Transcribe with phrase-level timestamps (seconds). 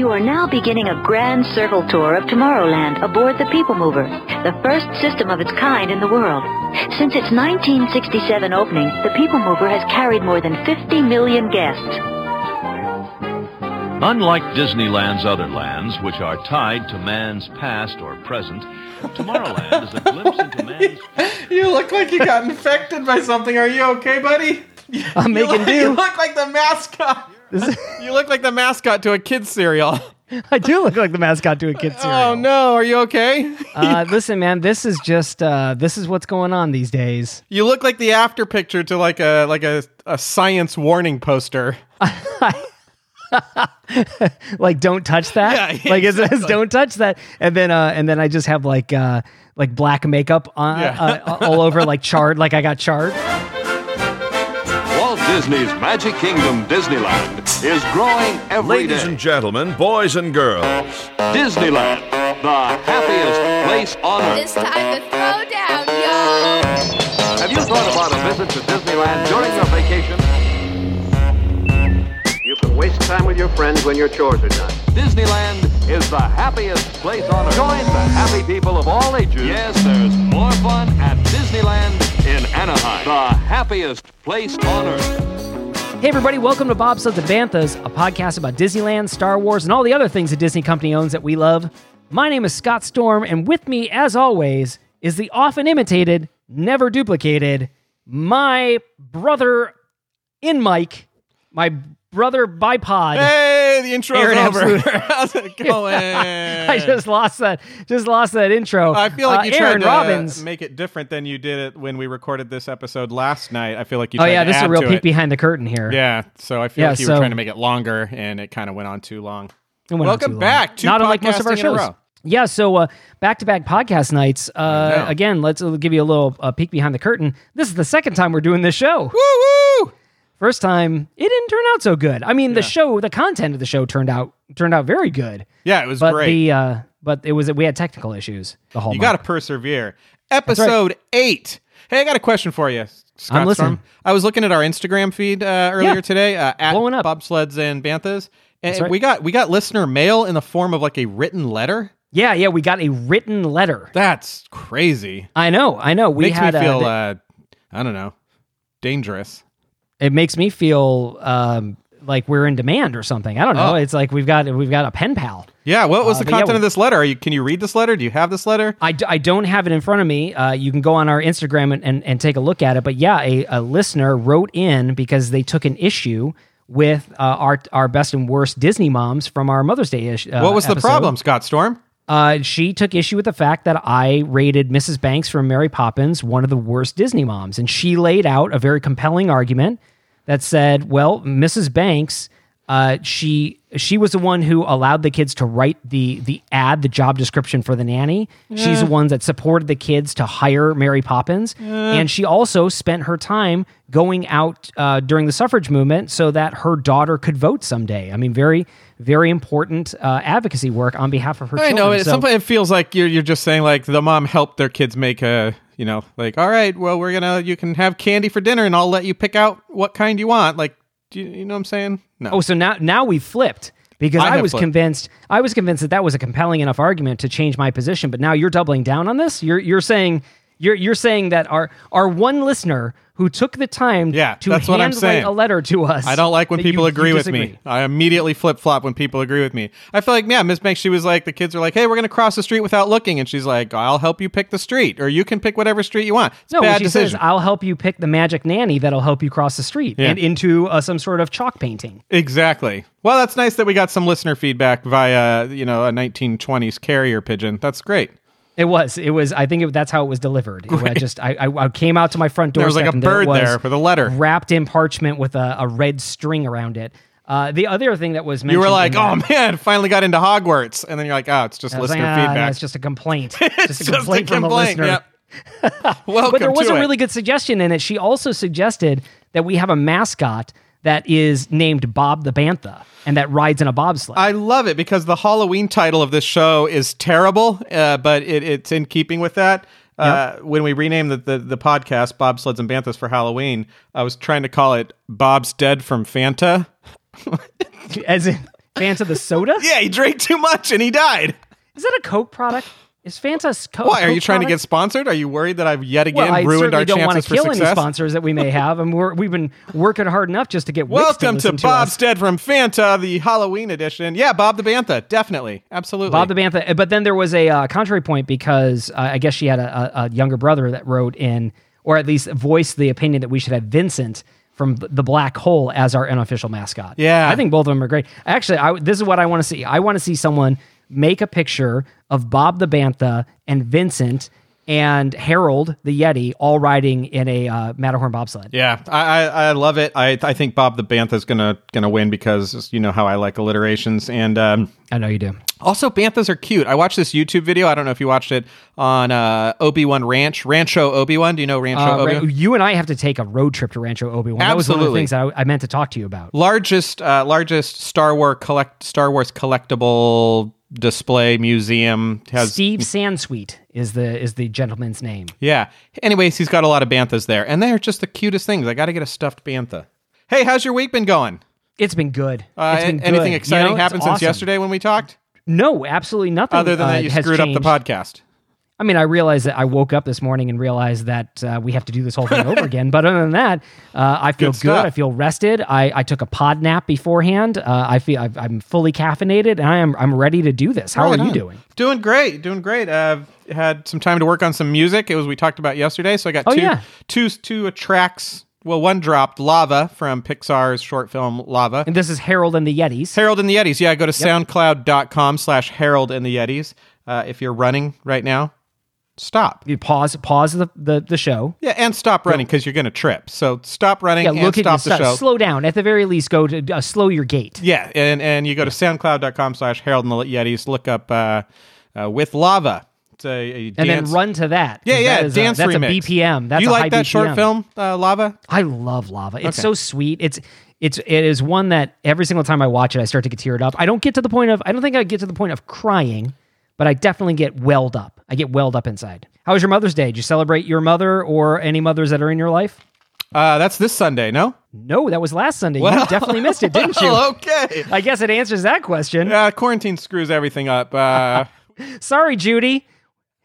[0.00, 4.08] You are now beginning a grand circle tour of Tomorrowland aboard the People Mover,
[4.44, 6.42] the first system of its kind in the world.
[6.96, 11.98] Since its 1967 opening, the People Mover has carried more than 50 million guests.
[14.00, 18.62] Unlike Disneyland's other lands, which are tied to man's past or present,
[19.14, 20.62] Tomorrowland is a glimpse into
[21.18, 21.50] man's.
[21.50, 23.58] You look like you got infected by something.
[23.58, 24.64] Are you okay, buddy?
[25.14, 25.74] I'm You making look, do.
[25.74, 27.32] You look like the mascot.
[28.02, 29.98] you look like the mascot to a kid's cereal.
[30.52, 32.18] I do look like the mascot to a kid's cereal.
[32.20, 33.52] Oh no, are you okay?
[33.74, 37.42] Uh, listen, man, this is just uh, this is what's going on these days.
[37.48, 41.76] You look like the after picture to like a like a, a science warning poster.
[44.58, 45.84] Like, don't touch that.
[45.84, 48.64] Yeah, like it says, don't touch that, and then uh, and then I just have
[48.64, 49.22] like uh,
[49.56, 51.00] like black makeup on Yeah.
[51.00, 53.12] uh, all over, like charred, like I got charred.
[55.30, 58.94] Walt Disney's Magic Kingdom Disneyland is growing every day.
[58.94, 60.64] Ladies and gentlemen, boys and girls,
[61.18, 62.00] Disneyland,
[62.42, 62.48] the
[62.82, 64.38] happiest place on earth.
[64.38, 67.38] It's time to throw down, y'all.
[67.38, 70.29] Have you thought about a visit to Disneyland during your vacation?
[72.80, 74.70] You can waste time with your friends when your chores are done.
[74.94, 77.54] Disneyland is the happiest place on earth.
[77.54, 79.46] Join the happy people of all ages.
[79.46, 86.00] Yes, there's more fun at Disneyland in Anaheim, the happiest place on earth.
[86.00, 89.82] Hey, everybody, welcome to Bobsleds and Banthas, a podcast about Disneyland, Star Wars, and all
[89.82, 91.68] the other things the Disney company owns that we love.
[92.08, 96.88] My name is Scott Storm, and with me, as always, is the often imitated, never
[96.88, 97.68] duplicated,
[98.06, 99.74] my brother
[100.40, 101.08] in Mike,
[101.52, 101.74] my
[102.12, 103.16] brother bipod.
[103.18, 104.78] Hey, the intro Aaron over.
[104.78, 105.94] How's it going?
[105.94, 107.60] I just lost that.
[107.86, 108.94] Just lost that intro.
[108.94, 110.42] I feel like Uh, you Aaron tried to Robbins.
[110.42, 113.76] make it different than you did it when we recorded this episode last night.
[113.76, 114.20] I feel like you.
[114.20, 115.02] oh yeah, to this is a real peek it.
[115.02, 115.90] behind the curtain here.
[115.92, 118.40] Yeah, so I feel Yeah, like you so- were trying to make it longer, and
[118.40, 119.46] it kind of went on too long.
[119.90, 120.40] It went on Welcome too long.
[120.40, 121.80] back to Not unlike most of our shows.
[122.22, 122.86] Yeah, so uh,
[123.20, 124.50] back-to-back podcast nights.
[124.54, 127.34] Uh, again, let's uh, give you a little uh, peek behind the curtain.
[127.54, 129.04] This is the second time we're doing this show.
[129.04, 129.92] Woo woo!
[130.40, 132.22] First time, it didn't turn out so good.
[132.24, 135.46] I mean, the show, the content of the show turned out turned out very good,
[135.64, 136.26] Yeah, it was but great.
[136.26, 138.92] the uh, but it was we had technical issues the whole.
[138.94, 139.96] you got to persevere.
[140.30, 141.60] Episode eight.
[141.90, 142.86] Hey, I got a question for you,
[143.16, 143.66] Scott I'm listening.
[143.76, 143.82] Storm.
[144.04, 146.00] I was looking at our Instagram feed uh, earlier Yeah.
[146.00, 147.04] today uh, at Blowing up.
[147.04, 148.28] bobsleds and banthas,
[148.62, 148.90] and right.
[148.90, 151.90] we got we got listener mail in the form of like a written letter.
[152.12, 153.90] Yeah, yeah, we got a written letter.
[153.92, 155.28] That's crazy.
[155.36, 156.10] I know, I know.
[156.10, 157.14] We Makes had me uh, feel uh,
[157.72, 158.14] I don't know,
[158.80, 159.44] dangerous.
[160.00, 163.38] It makes me feel um, like we're in demand or something.
[163.38, 163.72] I don't know.
[163.72, 163.74] Oh.
[163.74, 165.46] It's like we've got we've got a pen pal.
[165.64, 166.96] Yeah, what was Uh, the but yeah, content we- of this letter?
[166.96, 167.94] Are you, can you read this letter?
[167.94, 168.74] Do you have this letter?
[168.80, 170.32] I, d- I don't have it in front of me.
[170.34, 172.82] Uh, you can go on our Instagram and, and, and take a look at it.
[172.82, 176.32] But yeah, a, a listener wrote in because they took an issue
[176.66, 180.32] with uh, our our best and worst Disney moms from our Mother's Day issue.
[180.32, 181.78] Uh, what was the problem, Scott Storm?
[182.10, 185.00] Uh, she took issue with the fact that I rated Mrs.
[185.00, 188.58] Banks from Mary Poppins one of the worst Disney moms, and she laid out a
[188.58, 189.78] very compelling argument
[190.26, 191.72] that said, "Well, Mrs.
[191.72, 192.28] Banks,
[192.70, 196.82] uh, she she was the one who allowed the kids to write the the ad,
[196.82, 198.28] the job description for the nanny.
[198.54, 203.02] She's the one that supported the kids to hire Mary Poppins, and she also spent
[203.04, 207.64] her time going out uh, during the suffrage movement so that her daughter could vote
[207.64, 208.12] someday.
[208.12, 208.66] I mean, very."
[209.02, 211.76] Very important uh, advocacy work on behalf of her I children.
[211.76, 211.92] know.
[211.92, 214.68] It, So- sometimes it feels like you're you're just saying like the mom helped their
[214.68, 218.28] kids make a you know like all right well we're gonna you can have candy
[218.28, 220.76] for dinner and I'll let you pick out what kind you want like
[221.10, 224.22] do you, you know what I'm saying no Oh, so now now we flipped because
[224.22, 224.62] I I, was flipped.
[224.62, 228.10] convinced I was convinced that that was a compelling enough argument to change my position.
[228.10, 229.42] But now you're doubling down on this.
[229.42, 230.22] You're you're saying
[230.60, 234.66] you're you're saying that our our one listener who took the time Yeah, to that's
[234.66, 235.24] what I'm saying.
[235.24, 236.06] a letter to us.
[236.06, 237.58] I don't like when people you- agree you with me.
[237.66, 239.68] I immediately flip flop when people agree with me.
[239.92, 241.96] I feel like, yeah, Miss Banks, she was like, the kids are like, hey, we're
[241.96, 243.20] going to cross the street without looking.
[243.20, 246.06] And she's like, I'll help you pick the street, or you can pick whatever street
[246.06, 246.32] you want.
[246.44, 247.10] It's No, bad she decision.
[247.10, 250.08] says I'll help you pick the magic nanny that'll help you cross the street Yeah.
[250.08, 252.02] and into uh, some sort of chalk painting.
[252.08, 252.86] exactly.
[253.02, 257.20] Well, that's nice that we got some listener feedback via, you know, a 1920s carrier
[257.20, 257.58] pigeon.
[257.60, 258.10] That's great.
[258.56, 258.98] It was.
[258.98, 259.32] It was.
[259.32, 260.66] I think it, that's how it was delivered.
[260.66, 261.18] It- I just.
[261.20, 262.62] I, I, I came out to my front door.
[262.62, 264.08] There was like a bird was there for the letter.
[264.10, 266.92] wrapped in parchment with a, a red string around it.
[267.26, 268.52] Uh, the other thing that was mentioned.
[268.54, 270.84] You were like, oh that- man, finally got into Hogwarts.
[270.86, 272.50] And then you're like, oh, it's just listener like, ah, no, feedback.
[272.50, 273.36] it's just a complaint.
[273.40, 275.04] It's just a complaint from complaint, the listener.
[275.62, 276.02] yep.
[276.06, 276.80] But there was a it.
[276.80, 277.80] really good suggestion in it.
[277.80, 283.16] She also suggested that we have a mascot that is named Bob the Bantha and
[283.16, 284.18] that rides in a bobsled.
[284.18, 288.42] I love it because the Halloween title of this show is terrible, uh, but it,
[288.42, 289.66] it's in keeping with that.
[289.98, 294.16] Uh, When we renamed the, the, the podcast Bobsleds and Banthas for Halloween, I was
[294.16, 296.66] trying to call it Bob's Dead from Fanta.
[298.06, 298.38] as in,
[298.76, 299.56] Fanta the soda?
[299.62, 301.34] Yeah, he drank too much and he died.
[301.76, 302.68] Is that a Coke product?
[303.02, 304.02] Is Fanta s- Co- Why?
[304.02, 305.08] Are you trying to get sponsored?
[305.08, 307.34] Are you worried that I've yet again Well, I ruined our certainly don't want to
[307.34, 310.66] kill any sponsors that we may have, and we're, we've been working hard enough just
[310.66, 311.94] to get Welcome to to Bob us.
[311.94, 314.14] Stead from Fanta, the Halloween edition.
[314.14, 316.10] Yeah, Bob the Bantha, definitely, absolutely.
[316.10, 316.76] Bob the Bantha.
[316.76, 319.98] But then there was a uh, contrary point because uh, I guess she had a,
[319.98, 321.52] a, a younger brother that wrote in,
[321.84, 325.72] or at least voiced the opinion that we should have Vincent from the Black Hole
[325.74, 326.96] as our unofficial mascot.
[326.98, 327.30] Yeah.
[327.30, 328.04] I think both of them are great.
[328.26, 329.64] Actually, I, this is what I want to see.
[329.64, 330.58] I want to see someone
[330.90, 334.28] make a picture of Bob the Bantha and Vincent
[334.68, 338.50] and Harold the Yeti all riding in a uh, Matterhorn bobsled.
[338.52, 339.90] Yeah, I, I, I love it.
[339.96, 343.36] I, I think Bob the Bantha's gonna gonna win because you know how I like
[343.38, 345.32] alliterations, and um, I know you do.
[345.60, 346.68] also banthas are cute.
[346.68, 347.66] I watched this YouTube video.
[347.66, 348.44] I don't know if you watched it
[348.78, 351.34] on uh, Obi Wan Ranch, Rancho Obi Wan.
[351.34, 352.30] Do you know Rancho Uh, Obi Wan?
[352.30, 354.38] you and I have to take a road trip to Rancho Obi Wan.
[354.40, 356.32] That was one of the things I, I meant to talk to you about.
[356.32, 363.92] Largest uh, largest Star Wars collect Star Wars collectible display museum has Steve Sansweet is
[363.92, 365.26] the is the gentleman's name.
[365.40, 365.70] Yeah.
[366.02, 368.66] Anyways, he's got a lot of banthas there, and they're just the cutest things.
[368.66, 369.86] I got to get a stuffed bantha.
[370.28, 371.40] Hey, how's your week been going?
[371.78, 372.44] It's been good.
[372.56, 373.36] Uh, it's been anything good.
[373.36, 374.26] exciting You know, happened since awesome.
[374.26, 375.18] yesterday when we talked?
[375.46, 376.58] No, absolutely nothing.
[376.58, 378.20] Other than uh, that, you screwed up the podcast.
[378.80, 381.72] I mean, I realized that I woke up this morning and realized that uh, we
[381.72, 382.90] have to do this whole thing over again.
[382.90, 383.62] But other than that,
[383.94, 384.86] uh, I feel Good good.
[384.86, 385.60] I feel rested.
[385.60, 387.58] I, I took a pod nap beforehand.
[387.58, 390.94] Uh, I feel I've, I'm fully caffeinated, and I am I'm ready to do this.
[390.94, 391.58] How Right are you doing?
[391.76, 392.88] Doing great, doing great.
[392.88, 395.10] I've had some time to work on some music.
[395.10, 396.80] It was we talked about yesterday, so I got Oh, two, yeah.
[397.06, 398.46] two, two tracks.
[398.64, 401.84] Well, one dropped, Lava from Pixar's short film Lava.
[401.86, 403.14] And this is Harold and the Yetis.
[403.14, 403.78] Harold and the Yetis.
[403.80, 406.74] Yeah, go to soundcloud.com slash Harold and the Yetis.
[407.06, 408.52] Uh, if you're running right now,
[409.20, 409.64] stop.
[409.66, 411.54] You pause pause the the, the show.
[411.60, 413.28] Yeah, and stop running because you're going to trip.
[413.30, 414.90] So stop running Yeah, and look at stop you.
[414.90, 415.14] the show.
[415.16, 415.64] Slow down.
[415.64, 417.60] At the very least, go to uh, slow your gait.
[417.62, 420.66] Yeah, and and you go to soundcloud.com slash Harold and the Yetis.
[420.66, 421.42] Look up uh,
[421.98, 422.86] uh, with lava.
[423.14, 424.80] It's a, a and then run to that.
[424.86, 425.98] Yeah, yeah, that is dance a, that's remix.
[425.98, 426.48] a BPM.
[426.48, 428.38] That's you like that short film, uh, Lava?
[428.48, 429.36] I love lava.
[429.36, 429.60] It's Okay.
[429.62, 430.18] so sweet.
[430.22, 430.40] It's
[430.80, 433.38] it's it is one that every single time I watch it, I start to get
[433.38, 433.74] teared up.
[433.78, 435.52] I don't get to the point of I don't think I get to the point
[435.52, 436.32] of crying,
[436.80, 438.22] but I definitely get welled up.
[438.30, 439.28] I get welled up inside.
[439.44, 440.06] How was your Mother's Day?
[440.06, 442.80] Did you celebrate your mother or any mothers that are in your life?
[443.34, 444.54] Uh, that's this Sunday, no?
[444.72, 445.80] No, that was last Sunday.
[445.80, 447.08] you definitely missed it, didn't you?
[447.08, 447.84] Well, okay.
[447.92, 449.30] I guess it answers that question.
[449.30, 450.94] Uh, quarantine screws everything up.
[450.94, 451.44] Uh,
[452.00, 452.86] Sorry, Judy.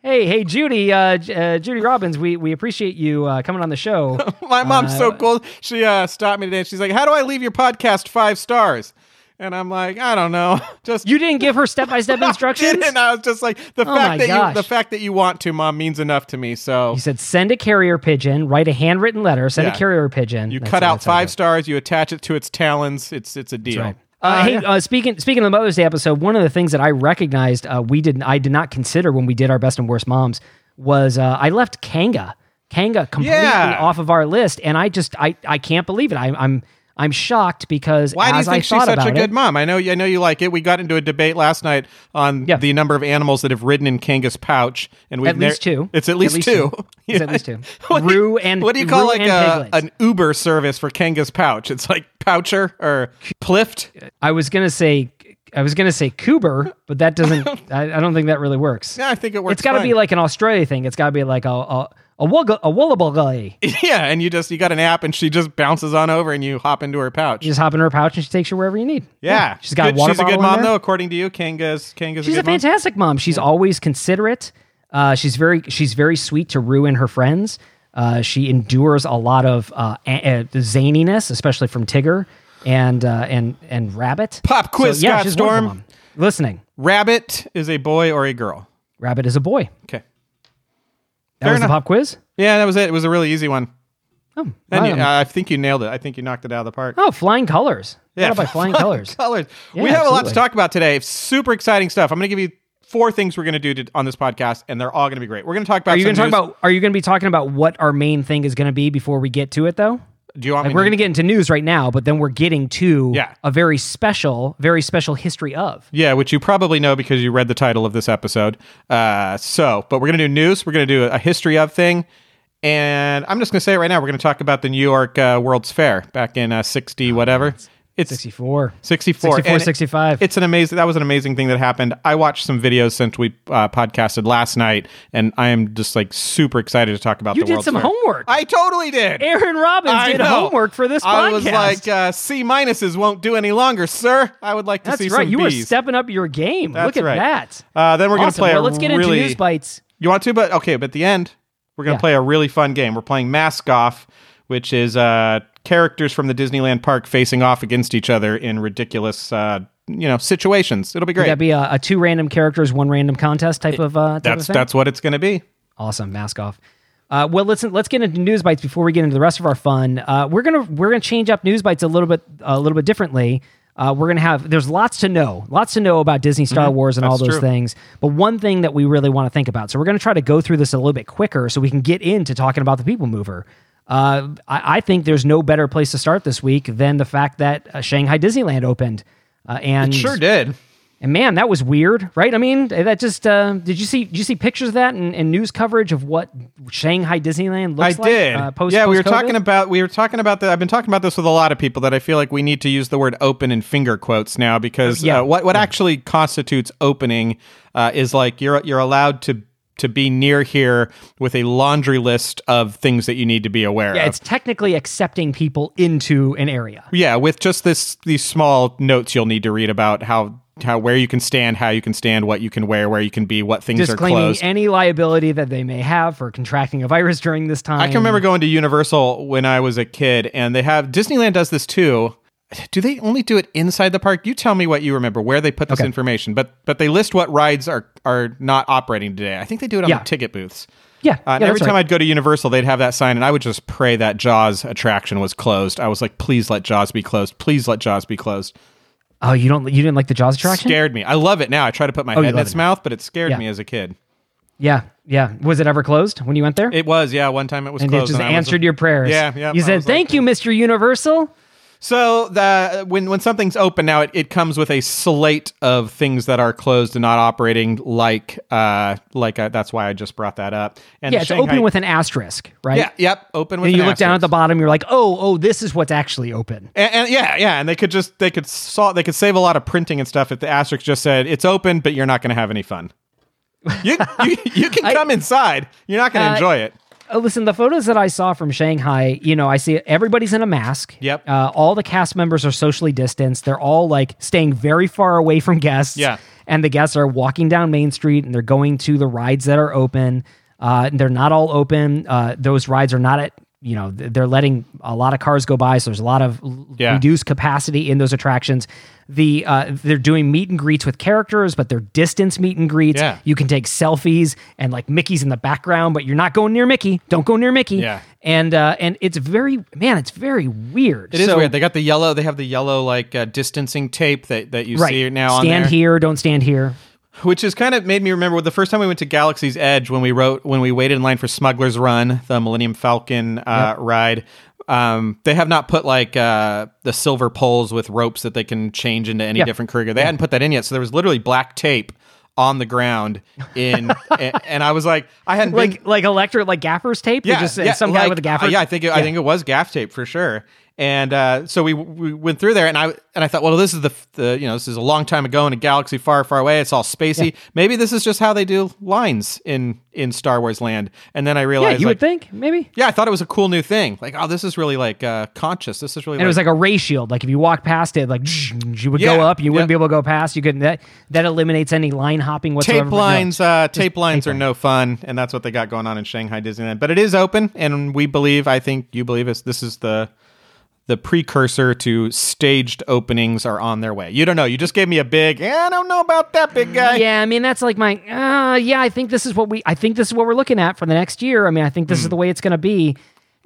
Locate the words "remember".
227.97-228.21, 234.93-235.21, 328.11-328.41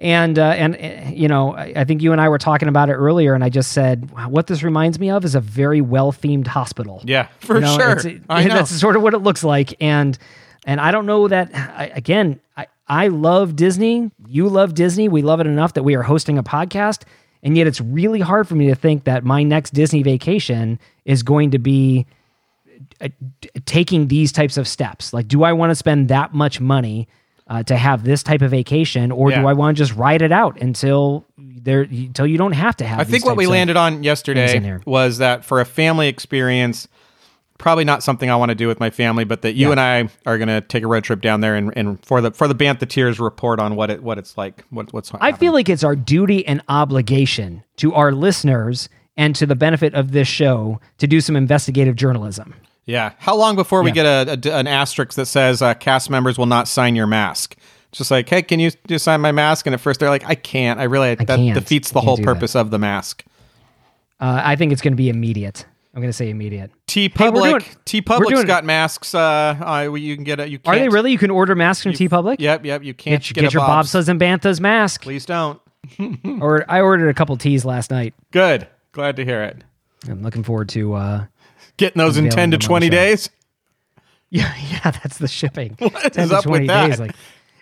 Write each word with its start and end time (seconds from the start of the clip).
And 0.01 0.39
uh, 0.39 0.43
and 0.51 1.17
you 1.17 1.27
know, 1.27 1.53
I, 1.55 1.74
I 1.75 1.84
think 1.84 2.01
you 2.01 2.13
and 2.13 2.22
I 2.22 2.29
were 2.29 2.38
talking 2.38 2.69
about 2.69 2.89
it 2.89 2.93
earlier, 2.93 3.34
and 3.34 3.43
I 3.43 3.50
just 3.50 3.74
said 3.74 4.10
what 4.29 4.48
this 4.48 4.63
reminds 4.63 4.98
me 4.98 5.10
of 5.10 5.25
is 5.25 5.36
a 5.36 5.41
very 5.41 5.81
well 5.81 6.13
themed 6.13 6.48
hospital. 6.48 7.01
Yeah, 7.03 7.27
for 7.41 7.55
You 7.55 7.62
know, 7.62 7.77
sure. 7.77 7.89
it's- 7.91 8.05
it- 8.05 8.22
I 8.29 8.46
know. 8.46 8.53
That's 8.55 8.72
sort 8.72 8.96
of 8.96 9.01
what 9.01 9.13
it 9.13 9.17
looks 9.17 9.43
like, 9.43 9.75
and 9.81 10.17
and 10.65 10.79
I 10.79 10.91
don't 10.91 11.05
know 11.05 11.27
that. 11.27 11.51
I, 11.53 11.91
again, 11.93 12.39
I 12.55 12.67
I 12.88 13.10
love 13.10 13.58
Disney. 13.58 14.10
You 14.25 14.48
love 14.48 14.74
Disney. 14.74 15.10
We 15.10 15.22
love 15.22 15.41
it 15.41 15.48
enough 15.48 15.74
that 15.74 15.84
we 15.84 15.96
are 15.96 16.03
hosting 16.03 16.38
a 16.38 16.43
podcast, 16.43 17.01
and 17.43 17.58
yet 17.58 17.67
it's 17.67 17.81
really 17.81 18.19
hard 18.19 18.48
for 18.48 18.55
me 18.55 18.67
to 18.67 18.75
think 18.75 19.03
that 19.05 19.24
my 19.24 19.43
next 19.43 19.74
Disney 19.74 20.03
vacation 20.03 20.79
is 21.05 21.24
going 21.24 21.51
to 21.51 21.60
be 21.60 22.05
uh, 23.01 23.10
taking 23.65 24.08
these 24.08 24.31
types 24.31 24.58
of 24.58 24.67
steps. 24.67 25.13
Like, 25.13 25.27
do 25.27 25.43
I 25.43 25.53
want 25.53 25.72
to 25.72 25.75
spend 25.75 26.10
that 26.10 26.34
much 26.34 26.60
money? 26.60 27.08
Uh, 27.48 27.63
to 27.63 27.75
have 27.75 28.03
this 28.03 28.22
type 28.22 28.43
of 28.43 28.51
vacation, 28.51 29.12
or 29.12 29.31
Yeah. 29.31 29.41
do 29.41 29.48
I 29.48 29.53
want 29.53 29.75
to 29.75 29.81
just 29.84 29.96
ride 29.96 30.22
it 30.22 30.31
out 30.31 30.62
until 30.62 31.25
there 31.36 31.81
until 31.81 32.27
you 32.27 32.38
don't 32.38 32.51
have 32.51 32.77
to 32.77 32.86
have. 32.86 33.00
I 33.00 33.03
think 33.05 33.25
what 33.25 33.38
we 33.38 33.48
landed 33.48 33.75
on 33.75 34.03
yesterday 34.03 34.77
was 34.86 35.17
that 35.17 35.43
for 35.43 35.60
a 35.60 35.65
family 35.65 36.08
experience, 36.10 36.88
probably 37.60 37.86
not 37.86 38.01
something 38.01 38.30
I 38.32 38.36
want 38.36 38.50
to 38.50 38.56
do 38.56 38.68
with 38.68 38.80
my 38.80 38.89
family, 38.89 39.24
but 39.25 39.44
that 39.44 39.54
you 39.54 39.68
Yeah. 39.68 39.72
and 39.74 39.80
I 39.80 40.10
are 40.25 40.38
going 40.39 40.48
to 40.48 40.62
take 40.62 40.82
a 40.84 40.88
road 40.88 41.04
trip 41.04 41.22
down 41.22 41.42
there 41.42 41.56
and, 41.56 41.72
and 41.75 42.04
for 42.04 42.20
the 42.22 42.32
for 42.32 42.48
the 42.48 42.56
Bantha 42.56 42.88
Tears 42.89 43.20
report 43.20 43.60
on 43.60 43.75
what 43.75 43.92
it 43.92 44.01
what 44.01 44.18
it's 44.18 44.38
like. 44.38 44.63
What, 44.72 44.92
what's 44.94 45.12
I 45.22 45.32
feel 45.34 45.54
like 45.54 45.70
it's 45.70 45.84
our 45.84 45.96
duty 45.96 46.46
and 46.48 46.62
obligation 46.68 47.63
to 47.78 47.94
our 47.94 48.12
listeners 48.12 48.89
and 49.16 49.36
to 49.36 49.46
the 49.46 49.56
benefit 49.56 49.94
of 49.94 50.12
this 50.13 50.28
show 50.28 50.80
to 50.98 51.06
do 51.06 51.22
some 51.22 51.36
investigative 51.36 51.96
journalism. 51.96 52.56
yeah. 52.86 53.12
How 53.20 53.36
long 53.36 53.56
before 53.56 53.84
we 53.84 53.92
get 53.92 54.06
a, 54.06 54.39
a- 54.50 54.56
an 54.58 54.66
asterisk 54.66 55.13
that 55.16 55.25
says 55.28 55.62
uh, 55.62 55.74
cast 55.75 56.10
members 56.10 56.38
will 56.38 56.46
not 56.48 56.68
sign 56.68 56.96
your 56.96 57.06
mask? 57.08 57.56
Just 57.92 58.12
like, 58.12 58.30
hey, 58.30 58.42
can 58.44 58.60
you 58.60 58.72
just 58.88 59.04
sign 59.04 59.20
my 59.20 59.32
mask? 59.32 59.66
And 59.66 59.74
at 59.74 59.80
first 59.82 60.00
they're 60.00 60.10
like, 60.10 60.24
I 60.25 60.36
can't. 60.36 60.80
I 60.80 60.84
really 60.84 61.16
that 61.16 61.28
can't. 61.28 61.54
defeats 61.56 61.92
the 61.92 62.00
whole 62.01 62.16
do 62.16 62.22
that. 62.24 62.34
purpose 62.34 62.56
of 62.56 62.70
the 62.72 62.78
mask. 62.80 63.25
Uh, 64.20 64.42
I 64.44 64.56
think 64.56 64.72
it's 64.72 64.82
going 64.82 64.94
to 64.94 64.98
be 64.98 65.10
immediate. 65.10 65.66
I'm 65.93 66.01
going 66.01 66.10
to 66.10 66.13
say 66.13 66.29
immediate. 66.29 66.72
TeePublic, 66.88 67.77
T 67.86 68.01
Public's 68.01 68.43
got 68.43 68.63
masks. 68.63 69.15
Uh, 69.15 69.58
uh, 69.89 69.93
you 69.96 70.15
can 70.15 70.24
get 70.24 70.39
a. 70.39 70.48
You 70.48 70.58
Are 70.65 70.74
can't, 70.74 70.79
they 70.79 70.89
really? 70.89 71.12
You 71.12 71.17
can 71.17 71.31
order 71.31 71.55
masks 71.55 71.84
from 71.84 71.93
TeePublic. 71.93 72.36
Yep, 72.39 72.63
yep. 72.65 72.84
You 72.84 72.93
can't 72.93 73.24
Get, 73.24 73.34
get, 73.34 73.41
get 73.41 73.53
your 73.53 73.62
Bob's. 73.65 73.91
bobsleighs 73.91 74.08
and 74.08 74.22
banthas 74.22 74.60
mask. 74.60 75.01
Please 75.01 75.25
don't. 75.25 75.60
Or 76.41 76.63
I 76.69 76.81
ordered 76.81 77.10
a 77.10 77.13
couple 77.13 77.36
teas 77.38 77.65
last 77.65 77.89
night. 77.89 78.13
Good. 78.31 78.67
Glad 78.91 79.15
to 79.15 79.25
hear 79.25 79.41
it. 79.43 79.63
I'm 80.08 80.22
looking 80.22 80.43
forward 80.43 80.69
to. 80.69 80.93
uh 80.93 81.25
Getting 81.77 81.98
those 82.00 82.17
in 82.17 82.29
10 82.29 82.31
to 82.31 82.36
them 82.36 82.43
on 82.46 82.50
the 82.51 82.58
20 82.58 82.89
days. 82.89 83.29
Yeah, 84.31 84.53
yeah, 84.69 84.91
that's 84.91 85.17
the 85.17 85.27
shipping. 85.27 85.75
What 85.79 86.13
10 86.13 86.29
to 86.29 86.36
up 86.36 86.46
with 86.46 86.65
20 86.65 86.67
that? 86.67 87.00
Like, 87.00 87.15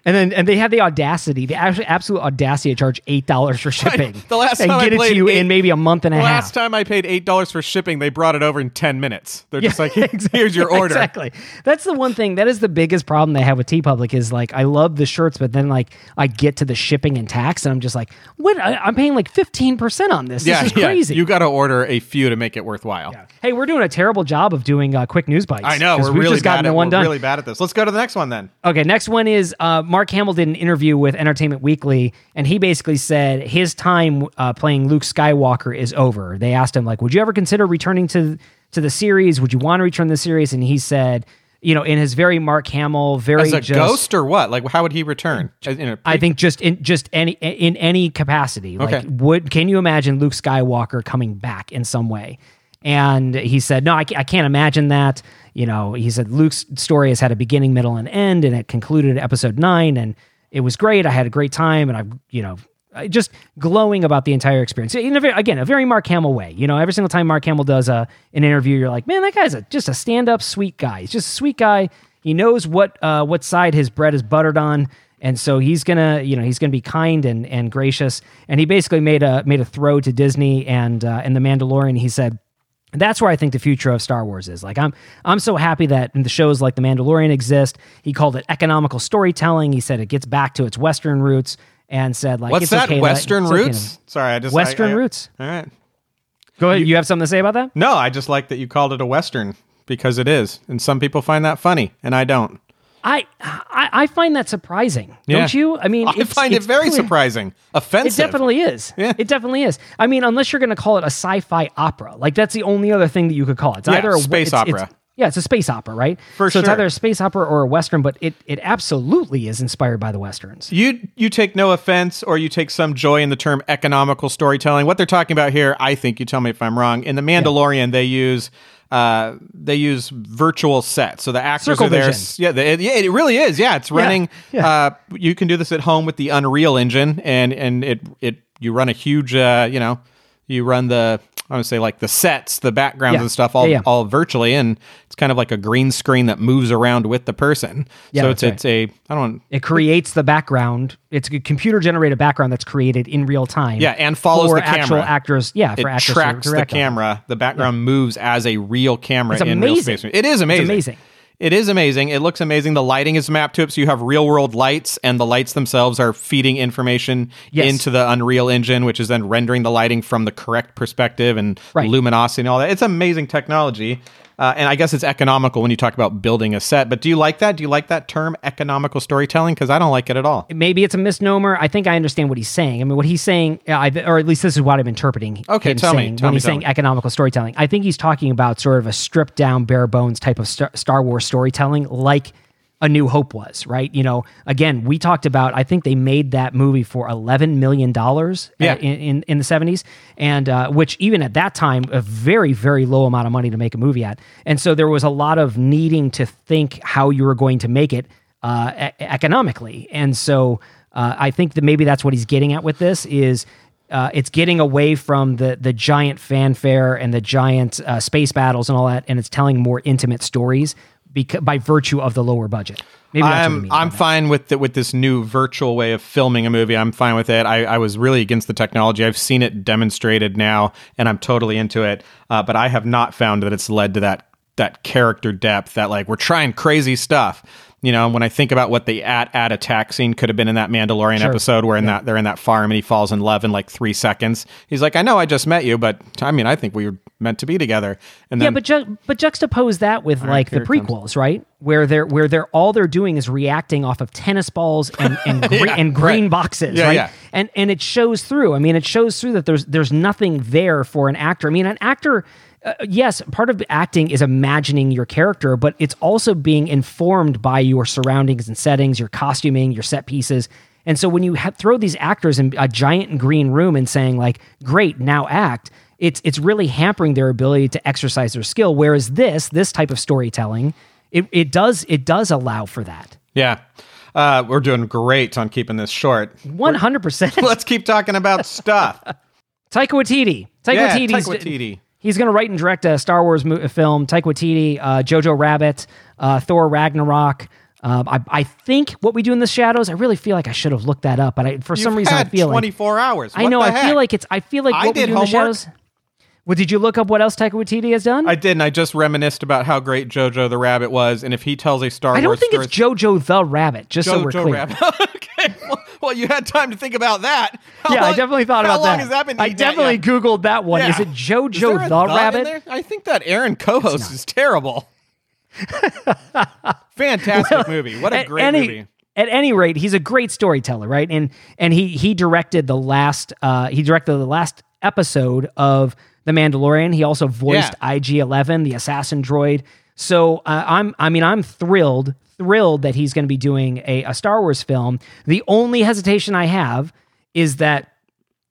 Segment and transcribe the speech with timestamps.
[0.07, 3.59] and then and they had the audacity, the actually absolute audacity to charge eight dollars
[3.59, 4.15] for shipping.
[4.29, 6.15] The last and time I get it to you eight- in maybe a month and
[6.15, 6.63] a Last half.
[6.63, 9.45] time I paid $8 for shipping, they brought it over in 10 minutes.
[9.49, 10.39] They're just like, exactly.
[10.39, 10.95] here's your order.
[10.95, 11.33] Exactly.
[11.65, 12.35] That's the one thing.
[12.35, 15.37] That is the biggest problem they have with TeePublic is like I love the shirts,
[15.37, 18.57] but then like I get to the shipping and tax, and I'm just like, what?
[18.59, 20.45] I, I'm paying like 15 percent on this.
[20.47, 20.85] Yeah, this is yeah.
[20.85, 21.15] crazy.
[21.15, 23.13] You got to order a few to make it worthwhile.
[23.41, 25.65] hey, we're doing a terrible job of doing uh, quick news bites.
[25.65, 25.97] I know.
[25.97, 27.01] we're we've really just gotten bad the at one we're done.
[27.03, 27.59] really bad at this.
[27.59, 28.49] Let's go to the next one then.
[28.63, 32.59] Okay, next one is uh, Mark Hamill did an interview with Entertainment Weekly, and he
[32.59, 36.37] basically said his time uh, playing Luke Skywalker is over.
[36.37, 38.37] They asked him like, "Would you ever consider returning to
[38.73, 39.41] to the series?
[39.41, 41.25] Would you want to return to the series?" And he said,
[41.61, 44.51] "You know, in his very Mark Hamill, very As a just, ghost or what?
[44.51, 45.49] Like, how would he return?
[45.65, 48.77] A I think just in just any in any capacity.
[48.77, 49.07] Like, Okay.
[49.07, 52.37] would can you imagine Luke Skywalker coming back in some way?
[52.83, 55.21] And he said, "No, I, I can't imagine that."
[55.53, 58.67] You know, he said Luke's story has had a beginning, middle, and end, and it
[58.67, 60.15] concluded episode nine, and
[60.51, 61.05] it was great.
[61.05, 62.57] I had a great time, and I, you know,
[63.09, 64.95] just glowing about the entire experience.
[64.95, 66.51] A very, again, a very Mark Hamill way.
[66.51, 69.35] You know, every single time Mark Hamill does a an interview, you're like, man, that
[69.35, 71.01] guy's a, just a stand up sweet guy.
[71.01, 71.89] He's just a sweet guy.
[72.21, 74.89] He knows what uh, what side his bread is buttered on,
[75.21, 78.21] and so he's gonna, you know, he's gonna be kind and and gracious.
[78.47, 81.97] And he basically made a made a throw to Disney and uh, and the Mandalorian.
[81.97, 82.39] He said.
[82.99, 84.63] That's where I think the future of Star Wars is.
[84.63, 84.93] Like I'm
[85.25, 87.77] I'm so happy that the shows like The Mandalorian exist.
[88.01, 89.73] He called it economical storytelling.
[89.73, 91.57] He said it gets back to its Western roots
[91.89, 92.89] and said like What's it's that?
[92.89, 93.99] okay Western it's okay to- roots?
[94.07, 95.29] Sorry, I just Western I- I- roots.
[95.39, 95.69] All right.
[96.59, 96.87] Go ahead.
[96.87, 97.75] You, have something to say about that?
[97.75, 99.55] No, I just like that you called it a Western
[99.85, 100.59] because it is.
[100.67, 102.59] And some people find that funny, and I don't.
[103.07, 105.15] I I, I find that surprising.
[105.27, 105.37] Yeah.
[105.39, 105.77] Don't you?
[105.77, 107.53] I mean, I it's- find it very surprising.
[107.73, 108.91] It definitely is.
[108.97, 109.13] Yeah.
[109.17, 109.79] It definitely is.
[109.97, 112.91] I mean, unless you're going to call it a sci-fi opera, like that's the only
[112.91, 113.79] other thing that you could call it.
[113.79, 114.81] It's Yeah, either a space it's- opera.
[114.83, 116.19] it's- yeah, it's a space opera, right?
[116.35, 119.59] For so it's either a space opera or a western, but it it absolutely is
[119.61, 120.71] inspired by the westerns.
[120.71, 124.85] You you take no offense or you take some joy in the term economical storytelling.
[124.85, 127.01] What they're talking about here, I think you tell me if I'm wrong.
[127.03, 128.51] In the Mandalorian, they use
[128.91, 132.07] uh, they use virtual sets, so the actors Circle are there.
[132.07, 132.43] vision.
[132.43, 133.59] Yeah, they, yeah, it really is.
[133.59, 134.29] Yeah, it's running.
[134.51, 134.67] yeah.
[134.67, 138.37] Uh, you can do this at home with the Unreal Engine, and and it it
[138.59, 139.99] you run a huge uh, you know
[140.47, 141.19] you run the
[141.49, 143.21] I would say like the sets, the backgrounds Yeah.
[143.21, 143.81] and stuff all Yeah, yeah.
[143.85, 147.31] all virtually, and it's kind of like a green screen that moves around with the
[147.33, 147.87] person.
[148.11, 150.97] Yeah, so it's it's a I don't It creates the background.
[151.09, 153.79] It's a computer generated background that's created in real time.
[153.79, 155.03] Yeah, and follows for the actual camera.
[155.09, 155.51] actors.
[155.55, 157.23] Yeah, for it actors to tracks the camera.
[157.27, 160.03] The background moves as a real camera It's in real space.
[160.03, 160.63] It is amazing.
[160.63, 160.97] It's amazing.
[161.39, 162.09] It is amazing.
[162.09, 162.73] It looks amazing.
[162.73, 165.53] The lighting is mapped to it, so you have real world lights, and the lights
[165.53, 167.69] themselves are feeding information Yes.
[167.71, 171.59] into the Unreal Engine, which is then rendering the lighting from the correct perspective and
[171.75, 171.87] Right.
[171.87, 172.71] luminosity and all that.
[172.71, 174.01] It's amazing technology.
[174.39, 176.89] Uh, and I guess it's economical when you talk about building a set.
[176.89, 177.57] But do you like that?
[177.57, 179.55] Do you like that term, economical storytelling?
[179.55, 180.47] Because I don't like it at all.
[180.53, 181.57] Maybe it's a misnomer.
[181.59, 182.81] I think I understand what he's saying.
[182.81, 185.43] I mean, what he's saying, uh, I, or at least this is what I'm interpreting.
[185.49, 186.65] Okay, him tell me, tell when me, he's saying me.
[186.65, 187.55] economical storytelling.
[187.57, 190.69] I think he's talking about sort of a stripped down, bare bones type of Star,
[190.75, 192.31] Star Wars storytelling, like
[192.81, 193.65] A New Hope was.
[193.65, 193.93] Right?
[193.93, 195.55] You know, again, we talked about.
[195.55, 198.51] I think they made that movie for 11 million dollars.
[198.59, 198.75] Yeah.
[198.75, 199.83] In, in in the 70s,
[200.17, 203.57] and uh, which even at that time, a very very low amount of money to
[203.57, 204.19] make a movie at.
[204.45, 207.67] And so there was a lot of needing to think how you were going to
[207.67, 208.05] make it
[208.43, 209.87] uh, e- economically.
[209.91, 210.59] And so
[210.93, 213.45] uh, I think that maybe that's what he's getting at with this is
[213.89, 218.69] uh, it's getting away from the the giant fanfare and the giant uh, space battles
[218.69, 220.75] and all that, and it's telling more intimate stories
[221.17, 222.83] because by virtue of the lower budget.
[223.11, 226.51] Maybe that's I'm I'm fine with the, with this new virtual way of filming a
[226.51, 226.77] movie.
[226.77, 227.45] I'm fine with it.
[227.47, 229.03] I, I was really against the technology.
[229.03, 232.03] I've seen it demonstrated now, and I'm totally into it.
[232.29, 235.73] Uh, but I have not found that it's led to that that character depth.
[235.73, 237.43] That like we're trying crazy stuff.
[237.83, 240.47] You know, when I think about what the at at attack scene could have been
[240.47, 241.29] in that Mandalorian Sure.
[241.29, 243.69] episode, where in that they're in that farm and he falls in love in like
[243.69, 244.47] three seconds.
[244.65, 246.97] He's like, "I know, I just met you, but I mean, I think we were
[247.19, 247.99] meant to be together."
[248.31, 250.81] And then, yeah, but ju- but juxtapose that with like the here comes.
[250.89, 251.45] prequels, right?
[251.59, 255.47] Where they're where they're all they're doing is reacting off of tennis balls and and,
[255.47, 256.31] gre- Yeah, and green right.
[256.31, 256.93] boxes, Yeah, right?
[256.95, 257.09] yeah.
[257.31, 258.55] And and it shows through.
[258.55, 261.47] I mean, it shows through that there's there's nothing there for an actor.
[261.47, 262.25] I mean, an actor.
[262.67, 267.61] Uh, yes, part of acting is imagining your character, but it's also being informed by
[267.61, 270.49] your surroundings and settings, your costuming, your set pieces.
[270.85, 274.17] And so when you ha- throw these actors in a giant green room and saying
[274.17, 278.75] like, "Great, now act," it's it's really hampering their ability to exercise their skill.
[278.75, 280.73] Whereas this this type of storytelling,
[281.11, 283.15] it, it does it does allow for that.
[283.33, 283.59] yeah,
[284.13, 286.35] uh, we're doing great on keeping this short.
[286.45, 287.41] One hundred percent.
[287.41, 289.01] Let's keep talking about stuff.
[289.71, 290.47] Taika Waititi.
[290.63, 291.79] Taika Yeah, Waititi's Taika Waititi.
[291.99, 294.05] He's going to write and direct a Star Wars mo- film.
[294.05, 295.87] Taika Waititi, uh, Jojo Rabbit,
[296.19, 297.47] uh, Thor Ragnarok.
[297.83, 299.89] Um, I, I think what we do in the shadows.
[299.89, 301.97] I really feel like I should have looked that up, but I, for some You've
[301.99, 303.31] reason I feel like 24 hours.
[303.35, 303.61] I know.
[303.61, 303.85] I heck?
[303.85, 304.25] feel like it's.
[304.31, 305.67] I feel like I what we do in the shadows.
[306.47, 308.25] Well, did you look up what else Taika Waititi has done?
[308.25, 308.61] I didn't.
[308.61, 311.89] I just reminisced about how great Jojo the Rabbit was, and if he tells a
[311.89, 313.89] Star Wars, I don't Wars think story, it's Jojo the Rabbit.
[313.89, 314.53] Just so we're clear.
[314.53, 314.77] Rabbit.
[315.01, 317.59] okay, well, well, you had time to think about that.
[317.83, 318.85] How yeah, I definitely thought about that.
[318.85, 319.41] how long has that been?
[319.41, 320.79] I definitely googled that one.
[320.79, 320.91] Yeah.
[320.91, 322.63] Is it Jojo Is the Rabbit?
[322.65, 324.87] I think that Aaron co-host is terrible.
[326.91, 327.99] Fantastic movie.
[327.99, 328.87] What a great any, movie.
[329.17, 331.11] At any rate, he's a great storyteller, right?
[331.11, 335.93] And and he he directed the last uh he directed the last episode of
[336.27, 336.93] The Mandalorian.
[336.93, 337.93] He also voiced Yeah.
[337.95, 339.61] IG-11, the assassin droid.
[339.95, 344.03] So uh, I'm I mean I'm thrilled thrilled that he's going to be doing a,
[344.03, 344.99] a Star Wars film.
[345.25, 346.93] The only hesitation I have
[347.33, 347.93] is that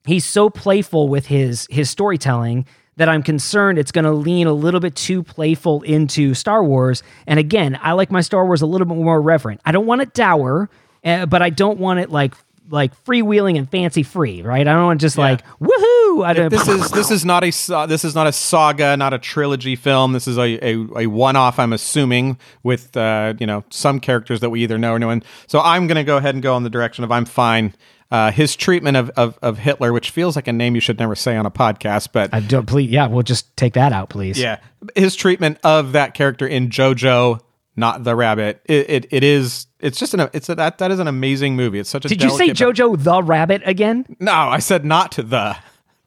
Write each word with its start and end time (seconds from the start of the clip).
he's 0.05 0.25
so 0.25 0.49
playful 0.49 1.07
with 1.07 1.27
his 1.27 1.67
his 1.69 1.89
storytelling 1.89 2.65
that 2.97 3.07
I'm 3.07 3.21
concerned 3.21 3.77
it's 3.77 3.91
going 3.91 4.05
to 4.05 4.11
lean 4.11 4.47
a 4.47 4.53
little 4.53 4.79
bit 4.79 4.95
too 4.95 5.21
playful 5.21 5.83
into 5.83 6.33
Star 6.33 6.63
Wars. 6.63 7.03
And 7.27 7.39
again, 7.39 7.77
I 7.81 7.91
like 7.93 8.09
my 8.09 8.21
Star 8.21 8.43
Wars 8.43 8.63
a 8.63 8.65
little 8.65 8.87
bit 8.87 8.97
more 8.97 9.21
reverent. 9.21 9.61
I 9.65 9.71
don't 9.71 9.85
want 9.85 10.01
it 10.01 10.15
dour, 10.15 10.67
uh, 11.05 11.27
but 11.27 11.43
I 11.43 11.51
don't 11.51 11.77
want 11.79 11.99
it 11.99 12.09
like 12.09 12.33
like 12.69 13.03
freewheeling 13.05 13.57
and 13.57 13.69
fancy 13.69 14.03
free, 14.03 14.41
right? 14.41 14.67
I 14.67 14.73
don't 14.73 14.85
want 14.85 15.01
just 15.01 15.17
like 15.17 15.45
woohoo. 15.59 16.25
I 16.25 16.33
don't. 16.33 16.49
This 16.49 16.67
is 16.67 16.91
this 16.91 17.11
is 17.11 17.25
not 17.25 17.43
a 17.43 17.51
this 17.87 18.03
is 18.03 18.15
not 18.15 18.27
a 18.27 18.31
saga, 18.31 18.97
not 18.97 19.13
a 19.13 19.19
trilogy 19.19 19.75
film. 19.75 20.13
This 20.13 20.27
is 20.27 20.37
a, 20.37 20.65
a, 20.65 20.87
a 20.97 21.07
one 21.07 21.35
off. 21.35 21.59
I'm 21.59 21.73
assuming 21.73 22.37
with 22.63 22.95
uh, 22.97 23.33
you 23.39 23.47
know 23.47 23.63
some 23.69 23.99
characters 23.99 24.39
that 24.41 24.49
we 24.49 24.63
either 24.63 24.77
know 24.77 24.93
or 24.93 24.99
know. 24.99 25.09
And 25.09 25.23
so 25.47 25.59
I'm 25.59 25.87
going 25.87 25.95
to 25.97 26.03
go 26.03 26.17
ahead 26.17 26.35
and 26.35 26.41
go 26.41 26.55
in 26.57 26.63
the 26.63 26.69
direction 26.69 27.03
of 27.03 27.11
I'm 27.11 27.25
fine. 27.25 27.73
Uh, 28.09 28.31
his 28.31 28.55
treatment 28.55 28.95
of, 28.95 29.09
of 29.11 29.37
of 29.41 29.57
Hitler, 29.57 29.91
which 29.91 30.11
feels 30.11 30.35
like 30.35 30.47
a 30.47 30.53
name 30.53 30.75
you 30.75 30.81
should 30.81 30.97
never 30.97 31.13
say 31.15 31.35
on 31.35 31.45
a 31.45 31.51
podcast, 31.51 32.09
but 32.13 32.33
I 32.33 32.39
don't 32.39 32.65
please. 32.65 32.89
Yeah, 32.89 33.07
we'll 33.07 33.23
just 33.23 33.55
take 33.57 33.73
that 33.73 33.91
out, 33.91 34.09
please. 34.09 34.39
yeah, 34.39 34.59
his 34.95 35.15
treatment 35.15 35.57
of 35.63 35.91
that 35.91 36.13
character 36.13 36.47
in 36.47 36.69
JoJo, 36.69 37.41
not 37.75 38.05
the 38.05 38.15
rabbit. 38.15 38.61
It 38.65 38.89
it, 38.89 39.07
it 39.11 39.23
is. 39.25 39.66
It's 39.79 39.99
just 39.99 40.13
an. 40.13 40.29
It's 40.33 40.49
a, 40.49 40.55
that 40.55 40.79
that 40.79 40.91
is 40.91 40.99
an 40.99 41.07
amazing 41.07 41.55
movie. 41.55 41.79
It's 41.79 41.89
such 41.89 42.05
a. 42.05 42.07
Did 42.07 42.23
you 42.23 42.31
say 42.31 42.49
Jojo 42.49 43.01
the 43.01 43.21
Rabbit 43.21 43.61
again? 43.65 44.05
No, 44.19 44.31
I 44.31 44.59
said 44.59 44.83
not 44.83 45.11
the. 45.11 45.57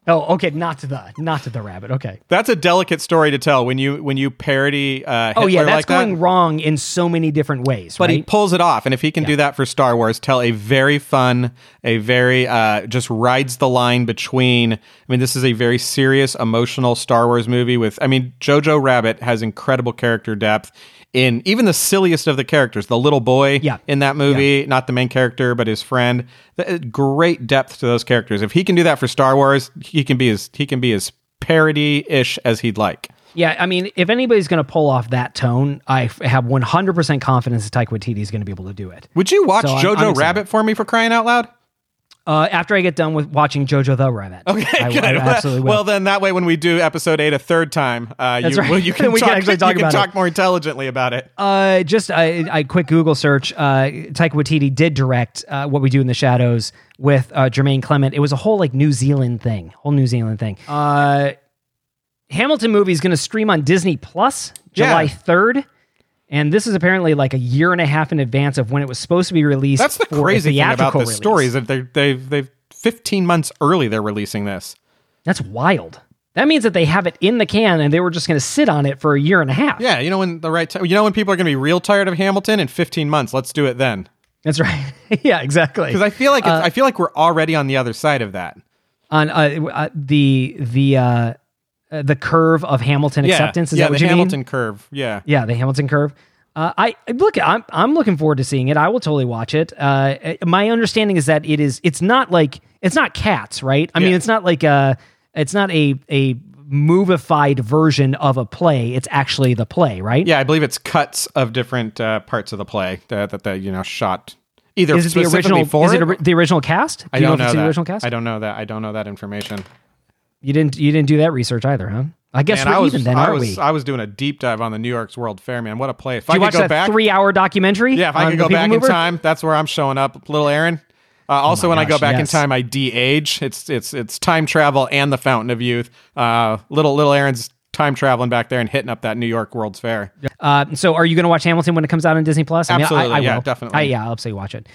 Oh, 0.07 0.35
okay, 0.35 0.51
not 0.51 0.79
to 0.79 0.87
the, 0.87 1.13
not 1.19 1.43
to 1.43 1.51
the 1.51 1.61
rabbit. 1.61 1.91
Okay. 1.93 2.21
That's 2.29 2.49
a 2.49 2.57
delicate 2.57 3.03
story 3.03 3.31
to 3.31 3.39
tell 3.39 3.67
when 3.67 3.77
you 3.77 4.03
when 4.03 4.17
you 4.17 4.31
parody. 4.31 5.05
Uh, 5.05 5.35
Oh 5.37 5.47
yeah, 5.47 5.63
that's 5.63 5.75
like 5.75 5.87
that. 5.87 6.05
going 6.05 6.19
wrong 6.19 6.59
in 6.59 6.79
so 6.79 7.09
many 7.09 7.31
different 7.31 7.69
ways. 7.69 7.99
But 7.99 8.09
right? 8.09 8.17
he 8.17 8.23
pulls 8.23 8.53
it 8.53 8.63
off, 8.63 8.87
and 8.87 8.95
if 8.95 9.03
he 9.03 9.13
can 9.13 9.25
do 9.25 9.37
that 9.37 9.57
for 9.57 9.67
Star 9.67 9.95
Wars, 9.97 10.19
tell 10.19 10.41
a 10.41 10.51
very 10.51 10.99
fun, 10.99 11.53
a 11.85 11.99
very 11.99 12.49
uh, 12.49 12.87
just 12.87 13.09
rides 13.11 13.59
the 13.59 13.69
line 13.69 14.07
between. 14.07 14.73
I 14.73 14.79
mean, 15.09 15.21
this 15.21 15.37
is 15.37 15.45
a 15.45 15.53
very 15.53 15.79
serious, 15.79 16.35
emotional 16.35 16.95
Star 16.95 17.27
Wars 17.27 17.47
movie 17.47 17.77
with. 17.77 17.99
I 18.01 18.07
mean, 18.07 18.33
Jojo 18.41 18.83
Rabbit 18.83 19.21
has 19.21 19.43
incredible 19.43 19.93
character 19.93 20.35
depth 20.35 20.73
in 21.13 21.43
even 21.45 21.65
the 21.65 21.73
silliest 21.73 22.27
of 22.27 22.37
the 22.37 22.45
characters. 22.45 22.87
The 22.87 22.99
little 22.99 23.21
boy 23.21 23.61
Yeah. 23.63 23.79
in 23.89 23.99
that 24.01 24.17
movie, 24.17 24.65
not 24.67 24.87
the 24.87 24.93
main 24.93 25.09
character, 25.09 25.55
but 25.55 25.67
his 25.67 25.83
friend. 25.83 26.25
The- 26.57 26.75
uh, 26.75 26.79
Great 26.91 27.47
depth 27.47 27.79
to 27.81 27.87
those 27.87 28.05
characters. 28.05 28.43
If 28.43 28.53
he 28.53 28.63
can 28.65 28.75
do 28.77 28.83
that 28.85 28.99
for 28.99 29.09
Star 29.09 29.35
Wars, 29.37 29.71
he 29.83 30.05
can 30.05 30.17
be 30.17 30.31
as 30.31 30.51
he 30.53 30.67
can 30.67 30.81
be 30.81 30.93
as 30.93 31.13
parody 31.41 32.05
ish 32.09 32.39
as 32.45 32.61
he'd 32.61 32.79
like. 32.79 33.09
Yeah, 33.35 33.55
I 33.59 33.67
mean, 33.67 33.91
if 33.97 34.11
anybody's 34.11 34.49
going 34.49 34.59
to 34.59 34.65
pull 34.69 34.91
off 34.91 35.11
that 35.11 35.37
tone, 35.37 35.81
I 35.87 36.05
f- 36.05 36.21
have 36.21 36.45
100% 36.47 37.21
confidence 37.21 37.69
that 37.69 37.73
Taika 37.79 37.91
Waititi 37.97 38.19
is 38.19 38.31
going 38.31 38.41
to 38.41 38.45
be 38.45 38.51
able 38.51 38.67
to 38.67 38.73
do 38.75 38.91
it. 38.91 39.07
Would 39.15 39.31
you 39.31 39.45
watch 39.47 39.67
So 39.67 39.73
I'm- 39.77 39.87
I'm 39.99 40.15
Jojo. 40.15 40.17
Rabbit 40.17 40.49
for 40.49 40.63
me 40.65 40.75
for 40.75 40.85
crying 40.85 41.13
out 41.13 41.25
loud? 41.27 41.47
Uh, 42.27 42.47
after 42.53 42.77
I 42.77 42.81
get 42.83 42.95
done 42.97 43.15
with 43.15 43.27
watching 43.27 43.67
JoJo 43.67 43.97
the 43.97 44.13
Rabbit, 44.13 44.43
Okay, 44.47 44.67
I. 44.79 44.89
I 44.89 45.17
absolutely 45.17 45.63
will. 45.63 45.69
Well, 45.71 45.85
then 45.85 46.05
that 46.05 46.21
way, 46.21 46.33
when 46.33 46.45
we 46.45 46.57
do 46.57 46.79
episode 46.79 47.19
eight 47.19 47.33
a 47.33 47.39
third 47.39 47.73
time, 47.73 48.13
uh, 48.19 48.41
you, 48.45 48.57
right. 48.57 48.71
well, 48.71 48.79
you 48.79 48.93
can 48.95 49.11
We 49.11 49.19
can 49.21 49.29
talk, 49.29 49.37
actually 49.39 49.57
talk 49.57 49.75
you 49.75 49.81
can 49.81 49.91
talk 49.91 50.15
more 50.15 50.27
intelligently 50.27 50.87
about 50.87 51.13
it. 51.15 51.31
uh, 51.39 51.83
just 51.83 52.11
a, 52.11 52.47
a 52.53 52.65
quick 52.65 52.87
Google 52.87 53.15
search. 53.15 53.53
Uh, 53.55 53.91
Taika 54.13 54.33
Waititi 54.33 54.73
did 54.73 54.95
direct 54.95 55.45
uh, 55.49 55.67
what 55.67 55.81
we 55.83 55.89
do 55.91 56.01
in 56.01 56.07
the 56.07 56.15
shadows 56.15 56.73
with 56.99 57.33
uh, 57.35 57.49
Jermaine 57.49 57.83
Clement. 57.83 58.15
It 58.15 58.21
was 58.21 58.33
a 58.33 58.37
whole 58.37 58.59
like 58.59 58.75
New 58.75 58.93
Zealand 58.93 59.41
thing, 59.43 59.73
whole 59.79 59.93
New 59.93 60.07
Zealand 60.07 60.39
thing. 60.39 60.59
Uh, 60.69 61.33
Hamilton 62.29 62.71
movie 62.71 62.93
is 62.93 63.01
going 63.01 63.11
to 63.13 63.17
stream 63.17 63.51
on 63.51 63.63
Disney 63.63 63.97
Plus 63.97 64.53
July 64.73 65.03
Yeah. 65.05 65.09
third. 65.09 65.65
And 66.33 66.53
this 66.53 66.69
is 66.69 66.75
apparently 66.77 67.15
like 67.15 67.35
a 67.35 67.39
year 67.39 67.73
and 67.73 67.81
a 67.81 67.87
half 67.87 68.13
in 68.13 68.21
advance 68.21 68.57
of 68.57 68.71
when 68.71 68.83
it 68.83 68.89
was 68.89 68.99
supposed 68.99 69.29
to 69.29 69.35
be 69.35 69.45
released. 69.45 69.83
That's 69.83 69.99
the 69.99 70.07
crazy 70.07 70.51
thing 70.51 70.73
about 70.73 70.93
this 70.93 71.01
release. 71.01 71.17
story 71.17 71.47
is 71.47 71.53
that 71.55 71.67
they 71.67 71.81
they've 71.81 72.31
they've 72.31 72.51
15 72.73 73.27
months 73.27 73.53
early 73.61 73.89
they're 73.89 74.01
releasing 74.01 74.45
this. 74.45 74.77
That's 75.25 75.41
wild. 75.41 76.01
That 76.35 76.47
means 76.47 76.63
that 76.63 76.73
they 76.73 76.85
have 76.85 77.09
it 77.09 77.19
in 77.21 77.39
the 77.39 77.47
can 77.47 77.81
and 77.81 77.93
they 77.93 77.99
were 77.99 78.11
just 78.11 78.29
going 78.29 78.37
to 78.37 78.45
sit 78.45 78.69
on 78.69 78.87
it 78.87 79.01
for 79.01 79.15
a 79.17 79.21
year 79.21 79.43
and 79.43 79.51
a 79.51 79.53
half. 79.53 79.81
Yeah, 79.81 79.99
you 79.99 80.09
know 80.09 80.19
when 80.19 80.41
the 80.41 80.51
right 80.51 80.71
time. 80.71 80.87
You 80.87 80.95
know 80.95 81.03
when 81.03 81.13
people 81.13 81.35
are 81.35 81.37
going 81.37 81.47
to 81.47 81.51
be 81.51 81.57
real 81.57 81.81
tired 81.81 82.07
of 82.07 82.15
Hamilton 82.15 82.61
in 82.61 82.69
15 82.69 83.11
months. 83.11 83.35
Let's 83.35 83.53
do 83.53 83.67
it 83.67 83.77
then. 83.77 84.09
That's 84.45 84.61
right. 84.61 84.93
yeah, 85.23 85.41
exactly. 85.41 85.87
Because 85.87 86.01
I 86.01 86.11
feel 86.11 86.31
like 86.31 86.45
it's, 86.45 86.51
I 86.51 86.71
feel 86.71 86.85
like 86.85 86.99
we're 86.99 87.13
already 87.15 87.57
on 87.57 87.67
the 87.67 87.77
other 87.77 87.93
side 87.93 88.23
of 88.23 88.33
that. 88.33 88.57
on 89.11 89.29
uh, 89.29 89.67
uh, 89.73 89.89
the 89.95 90.57
the 90.61 91.37
uh, 91.91 91.97
uh, 91.97 92.03
the 92.03 92.17
curve 92.17 92.65
of 92.65 92.81
Hamilton 92.81 93.25
Yeah, 93.25 93.35
acceptance. 93.35 93.73
Is 93.73 93.79
yeah, 93.79 93.87
that 93.87 93.91
what 93.93 93.99
the 93.99 94.05
you 94.05 94.09
Hamilton 94.11 94.41
mean? 94.41 94.45
curve. 94.45 94.89
Yeah, 94.91 95.21
Yeah, 95.25 95.47
the 95.47 95.55
Hamilton 95.55 95.89
curve. 95.89 96.15
Uh, 96.57 96.73
I 96.77 96.97
look. 97.13 97.39
I'm 97.39 97.65
I'm 97.71 97.95
looking 97.95 98.17
forward 98.17 98.39
to 98.39 98.45
seeing 98.45 98.69
it. 98.69 98.77
I 98.77 98.89
will 98.89 98.99
totally 99.01 99.25
watch 99.25 99.55
it. 99.55 99.73
Uh, 99.79 100.17
my 100.45 100.69
understanding 100.71 101.17
is 101.17 101.27
that 101.27 101.47
it 101.47 101.61
is. 101.61 101.81
It's 101.85 102.03
not 102.03 102.31
like 102.33 102.61
it's 102.83 102.97
not 102.97 103.15
Cats, 103.15 103.63
right? 103.63 103.89
I 103.95 104.01
mean, 104.01 104.15
it's 104.15 104.27
not 104.27 104.45
like 104.45 104.65
a. 104.65 104.99
It's 105.33 105.55
not 105.55 105.71
a 105.71 105.95
a 106.11 106.35
movified 106.69 107.61
version 107.61 108.15
of 108.17 108.37
a 108.37 108.45
play. 108.45 108.95
It's 108.95 109.09
actually 109.11 109.55
the 109.55 109.67
play, 109.67 110.01
right? 110.01 110.27
yeah. 110.27 110.39
I 110.39 110.45
believe 110.45 110.63
it's 110.63 110.79
cuts 110.79 111.27
of 111.29 111.53
different 111.53 112.01
uh, 112.01 112.21
parts 112.21 112.53
of 112.53 112.59
the 112.59 112.65
play 112.65 113.01
that 113.09 113.31
that 113.31 113.45
they 113.45 113.57
you 113.57 113.71
know 113.73 113.83
shot 113.85 114.35
either 114.77 114.97
Is 114.97 115.07
it 115.07 115.15
the 115.15 115.27
original? 115.37 115.65
for 115.65 115.87
Is 115.87 115.93
it 115.93 116.03
it. 116.03 116.25
the 116.25 116.35
original 116.35 116.61
cast? 116.61 117.01
Do 117.05 117.09
I 117.13 117.21
don't 117.21 117.31
know, 117.31 117.37
know, 117.37 117.45
if 117.45 117.49
it's 117.49 117.55
that. 117.55 117.61
the 117.61 117.67
original 117.67 117.85
cast. 117.85 118.05
I 118.05 118.11
don't 118.11 118.25
know 118.25 118.41
that. 118.41 118.57
I 118.57 118.65
don't 118.65 118.83
know 118.83 118.93
that 118.93 119.07
information. 119.07 119.65
You 120.43 120.53
didn't. 120.53 120.77
You 120.79 120.91
didn't 120.93 121.09
do 121.09 121.19
that 121.19 121.33
research 121.33 121.65
either, 121.65 121.89
huh? 121.89 122.05
I 122.33 122.45
guess 122.45 122.65
Man, 122.65 122.69
we're 122.73 122.77
I 122.77 122.79
was, 122.79 122.95
even 122.95 123.05
then, 123.05 123.17
I 123.19 123.23
aren't 123.27 123.41
was, 123.41 123.57
we? 123.57 123.63
I 123.63 123.71
was 123.73 123.83
doing 123.85 123.99
a 124.01 124.07
deep 124.07 124.39
dive 124.39 124.61
on 124.61 124.71
the 124.73 124.79
New 124.79 124.89
York's 124.89 125.17
World 125.19 125.41
Fair, 125.41 125.61
man. 125.63 125.79
What 125.79 125.91
a 125.91 125.95
place! 125.95 126.23
If 126.23 126.27
Did 126.27 126.33
I 126.33 126.35
you 126.37 126.41
watch 126.43 126.53
that 126.55 126.69
back, 126.69 126.91
three-hour 126.91 127.33
documentary? 127.33 127.97
yeah, 127.97 128.11
if 128.11 128.17
I 128.17 128.31
could 128.31 128.39
go 128.39 128.49
back 128.49 128.71
Mover? 128.71 128.87
in 128.87 128.91
time, 128.93 129.21
that's 129.23 129.43
where 129.43 129.55
I'm 129.55 129.67
showing 129.67 129.99
up. 129.99 130.29
Little 130.29 130.49
Aaron. 130.49 130.81
Uh, 131.29 131.35
also, 131.35 131.69
when 131.69 131.79
I 131.79 131.85
go 131.85 131.91
gosh, 131.91 132.01
back 132.01 132.21
in 132.21 132.27
time, 132.27 132.53
I 132.53 132.63
de-age. 132.63 133.43
It's 133.43 133.69
it's 133.69 133.93
it's 133.95 134.19
time 134.19 134.47
travel 134.47 134.89
and 134.91 135.13
the 135.13 135.19
Fountain 135.19 135.51
of 135.51 135.61
Youth. 135.61 135.91
Uh, 136.17 136.59
little 136.71 136.95
little 136.95 137.13
Aaron's 137.13 137.51
time 137.73 137.95
traveling 137.95 138.31
back 138.31 138.49
there 138.49 138.61
and 138.61 138.69
hitting 138.69 138.89
up 138.89 139.03
that 139.03 139.17
New 139.17 139.27
York 139.27 139.55
World's 139.55 139.79
Fair. 139.81 140.13
Uh, 140.41 140.67
so, 140.75 140.95
are 140.95 141.05
you 141.07 141.15
going 141.17 141.25
to 141.25 141.29
watch 141.29 141.45
Hamilton 141.45 141.75
when 141.75 141.85
it 141.85 141.89
comes 141.89 142.07
out 142.07 142.17
on 142.17 142.25
Disney 142.25 142.45
Plus? 142.45 142.71
Absolutely, 142.71 143.11
I, 143.13 143.17
I 143.17 143.19
yeah, 143.21 143.35
will. 143.35 143.43
definitely. 143.43 143.79
I, 143.79 143.83
yeah, 143.83 144.05
I'll 144.05 144.13
absolutely 144.13 144.39
watch 144.39 144.55
it. 144.55 144.69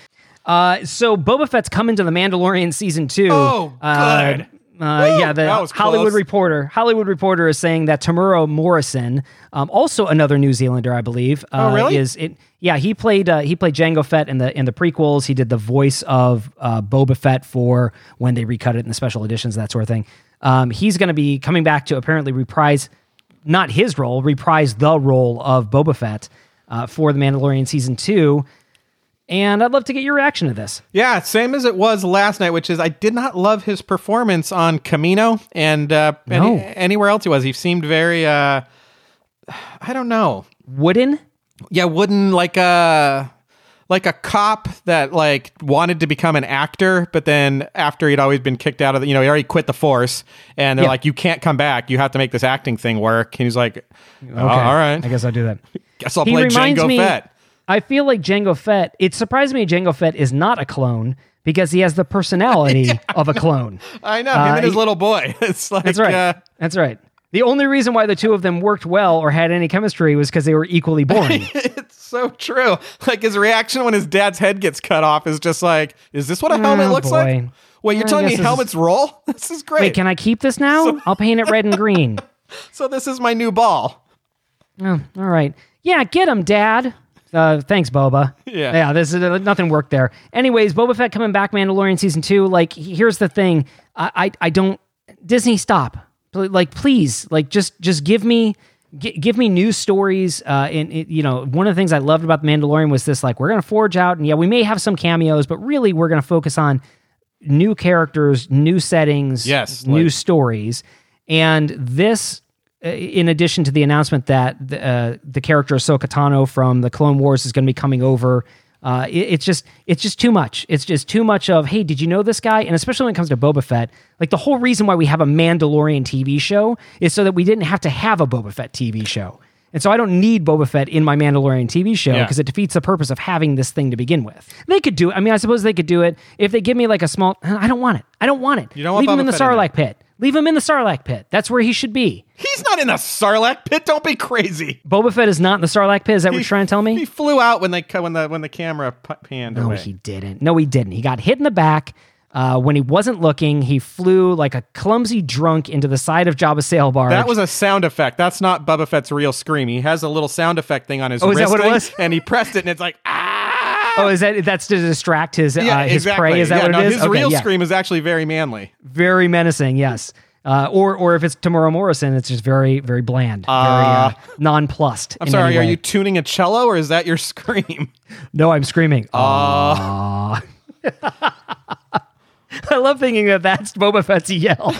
Uh, 0.45 0.84
so 0.86 1.17
Boba 1.17 1.49
Fett's 1.49 1.69
coming 1.69 1.95
to 1.95 2.04
the 2.04 2.12
Mandalorian 2.12 2.73
season 2.73 3.08
two. 3.08 3.30
Oh, 3.32 3.73
Uh, 3.82 4.34
good. 4.34 4.47
Uh, 4.79 5.17
yeah, 5.19 5.33
the 5.33 5.47
Hollywood 5.73 6.07
close. 6.07 6.13
Reporter. 6.13 6.65
Hollywood 6.65 7.07
Reporter 7.07 7.47
is 7.47 7.57
saying 7.57 7.85
that 7.85 8.01
Temuera 8.01 8.47
Morrison, 8.47 9.23
um, 9.53 9.69
also 9.69 10.05
another 10.07 10.38
New 10.38 10.53
Zealander, 10.53 10.93
I 10.93 11.01
believe. 11.01 11.43
Uh, 11.51 11.69
Oh, 11.71 11.75
really? 11.75 11.97
Is 11.97 12.15
it? 12.17 12.35
Yeah, 12.59 12.77
he 12.77 12.93
played 12.93 13.29
uh, 13.29 13.39
he 13.39 13.55
played 13.55 13.75
Jango 13.75 14.05
Fett 14.05 14.27
in 14.27 14.38
the 14.39 14.57
in 14.57 14.65
the 14.65 14.73
prequels. 14.73 15.25
He 15.25 15.33
did 15.33 15.49
the 15.49 15.57
voice 15.57 16.01
of 16.03 16.51
uh, 16.57 16.81
Boba 16.81 17.15
Fett 17.15 17.45
for 17.45 17.93
when 18.17 18.33
they 18.33 18.43
recut 18.45 18.75
it 18.75 18.79
in 18.79 18.88
the 18.88 18.93
special 18.93 19.23
editions, 19.23 19.55
that 19.55 19.71
sort 19.71 19.83
of 19.83 19.88
thing. 19.88 20.05
Um, 20.41 20.71
he's 20.71 20.97
going 20.97 21.07
to 21.07 21.13
be 21.13 21.39
coming 21.39 21.63
back 21.63 21.85
to 21.88 21.97
apparently 21.97 22.31
reprise 22.31 22.89
not 23.45 23.69
his 23.71 23.97
role, 23.97 24.21
reprise 24.23 24.75
the 24.75 24.99
role 24.99 25.41
of 25.43 25.69
Boba 25.69 25.95
Fett 25.95 26.27
uh, 26.67 26.88
for 26.88 27.13
the 27.13 27.19
Mandalorian 27.19 27.67
season 27.67 27.95
two. 27.95 28.43
And 29.27 29.63
I'd 29.63 29.71
love 29.71 29.85
to 29.85 29.93
get 29.93 30.03
your 30.03 30.13
reaction 30.13 30.47
to 30.49 30.53
this. 30.53 30.83
Yeah, 30.93 31.19
same 31.21 31.55
as 31.55 31.65
it 31.65 31.75
was 31.75 32.03
last 32.03 32.39
night, 32.39 32.51
which 32.51 32.69
is 32.69 32.79
I 32.79 32.89
did 32.89 33.13
not 33.15 33.35
love 33.35 33.63
his 33.63 33.81
performance 33.81 34.51
on 34.51 34.77
Kamino 34.79 35.41
and 35.53 35.91
uh, 35.91 36.13
any- 36.29 36.61
anywhere 36.63 37.09
else 37.09 37.23
he 37.23 37.29
was. 37.29 37.43
He 37.43 37.51
seemed 37.51 37.85
very, 37.85 38.25
uh, 38.27 38.61
I 39.81 39.93
don't 39.93 40.07
know, 40.09 40.45
Wooden? 40.67 41.19
yeah, 41.71 41.85
wooden 41.85 42.31
like 42.33 42.57
a 42.57 43.31
like 43.88 44.07
a 44.07 44.13
cop 44.13 44.67
that 44.85 45.13
like 45.13 45.53
wanted 45.61 45.99
to 45.99 46.07
become 46.07 46.35
an 46.35 46.43
actor, 46.43 47.07
but 47.11 47.25
then 47.25 47.67
after 47.75 48.09
he'd 48.09 48.19
always 48.19 48.39
been 48.39 48.57
kicked 48.57 48.81
out 48.81 48.95
of 48.95 49.01
the, 49.01 49.07
you 49.07 49.13
know, 49.13 49.21
he 49.21 49.27
already 49.27 49.43
quit 49.43 49.67
the 49.67 49.73
force, 49.73 50.23
and 50.57 50.77
they're 50.79 50.85
Yeah. 50.85 50.89
like, 50.89 51.05
you 51.05 51.13
can't 51.13 51.39
come 51.41 51.55
back. 51.55 51.89
You 51.91 51.97
have 51.99 52.11
to 52.11 52.17
make 52.17 52.31
this 52.31 52.43
acting 52.43 52.77
thing 52.77 52.99
work. 52.99 53.39
And 53.39 53.45
he's 53.45 53.55
like, 53.55 53.85
oh, 54.35 54.47
all 54.47 54.73
right, 54.73 55.03
I 55.03 55.07
guess 55.07 55.23
I'll 55.23 55.31
do 55.31 55.43
that. 55.45 55.59
guess 55.99 56.17
I'll 56.17 56.25
he 56.25 56.31
play 56.31 56.45
Jango 56.47 56.88
me. 56.88 56.97
Fett. 56.97 57.31
I 57.67 57.80
feel 57.80 58.06
like 58.06 58.21
Jango 58.21 58.56
Fett. 58.58 58.95
It 58.99 59.13
surprised 59.13 59.54
me 59.54 59.65
Jango 59.65 59.95
Fett 59.95 60.15
is 60.15 60.32
not 60.34 60.60
a 60.62 60.65
clone 60.65 61.15
because 61.43 61.71
he 61.71 61.80
has 61.80 61.95
the 61.95 62.06
personality 62.06 62.91
of 63.15 63.28
a 63.28 63.34
clone. 63.34 63.80
I 64.04 64.21
know 64.21 64.34
him 64.34 64.39
Uh, 64.41 64.56
and 64.56 64.65
his 64.65 64.73
he- 64.73 64.78
little 64.80 64.95
boy. 64.95 65.36
It's 65.41 65.71
like 65.71 65.84
That's 65.86 65.99
right. 65.99 66.13
Uh, 66.13 66.34
That's 66.60 66.78
right. 66.78 66.99
The 67.32 67.41
only 67.41 67.65
reason 67.65 67.93
why 67.93 68.06
the 68.06 68.15
two 68.15 68.34
of 68.34 68.43
them 68.43 68.62
worked 68.62 68.86
well 68.86 69.17
or 69.17 69.30
had 69.30 69.51
any 69.51 69.67
chemistry 69.67 70.15
was 70.15 70.30
because 70.30 70.45
they 70.45 70.54
were 70.54 70.65
equally 70.65 71.04
boring. 71.06 71.47
It's 71.54 72.01
so 72.01 72.30
true. 72.30 72.78
Like 73.08 73.21
his 73.23 73.38
reaction 73.38 73.84
when 73.84 73.93
his 73.93 74.06
dad's 74.06 74.39
head 74.39 74.62
gets 74.62 74.80
cut 74.80 75.04
off 75.04 75.28
is 75.28 75.39
just 75.41 75.62
like, 75.62 75.95
"Is 76.13 76.28
this 76.30 76.41
what 76.41 76.54
a 76.54 76.58
helmet 76.58 76.88
Oh, 76.88 76.91
looks 76.93 77.10
boy. 77.10 77.15
like?" 77.41 77.43
Wait, 77.84 77.97
you're 77.97 78.06
I 78.06 78.10
telling 78.10 78.25
me 78.28 78.36
helmets 78.36 78.73
roll? 78.73 79.21
This 79.28 79.51
is 79.51 79.63
great. 79.63 79.82
Wait, 79.82 79.93
can 79.95 80.08
I 80.08 80.15
keep 80.15 80.39
this 80.39 80.60
now? 80.60 80.99
I'll 81.06 81.15
paint 81.17 81.39
it 81.41 81.49
red 81.49 81.65
and 81.65 81.75
green. 81.78 82.19
so 82.71 82.88
this 82.88 83.06
is 83.06 83.19
my 83.19 83.34
new 83.34 83.51
ball. 83.51 84.08
Oh, 84.82 85.01
all 85.17 85.23
right. 85.25 85.54
Yeah, 85.84 86.04
get 86.06 86.28
him, 86.30 86.43
Dad. 86.43 86.93
Uh, 87.36 87.62
thanks, 87.62 87.89
Boba. 87.89 88.34
Yeah. 88.45 88.71
yeah. 88.74 88.93
This 88.93 89.13
is 89.13 89.21
uh, 89.21 89.38
nothing 89.39 89.69
worked 89.69 89.89
there. 89.89 90.12
Anyways, 90.34 90.74
Boba 90.74 90.95
Fett 90.95 91.12
coming 91.12 91.32
back, 91.32 91.52
Mandalorian 91.52 92.00
season 92.00 92.21
two. 92.21 92.48
Like, 92.48 92.74
here's 92.74 93.17
the 93.17 93.28
thing. 93.30 93.65
I, 93.95 94.12
I, 94.15 94.32
I 94.41 94.50
don't. 94.50 94.80
Disney, 95.26 95.58
stop. 95.58 95.98
Like, 96.34 96.71
please, 96.71 97.28
like, 97.32 97.50
just, 97.50 97.80
just 97.82 98.04
give 98.04 98.24
me, 98.24 98.56
gi- 98.98 99.17
give 99.19 99.38
me 99.38 99.50
news 99.50 99.78
stories. 99.78 100.41
Uh, 100.45 100.67
and 100.71 100.91
it, 100.91 101.08
you 101.08 101.24
know, 101.24 101.45
one 101.45 101.67
of 101.67 101.76
the 101.76 101.80
things 101.80 101.93
I 101.93 101.98
loved 102.00 102.24
about 102.24 102.41
the 102.41 102.48
Mandalorian 102.48 102.89
was 102.91 103.06
this. 103.06 103.24
Like, 103.24 103.39
we're 103.39 103.50
gonna 103.50 103.62
forge 103.62 103.95
out, 103.98 104.17
and 104.17 104.26
yeah, 104.28 104.36
we 104.36 104.48
may 104.48 104.63
have 104.63 104.82
some 104.82 104.95
cameos, 104.95 105.45
but 105.48 105.58
really, 105.58 105.93
we're 105.93 106.10
gonna 106.10 106.21
focus 106.21 106.58
on 106.58 106.82
new 107.41 107.76
characters, 107.76 108.50
new 108.50 108.80
settings, 108.80 109.48
Yes, 109.48 109.86
new 109.86 110.04
like- 110.04 110.12
stories. 110.12 110.84
And 111.28 111.69
this, 111.71 112.41
in 112.86 113.28
addition 113.28 113.63
to 113.63 113.71
the 113.71 113.84
announcement 113.84 114.28
that 114.28 114.56
the, 114.65 114.86
uh, 114.86 115.17
the 115.24 115.41
character 115.41 115.76
Ahsoka 115.76 116.08
Tano 116.08 116.48
from 116.48 116.82
the 116.82 116.89
Clone 116.89 117.17
Wars 117.17 117.45
is 117.45 117.52
going 117.52 117.65
to 117.65 117.69
be 117.69 117.74
coming 117.74 118.04
over, 118.04 118.45
uh, 118.84 119.08
it- 119.10 119.17
it's 119.17 119.45
just 119.45 119.65
it's 119.88 120.02
just 120.04 120.19
too 120.19 120.32
much. 120.32 120.65
It's 120.69 120.86
just 120.86 121.08
too 121.08 121.24
much 121.24 121.50
of 121.50 121.65
hey, 121.65 121.84
did 121.84 122.00
you 122.00 122.08
know 122.08 122.21
this 122.21 122.39
guy? 122.39 122.62
And 122.62 122.76
especially 122.76 123.06
when 123.06 123.13
it 123.13 123.17
comes 123.17 123.30
to 123.30 123.38
Boba 123.38 123.63
Fett, 123.63 123.89
like 124.19 124.30
the 124.30 124.38
whole 124.38 124.58
reason 124.60 124.86
why 124.86 124.93
we 124.95 125.08
have 125.08 125.21
a 125.21 125.26
Mandalorian 125.26 126.04
TV 126.04 126.39
show 126.39 126.78
is 127.02 127.12
so 127.13 127.24
that 127.24 127.32
we 127.34 127.43
didn't 127.43 127.63
have 127.63 127.80
to 127.82 127.89
have 127.89 128.21
a 128.21 128.28
Boba 128.28 128.54
Fett 128.54 128.74
TV 128.74 129.08
show. 129.08 129.39
And 129.74 129.82
so 129.84 129.91
I 129.91 129.98
don't 129.98 130.21
need 130.21 130.45
Boba 130.45 130.69
Fett 130.69 130.88
in 130.88 131.04
my 131.04 131.17
Mandalorian 131.17 131.65
TV 131.67 131.98
show 131.98 132.13
Yeah. 132.13 132.24
because 132.24 132.39
it 132.39 132.45
defeats 132.45 132.76
the 132.76 132.82
purpose 132.82 133.10
of 133.10 133.19
having 133.19 133.56
this 133.56 133.71
thing 133.71 133.91
to 133.91 133.98
begin 133.98 134.24
with. 134.24 134.48
They 134.67 134.80
could 134.80 134.95
do 134.95 135.10
it. 135.12 135.15
I 135.15 135.19
mean, 135.19 135.34
I 135.34 135.38
suppose 135.38 135.63
they 135.63 135.74
could 135.74 135.86
do 135.88 136.02
it 136.04 136.17
if 136.38 136.52
they 136.54 136.62
give 136.62 136.78
me 136.78 136.88
like 136.88 137.02
a 137.02 137.08
small. 137.10 137.38
I 137.43 137.67
don't 137.67 137.82
want 137.82 137.98
it. 137.98 138.06
I 138.21 138.26
don't 138.26 138.39
want 138.39 138.62
it. 138.62 138.69
You 138.76 138.84
don't 138.84 138.93
want 138.93 139.08
Leave 139.08 139.13
him 139.13 139.19
in 139.19 139.26
the 139.26 139.34
Fett 139.34 139.41
in 139.52 139.58
Sarlacc 139.58 139.74
pit. 139.74 139.98
Leave 140.17 140.36
him 140.36 140.47
in 140.47 140.54
the 140.56 140.62
Sarlacc 140.62 141.04
pit. 141.04 141.28
That's 141.30 141.49
where 141.51 141.62
he 141.62 141.73
should 141.73 141.91
be. 141.91 142.23
He's 142.36 142.63
not 142.63 142.80
in 142.80 142.88
the 142.88 142.93
Sarlacc 142.93 143.65
pit. 143.65 143.86
Don't 143.86 144.04
be 144.04 144.15
crazy. 144.15 144.82
Boba 144.88 145.12
Fett 145.12 145.28
is 145.28 145.41
not 145.41 145.56
in 145.56 145.62
the 145.62 145.67
Sarlacc 145.67 146.06
pit. 146.06 146.15
Is 146.15 146.23
that 146.23 146.32
what 146.32 146.38
you're 146.38 146.43
trying 146.45 146.65
to 146.65 146.69
tell 146.69 146.82
me? 146.82 146.95
He 146.97 147.06
flew 147.06 147.41
out 147.41 147.60
when 147.60 147.71
they 147.71 147.82
when 147.91 148.13
the 148.13 148.28
when 148.28 148.41
the 148.41 148.49
camera 148.49 148.91
panned 148.91 149.58
No, 149.58 149.63
away. 149.65 149.78
he 149.78 149.93
didn't. 149.93 150.41
No, 150.41 150.56
he 150.56 150.65
didn't. 150.65 150.93
He 150.93 151.01
got 151.01 151.19
hit 151.19 151.38
in 151.38 151.43
the 151.43 151.51
back. 151.51 151.93
Uh, 152.32 152.60
when 152.60 152.75
he 152.75 152.82
wasn't 152.82 153.21
looking, 153.21 153.62
he 153.62 153.80
flew 153.80 154.34
like 154.34 154.56
a 154.56 154.62
clumsy 154.73 155.21
drunk 155.21 155.69
into 155.69 155.88
the 155.88 155.97
side 155.97 156.28
of 156.28 156.36
Jabba's 156.36 156.65
sail 156.65 156.91
barge. 156.91 157.12
That 157.12 157.28
was 157.28 157.38
a 157.38 157.47
sound 157.47 157.86
effect. 157.86 158.17
That's 158.17 158.41
not 158.41 158.65
Boba 158.67 158.86
Fett's 158.89 159.10
real 159.10 159.32
scream. 159.32 159.69
He 159.69 159.80
has 159.80 160.04
a 160.04 160.10
little 160.10 160.28
sound 160.28 160.60
effect 160.60 160.86
thing 160.88 161.01
on 161.01 161.12
his 161.12 161.23
Oh, 161.23 161.30
is 161.32 161.38
that 161.38 161.43
wrist 161.43 161.51
what 161.51 161.62
it 161.65 161.69
was? 161.71 161.93
and 161.97 162.12
he 162.12 162.19
pressed 162.19 162.58
it, 162.58 162.60
and 162.60 162.69
it's 162.69 162.82
like 162.82 162.97
ah. 163.06 163.35
Oh, 163.97 164.08
is 164.10 164.19
that 164.19 164.43
that's 164.45 164.67
to 164.67 164.77
distract 164.77 165.36
his 165.36 165.58
uh, 165.58 165.62
his 165.84 166.03
exactly. 166.03 166.19
prey? 166.19 166.41
Is 166.41 166.49
that 166.49 166.58
yeah, 166.58 166.63
what 166.63 166.71
no, 166.71 166.79
it 166.81 166.88
is? 166.88 166.93
His 166.95 167.03
Okay, 167.03 167.12
real 167.12 167.31
yeah. 167.31 167.39
scream 167.39 167.62
is 167.62 167.71
actually 167.71 168.01
very 168.01 168.25
manly. 168.25 168.73
very 168.84 169.27
menacing. 169.27 169.77
Yes. 169.77 170.13
Uh, 170.43 170.69
or 170.71 170.95
or 170.95 171.15
if 171.15 171.23
it's 171.23 171.36
Temuera 171.36 171.71
Morrison, 171.71 172.13
it's 172.13 172.27
just 172.29 172.43
very 172.43 172.79
very 172.79 173.01
bland, 173.01 173.45
very 173.47 173.58
uh, 173.58 174.12
nonplussed. 174.38 175.17
I'm 175.19 175.27
sorry. 175.29 175.58
Are 175.58 175.63
you 175.63 175.75
tuning 175.75 176.17
a 176.19 176.21
cello, 176.21 176.65
or 176.65 176.77
is 176.77 176.89
that 176.89 177.05
your 177.08 177.17
scream? 177.31 177.91
No, 178.34 178.51
I'm 178.51 178.63
screaming. 178.63 179.08
Aw. 179.13 180.41
I 182.69 182.77
love 182.77 182.99
thinking 182.99 183.25
that 183.27 183.41
that's 183.41 183.73
Boba 183.73 184.03
Fett's 184.03 184.29
yell. 184.29 184.57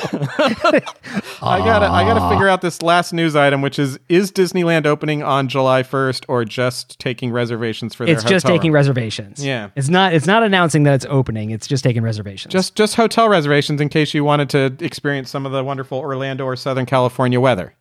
I 1.42 1.60
gotta, 1.60 1.86
I 1.88 2.04
gotta 2.04 2.30
figure 2.34 2.48
out 2.48 2.62
this 2.62 2.82
last 2.82 3.14
news 3.14 3.36
item, 3.36 3.62
which 3.62 3.80
is: 3.80 4.00
is 4.10 4.32
Disneyland 4.32 4.86
opening 4.86 5.24
on 5.24 5.48
July 5.48 5.84
1st, 5.84 6.26
or 6.28 6.46
just 6.46 7.00
taking 7.00 7.32
reservations 7.32 7.94
for 7.94 8.06
their 8.06 8.16
it's 8.16 8.24
just 8.24 8.46
taking 8.46 8.72
room? 8.72 8.76
reservations. 8.76 9.46
Yeah. 9.46 9.70
It's 9.76 9.90
not 9.90 10.14
it's 10.14 10.28
not 10.28 10.44
announcing 10.44 10.84
that 10.84 10.94
it's 10.96 11.06
opening. 11.10 11.52
It's 11.52 11.68
just 11.68 11.84
taking 11.84 12.04
reservations. 12.04 12.52
just 12.52 12.76
just 12.76 12.96
hotel 12.96 13.30
reservations 13.30 13.82
in 13.82 13.90
case 13.90 14.14
you 14.14 14.24
wanted 14.24 14.50
to 14.52 14.76
experience 14.84 15.30
some 15.30 15.46
of 15.46 15.52
the 15.52 15.64
wonderful 15.64 15.98
Orlando 16.00 16.46
or 16.46 16.56
Southern 16.56 16.86
California 16.86 17.40
weather. 17.40 17.74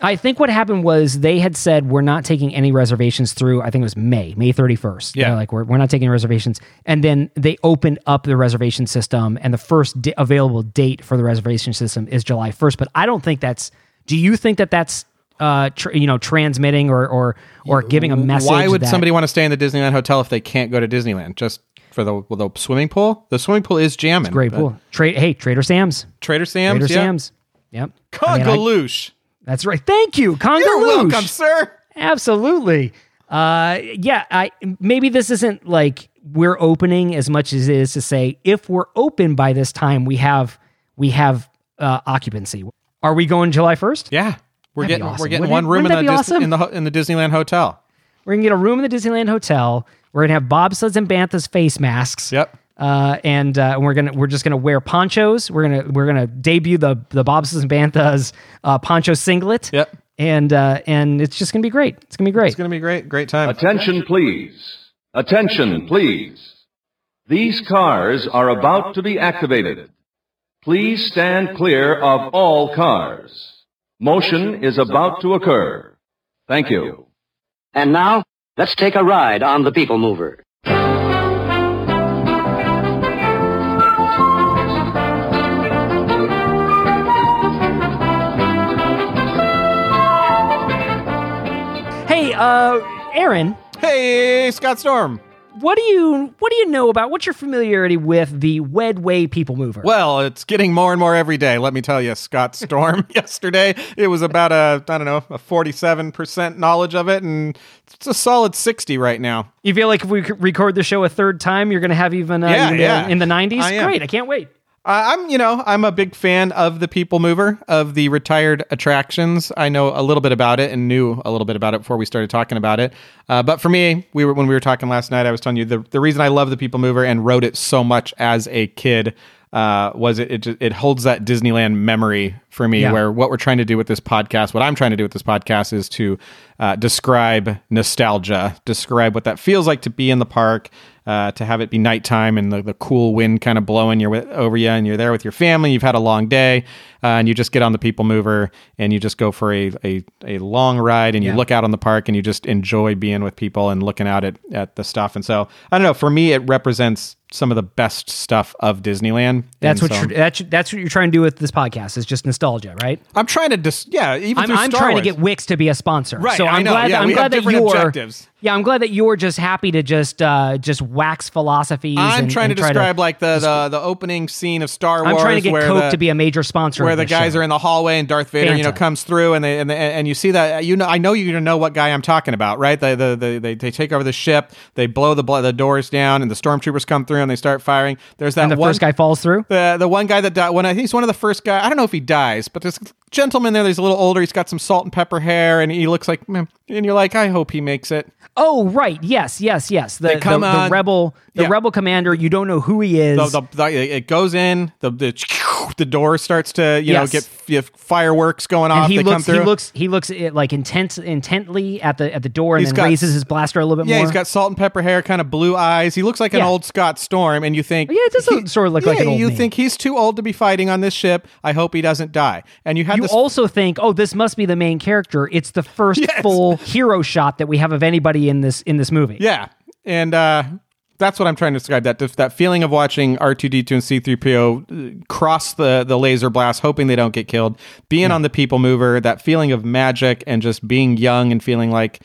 I 0.00 0.16
think 0.16 0.40
what 0.40 0.50
happened 0.50 0.82
was 0.84 1.20
they 1.20 1.38
had 1.38 1.56
said 1.56 1.88
we're 1.88 2.00
not 2.00 2.24
taking 2.24 2.54
any 2.54 2.72
reservations 2.72 3.34
through 3.34 3.62
I 3.62 3.70
think 3.70 3.82
it 3.82 3.84
was 3.84 3.96
May, 3.96 4.34
May 4.36 4.52
31st. 4.52 5.14
Yeah. 5.16 5.28
They're 5.28 5.36
like 5.36 5.52
we're, 5.52 5.64
we're 5.64 5.78
not 5.78 5.90
taking 5.90 6.08
reservations. 6.10 6.60
And 6.86 7.04
then 7.04 7.30
they 7.34 7.56
opened 7.62 7.98
up 8.06 8.24
the 8.24 8.36
reservation 8.36 8.86
system 8.86 9.38
and 9.42 9.54
the 9.54 9.58
first 9.58 10.00
di- 10.02 10.14
available 10.16 10.62
date 10.62 11.04
for 11.04 11.16
the 11.16 11.22
reservation 11.22 11.72
system 11.72 12.08
is 12.08 12.24
July 12.24 12.50
1st, 12.50 12.78
but 12.78 12.88
I 12.94 13.06
don't 13.06 13.22
think 13.22 13.40
that's 13.40 13.70
do 14.06 14.16
you 14.16 14.36
think 14.36 14.58
that 14.58 14.70
that's 14.70 15.04
uh 15.38 15.70
tr- 15.70 15.92
you 15.92 16.06
know 16.06 16.18
transmitting 16.18 16.90
or 16.90 17.06
or 17.06 17.36
or 17.66 17.82
giving 17.82 18.10
a 18.12 18.16
message 18.16 18.50
Why 18.50 18.66
would 18.68 18.82
that- 18.82 18.88
somebody 18.88 19.10
want 19.12 19.24
to 19.24 19.28
stay 19.28 19.44
in 19.44 19.50
the 19.50 19.56
Disneyland 19.56 19.92
hotel 19.92 20.20
if 20.20 20.28
they 20.30 20.40
can't 20.40 20.70
go 20.72 20.80
to 20.80 20.88
Disneyland? 20.88 21.36
Just 21.36 21.60
for 21.92 22.02
the 22.04 22.14
well, 22.28 22.36
the 22.36 22.50
swimming 22.58 22.88
pool? 22.88 23.26
The 23.28 23.38
swimming 23.38 23.62
pool 23.62 23.78
is 23.78 23.96
jamming. 23.96 24.32
great 24.32 24.52
pool. 24.52 24.76
Tra- 24.90 25.12
hey, 25.12 25.34
Trader 25.34 25.62
Sam's. 25.62 26.06
Trader 26.20 26.46
Sam's. 26.46 26.80
Trader 26.80 26.92
yeah. 26.92 27.00
Sam's. 27.00 27.32
Yep. 27.70 27.90
I 28.22 28.38
mean, 28.38 28.46
I-. 28.48 28.56
that's 29.44 29.64
right. 29.66 29.80
Thank 29.84 30.18
you. 30.18 30.36
Kungaloosh. 30.36 30.60
You're 30.60 30.86
welcome, 30.86 31.24
sir. 31.24 31.72
Absolutely. 31.96 32.92
Uh, 33.28 33.78
yeah, 33.94 34.24
I 34.30 34.50
maybe 34.78 35.08
this 35.08 35.30
isn't 35.30 35.66
like 35.68 36.08
we're 36.22 36.56
opening 36.60 37.14
as 37.14 37.28
much 37.30 37.52
as 37.52 37.68
it 37.68 37.76
is 37.76 37.92
to 37.94 38.00
say 38.02 38.38
if 38.44 38.68
we're 38.68 38.84
open 38.94 39.34
by 39.34 39.52
this 39.52 39.72
time, 39.72 40.04
we 40.04 40.16
have 40.16 40.58
we 40.96 41.10
have 41.10 41.48
uh, 41.78 42.00
occupancy. 42.06 42.64
Are 43.02 43.14
we 43.14 43.26
going 43.26 43.50
July 43.50 43.74
first? 43.74 44.10
Yeah, 44.12 44.36
we're 44.74 44.84
That'd 44.84 44.98
getting 44.98 45.06
awesome. 45.06 45.22
we're 45.24 45.28
getting 45.28 45.40
Wouldn't 45.50 45.52
one 45.52 45.66
room 45.66 45.86
in 45.86 45.90
the 45.92 45.96
wouldn't 45.96 46.06
that 46.08 46.12
be 46.12 46.16
Dis- 46.18 46.30
awesome? 46.32 46.42
in 46.42 46.50
the 46.50 46.68
in 46.68 46.84
the 46.84 46.90
Disneyland 46.90 47.30
hotel. 47.30 47.82
We're 48.24 48.34
gonna 48.34 48.42
get 48.44 48.52
a 48.52 48.56
room 48.56 48.78
in 48.82 48.88
the 48.88 48.94
Disneyland 48.96 49.28
Hotel. 49.28 49.86
We're 50.12 50.22
gonna 50.24 50.34
have 50.34 50.44
bobsleds 50.44 50.94
and 50.94 51.08
banthas 51.08 51.50
face 51.50 51.80
masks. 51.80 52.30
Yep. 52.30 52.56
Uh, 52.76 53.18
and 53.22 53.56
uh, 53.58 53.78
we're 53.80 53.94
gonna 53.94 54.12
we're 54.12 54.26
just 54.26 54.44
gonna 54.44 54.56
wear 54.56 54.80
ponchos. 54.80 55.50
We're 55.50 55.62
gonna 55.62 55.84
we're 55.90 56.06
gonna 56.06 56.26
debut 56.26 56.78
the 56.78 56.96
the 57.10 57.24
bobsleds 57.24 57.62
and 57.62 57.70
banthas 57.70 58.32
uh, 58.64 58.78
poncho 58.78 59.14
singlet. 59.14 59.70
Yep. 59.72 59.96
And 60.18 60.52
uh, 60.52 60.80
and 60.86 61.20
it's 61.20 61.38
just 61.38 61.52
gonna 61.52 61.62
be 61.62 61.70
great. 61.70 61.96
It's 62.02 62.16
gonna 62.16 62.28
be 62.28 62.32
great. 62.32 62.48
It's 62.48 62.56
gonna 62.56 62.68
be 62.68 62.80
great. 62.80 63.08
Great 63.08 63.28
time. 63.28 63.48
Attention, 63.50 64.04
please. 64.06 64.78
Attention, 65.14 65.86
please. 65.86 66.54
These 67.28 67.60
cars 67.68 68.26
are 68.26 68.48
about 68.48 68.94
to 68.94 69.02
be 69.02 69.18
activated. 69.18 69.90
Please 70.62 71.06
stand 71.06 71.56
clear 71.56 71.98
of 71.98 72.32
all 72.34 72.74
cars. 72.74 73.64
Motion 74.00 74.64
is 74.64 74.78
about 74.78 75.20
to 75.22 75.34
occur. 75.34 75.96
Thank 76.48 76.70
you. 76.70 77.06
And 77.74 77.92
now, 77.92 78.24
let's 78.56 78.74
take 78.74 78.94
a 78.94 79.04
ride 79.04 79.42
on 79.42 79.64
the 79.64 79.72
People 79.72 79.98
Mover. 79.98 80.42
Uh, 92.42 93.10
Aaron, 93.14 93.56
Hey, 93.78 94.50
Scott 94.52 94.78
Storm. 94.78 95.20
what 95.60 95.76
do 95.76 95.82
you 95.82 96.34
what 96.38 96.50
do 96.50 96.56
you 96.56 96.66
know 96.66 96.88
about 96.88 97.10
what's 97.10 97.26
your 97.26 97.32
familiarity 97.34 97.96
with 97.96 98.40
the 98.40 98.60
Wedway 98.60 99.30
People 99.30 99.56
Mover? 99.56 99.82
Well, 99.84 100.20
it's 100.20 100.44
getting 100.44 100.72
more 100.72 100.92
and 100.92 101.00
more 101.00 101.14
every 101.14 101.36
day. 101.36 101.58
Let 101.58 101.74
me 101.74 101.82
tell 101.82 102.00
you, 102.00 102.14
Scott 102.14 102.54
Storm. 102.56 103.06
yesterday, 103.14 103.74
it 103.96 104.08
was 104.08 104.22
about 104.22 104.50
a 104.52 104.82
I 104.88 104.98
don't 104.98 105.04
know 105.04 105.24
a 105.30 105.38
forty-seven 105.38 106.12
percent 106.12 106.58
knowledge 106.58 106.94
of 106.94 107.08
it, 107.08 107.22
and 107.22 107.58
it's 107.94 108.06
a 108.06 108.14
solid 108.14 108.54
sixty 108.54 108.98
right 108.98 109.20
now. 109.20 109.52
You 109.62 109.74
feel 109.74 109.88
like 109.88 110.02
if 110.04 110.10
we 110.10 110.22
record 110.22 110.74
the 110.74 110.82
show 110.82 111.04
a 111.04 111.08
third 111.08 111.40
time, 111.40 111.70
you're 111.70 111.80
going 111.80 111.90
to 111.90 111.94
have 111.96 112.14
even, 112.14 112.42
uh, 112.42 112.48
Yeah, 112.48 112.70
yeah. 112.72 113.08
in 113.08 113.18
the 113.18 113.26
90s? 113.26 113.60
I 113.60 113.72
am. 113.74 113.84
Great, 113.86 114.02
I 114.02 114.06
can't 114.08 114.26
wait. 114.26 114.48
Uh, 114.84 115.14
I'm, 115.16 115.30
you 115.30 115.38
know, 115.38 115.62
I'm 115.64 115.84
a 115.84 115.92
big 115.92 116.12
fan 116.12 116.50
of 116.52 116.80
the 116.80 116.88
People 116.88 117.20
Mover, 117.20 117.56
of 117.68 117.94
the 117.94 118.08
retired 118.08 118.64
attractions. 118.72 119.52
I 119.56 119.68
know 119.68 119.92
a 119.94 120.02
little 120.02 120.20
bit 120.20 120.32
about 120.32 120.58
it 120.58 120.72
and 120.72 120.88
knew 120.88 121.22
a 121.24 121.30
little 121.30 121.44
bit 121.44 121.54
about 121.54 121.74
it 121.74 121.78
before 121.78 121.96
we 121.96 122.04
started 122.04 122.30
talking 122.30 122.58
about 122.58 122.80
it. 122.80 122.92
Uh, 123.28 123.44
but 123.44 123.60
for 123.60 123.68
me, 123.68 124.08
we 124.12 124.24
were 124.24 124.34
when 124.34 124.48
we 124.48 124.54
were 124.54 124.60
talking 124.60 124.88
last 124.88 125.12
night, 125.12 125.24
I 125.24 125.30
was 125.30 125.40
telling 125.40 125.56
you 125.56 125.64
the 125.64 125.84
the 125.90 126.00
reason 126.00 126.20
I 126.20 126.28
love 126.28 126.50
the 126.50 126.56
People 126.56 126.80
Mover 126.80 127.04
and 127.04 127.24
wrote 127.24 127.44
it 127.44 127.56
so 127.56 127.84
much 127.84 128.12
as 128.18 128.48
a 128.48 128.66
kid 128.68 129.14
uh, 129.52 129.92
was 129.94 130.18
it 130.18 130.48
it, 130.48 130.56
it 130.60 130.72
holds 130.72 131.04
that 131.04 131.24
Disneyland 131.24 131.74
memory 131.76 132.34
for 132.50 132.66
me, 132.66 132.80
Yeah. 132.80 132.90
where 132.92 133.12
what 133.12 133.30
we're 133.30 133.36
trying 133.36 133.58
to 133.58 133.64
do 133.64 133.76
with 133.76 133.86
this 133.86 134.00
podcast, 134.00 134.52
what 134.52 134.64
I'm 134.64 134.74
trying 134.74 134.90
to 134.90 134.96
do 134.96 135.04
with 135.04 135.12
this 135.12 135.22
podcast, 135.22 135.72
is 135.72 135.88
to 135.90 136.18
uh, 136.58 136.74
describe 136.74 137.56
nostalgia, 137.70 138.56
describe 138.64 139.14
what 139.14 139.22
that 139.24 139.38
feels 139.38 139.68
like 139.68 139.82
to 139.82 139.90
be 139.90 140.10
in 140.10 140.18
the 140.18 140.26
park, 140.26 140.70
uh, 141.06 141.32
to 141.32 141.44
have 141.44 141.60
it 141.60 141.70
be 141.70 141.78
nighttime 141.78 142.38
and 142.38 142.52
the, 142.52 142.62
the 142.62 142.74
cool 142.74 143.14
wind 143.14 143.40
kind 143.40 143.58
of 143.58 143.66
blowing 143.66 143.98
your, 144.00 144.14
over 144.32 144.56
you, 144.56 144.68
and 144.68 144.86
you're 144.86 144.96
there 144.96 145.10
with 145.12 145.24
your 145.24 145.32
family. 145.32 145.72
You've 145.72 145.82
had 145.82 145.94
a 145.94 146.00
long 146.00 146.28
day, 146.28 146.64
uh, 147.02 147.06
and 147.18 147.26
you 147.28 147.34
just 147.34 147.52
get 147.52 147.62
on 147.62 147.72
the 147.72 147.78
People 147.78 148.04
Mover 148.04 148.50
and 148.78 148.92
you 148.92 149.00
just 149.00 149.18
go 149.18 149.32
for 149.32 149.52
a 149.52 149.72
a, 149.84 150.04
a 150.24 150.38
long 150.38 150.78
ride, 150.78 151.14
and 151.14 151.24
you 151.24 151.30
Yeah. 151.30 151.36
look 151.36 151.50
out 151.50 151.64
on 151.64 151.70
the 151.70 151.78
park 151.78 152.08
and 152.08 152.14
you 152.16 152.22
just 152.22 152.46
enjoy 152.46 152.94
being 152.94 153.22
with 153.24 153.34
people 153.36 153.70
and 153.70 153.82
looking 153.82 154.06
out 154.06 154.24
at 154.24 154.38
at 154.52 154.76
the 154.76 154.84
stuff. 154.84 155.16
And 155.16 155.24
so 155.24 155.48
I 155.70 155.78
don't 155.78 155.84
know. 155.86 155.94
For 155.94 156.10
me, 156.10 156.32
it 156.32 156.42
represents 156.48 157.16
some 157.32 157.50
of 157.50 157.56
the 157.56 157.62
best 157.62 158.10
stuff 158.10 158.54
of 158.60 158.82
Disneyland. 158.82 159.44
That's 159.60 159.80
And 159.80 159.90
what 159.90 159.96
so 159.96 160.06
you're, 160.06 160.16
that's, 160.18 160.38
that's 160.48 160.72
what 160.72 160.80
you're 160.80 160.88
trying 160.88 161.08
to 161.10 161.16
do 161.16 161.20
with 161.20 161.36
this 161.36 161.50
podcast. 161.50 161.96
Is 161.96 162.06
just 162.06 162.26
nostalgia, 162.26 162.76
right? 162.82 163.00
I'm 163.14 163.26
trying 163.26 163.50
to 163.50 163.56
just 163.56 163.92
yeah. 163.92 164.16
Even 164.16 164.44
I'm, 164.44 164.52
I'm 164.52 164.70
trying 164.70 164.92
Wars. 164.92 165.04
to 165.04 165.10
get 165.12 165.18
Wix 165.18 165.46
to 165.46 165.56
be 165.56 165.68
a 165.68 165.74
sponsor. 165.74 166.18
Right, 166.18 166.36
So 166.36 166.46
I'm 166.46 166.64
glad. 166.64 166.90
Yeah, 166.90 167.00
I'm 167.00 167.12
glad 167.12 167.32
that 167.32 167.42
you're. 167.42 167.66
objectives. 167.66 168.28
Yeah, 168.40 168.56
I'm 168.56 168.62
glad 168.62 168.82
that 168.82 168.90
you're 168.90 169.14
just 169.14 169.38
happy 169.38 169.70
to 169.70 169.84
just 169.84 170.20
uh, 170.20 170.58
just 170.58 170.82
wax 170.82 171.28
philosophies. 171.28 171.96
I'm 171.98 172.24
and- 172.24 172.30
trying 172.30 172.50
and 172.50 172.56
to 172.56 172.60
try 172.60 172.72
describe 172.72 172.98
like 172.98 173.20
the, 173.20 173.38
the 173.38 173.68
the 173.70 173.80
opening 173.80 174.26
scene 174.28 174.62
of 174.62 174.70
Star 174.70 175.04
Wars. 175.04 175.14
I'm 175.14 175.20
trying 175.20 175.40
to 175.42 175.48
get 175.48 175.62
Coke 175.62 175.82
the, 175.84 175.90
to 175.90 175.96
be 175.96 176.08
a 176.08 176.14
major 176.14 176.42
sponsor. 176.42 176.84
where 176.84 176.96
the 176.96 177.04
guys 177.04 177.34
show. 177.34 177.38
are 177.38 177.42
in 177.42 177.50
the 177.50 177.58
hallway 177.58 178.00
and 178.00 178.08
Darth 178.08 178.30
Vader, 178.30 178.56
you 178.56 178.64
know, 178.64 178.72
comes 178.72 179.04
through 179.04 179.34
and 179.34 179.44
they 179.44 179.60
and, 179.60 179.70
they, 179.70 179.76
and 179.76 180.08
you 180.08 180.14
see 180.14 180.32
that 180.32 180.64
you 180.64 180.76
know 180.76 180.86
I 180.86 180.98
know 180.98 181.12
you 181.12 181.30
to 181.32 181.40
know 181.40 181.56
what 181.56 181.72
guy 181.72 181.90
I'm 181.90 182.02
talking 182.02 182.34
about, 182.34 182.58
right? 182.58 182.78
They 182.78 182.96
the, 182.96 183.16
the, 183.16 183.38
they 183.38 183.54
they 183.54 183.70
take 183.70 183.92
over 183.92 184.02
the 184.02 184.12
ship, 184.12 184.52
they 184.74 184.86
blow 184.86 185.14
the 185.14 185.22
the 185.22 185.52
doors 185.52 185.88
down, 185.88 186.20
and 186.20 186.30
the 186.30 186.34
stormtroopers 186.34 186.84
come 186.86 187.04
through 187.04 187.21
and 187.22 187.30
they 187.30 187.36
start 187.36 187.62
firing. 187.62 187.96
There's 188.18 188.34
that 188.34 188.42
and 188.42 188.52
the 188.52 188.56
one 188.56 188.68
first 188.70 188.80
guy 188.80 188.92
falls 188.92 189.20
through. 189.20 189.46
the 189.48 189.76
the 189.78 189.88
one 189.88 190.06
guy 190.06 190.20
that 190.20 190.34
died 190.34 190.50
when 190.50 190.66
I 190.66 190.70
think 190.70 190.80
he's 190.82 190.94
one 190.94 191.02
of 191.02 191.08
the 191.08 191.14
first 191.14 191.44
guy. 191.44 191.64
I 191.64 191.68
don't 191.68 191.76
know 191.76 191.84
if 191.84 191.92
he 191.92 192.00
dies, 192.00 192.48
but 192.48 192.62
this 192.62 192.78
gentleman 193.10 193.52
there, 193.52 193.64
he's 193.66 193.78
a 193.78 193.82
little 193.82 193.96
older. 193.96 194.20
He's 194.20 194.32
got 194.32 194.48
some 194.48 194.58
salt 194.58 194.84
and 194.84 194.92
pepper 194.92 195.20
hair, 195.20 195.60
and 195.60 195.70
he 195.72 195.86
looks 195.86 196.08
like, 196.08 196.20
and 196.28 196.48
you're 196.68 196.94
like, 196.94 197.14
I 197.14 197.28
hope 197.28 197.50
he 197.50 197.60
makes 197.60 197.90
it. 197.90 198.10
Oh, 198.34 198.68
right. 198.70 198.98
Yes, 199.02 199.42
yes, 199.42 199.70
yes. 199.70 199.98
The, 199.98 200.16
come 200.18 200.40
the, 200.40 200.64
the 200.64 200.68
rebel, 200.70 201.14
the 201.34 201.42
Yeah. 201.42 201.48
rebel 201.50 201.70
commander. 201.70 202.14
You 202.14 202.30
don't 202.30 202.48
know 202.48 202.60
who 202.60 202.80
he 202.80 202.98
is. 202.98 203.18
the, 203.32 203.66
it 203.68 204.06
goes 204.06 204.32
in 204.32 204.72
the 204.80 204.90
the, 204.90 205.12
the 205.76 205.84
door 205.84 206.16
starts 206.16 206.52
to 206.54 206.80
you 206.82 206.92
Yes. 206.94 207.12
know 207.12 207.20
get 207.20 207.28
you 207.46 207.56
have 207.56 207.70
fireworks 207.76 208.46
going 208.46 208.70
and 208.70 208.80
off 208.80 208.88
he 208.90 208.96
they 208.96 209.02
come 209.02 209.12
looks, 209.12 209.26
he 209.26 209.38
looks, 209.40 209.72
he 209.74 209.88
looks 209.88 210.10
eh, 210.10 210.30
like 210.32 210.54
intense, 210.54 210.96
intently 210.96 211.82
at 211.82 211.98
the 211.98 212.12
at 212.14 212.22
the 212.22 212.28
door, 212.30 212.56
and 212.56 212.62
He's 212.62 212.70
then 212.70 212.76
got- 212.76 212.84
raises 212.84 213.12
his 213.12 213.24
blaster 213.24 213.60
a 213.60 213.66
little 213.66 213.84
bit 213.84 213.90
yeah 213.90 213.98
more. 213.98 214.06
he's 214.06 214.14
got 214.14 214.26
salt 214.26 214.48
and 214.48 214.56
pepper 214.56 214.80
hair 214.80 215.02
kind 215.02 215.20
of 215.20 215.30
blue 215.30 215.54
eyes 215.54 215.94
he 215.94 216.02
looks 216.02 216.20
like 216.20 216.32
an 216.32 216.40
old 216.42 216.64
scott 216.64 216.98
storm 217.12 217.44
and 217.44 217.54
you 217.54 217.62
think 217.62 217.90
Yeah, 217.90 217.96
it 218.00 218.12
does 218.12 218.26
he- 218.26 218.46
sort 218.46 218.66
of 218.68 218.72
look 218.72 218.86
like 218.86 218.96
yeah, 218.96 219.02
an 219.02 219.08
old 219.10 219.20
you 219.20 219.28
me. 219.28 219.36
think 219.36 219.52
he's 219.54 219.76
too 219.76 219.98
old 219.98 220.16
to 220.16 220.22
be 220.22 220.32
fighting 220.32 220.70
on 220.70 220.80
this 220.80 220.94
ship 220.94 221.28
i 221.44 221.52
hope 221.52 221.74
he 221.74 221.82
doesn't 221.82 222.10
die 222.12 222.42
and 222.64 222.78
you 222.78 222.84
had 222.84 222.96
You 222.96 223.02
this 223.02 223.12
also 223.12 223.46
think, 223.46 223.78
oh, 223.80 223.92
this 223.92 224.14
must 224.14 224.36
be 224.38 224.46
the 224.46 224.56
main 224.56 224.78
character. 224.78 225.28
It's 225.30 225.50
the 225.50 225.62
first 225.62 226.00
Yes. 226.08 226.22
full 226.22 226.56
hero 226.56 227.02
shot 227.02 227.36
that 227.38 227.48
we 227.48 227.58
have 227.58 227.72
of 227.72 227.82
anybody 227.82 228.28
in 228.30 228.40
this 228.40 228.62
in 228.62 228.76
this 228.78 228.90
movie. 228.90 229.18
yeah 229.20 229.48
and 229.84 230.14
uh 230.14 230.42
that's 230.98 231.18
what 231.18 231.26
I'm 231.26 231.34
trying 231.34 231.52
to 231.54 231.58
describe. 231.58 231.82
That 231.82 231.98
that 231.98 232.32
feeling 232.32 232.62
of 232.62 232.70
watching 232.70 233.16
R2D2 233.16 233.70
and 233.72 233.82
C3PO 233.82 235.00
uh, 235.00 235.04
cross 235.08 235.54
the 235.54 235.82
the 235.84 235.98
laser 235.98 236.30
blast, 236.30 236.62
hoping 236.62 236.86
they 236.86 236.94
don't 236.96 237.12
get 237.12 237.26
killed, 237.26 237.58
being 237.88 238.12
on 238.12 238.22
the 238.22 238.30
people 238.30 238.58
mover, 238.60 239.00
that 239.00 239.20
feeling 239.20 239.50
of 239.50 239.64
magic 239.64 240.22
and 240.28 240.40
just 240.42 240.66
being 240.68 240.96
young 240.96 241.32
and 241.32 241.42
feeling 241.42 241.72
like, 241.72 242.00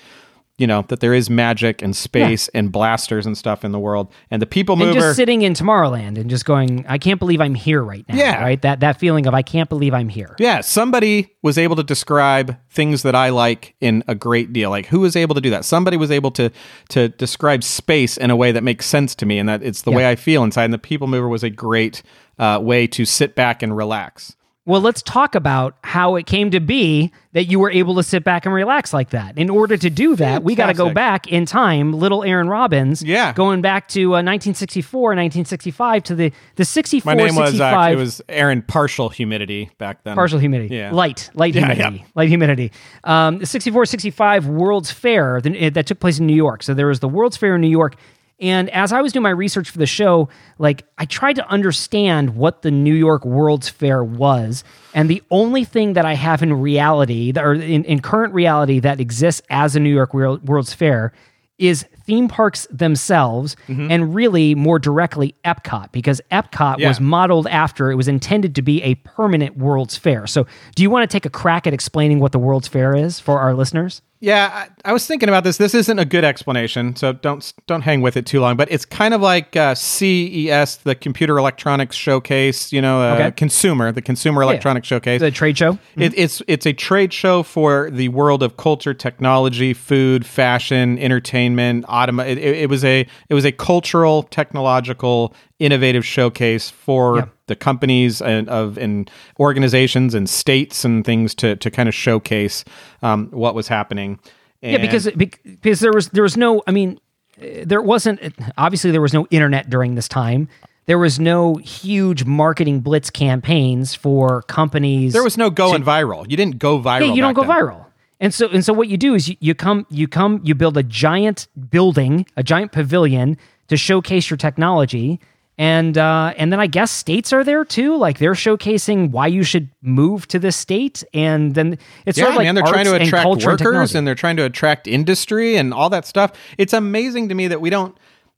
you 0.58 0.66
know, 0.66 0.84
that 0.88 1.02
there 1.02 1.14
is 1.14 1.30
magic 1.30 1.84
and 1.84 1.96
space 1.96 2.48
and 2.50 2.72
blasters 2.72 3.28
and 3.28 3.38
stuff 3.38 3.64
in 3.64 3.72
the 3.72 3.80
world. 3.80 4.12
And 4.32 4.42
the 4.42 4.48
people 4.48 4.82
And 4.82 4.94
just 4.94 5.16
sitting 5.16 5.44
in 5.44 5.54
Tomorrowland 5.54 6.18
and 6.18 6.30
just 6.30 6.46
going, 6.46 6.84
I 6.88 6.98
can't 6.98 7.20
believe 7.20 7.40
I'm 7.40 7.54
here 7.54 7.84
right 7.84 8.04
now. 8.10 8.16
Yeah. 8.16 8.42
Right. 8.42 8.60
That 8.62 8.80
that 8.80 9.00
feeling 9.00 9.28
of 9.28 9.34
I 9.36 9.44
can't 9.44 9.70
believe 9.70 9.94
I'm 9.94 10.10
here. 10.10 10.36
Yeah, 10.40 10.62
somebody 10.62 11.36
was 11.44 11.58
able 11.60 11.76
to 11.76 11.84
describe 11.84 12.58
things 12.72 13.04
that 13.04 13.14
I 13.14 13.30
like 13.30 13.76
in 13.82 14.04
a 14.08 14.16
great 14.16 14.52
deal. 14.52 14.72
Like 14.72 14.88
who 14.88 15.02
was 15.02 15.16
able 15.16 15.36
to 15.36 15.42
do 15.42 15.52
that? 15.52 15.64
Somebody 15.64 15.96
was 15.98 16.10
able 16.10 16.32
to 16.32 16.52
to 16.90 17.10
describe 17.10 17.64
space 17.64 18.18
in 18.18 18.32
a 18.32 18.36
way 18.36 18.52
that 18.52 18.64
makes 18.64 18.88
sense 18.88 19.14
to 19.16 19.26
me 19.28 19.38
and 19.38 19.48
that 19.48 19.62
it's 19.62 19.84
the 19.84 19.92
Yeah. 19.92 19.98
way 19.98 20.10
I 20.10 20.16
feel 20.16 20.44
inside. 20.44 20.66
And 20.66 20.74
the 20.74 20.80
People 20.80 21.08
Mover 21.08 21.28
was 21.30 21.44
a 21.44 21.50
great 21.52 22.02
uh, 22.40 22.60
way 22.62 22.88
to 22.88 23.06
sit 23.06 23.36
back 23.36 23.62
and 23.62 23.76
relax. 23.78 24.36
Well, 24.68 24.82
let's 24.82 25.02
talk 25.02 25.34
about 25.34 25.78
how 25.82 26.18
it 26.18 26.26
came 26.26 26.52
to 26.52 26.60
be 26.60 27.14
that 27.32 27.46
you 27.46 27.58
were 27.58 27.72
able 27.72 27.96
to 27.96 28.04
sit 28.04 28.26
back 28.26 28.46
and 28.46 28.54
relax 28.54 28.94
like 28.94 29.12
that. 29.12 29.38
In 29.38 29.50
order 29.50 29.78
to 29.78 29.90
do 29.90 30.18
that, 30.18 30.44
we 30.44 30.56
got 30.56 30.68
to 30.68 30.74
go 30.74 30.92
back 30.94 31.28
in 31.32 31.46
time, 31.46 31.94
little 31.94 32.22
Aaron 32.24 32.50
Robbins. 32.50 33.02
Yeah. 33.02 33.32
Going 33.32 33.62
back 33.62 33.88
to 33.90 34.02
uh, 34.08 34.20
1964, 34.22 35.02
1965 35.02 36.04
to 36.04 36.16
the, 36.16 36.34
the 36.56 36.66
64, 36.66 37.10
My 37.10 37.16
name 37.16 37.36
was 37.36 37.62
uh, 37.62 37.90
it 37.92 37.96
was 37.96 38.22
Aaron 38.28 38.62
Partial 38.62 39.08
Humidity 39.08 39.70
back 39.78 40.04
then. 40.04 40.16
partial 40.16 40.38
humidity. 40.40 40.76
Yeah. 40.76 40.92
Light, 40.92 41.30
light 41.34 41.56
Yeah, 41.56 41.74
humidity. 41.74 41.98
yeah. 42.00 42.06
Light 42.16 42.28
humidity. 42.28 42.72
Um, 43.06 43.38
the 43.40 43.46
64 43.46 43.86
65 43.86 44.48
World's 44.48 44.92
Fair 44.92 45.40
th- 45.40 45.74
that 45.76 45.86
took 45.88 46.02
place 46.02 46.20
in 46.20 46.28
New 46.28 46.36
York. 46.36 46.62
So 46.62 46.74
there 46.74 46.88
was 46.88 47.00
the 47.00 47.08
World's 47.10 47.38
Fair 47.38 47.56
in 47.56 47.62
New 47.62 47.70
York. 47.70 47.96
And 48.40 48.70
as 48.70 48.94
I 48.94 49.02
was 49.02 49.14
doing 49.14 49.24
my 49.24 49.32
research 49.32 49.70
for 49.70 49.80
the 49.80 49.88
show, 49.88 50.30
like 50.60 50.86
I 50.98 51.06
tried 51.06 51.38
to 51.38 51.50
understand 51.50 52.36
what 52.36 52.62
the 52.62 52.70
New 52.70 52.94
York 52.94 53.26
World's 53.26 53.68
Fair 53.68 54.04
was. 54.04 54.64
And 54.94 55.10
the 55.10 55.24
only 55.32 55.64
thing 55.64 55.94
that 55.94 56.06
I 56.06 56.14
have 56.14 56.44
in 56.44 56.54
reality, 56.54 57.34
or 57.36 57.54
in, 57.54 57.84
in 57.84 58.00
current 58.00 58.34
reality, 58.34 58.80
that 58.80 59.00
exists 59.00 59.42
as 59.50 59.76
a 59.76 59.80
New 59.80 59.94
York 59.94 60.14
World's 60.14 60.74
Fair 60.74 61.14
is 61.58 61.86
theme 62.06 62.28
parks 62.28 62.68
themselves 62.70 63.56
mm-hmm. 63.68 63.90
and 63.90 64.14
really 64.14 64.54
more 64.54 64.78
directly 64.78 65.34
Epcot 65.44 65.92
because 65.92 66.22
Epcot 66.32 66.78
Yeah. 66.78 66.90
was 66.90 67.00
modeled 67.00 67.48
after 67.48 67.90
it 67.92 67.96
was 67.96 68.08
intended 68.08 68.54
to 68.56 68.62
be 68.62 68.84
a 68.84 68.94
permanent 68.96 69.58
World's 69.58 69.98
Fair. 69.98 70.28
So, 70.28 70.46
do 70.76 70.84
you 70.84 70.92
want 70.92 71.10
to 71.10 71.14
take 71.14 71.26
a 71.26 71.32
crack 71.32 71.66
at 71.66 71.74
explaining 71.74 72.20
what 72.20 72.32
the 72.32 72.40
World's 72.40 72.68
Fair 72.68 72.96
is 72.96 73.20
for 73.20 73.40
our 73.40 73.56
listeners? 73.56 74.04
Yeah, 74.20 74.68
I, 74.84 74.90
I 74.90 74.94
was 74.94 75.06
thinking 75.06 75.30
about 75.30 75.44
this. 75.44 75.58
This 75.58 75.76
isn't 75.76 76.00
a 76.00 76.06
good 76.06 76.24
explanation, 76.24 76.96
so 76.96 77.14
don't 77.14 77.54
don't 77.68 77.82
hang 77.82 78.02
with 78.02 78.18
it 78.18 78.26
too 78.26 78.40
long. 78.40 78.58
But 78.58 78.72
it's 78.72 78.84
kind 78.86 79.14
of 79.14 79.22
like 79.22 79.56
uh, 79.56 79.76
CES, 79.76 80.78
the 80.78 80.96
Computer 80.96 81.38
Electronics 81.38 81.96
Showcase. 81.96 82.74
You 82.74 82.82
know, 82.82 83.02
uh, 83.02 83.14
Okay. 83.16 83.32
consumer, 83.32 83.92
the 83.92 84.02
Consumer 84.02 84.42
Electronics 84.42 84.88
Showcase. 84.88 85.22
The 85.22 85.30
trade 85.32 85.58
show? 85.58 85.78
It, 85.96 86.14
it's 86.18 86.42
it's 86.48 86.66
a 86.66 86.74
trade 86.74 87.14
show 87.14 87.44
for 87.44 87.92
the 87.92 88.10
world 88.10 88.42
of 88.42 88.58
culture, 88.58 88.94
technology, 88.94 89.74
food, 89.74 90.26
fashion, 90.26 90.98
entertainment, 90.98 91.86
automa- 91.86 92.28
it, 92.28 92.38
it, 92.40 92.58
it 92.64 92.70
was 92.70 92.84
a 92.84 93.06
it 93.30 93.34
was 93.34 93.46
a 93.46 93.52
cultural, 93.52 94.24
technological, 94.24 95.34
innovative 95.60 96.06
showcase 96.06 96.70
for 96.70 97.18
Yeah. 97.18 97.26
The 97.48 97.56
companies 97.56 98.22
and 98.22 98.48
of 98.50 98.78
and 98.78 99.10
organizations 99.40 100.14
and 100.14 100.30
states 100.30 100.86
and 100.86 101.04
things 101.04 101.34
to 101.36 101.56
to 101.58 101.72
kind 101.72 101.90
of 101.90 101.96
showcase 101.96 102.64
um, 103.02 103.28
what 103.32 103.56
was 103.56 103.68
happening. 103.68 104.20
Yeah, 104.62 104.78
because 104.78 105.10
because 105.12 105.80
there 105.80 105.94
was 105.94 106.10
there 106.10 106.24
was 106.24 106.38
no 106.38 106.64
I 106.68 106.72
mean 106.72 107.00
there 107.40 107.82
wasn't 107.82 108.20
obviously 108.58 108.92
there 108.92 109.02
was 109.02 109.14
no 109.14 109.28
internet 109.30 109.70
during 109.70 109.96
this 109.96 110.08
time. 110.08 110.48
There 110.86 110.98
was 110.98 111.20
no 111.20 111.56
huge 111.56 112.24
marketing 112.24 112.80
blitz 112.80 113.10
campaigns 113.10 113.94
for 113.94 114.44
companies. 114.44 115.12
there 115.12 115.24
was 115.24 115.38
no 115.38 115.50
going 115.50 115.84
viral. 115.84 116.30
You 116.30 116.38
didn't 116.38 116.60
go 116.60 116.80
viral. 116.80 117.08
Yeah, 117.08 117.14
you 117.14 117.22
don't 117.22 117.34
go 117.34 117.42
then. 117.42 117.52
viral. 117.52 117.86
And 118.20 118.34
so 118.34 118.48
and 118.50 118.66
so 118.66 118.74
what 118.74 118.88
you 118.88 118.98
do 118.98 119.14
is 119.14 119.30
you, 119.30 119.36
you 119.40 119.54
come 119.54 119.86
you 119.90 120.08
come 120.08 120.42
you 120.44 120.56
build 120.56 120.78
a 120.78 120.84
giant 120.84 121.48
building, 121.70 122.26
a 122.36 122.44
giant 122.44 122.72
pavilion 122.72 123.38
to 123.68 123.78
showcase 123.78 124.30
your 124.30 124.38
technology. 124.38 125.20
And 125.60 125.98
uh, 125.98 126.34
and 126.38 126.52
then 126.54 126.60
I 126.60 126.68
guess 126.68 126.92
states 126.92 127.34
are 127.34 127.44
there 127.44 127.66
too. 127.66 127.98
Like 127.98 128.20
they're 128.20 128.34
showcasing 128.34 129.10
why 129.10 129.26
you 129.28 129.44
should 129.44 129.70
move 129.82 130.28
to 130.28 130.38
this 130.38 130.56
state. 130.56 131.04
And 131.16 131.56
then 131.56 131.80
it's 132.06 132.18
Yeah, 132.18 132.26
sort 132.26 132.32
of 132.34 132.38
like 132.38 132.46
man, 132.46 132.56
they're 132.56 132.64
trying 132.64 132.86
to 132.86 132.94
and 132.94 133.04
attract 133.04 133.24
culture 133.24 133.50
and 133.50 133.54
workers 133.54 133.66
technology. 133.66 133.98
and 133.98 134.08
they're 134.08 134.16
trying 134.16 134.38
to 134.38 134.46
attract 134.46 134.88
industry 134.88 135.56
and 135.56 135.74
all 135.74 135.90
that 135.90 136.06
stuff. 136.06 136.32
It's 136.60 136.74
amazing 136.74 137.30
to 137.30 137.36
me 137.36 137.48
that 137.48 137.60
we 137.60 137.72
don't. 137.72 137.98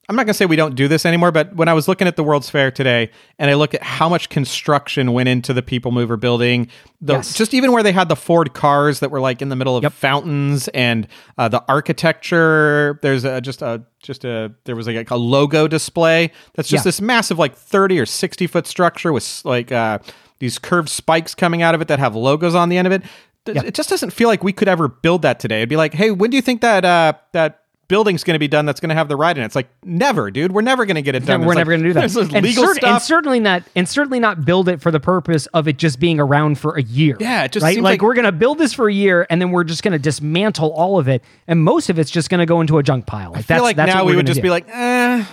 I'm 0.10 0.16
not 0.16 0.24
going 0.24 0.32
to 0.34 0.38
say 0.38 0.48
we 0.48 0.56
don't 0.56 0.74
do 0.74 0.88
this 0.88 1.06
anymore, 1.06 1.32
but 1.32 1.56
when 1.56 1.68
I 1.68 1.74
was 1.74 1.88
looking 1.88 2.08
at 2.08 2.16
the 2.16 2.24
World's 2.24 2.50
Fair 2.50 2.72
today 2.72 3.12
and 3.38 3.50
I 3.50 3.54
look 3.54 3.76
at 3.76 3.84
how 3.84 4.10
much 4.10 4.30
construction 4.30 5.14
went 5.14 5.30
into 5.30 5.54
the 5.54 5.62
People 5.62 5.92
Mover 5.92 6.18
building, 6.18 6.68
the, 7.00 7.14
Yes. 7.14 7.36
just 7.36 7.54
even 7.54 7.72
where 7.72 7.84
they 7.84 7.92
had 7.92 8.10
the 8.10 8.16
Ford 8.16 8.56
cars 8.56 9.02
that 9.02 9.12
were 9.12 9.20
like 9.20 9.40
in 9.42 9.50
the 9.50 9.56
middle 9.56 9.78
of 9.78 9.84
Yep. 9.84 9.94
fountains 9.94 10.68
and 10.70 11.08
uh, 11.38 11.48
the 11.48 11.64
architecture, 11.70 13.00
there's 13.04 13.24
a, 13.24 13.40
just 13.40 13.62
a, 13.62 13.84
just 14.02 14.26
a, 14.26 14.52
there 14.66 14.76
was 14.76 14.88
like 14.88 15.12
a, 15.12 15.16
logo 15.16 15.68
display 15.68 16.32
that's 16.56 16.70
just 16.70 16.84
Yeah. 16.86 16.88
this 16.90 17.02
massive 17.02 17.38
like 17.38 17.56
30 17.56 18.00
or 18.00 18.06
60 18.08 18.48
foot 18.48 18.66
structure 18.66 19.14
with 19.14 19.42
like 19.46 19.72
uh, 19.72 20.00
these 20.40 20.58
curved 20.58 20.90
spikes 20.90 21.36
coming 21.36 21.62
out 21.62 21.76
of 21.76 21.82
it 21.82 21.88
that 21.88 22.00
have 22.00 22.16
logos 22.16 22.56
on 22.56 22.70
the 22.70 22.78
end 22.78 22.88
of 22.88 22.94
it. 22.94 23.04
Yep. 23.46 23.66
It 23.66 23.74
just 23.74 23.90
doesn't 23.90 24.12
feel 24.12 24.28
like 24.28 24.44
we 24.44 24.54
could 24.54 24.68
ever 24.68 24.88
build 24.88 25.22
that 25.24 25.40
today. 25.40 25.58
It'd 25.58 25.70
be 25.70 25.78
like, 25.78 25.94
hey, 25.94 26.12
when 26.12 26.30
do 26.30 26.36
you 26.38 26.42
think 26.42 26.62
that 26.62 26.86
uh, 26.86 27.14
that 27.34 27.59
building's 27.90 28.24
going 28.24 28.36
to 28.36 28.40
be 28.40 28.48
done? 28.48 28.66
That's 28.66 28.80
going 28.80 28.90
to 28.90 28.96
have 28.96 29.10
the 29.10 29.18
ride 29.18 29.38
in 29.38 29.44
it. 29.44 29.48
It's 29.48 29.56
like 29.56 29.68
never, 29.84 30.32
dude. 30.32 30.54
We're 30.54 30.62
never 30.62 30.86
going 30.86 30.96
to 30.96 31.02
get 31.02 31.16
it 31.16 31.26
done. 31.26 31.42
we're 31.42 31.52
It's 31.52 31.58
never 31.58 31.72
like, 31.78 31.82
going 31.82 31.84
to 31.84 31.90
do 31.90 31.94
that. 31.94 32.02
This 32.30 32.34
and, 32.34 32.44
legal 32.46 32.66
cer- 32.68 32.76
stuff. 32.76 32.90
and 32.90 33.02
certainly 33.02 33.40
not, 33.42 33.64
and 33.76 33.90
certainly 33.90 34.20
not 34.22 34.46
build 34.46 34.70
it 34.70 34.80
for 34.82 34.92
the 34.92 35.00
purpose 35.02 35.46
of 35.48 35.68
it 35.68 35.78
just 35.78 36.00
being 36.00 36.20
around 36.22 36.58
for 36.58 36.78
a 36.78 36.82
year. 36.82 37.18
Yeah, 37.20 37.44
it 37.44 37.52
just 37.52 37.64
right. 37.66 37.74
seems 37.74 37.84
like, 37.84 37.94
like- 37.94 38.02
we're 38.02 38.14
going 38.14 38.24
to 38.26 38.32
build 38.32 38.58
this 38.58 38.74
for 38.74 38.88
a 38.88 38.94
year, 38.94 39.28
and 39.30 39.42
then 39.42 39.52
we're 39.52 39.66
just 39.66 39.84
going 39.84 39.92
to 39.92 40.00
dismantle 40.00 40.72
all 40.72 40.98
of 40.98 41.10
it, 41.10 41.22
and 41.48 41.62
most 41.62 41.90
of 41.90 42.00
it's 42.00 42.10
just 42.10 42.30
going 42.30 42.40
to 42.40 42.46
go 42.46 42.62
into 42.62 42.78
a 42.78 42.84
junk 42.84 43.06
pile. 43.06 43.32
Like 43.32 43.40
I 43.40 43.42
that's 43.42 43.58
feel 43.58 43.64
like 43.64 43.76
that's 43.76 43.94
now 43.94 44.06
we 44.06 44.16
would 44.16 44.26
just 44.28 44.38
do. 44.38 44.44
be 44.44 44.50
like, 44.50 44.66
eh, 44.70 45.26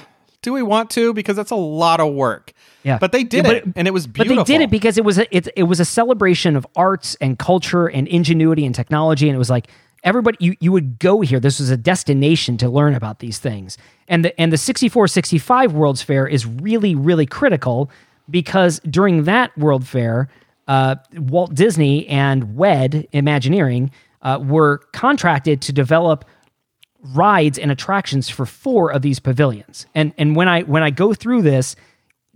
do 0.43 0.53
we 0.53 0.63
want 0.63 0.91
to? 0.91 1.13
Because 1.13 1.37
that's 1.37 1.51
a 1.51 1.57
lot 1.57 2.01
of 2.01 2.13
work. 2.15 2.53
Yeah. 2.85 2.99
But 2.99 3.11
they 3.11 3.25
did 3.25 3.45
Yeah, 3.47 3.53
it, 3.53 3.65
and 3.75 3.89
it 3.89 3.91
was 3.91 4.07
beautiful. 4.07 4.37
But 4.37 4.47
they 4.47 4.53
did 4.59 4.63
it 4.63 4.71
because 4.71 4.97
it 4.97 5.05
was 5.05 5.19
a, 5.19 5.37
it, 5.37 5.49
it 5.57 5.65
was 5.65 5.81
a 5.81 5.85
celebration 5.85 6.55
of 6.55 6.65
arts 6.77 7.17
and 7.21 7.37
culture 7.39 7.89
and 7.89 8.07
ingenuity 8.07 8.65
and 8.65 8.73
technology, 8.75 9.29
and 9.29 9.35
it 9.35 9.39
was 9.39 9.51
like 9.51 9.67
everybody 10.07 10.39
you, 10.41 10.57
you 10.61 10.73
would 10.73 10.99
go 10.99 11.21
here. 11.21 11.39
This 11.39 11.61
was 11.61 11.69
a 11.71 11.77
destination 11.77 12.57
to 12.59 12.71
learn 12.71 12.95
about 12.95 13.19
these 13.19 13.39
things, 13.39 13.77
and 14.09 14.25
the 14.25 14.41
and 14.41 14.51
the 14.53 14.57
64 14.57 15.09
65 15.09 15.75
World's 15.75 16.01
Fair 16.03 16.27
is 16.27 16.47
really 16.47 16.95
really 16.95 17.27
critical 17.27 17.91
because 18.31 18.81
during 18.89 19.25
that 19.25 19.57
World 19.59 19.87
Fair, 19.87 20.29
uh, 20.69 20.97
Walt 21.15 21.55
Disney 21.55 22.07
and 22.09 22.57
WED 22.57 23.07
Imagineering 23.13 23.91
uh, 24.23 24.39
were 24.43 24.79
contracted 24.93 25.61
to 25.63 25.73
develop 25.73 26.25
rides 27.15 27.59
and 27.59 27.71
attractions 27.71 28.29
for 28.29 28.47
four 28.47 28.91
of 28.91 29.03
these 29.03 29.21
pavilions. 29.21 29.87
And 29.95 30.13
and 30.19 30.35
when 30.35 30.49
I 30.49 30.63
when 30.63 30.83
I 30.83 30.91
go 30.91 31.15
through 31.15 31.43
this, 31.43 31.77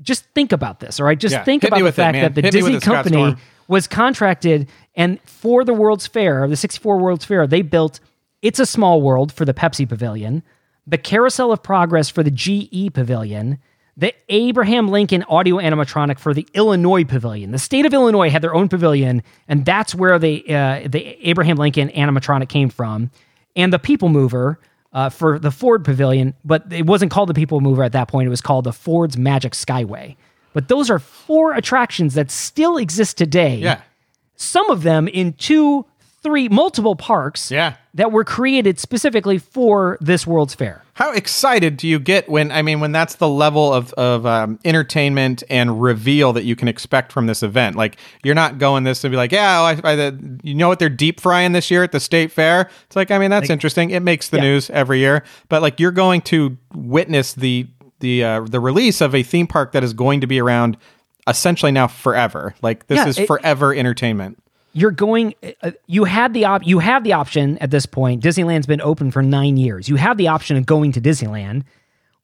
just 0.00 0.24
think 0.34 0.52
about 0.52 0.80
this, 0.80 1.00
all 1.00 1.06
right? 1.06 1.18
Just 1.18 1.32
Yeah, 1.32 1.44
think 1.44 1.64
about 1.64 1.78
the 1.78 1.82
with 1.84 1.94
it, 1.94 2.02
fact 2.02 2.14
that 2.20 2.34
the 2.34 2.42
Hit 2.42 2.52
Disney 2.52 2.80
company 2.80 3.16
Storm. 3.16 3.36
was 3.68 3.86
contracted 3.86 4.68
and 5.00 5.18
for 5.22 5.64
the 5.64 5.72
World's 5.72 6.06
Fair, 6.06 6.46
the 6.46 6.56
64 6.56 6.98
World's 6.98 7.24
Fair, 7.24 7.46
they 7.46 7.62
built 7.62 8.00
It's 8.42 8.58
a 8.58 8.66
Small 8.66 9.00
World 9.00 9.32
for 9.32 9.46
the 9.46 9.54
Pepsi 9.54 9.88
Pavilion, 9.88 10.42
the 10.86 10.98
Carousel 10.98 11.52
of 11.52 11.62
Progress 11.62 12.10
for 12.10 12.22
the 12.22 12.30
GE 12.30 12.92
Pavilion, 12.92 13.58
the 13.96 14.12
Abraham 14.28 14.88
Lincoln 14.88 15.22
audio 15.22 15.56
animatronic 15.56 16.18
for 16.18 16.34
the 16.34 16.46
Illinois 16.52 17.04
Pavilion. 17.04 17.50
The 17.50 17.58
state 17.58 17.86
of 17.86 17.94
Illinois 17.94 18.28
had 18.28 18.42
their 18.42 18.54
own 18.54 18.68
pavilion, 18.68 19.22
and 19.48 19.64
that's 19.64 19.94
where 19.94 20.18
the 20.18 20.44
uh, 20.54 20.86
the 20.86 21.16
Abraham 21.26 21.56
Lincoln 21.56 21.88
animatronic 21.88 22.50
came 22.50 22.68
from. 22.68 23.10
And 23.56 23.72
the 23.72 23.78
People 23.78 24.10
Mover 24.10 24.60
uh, 24.92 25.08
for 25.08 25.38
the 25.38 25.50
Ford 25.50 25.82
Pavilion, 25.82 26.34
but 26.44 26.70
it 26.70 26.84
wasn't 26.84 27.10
called 27.10 27.30
the 27.30 27.34
People 27.34 27.62
Mover 27.62 27.84
at 27.84 27.92
that 27.92 28.08
point. 28.08 28.26
It 28.26 28.30
was 28.30 28.42
called 28.42 28.64
the 28.64 28.72
Ford's 28.74 29.16
Magic 29.16 29.54
Skyway. 29.54 30.16
But 30.52 30.68
those 30.68 30.90
are 30.90 30.98
four 30.98 31.54
attractions 31.54 32.14
that 32.14 32.30
still 32.30 32.76
exist 32.76 33.16
today 33.16 33.56
Yeah. 33.56 33.80
Some 34.40 34.70
of 34.70 34.82
them 34.82 35.06
in 35.08 35.34
two, 35.34 35.84
three, 36.22 36.48
multiple 36.48 36.96
parks 36.96 37.50
Yeah. 37.50 37.74
that 37.94 38.10
were 38.12 38.24
created 38.24 38.78
specifically 38.78 39.38
for 39.38 39.98
this 40.00 40.26
World's 40.26 40.54
Fair. 40.54 40.82
How 40.94 41.12
excited 41.12 41.76
do 41.78 41.88
you 41.88 41.98
get 41.98 42.28
when 42.28 42.52
I 42.52 42.60
mean 42.60 42.80
when 42.80 42.92
that's 42.92 43.14
the 43.16 43.28
level 43.28 43.72
of 43.72 43.92
of 43.94 44.26
um, 44.26 44.58
entertainment 44.66 45.42
and 45.48 45.80
reveal 45.80 46.32
that 46.34 46.44
you 46.44 46.54
can 46.56 46.68
expect 46.68 47.10
from 47.12 47.26
this 47.26 47.42
event? 47.42 47.74
Like 47.76 47.96
you're 48.22 48.34
not 48.34 48.58
going 48.58 48.84
this 48.84 49.00
to 49.00 49.08
be 49.08 49.16
like, 49.16 49.32
yeah, 49.32 49.60
I, 49.62 49.80
I, 49.82 49.96
the, 49.96 50.38
you 50.42 50.54
know 50.54 50.68
what 50.68 50.78
they're 50.78 50.88
deep 50.90 51.20
frying 51.20 51.52
this 51.52 51.70
year 51.70 51.82
at 51.82 51.92
the 51.92 52.00
state 52.00 52.30
fair. 52.32 52.68
It's 52.86 52.96
like 52.96 53.10
I 53.10 53.18
mean 53.18 53.30
that's 53.30 53.48
interesting. 53.50 53.90
It 53.90 54.00
makes 54.00 54.28
the 54.28 54.36
Yeah. 54.38 54.42
news 54.44 54.68
every 54.70 54.98
year, 55.00 55.22
but 55.48 55.62
like 55.62 55.80
you're 55.80 55.90
going 55.90 56.20
to 56.22 56.56
witness 56.74 57.32
the 57.34 57.66
the 58.00 58.24
uh, 58.24 58.40
the 58.42 58.60
release 58.60 59.00
of 59.00 59.14
a 59.14 59.22
theme 59.22 59.46
park 59.46 59.72
that 59.72 59.82
is 59.84 59.94
going 59.94 60.20
to 60.20 60.26
be 60.26 60.38
around 60.40 60.76
essentially 61.26 61.72
now 61.72 61.86
forever. 61.86 62.54
Like 62.62 62.86
this 62.86 62.96
Yeah, 62.96 63.06
is 63.08 63.18
it- 63.18 63.26
forever 63.26 63.74
entertainment. 63.74 64.42
You're 64.72 64.92
going. 64.92 65.34
Uh, 65.64 65.72
you 65.88 66.04
had 66.04 66.32
the 66.32 66.44
op. 66.44 66.64
You 66.64 66.78
have 66.78 67.02
the 67.02 67.12
option 67.14 67.58
at 67.58 67.72
this 67.72 67.86
point. 67.86 68.22
Disneyland's 68.22 68.66
been 68.68 68.80
open 68.80 69.10
for 69.10 69.20
nine 69.20 69.56
years. 69.56 69.88
You 69.88 69.96
have 69.96 70.16
the 70.16 70.28
option 70.28 70.56
of 70.56 70.64
going 70.64 70.92
to 70.92 71.00
Disneyland, 71.00 71.64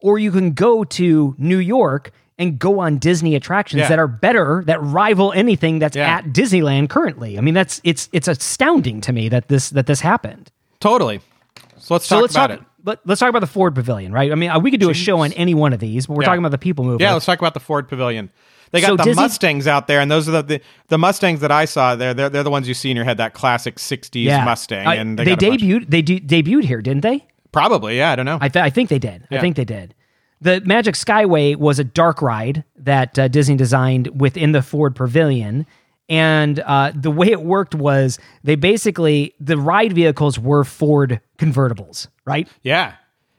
or 0.01 0.19
you 0.21 0.31
can 0.31 0.53
go 0.53 0.85
to 0.85 1.35
New 1.39 1.59
York 1.59 2.13
and 2.39 2.57
go 2.57 2.79
on 2.79 2.99
Disney 2.99 3.35
attractions 3.35 3.81
Yeah. 3.81 3.89
that 3.89 3.99
are 3.99 4.07
better, 4.07 4.63
that 4.67 4.81
rival 4.81 5.33
anything 5.33 5.81
that's 5.81 5.97
Yeah. 5.97 6.19
at 6.19 6.27
Disneyland 6.27 6.89
currently. 6.89 7.37
I 7.37 7.41
mean, 7.41 7.55
that's 7.55 7.81
it's 7.83 8.09
it's 8.13 8.29
astounding 8.29 9.01
to 9.01 9.13
me 9.13 9.29
that 9.29 9.49
this 9.49 9.71
that 9.71 9.87
this 9.87 10.01
happened. 10.01 10.53
Totally. 10.79 11.21
So 11.79 11.95
let's 11.95 12.07
So 12.07 12.15
talk 12.17 12.23
let's 12.23 12.35
about 12.37 12.47
talk. 12.51 12.61
it. 12.61 12.67
Let, 12.85 12.99
let's 13.07 13.19
talk 13.19 13.29
about 13.31 13.41
the 13.41 13.49
Ford 13.49 13.75
Pavilion, 13.75 14.13
right? 14.13 14.31
I 14.31 14.37
mean, 14.37 14.51
uh, 14.51 14.61
we 14.61 14.71
could 14.71 14.79
do 14.79 14.91
a 14.91 14.95
show 14.95 15.19
on 15.25 15.33
any 15.33 15.55
one 15.55 15.73
of 15.73 15.81
these, 15.81 16.07
but 16.07 16.15
we're 16.15 16.23
Yeah. 16.23 16.27
talking 16.27 16.39
about 16.39 16.53
the 16.53 16.59
People 16.59 16.85
Mover. 16.85 17.03
Yeah, 17.03 17.15
let's 17.15 17.27
talk 17.27 17.41
about 17.41 17.55
the 17.55 17.61
Ford 17.61 17.89
Pavilion. 17.89 18.31
They 18.73 18.81
got 18.81 18.89
So 18.89 18.97
the 18.97 19.05
Disney- 19.05 19.23
Mustangs 19.23 19.67
out 19.67 19.87
there, 19.87 20.01
and 20.01 20.11
those 20.11 20.29
are 20.29 20.33
the, 20.33 20.43
the 20.43 20.61
the 20.89 20.99
Mustangs 20.99 21.41
that 21.41 21.51
I 21.53 21.65
saw 21.65 21.95
there. 21.97 22.15
They're, 22.15 22.29
they're 22.29 22.43
the 22.43 22.51
ones 22.51 22.67
you 22.69 22.75
see 22.75 22.91
in 22.91 22.97
your 22.97 23.05
head, 23.05 23.17
that 23.19 23.35
classic 23.35 23.77
'60s 23.77 24.45
Mustang. 24.45 24.87
Uh, 24.87 24.91
and 24.93 25.19
they, 25.19 25.25
they, 25.25 25.31
got 25.37 25.43
a 25.43 25.49
bunch- 25.51 25.63
debuted. 25.63 25.91
They 25.91 26.03
de- 26.03 26.21
debuted 26.21 26.65
here, 26.65 26.83
didn't 26.83 27.03
they? 27.03 27.25
probably. 27.53 27.97
Yeah, 27.97 28.11
I 28.13 28.17
don't 28.17 28.27
know. 28.27 28.37
I, 28.41 28.49
th- 28.51 28.63
I 28.63 28.69
think 28.69 28.91
they 28.91 28.99
did. 28.99 29.27
I 29.31 29.39
think 29.39 29.57
they 29.57 29.65
did. 29.65 29.95
The 30.43 30.61
Magic 30.67 30.95
Skyway 30.95 31.57
was 31.57 31.79
a 31.79 31.85
dark 31.85 32.21
ride 32.21 32.65
that 32.77 33.19
uh, 33.19 33.29
Disney 33.29 33.57
designed 33.57 34.21
within 34.21 34.53
the 34.53 34.61
Ford 34.61 34.95
Pavilion. 34.95 35.65
And 36.11 36.61
uh, 36.61 36.93
the 36.95 37.11
way 37.11 37.29
it 37.29 37.41
worked 37.43 37.75
was 37.75 38.19
they 38.45 38.57
basically, 38.57 39.35
the 39.41 39.57
ride 39.57 39.95
vehicles 39.95 40.39
were 40.39 40.65
Ford 40.65 41.21
convertibles, 41.39 42.09
right? 42.27 42.47
yeah. 42.63 42.95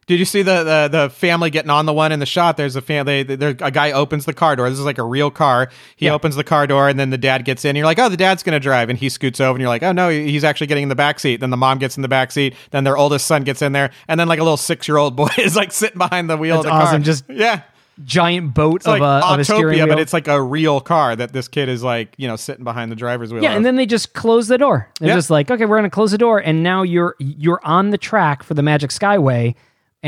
Did 0.08 0.20
you 0.20 0.26
see 0.26 0.42
the, 0.42 0.64
the 0.64 0.88
the 0.90 1.10
family 1.10 1.50
getting 1.50 1.70
on 1.70 1.86
the 1.86 1.92
one 1.94 2.12
in 2.14 2.20
the 2.20 2.26
shot? 2.26 2.56
There's 2.56 2.78
a 2.78 2.82
family. 2.82 3.24
There, 3.24 3.50
a 3.60 3.72
guy 3.72 3.92
opens 3.92 4.24
the 4.26 4.34
car 4.34 4.56
door. 4.56 4.70
This 4.70 4.80
is 4.80 4.86
like 4.86 4.98
a 4.98 5.04
real 5.04 5.30
car. 5.30 5.70
He 5.98 6.06
Yeah. 6.06 6.14
opens 6.14 6.36
the 6.38 6.46
car 6.46 6.66
door, 6.66 6.88
and 6.88 6.98
then 6.98 7.10
the 7.10 7.18
dad 7.18 7.44
gets 7.44 7.66
in. 7.66 7.76
You're 7.76 7.86
like, 7.86 8.00
oh, 8.00 8.08
the 8.08 8.16
dad's 8.18 8.42
gonna 8.42 8.60
drive, 8.60 8.90
and 8.90 8.98
he 8.98 9.10
scoots 9.10 9.42
over, 9.42 9.52
and 9.52 9.60
you're 9.60 9.68
like, 9.70 9.84
oh 9.84 9.92
no, 9.92 10.10
he's 10.10 10.46
actually 10.46 10.68
getting 10.68 10.84
in 10.84 10.90
the 10.90 10.96
back 10.96 11.20
seat. 11.20 11.42
Then 11.42 11.50
the 11.50 11.58
mom 11.58 11.78
gets 11.78 11.98
in 11.98 12.02
the 12.04 12.08
back 12.08 12.32
seat. 12.32 12.56
Then 12.72 12.86
their 12.86 12.96
oldest 12.98 13.28
son 13.28 13.44
gets 13.44 13.62
in 13.62 13.74
there, 13.74 13.92
and 14.08 14.18
then 14.18 14.30
like 14.30 14.40
a 14.40 14.44
little 14.44 14.56
six 14.58 14.88
year 14.88 14.96
old 14.98 15.16
boy 15.18 15.28
is 15.38 15.56
like 15.58 15.74
sitting 15.74 15.98
behind 15.98 16.30
the 16.30 16.38
wheel 16.38 16.56
That's 16.64 16.68
of 16.68 16.72
the 16.72 16.72
car. 16.72 16.82
awesome. 16.84 17.04
Just 17.04 17.26
yeah. 17.30 17.62
Giant 18.06 18.54
boat 18.54 18.76
It's 18.76 18.86
like 18.88 19.02
of, 19.02 19.24
a, 19.24 19.26
of 19.34 19.40
a 19.40 19.44
steering 19.44 19.80
wheel. 19.80 19.88
but 19.88 19.98
it's 20.00 20.14
like 20.14 20.28
a 20.28 20.40
real 20.40 20.80
car 20.80 21.16
that 21.16 21.34
this 21.34 21.48
kid 21.48 21.68
is 21.68 21.82
like, 21.84 22.14
you 22.18 22.28
know, 22.28 22.36
sitting 22.36 22.64
behind 22.64 22.92
the 22.92 22.96
driver's 22.96 23.34
wheel. 23.34 23.42
Yeah, 23.42 23.50
of. 23.52 23.58
and 23.58 23.66
then 23.66 23.76
they 23.76 23.88
just 23.88 24.14
close 24.14 24.48
the 24.48 24.58
door. 24.60 24.88
They're 25.00 25.10
Yeah. 25.10 25.16
just 25.16 25.32
like, 25.32 25.50
okay, 25.50 25.66
we're 25.66 25.78
gonna 25.78 25.90
close 25.90 26.12
the 26.12 26.18
door, 26.20 26.38
and 26.38 26.62
now 26.62 26.84
you're 26.84 27.16
you're 27.20 27.60
on 27.64 27.90
the 27.90 27.98
track 27.98 28.44
for 28.44 28.54
the 28.54 28.62
Magic 28.62 28.92
Skyway, 28.92 29.56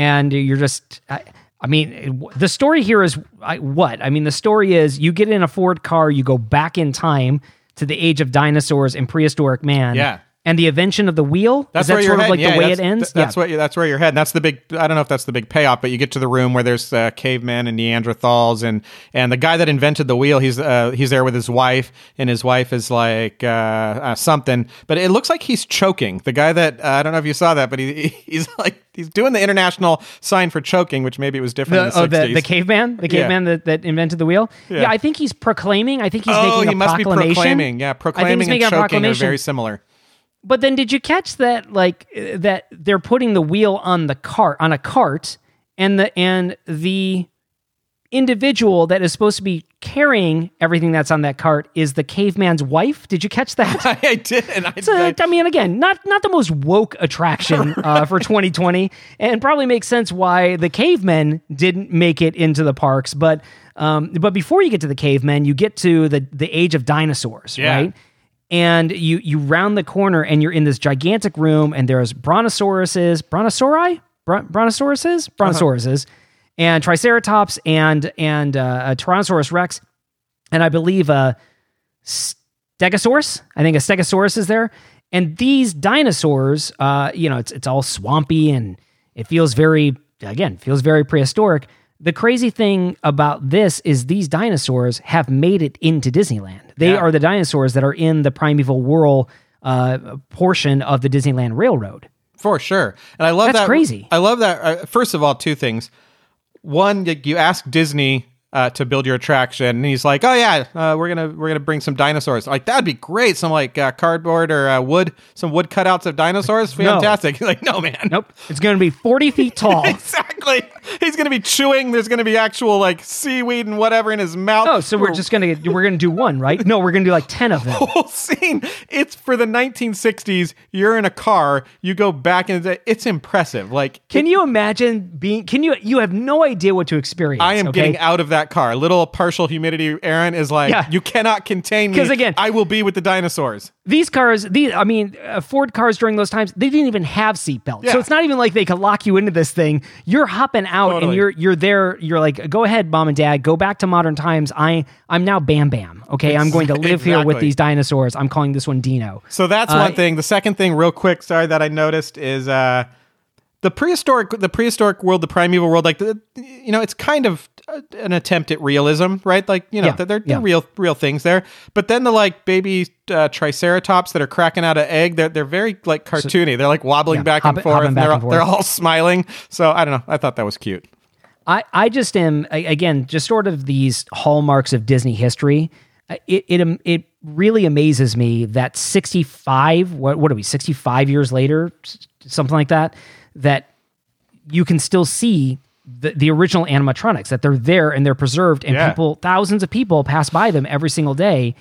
and 0.00 0.32
you're 0.32 0.56
just. 0.56 1.02
I, 1.10 1.22
I 1.60 1.66
mean, 1.66 2.26
the 2.36 2.48
story 2.48 2.82
here 2.82 3.02
is 3.02 3.18
I, 3.42 3.58
what? 3.58 4.02
I 4.02 4.08
mean, 4.08 4.24
the 4.24 4.30
story 4.30 4.74
is 4.74 4.98
you 4.98 5.12
get 5.12 5.28
in 5.28 5.42
a 5.42 5.48
Ford 5.48 5.82
car, 5.82 6.10
you 6.10 6.24
go 6.24 6.38
back 6.38 6.78
in 6.78 6.90
time 6.90 7.42
to 7.76 7.84
the 7.84 7.98
age 7.98 8.22
of 8.22 8.32
dinosaurs 8.32 8.96
and 8.96 9.06
prehistoric 9.06 9.62
man. 9.62 9.94
Yeah. 9.94 10.20
And 10.50 10.58
the 10.58 10.66
invention 10.66 11.08
of 11.08 11.14
the 11.14 11.22
wheel. 11.22 11.68
That's 11.72 11.84
is 11.84 11.88
that 11.88 11.94
where 11.94 12.02
sort 12.02 12.06
you're 12.18 12.24
of 12.24 12.30
like 12.30 12.40
heading. 12.40 12.58
the 12.60 12.66
way 12.66 12.72
it 12.72 12.80
ends? 12.80 13.12
th- 13.12 13.14
That's 13.14 13.36
yeah. 13.36 13.42
what 13.42 13.56
that's 13.56 13.76
where 13.76 13.86
you're 13.86 13.98
heading. 13.98 14.16
That's 14.16 14.32
the 14.32 14.40
big. 14.40 14.60
I 14.72 14.88
don't 14.88 14.96
know 14.96 15.00
if 15.00 15.06
that's 15.08 15.24
the 15.24 15.32
big 15.32 15.48
payoff, 15.48 15.80
but 15.80 15.90
you 15.92 15.96
get 15.98 16.10
to 16.12 16.18
the 16.18 16.26
room 16.26 16.54
where 16.54 16.64
there's 16.64 16.92
uh, 16.92 17.10
cavemen 17.12 17.68
and 17.68 17.78
Neanderthals, 17.78 18.64
and 18.64 18.82
and 19.14 19.30
the 19.30 19.36
guy 19.36 19.56
that 19.56 19.68
invented 19.68 20.08
the 20.08 20.16
wheel, 20.16 20.40
he's 20.40 20.58
uh, 20.58 20.90
he's 20.90 21.10
there 21.10 21.22
with 21.22 21.34
his 21.34 21.48
wife, 21.48 21.92
and 22.18 22.28
his 22.28 22.42
wife 22.42 22.72
is 22.72 22.90
like 22.90 23.44
uh, 23.44 23.46
uh, 23.46 24.14
something, 24.16 24.68
but 24.88 24.98
it 24.98 25.12
looks 25.12 25.30
like 25.30 25.42
he's 25.44 25.64
choking. 25.64 26.18
The 26.24 26.32
guy 26.32 26.52
that 26.52 26.80
uh, 26.80 26.88
I 26.88 27.02
don't 27.04 27.12
know 27.12 27.18
if 27.20 27.26
you 27.26 27.34
saw 27.34 27.54
that, 27.54 27.70
but 27.70 27.78
he 27.78 28.08
he's 28.08 28.48
like 28.58 28.82
he's 28.92 29.08
doing 29.08 29.32
the 29.32 29.40
international 29.40 30.02
sign 30.20 30.50
for 30.50 30.60
choking, 30.60 31.04
which 31.04 31.18
maybe 31.18 31.38
it 31.38 31.42
was 31.42 31.54
different 31.54 31.94
The, 31.94 32.02
in 32.02 32.10
the 32.10 32.16
oh, 32.18 32.22
60s. 32.22 32.26
the, 32.28 32.34
the 32.34 32.42
caveman, 32.42 32.96
the 32.96 33.02
Yeah. 33.04 33.08
caveman 33.22 33.44
that, 33.44 33.64
that 33.66 33.84
invented 33.84 34.18
the 34.18 34.26
wheel. 34.26 34.50
Yeah. 34.68 34.80
Yeah. 34.82 34.90
I 34.90 34.98
think 34.98 35.16
he's 35.16 35.32
proclaiming. 35.32 36.02
I 36.02 36.08
think 36.08 36.24
he's 36.24 36.34
oh, 36.36 36.56
making 36.58 36.68
he 36.70 36.72
a 36.72 36.76
must 36.76 36.96
be 36.96 37.04
proclaiming. 37.04 37.78
Yeah, 37.78 37.90
I 37.90 37.92
think 37.92 37.98
he's 37.98 38.02
proclaiming 38.02 38.38
making 38.48 38.52
and 38.52 38.62
a 38.62 38.64
choking 38.64 38.76
are 38.76 38.80
proclamation. 38.88 39.24
very 39.26 39.38
similar. 39.38 39.82
But 40.42 40.60
then 40.62 40.74
did 40.74 40.90
you 40.92 41.00
catch 41.00 41.36
that 41.36 41.72
like 41.72 42.06
uh, 42.16 42.38
that 42.38 42.66
they're 42.70 42.98
putting 42.98 43.34
the 43.34 43.42
wheel 43.42 43.76
on 43.82 44.06
the 44.06 44.14
cart 44.14 44.56
on 44.60 44.72
a 44.72 44.78
cart 44.78 45.36
and 45.76 45.98
the 45.98 46.18
and 46.18 46.56
the 46.66 47.26
individual 48.12 48.88
that 48.88 49.02
is 49.02 49.12
supposed 49.12 49.36
to 49.36 49.42
be 49.42 49.64
carrying 49.80 50.50
everything 50.60 50.90
that's 50.90 51.12
on 51.12 51.22
that 51.22 51.38
cart 51.38 51.68
is 51.76 51.92
the 51.94 52.02
caveman's 52.02 52.62
wife? 52.62 53.06
Did 53.06 53.22
you 53.22 53.30
catch 53.30 53.54
that? 53.56 53.84
I 54.04 54.16
did, 54.16 54.44
I, 54.50 54.72
It's 54.76 54.88
a- 54.88 55.14
I 55.22 55.26
mean, 55.26 55.46
again, 55.46 55.78
not 55.78 55.98
not 56.06 56.22
the 56.22 56.28
most 56.28 56.50
woke 56.50 56.96
attraction 56.98 57.74
uh, 57.84 58.04
for 58.06 58.18
2020, 58.18 58.90
and 59.20 59.40
probably 59.40 59.66
makes 59.66 59.86
sense 59.86 60.10
why 60.10 60.56
the 60.56 60.68
cavemen 60.68 61.40
didn't 61.52 61.92
make 61.92 62.20
it 62.20 62.34
into 62.34 62.64
the 62.64 62.74
parks. 62.74 63.14
But 63.14 63.42
um, 63.76 64.12
but 64.14 64.32
before 64.32 64.62
you 64.62 64.70
get 64.70 64.80
to 64.80 64.88
the 64.88 64.94
cavemen, 64.96 65.44
you 65.44 65.54
get 65.54 65.76
to 65.76 66.08
the 66.08 66.26
the 66.32 66.50
age 66.50 66.74
of 66.74 66.84
dinosaurs, 66.84 67.56
Yeah. 67.56 67.76
right? 67.76 67.92
And 68.50 68.90
you 68.90 69.18
you 69.18 69.38
round 69.38 69.78
the 69.78 69.84
corner, 69.84 70.22
and 70.24 70.42
you're 70.42 70.50
in 70.52 70.64
this 70.64 70.78
gigantic 70.78 71.36
room, 71.36 71.72
and 71.72 71.88
there's 71.88 72.12
brontosauruses, 72.12 73.22
brontosauri, 73.22 74.00
Bron- 74.26 74.48
brontosauruses, 74.48 75.30
brontosauruses. 75.30 76.06
and 76.58 76.82
Triceratops 76.82 77.58
and 77.64 78.12
and 78.18 78.56
uh, 78.56 78.82
a 78.86 78.96
Tyrannosaurus 78.96 79.52
Rex, 79.52 79.80
and 80.50 80.62
I 80.64 80.68
believe 80.68 81.08
a 81.10 81.36
Stegosaurus. 82.80 83.42
I 83.56 83.62
think 83.62 83.76
a 83.76 83.80
Stegosaurus 83.80 84.36
is 84.36 84.46
there. 84.46 84.70
And 85.12 85.36
these 85.36 85.74
dinosaurs, 85.74 86.72
uh, 86.78 87.10
you 87.14 87.28
know, 87.28 87.38
it's 87.38 87.52
it's 87.52 87.66
all 87.66 87.82
swampy 87.82 88.50
and 88.50 88.80
it 89.14 89.26
feels 89.26 89.54
very 89.54 89.96
again 90.22 90.56
feels 90.56 90.80
very 90.80 91.04
prehistoric. 91.04 91.66
The 92.02 92.12
crazy 92.12 92.48
thing 92.50 92.96
about 93.02 93.50
this 93.50 93.80
is 93.80 94.06
these 94.06 94.26
dinosaurs 94.26 94.98
have 95.00 95.28
made 95.28 95.60
it 95.60 95.76
into 95.82 96.10
Disneyland. 96.10 96.60
They 96.78 96.92
Yeah. 96.92 96.96
are 96.98 97.12
the 97.12 97.18
dinosaurs 97.18 97.74
that 97.74 97.84
are 97.84 97.92
in 97.92 98.22
the 98.22 98.30
Primeval 98.30 98.80
World 98.80 99.28
uh, 99.62 100.16
portion 100.30 100.80
of 100.80 101.02
the 101.02 101.10
Disneyland 101.10 101.56
Railroad. 101.58 102.08
For 102.38 102.58
sure. 102.58 102.94
And 103.18 103.26
I 103.26 103.32
love 103.32 103.48
That's 103.48 103.58
that. 103.58 103.66
crazy. 103.66 104.08
I 104.10 104.16
love 104.16 104.38
that. 104.38 104.60
Uh, 104.62 104.86
first 104.86 105.12
of 105.12 105.22
all, 105.22 105.34
two 105.34 105.54
things. 105.54 105.90
One, 106.62 107.04
you 107.24 107.36
ask 107.36 107.68
Disney 107.70 108.24
uh, 108.52 108.70
to 108.70 108.84
build 108.84 109.06
your 109.06 109.14
attraction, 109.14 109.66
and 109.66 109.84
he's 109.84 110.04
like, 110.04 110.24
"Oh 110.24 110.34
yeah, 110.34 110.66
uh, 110.74 110.96
we're 110.98 111.08
gonna 111.08 111.28
we're 111.28 111.48
gonna 111.48 111.60
bring 111.60 111.80
some 111.80 111.94
dinosaurs. 111.94 112.46
Like 112.46 112.64
that'd 112.64 112.84
be 112.84 112.94
great. 112.94 113.36
Some 113.36 113.52
like 113.52 113.78
uh, 113.78 113.92
cardboard 113.92 114.50
or 114.50 114.68
uh, 114.68 114.80
wood, 114.80 115.12
some 115.34 115.52
wood 115.52 115.70
cutouts 115.70 116.06
of 116.06 116.16
dinosaurs. 116.16 116.72
Fantastic." 116.72 117.36
He's 117.38 117.46
like, 117.46 117.62
"No, 117.62 117.80
man. 117.80 118.08
Nope, 118.10 118.32
it's 118.48 118.58
going 118.60 118.74
to 118.74 118.80
be 118.80 118.90
forty 118.90 119.30
feet 119.30 119.56
tall. 119.56 119.86
Exactly. 119.86 120.62
He's 120.98 121.14
gonna 121.14 121.30
be 121.30 121.40
chewing. 121.40 121.92
There's 121.92 122.08
gonna 122.08 122.24
be 122.24 122.36
actual 122.36 122.78
like 122.78 123.04
seaweed 123.04 123.66
and 123.66 123.78
whatever 123.78 124.10
in 124.10 124.18
his 124.18 124.36
mouth. 124.36 124.66
Oh, 124.68 124.80
so 124.80 124.98
we're 124.98 125.12
just 125.12 125.30
gonna 125.30 125.54
we're 125.66 125.82
gonna 125.82 125.96
do 125.96 126.10
one, 126.10 126.40
right? 126.40 126.64
No, 126.66 126.80
we're 126.80 126.92
gonna 126.92 127.04
do 127.04 127.12
like 127.12 127.26
ten 127.28 127.52
of 127.52 127.64
them. 127.64 127.74
whole 127.78 128.08
scene. 128.08 128.62
It's 128.88 129.14
for 129.14 129.36
the 129.36 129.44
1960s. 129.44 130.54
You're 130.72 130.98
in 130.98 131.04
a 131.04 131.10
car. 131.10 131.64
You 131.82 131.94
go 131.94 132.12
back 132.12 132.48
and 132.48 132.78
it's 132.86 133.06
impressive. 133.06 133.70
Like 133.70 134.06
Can 134.08 134.26
you 134.26 134.42
imagine 134.42 135.00
being? 135.18 135.44
Can 135.46 135.62
you? 135.62 135.76
You 135.80 135.98
have 135.98 136.12
no 136.12 136.44
idea 136.44 136.74
what 136.74 136.88
to 136.88 136.96
experience. 136.96 137.42
I 137.42 137.54
am 137.54 137.68
okay? 137.68 137.80
getting 137.80 137.98
out 137.98 138.20
of 138.20 138.30
that 138.30 138.39
car. 138.48 138.74
Little 138.76 139.06
partial 139.06 139.48
humidity. 139.48 139.98
Aaron 140.02 140.32
is 140.32 140.50
like, 140.50 140.70
Yeah. 140.70 140.86
you 140.90 141.02
cannot 141.02 141.44
contain 141.44 141.90
me. 141.90 141.96
Because 141.96 142.08
again- 142.08 142.32
I 142.38 142.48
will 142.48 142.64
be 142.64 142.82
with 142.82 142.94
the 142.94 143.02
dinosaurs. 143.02 143.72
These 143.84 144.08
cars, 144.08 144.44
these 144.44 144.72
I 144.72 144.84
mean, 144.84 145.16
uh, 145.26 145.40
Ford 145.40 145.74
cars 145.74 145.98
during 145.98 146.14
those 146.16 146.30
times, 146.30 146.52
they 146.56 146.70
didn't 146.70 146.86
even 146.86 147.02
have 147.04 147.34
seatbelts. 147.36 147.82
Yeah. 147.82 147.92
So 147.92 147.98
it's 147.98 148.08
not 148.08 148.22
even 148.24 148.38
like 148.38 148.52
they 148.52 148.64
could 148.64 148.78
lock 148.78 149.04
you 149.04 149.16
into 149.16 149.32
this 149.32 149.50
thing. 149.50 149.82
You're 150.04 150.26
hopping 150.26 150.64
out 150.66 151.02
and 151.02 151.12
you're 151.12 151.30
you're 151.30 151.56
there. 151.56 151.98
You're 151.98 152.20
like, 152.20 152.48
go 152.48 152.64
ahead, 152.64 152.90
mom 152.90 153.08
and 153.08 153.16
dad, 153.16 153.42
go 153.42 153.56
back 153.56 153.78
to 153.80 153.86
modern 153.88 154.14
times. 154.14 154.52
I 154.56 154.84
I'm 155.08 155.24
now 155.24 155.40
Bam 155.40 155.68
Bam. 155.68 156.04
Okay, 156.10 156.36
I'm 156.36 156.50
going 156.50 156.68
to 156.68 156.74
live 156.74 157.02
here 157.04 157.24
with 157.24 157.40
these 157.40 157.56
dinosaurs. 157.56 158.14
I'm 158.14 158.28
calling 158.28 158.52
this 158.52 158.66
one 158.68 158.80
Dino. 158.80 159.22
So 159.28 159.46
that's 159.48 159.72
Uh, 159.72 159.78
one 159.78 159.94
thing. 159.94 160.14
The 160.16 160.22
second 160.22 160.54
thing, 160.56 160.72
real 160.74 160.92
quick, 160.92 161.22
sorry 161.24 161.46
that 161.48 161.60
I 161.60 161.68
noticed 161.68 162.16
is 162.16 162.46
uh, 162.48 162.84
the 163.62 163.70
prehistoric, 163.70 164.30
the 164.30 164.48
prehistoric 164.48 165.02
world, 165.02 165.20
the 165.20 165.26
primeval 165.28 165.68
world. 165.68 165.84
Like, 165.84 165.98
the, 165.98 166.18
you 166.36 166.72
know, 166.72 166.80
it's 166.80 166.94
kind 166.94 167.26
of 167.26 167.49
an 167.98 168.12
attempt 168.12 168.50
at 168.50 168.60
realism, 168.60 169.16
right? 169.24 169.46
Like, 169.48 169.66
you 169.70 169.80
know, 169.82 169.88
Yeah, 169.88 169.94
they're, 169.96 170.06
they're 170.06 170.22
yeah. 170.26 170.38
real, 170.40 170.64
real 170.76 170.94
things 170.94 171.22
there. 171.22 171.42
But 171.74 171.88
then 171.88 172.04
the 172.04 172.10
like 172.10 172.44
baby 172.44 172.86
uh, 173.10 173.28
triceratops 173.28 174.12
that 174.12 174.22
are 174.22 174.26
cracking 174.26 174.64
out 174.64 174.76
an 174.78 174.86
egg, 174.88 175.16
they're 175.16 175.28
they're 175.28 175.44
very 175.44 175.76
like 175.84 176.04
cartoony. 176.04 176.56
they're 176.58 176.68
like 176.68 176.84
wobbling 176.84 177.20
Yeah, 177.20 177.24
back 177.24 177.44
and 177.44 177.60
forth. 177.62 177.84
and 177.84 177.94
back 177.94 178.10
and 178.10 178.22
all- 178.24 178.30
they're 178.30 178.42
all 178.42 178.62
smiling. 178.62 179.26
So 179.48 179.70
I 179.70 179.84
don't 179.84 179.92
know. 179.92 180.04
I 180.06 180.16
thought 180.16 180.36
that 180.36 180.44
was 180.44 180.56
cute. 180.56 180.86
I, 181.46 181.64
I 181.72 181.88
just 181.88 182.16
am 182.16 182.46
again 182.50 183.06
just 183.06 183.26
sort 183.26 183.46
of 183.46 183.66
these 183.66 184.04
hallmarks 184.12 184.72
of 184.72 184.86
Disney 184.86 185.14
history. 185.14 185.70
Uh, 186.08 186.16
It 186.26 186.44
it 186.48 186.80
it 186.84 187.04
really 187.24 187.64
amazes 187.66 188.16
me 188.16 188.44
that 188.46 188.76
sixty 188.76 189.22
five 189.22 189.92
what 189.94 190.18
what 190.18 190.30
are 190.30 190.34
we 190.34 190.42
sixty 190.42 190.72
five 190.72 191.08
years 191.10 191.32
later 191.32 191.70
something 192.26 192.54
like 192.54 192.68
that 192.68 192.94
that 193.36 193.70
you 194.50 194.64
can 194.64 194.78
still 194.78 195.04
see 195.04 195.58
the, 195.98 196.12
the 196.14 196.30
original 196.30 196.66
animatronics 196.66 197.28
that 197.28 197.42
they're 197.42 197.56
there 197.56 197.90
and 197.90 198.04
they're 198.06 198.14
preserved 198.14 198.64
and 198.64 198.74
Yeah. 198.74 198.88
people 198.90 199.16
thousands 199.16 199.62
of 199.62 199.70
people 199.70 200.04
pass 200.04 200.30
by 200.30 200.50
them 200.50 200.66
every 200.66 200.90
single 200.90 201.14
day. 201.14 201.54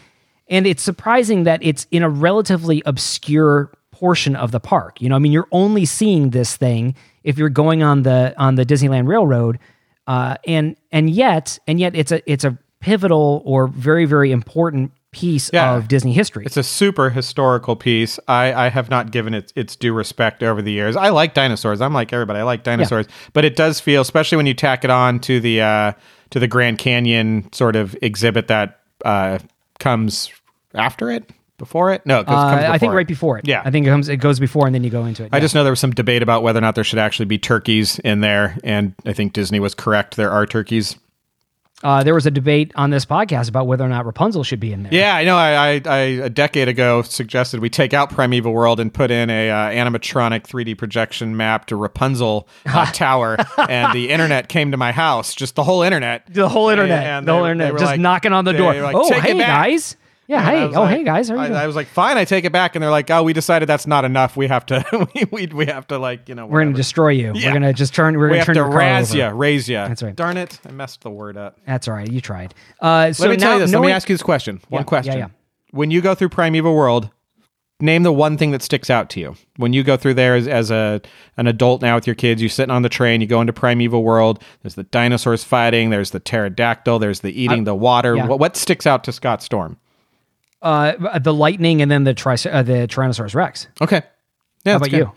And 0.48 0.66
it's 0.68 0.82
surprising 0.84 1.44
that 1.44 1.60
it's 1.64 1.86
in 1.92 2.04
a 2.04 2.10
relatively 2.10 2.82
obscure 2.86 3.72
portion 3.92 4.36
of 4.36 4.52
the 4.52 4.60
park. 4.60 5.02
You 5.02 5.10
know 5.10 5.16
i 5.16 5.20
mean 5.20 5.32
you're 5.32 5.48
only 5.52 5.86
seeing 5.86 6.30
this 6.30 6.56
thing 6.58 6.96
if 7.24 7.38
you're 7.38 7.50
going 7.50 7.84
on 7.84 8.04
the 8.04 8.34
on 8.38 8.56
the 8.56 8.66
disneyland 8.66 9.08
railroad. 9.08 9.60
Uh, 10.08 10.36
and 10.48 10.76
and 10.92 11.10
yet 11.10 11.60
and 11.68 11.80
yet 11.80 11.96
it's 11.96 12.12
a 12.12 12.22
it's 12.32 12.44
a 12.44 12.58
pivotal 12.80 13.42
or 13.46 13.68
very 13.68 14.06
very 14.06 14.32
important 14.32 14.92
piece 15.12 15.50
Yeah. 15.52 15.76
of 15.76 15.88
disney 15.88 16.14
history 16.14 16.46
It's 16.46 16.58
a 16.58 16.62
super 16.64 17.10
historical 17.10 17.76
piece. 17.76 18.20
I, 18.28 18.54
I 18.54 18.70
have 18.70 18.90
not 18.90 19.12
given 19.12 19.34
it 19.34 19.52
its 19.56 19.76
due 19.76 19.92
respect 19.94 20.44
over 20.44 20.62
the 20.62 20.72
years. 20.72 20.96
I 20.96 21.10
like 21.10 21.34
dinosaurs. 21.34 21.82
I'm 21.82 21.94
like 21.94 22.14
everybody. 22.14 22.40
I 22.40 22.44
like 22.44 22.64
dinosaurs, 22.64 23.08
but 23.34 23.44
it 23.44 23.56
does 23.56 23.80
feel, 23.80 24.02
especially 24.02 24.36
when 24.38 24.46
you 24.46 24.54
tack 24.54 24.84
it 24.84 24.90
on 24.92 25.20
to 25.22 25.40
the 25.40 25.62
uh, 25.62 25.92
to 26.30 26.40
the 26.40 26.48
Grand 26.48 26.78
Canyon 26.78 27.52
sort 27.54 27.76
of 27.76 27.96
exhibit 28.04 28.48
that 28.50 28.82
uh, 29.04 29.40
comes 29.80 30.30
after 30.76 31.10
it, 31.10 31.32
before 31.58 31.92
it. 31.92 32.06
No, 32.06 32.20
it 32.20 32.28
Uh, 32.28 32.32
comes 32.52 32.64
I 32.66 32.78
think 32.78 32.82
before 32.82 32.96
right 32.96 33.08
before 33.08 33.38
it. 33.40 33.48
Yeah. 33.48 33.64
I 33.66 33.72
think 33.72 33.88
it 33.88 33.90
comes. 33.90 34.10
It 34.10 34.18
goes 34.18 34.40
before, 34.40 34.68
and 34.68 34.76
then 34.76 34.84
you 34.84 34.92
go 34.92 35.06
into 35.06 35.24
it. 35.24 35.30
I 35.34 35.38
Yeah. 35.38 35.42
just 35.42 35.56
know 35.56 35.64
there 35.64 35.72
was 35.72 35.80
some 35.80 35.92
debate 35.92 36.22
about 36.22 36.44
whether 36.44 36.60
or 36.60 36.62
not 36.62 36.76
there 36.76 36.84
should 36.84 37.00
actually 37.00 37.26
be 37.26 37.40
turkeys 37.40 37.98
in 38.00 38.22
there, 38.22 38.58
and 38.64 38.94
I 39.08 39.14
think 39.14 39.34
Disney 39.34 39.60
was 39.60 39.74
correct. 39.74 40.18
There 40.18 40.30
are 40.30 40.46
turkeys. 40.46 40.98
Uh, 41.82 42.04
there 42.04 42.14
was 42.14 42.26
a 42.26 42.32
debate 42.32 42.74
on 42.76 42.90
this 42.90 43.06
podcast 43.06 43.48
about 43.48 43.66
whether 43.66 43.86
or 43.86 43.88
not 43.90 44.06
Rapunzel 44.06 44.44
should 44.44 44.60
be 44.60 44.74
in 44.74 44.84
there. 44.84 44.94
Yeah, 44.94 45.16
I 45.16 45.24
know. 45.24 45.38
I, 45.38 45.76
I, 45.76 45.82
I 45.86 45.98
a 46.26 46.30
decade 46.30 46.68
ago 46.68 47.02
suggested 47.04 47.62
we 47.62 47.70
take 47.70 47.94
out 47.94 48.10
Primeval 48.10 48.52
World 48.52 48.82
and 48.82 48.94
put 48.94 49.12
in 49.12 49.30
a 49.30 49.50
uh, 49.50 49.56
animatronic 49.70 50.42
3D 50.46 50.78
projection 50.78 51.38
map 51.38 51.68
to 51.68 51.78
Rapunzel 51.78 52.50
uh, 52.66 52.86
Tower, 52.92 53.38
and 53.70 53.94
the 53.94 54.10
internet 54.10 54.50
came 54.50 54.72
to 54.72 54.78
my 54.78 54.92
house. 54.92 55.34
Just 55.34 55.56
the 55.56 55.64
whole 55.64 55.82
internet. 55.82 56.26
The 56.34 56.50
whole 56.50 56.68
internet. 56.70 57.02
And 57.04 57.26
the 57.28 57.32
they- 57.32 57.38
whole 57.38 57.46
internet. 57.46 57.72
Just 57.74 57.86
like- 57.86 58.00
knocking 58.02 58.34
on 58.34 58.44
the 58.44 58.54
door. 58.54 58.74
like, 58.82 58.96
oh, 58.98 59.12
hey 59.22 59.38
back." 59.38 59.48
guys. 59.48 59.96
Yeah, 60.30 60.48
And 60.48 60.72
hey. 60.72 60.78
Oh, 60.78 60.82
like- 60.82 60.98
hey 60.98 61.04
guys. 61.04 61.28
How 61.30 61.38
are 61.38 61.48
you 61.48 61.54
I. 61.56 61.64
I 61.64 61.68
was 61.68 61.76
like, 61.76 61.88
fine, 61.88 62.16
I 62.18 62.24
take 62.24 62.46
it 62.46 62.52
back, 62.52 62.76
and 62.76 62.84
they're 62.84 62.92
like, 62.92 63.10
oh, 63.10 63.24
we 63.24 63.34
decided 63.34 63.68
that's 63.68 63.88
not 63.88 64.06
enough. 64.06 64.38
We 64.38 64.48
have 64.48 64.64
to, 64.68 65.08
we, 65.16 65.26
we, 65.32 65.48
we 65.48 65.66
have 65.66 65.88
to 65.88 65.98
like, 65.98 66.30
you 66.30 66.36
know, 66.36 66.46
we're 66.46 66.64
gonna 66.64 66.76
destroy 66.76 67.10
you. 67.10 67.32
Yeah. 67.34 67.48
We're 67.48 67.54
gonna 67.54 67.74
just 67.74 67.96
turn. 67.96 68.16
We're 68.16 68.28
we 68.30 68.34
gonna 68.36 68.46
turn 68.46 68.56
to 68.56 68.62
your 68.62 68.70
razz 68.70 69.14
you, 69.14 69.28
raise 69.30 69.68
you. 69.68 69.78
That's 69.78 70.04
right. 70.04 70.16
Darn 70.16 70.38
it, 70.38 70.60
I 70.68 70.72
messed 70.72 71.02
the 71.02 71.10
word 71.10 71.36
up. 71.36 71.58
That's 71.66 71.88
all 71.88 71.96
right. 71.96 72.10
You 72.10 72.22
tried. 72.22 72.54
Uh, 72.80 73.12
so 73.12 73.24
Let 73.24 73.32
me 73.32 73.38
now, 73.38 73.44
tell 73.44 73.54
you 73.56 73.60
this. 73.66 73.74
Let 73.74 73.82
me 73.82 73.92
ask 73.92 74.08
you 74.08 74.14
this 74.14 74.22
question. 74.22 74.62
One 74.70 74.82
Yeah, 74.82 74.84
question. 74.86 75.14
yeah, 75.14 75.20
yeah. 75.20 75.28
When 75.72 75.90
you 75.90 76.00
go 76.02 76.14
through 76.14 76.30
Primeval 76.30 76.76
World, 76.76 77.10
name 77.80 78.04
the 78.04 78.12
one 78.14 78.38
thing 78.38 78.52
that 78.52 78.62
sticks 78.62 78.92
out 78.92 79.10
to 79.12 79.20
you. 79.20 79.36
When 79.58 79.74
you 79.74 79.84
go 79.84 79.98
through 79.98 80.14
there 80.14 80.36
as, 80.36 80.48
as 80.48 80.70
a 80.70 81.02
an 81.38 81.48
adult 81.48 81.82
now 81.82 81.96
with 81.96 82.06
your 82.06 82.16
kids, 82.16 82.40
you're 82.40 82.50
sitting 82.50 82.72
on 82.72 82.84
the 82.84 82.90
train, 82.90 83.20
you 83.22 83.26
go 83.26 83.42
into 83.42 83.54
Primeval 83.54 84.04
World. 84.04 84.44
There's 84.62 84.76
the 84.76 84.84
dinosaurs 84.84 85.44
fighting. 85.44 85.90
There's 85.90 86.12
the 86.12 86.20
pterodactyl. 86.20 87.00
There's 87.00 87.22
the 87.22 87.32
eating 87.32 87.64
the 87.64 87.74
water. 87.74 88.16
yeah. 88.16 88.28
What, 88.28 88.40
what 88.40 88.56
sticks 88.56 88.86
out 88.86 89.04
to 89.06 89.12
Scott 89.12 89.42
Storm? 89.42 89.78
Uh, 90.62 91.20
the 91.20 91.34
lightning 91.34 91.82
and 91.82 91.90
then 91.90 92.04
the 92.04 92.14
tri- 92.14 92.34
uh, 92.50 92.64
the 92.64 92.88
Tyrannosaurus 92.88 93.36
Rex. 93.36 93.68
Okay. 93.82 94.02
Yeah, 94.66 94.74
How 94.74 94.78
about 94.78 94.90
good. 94.90 94.98
you? 94.98 95.12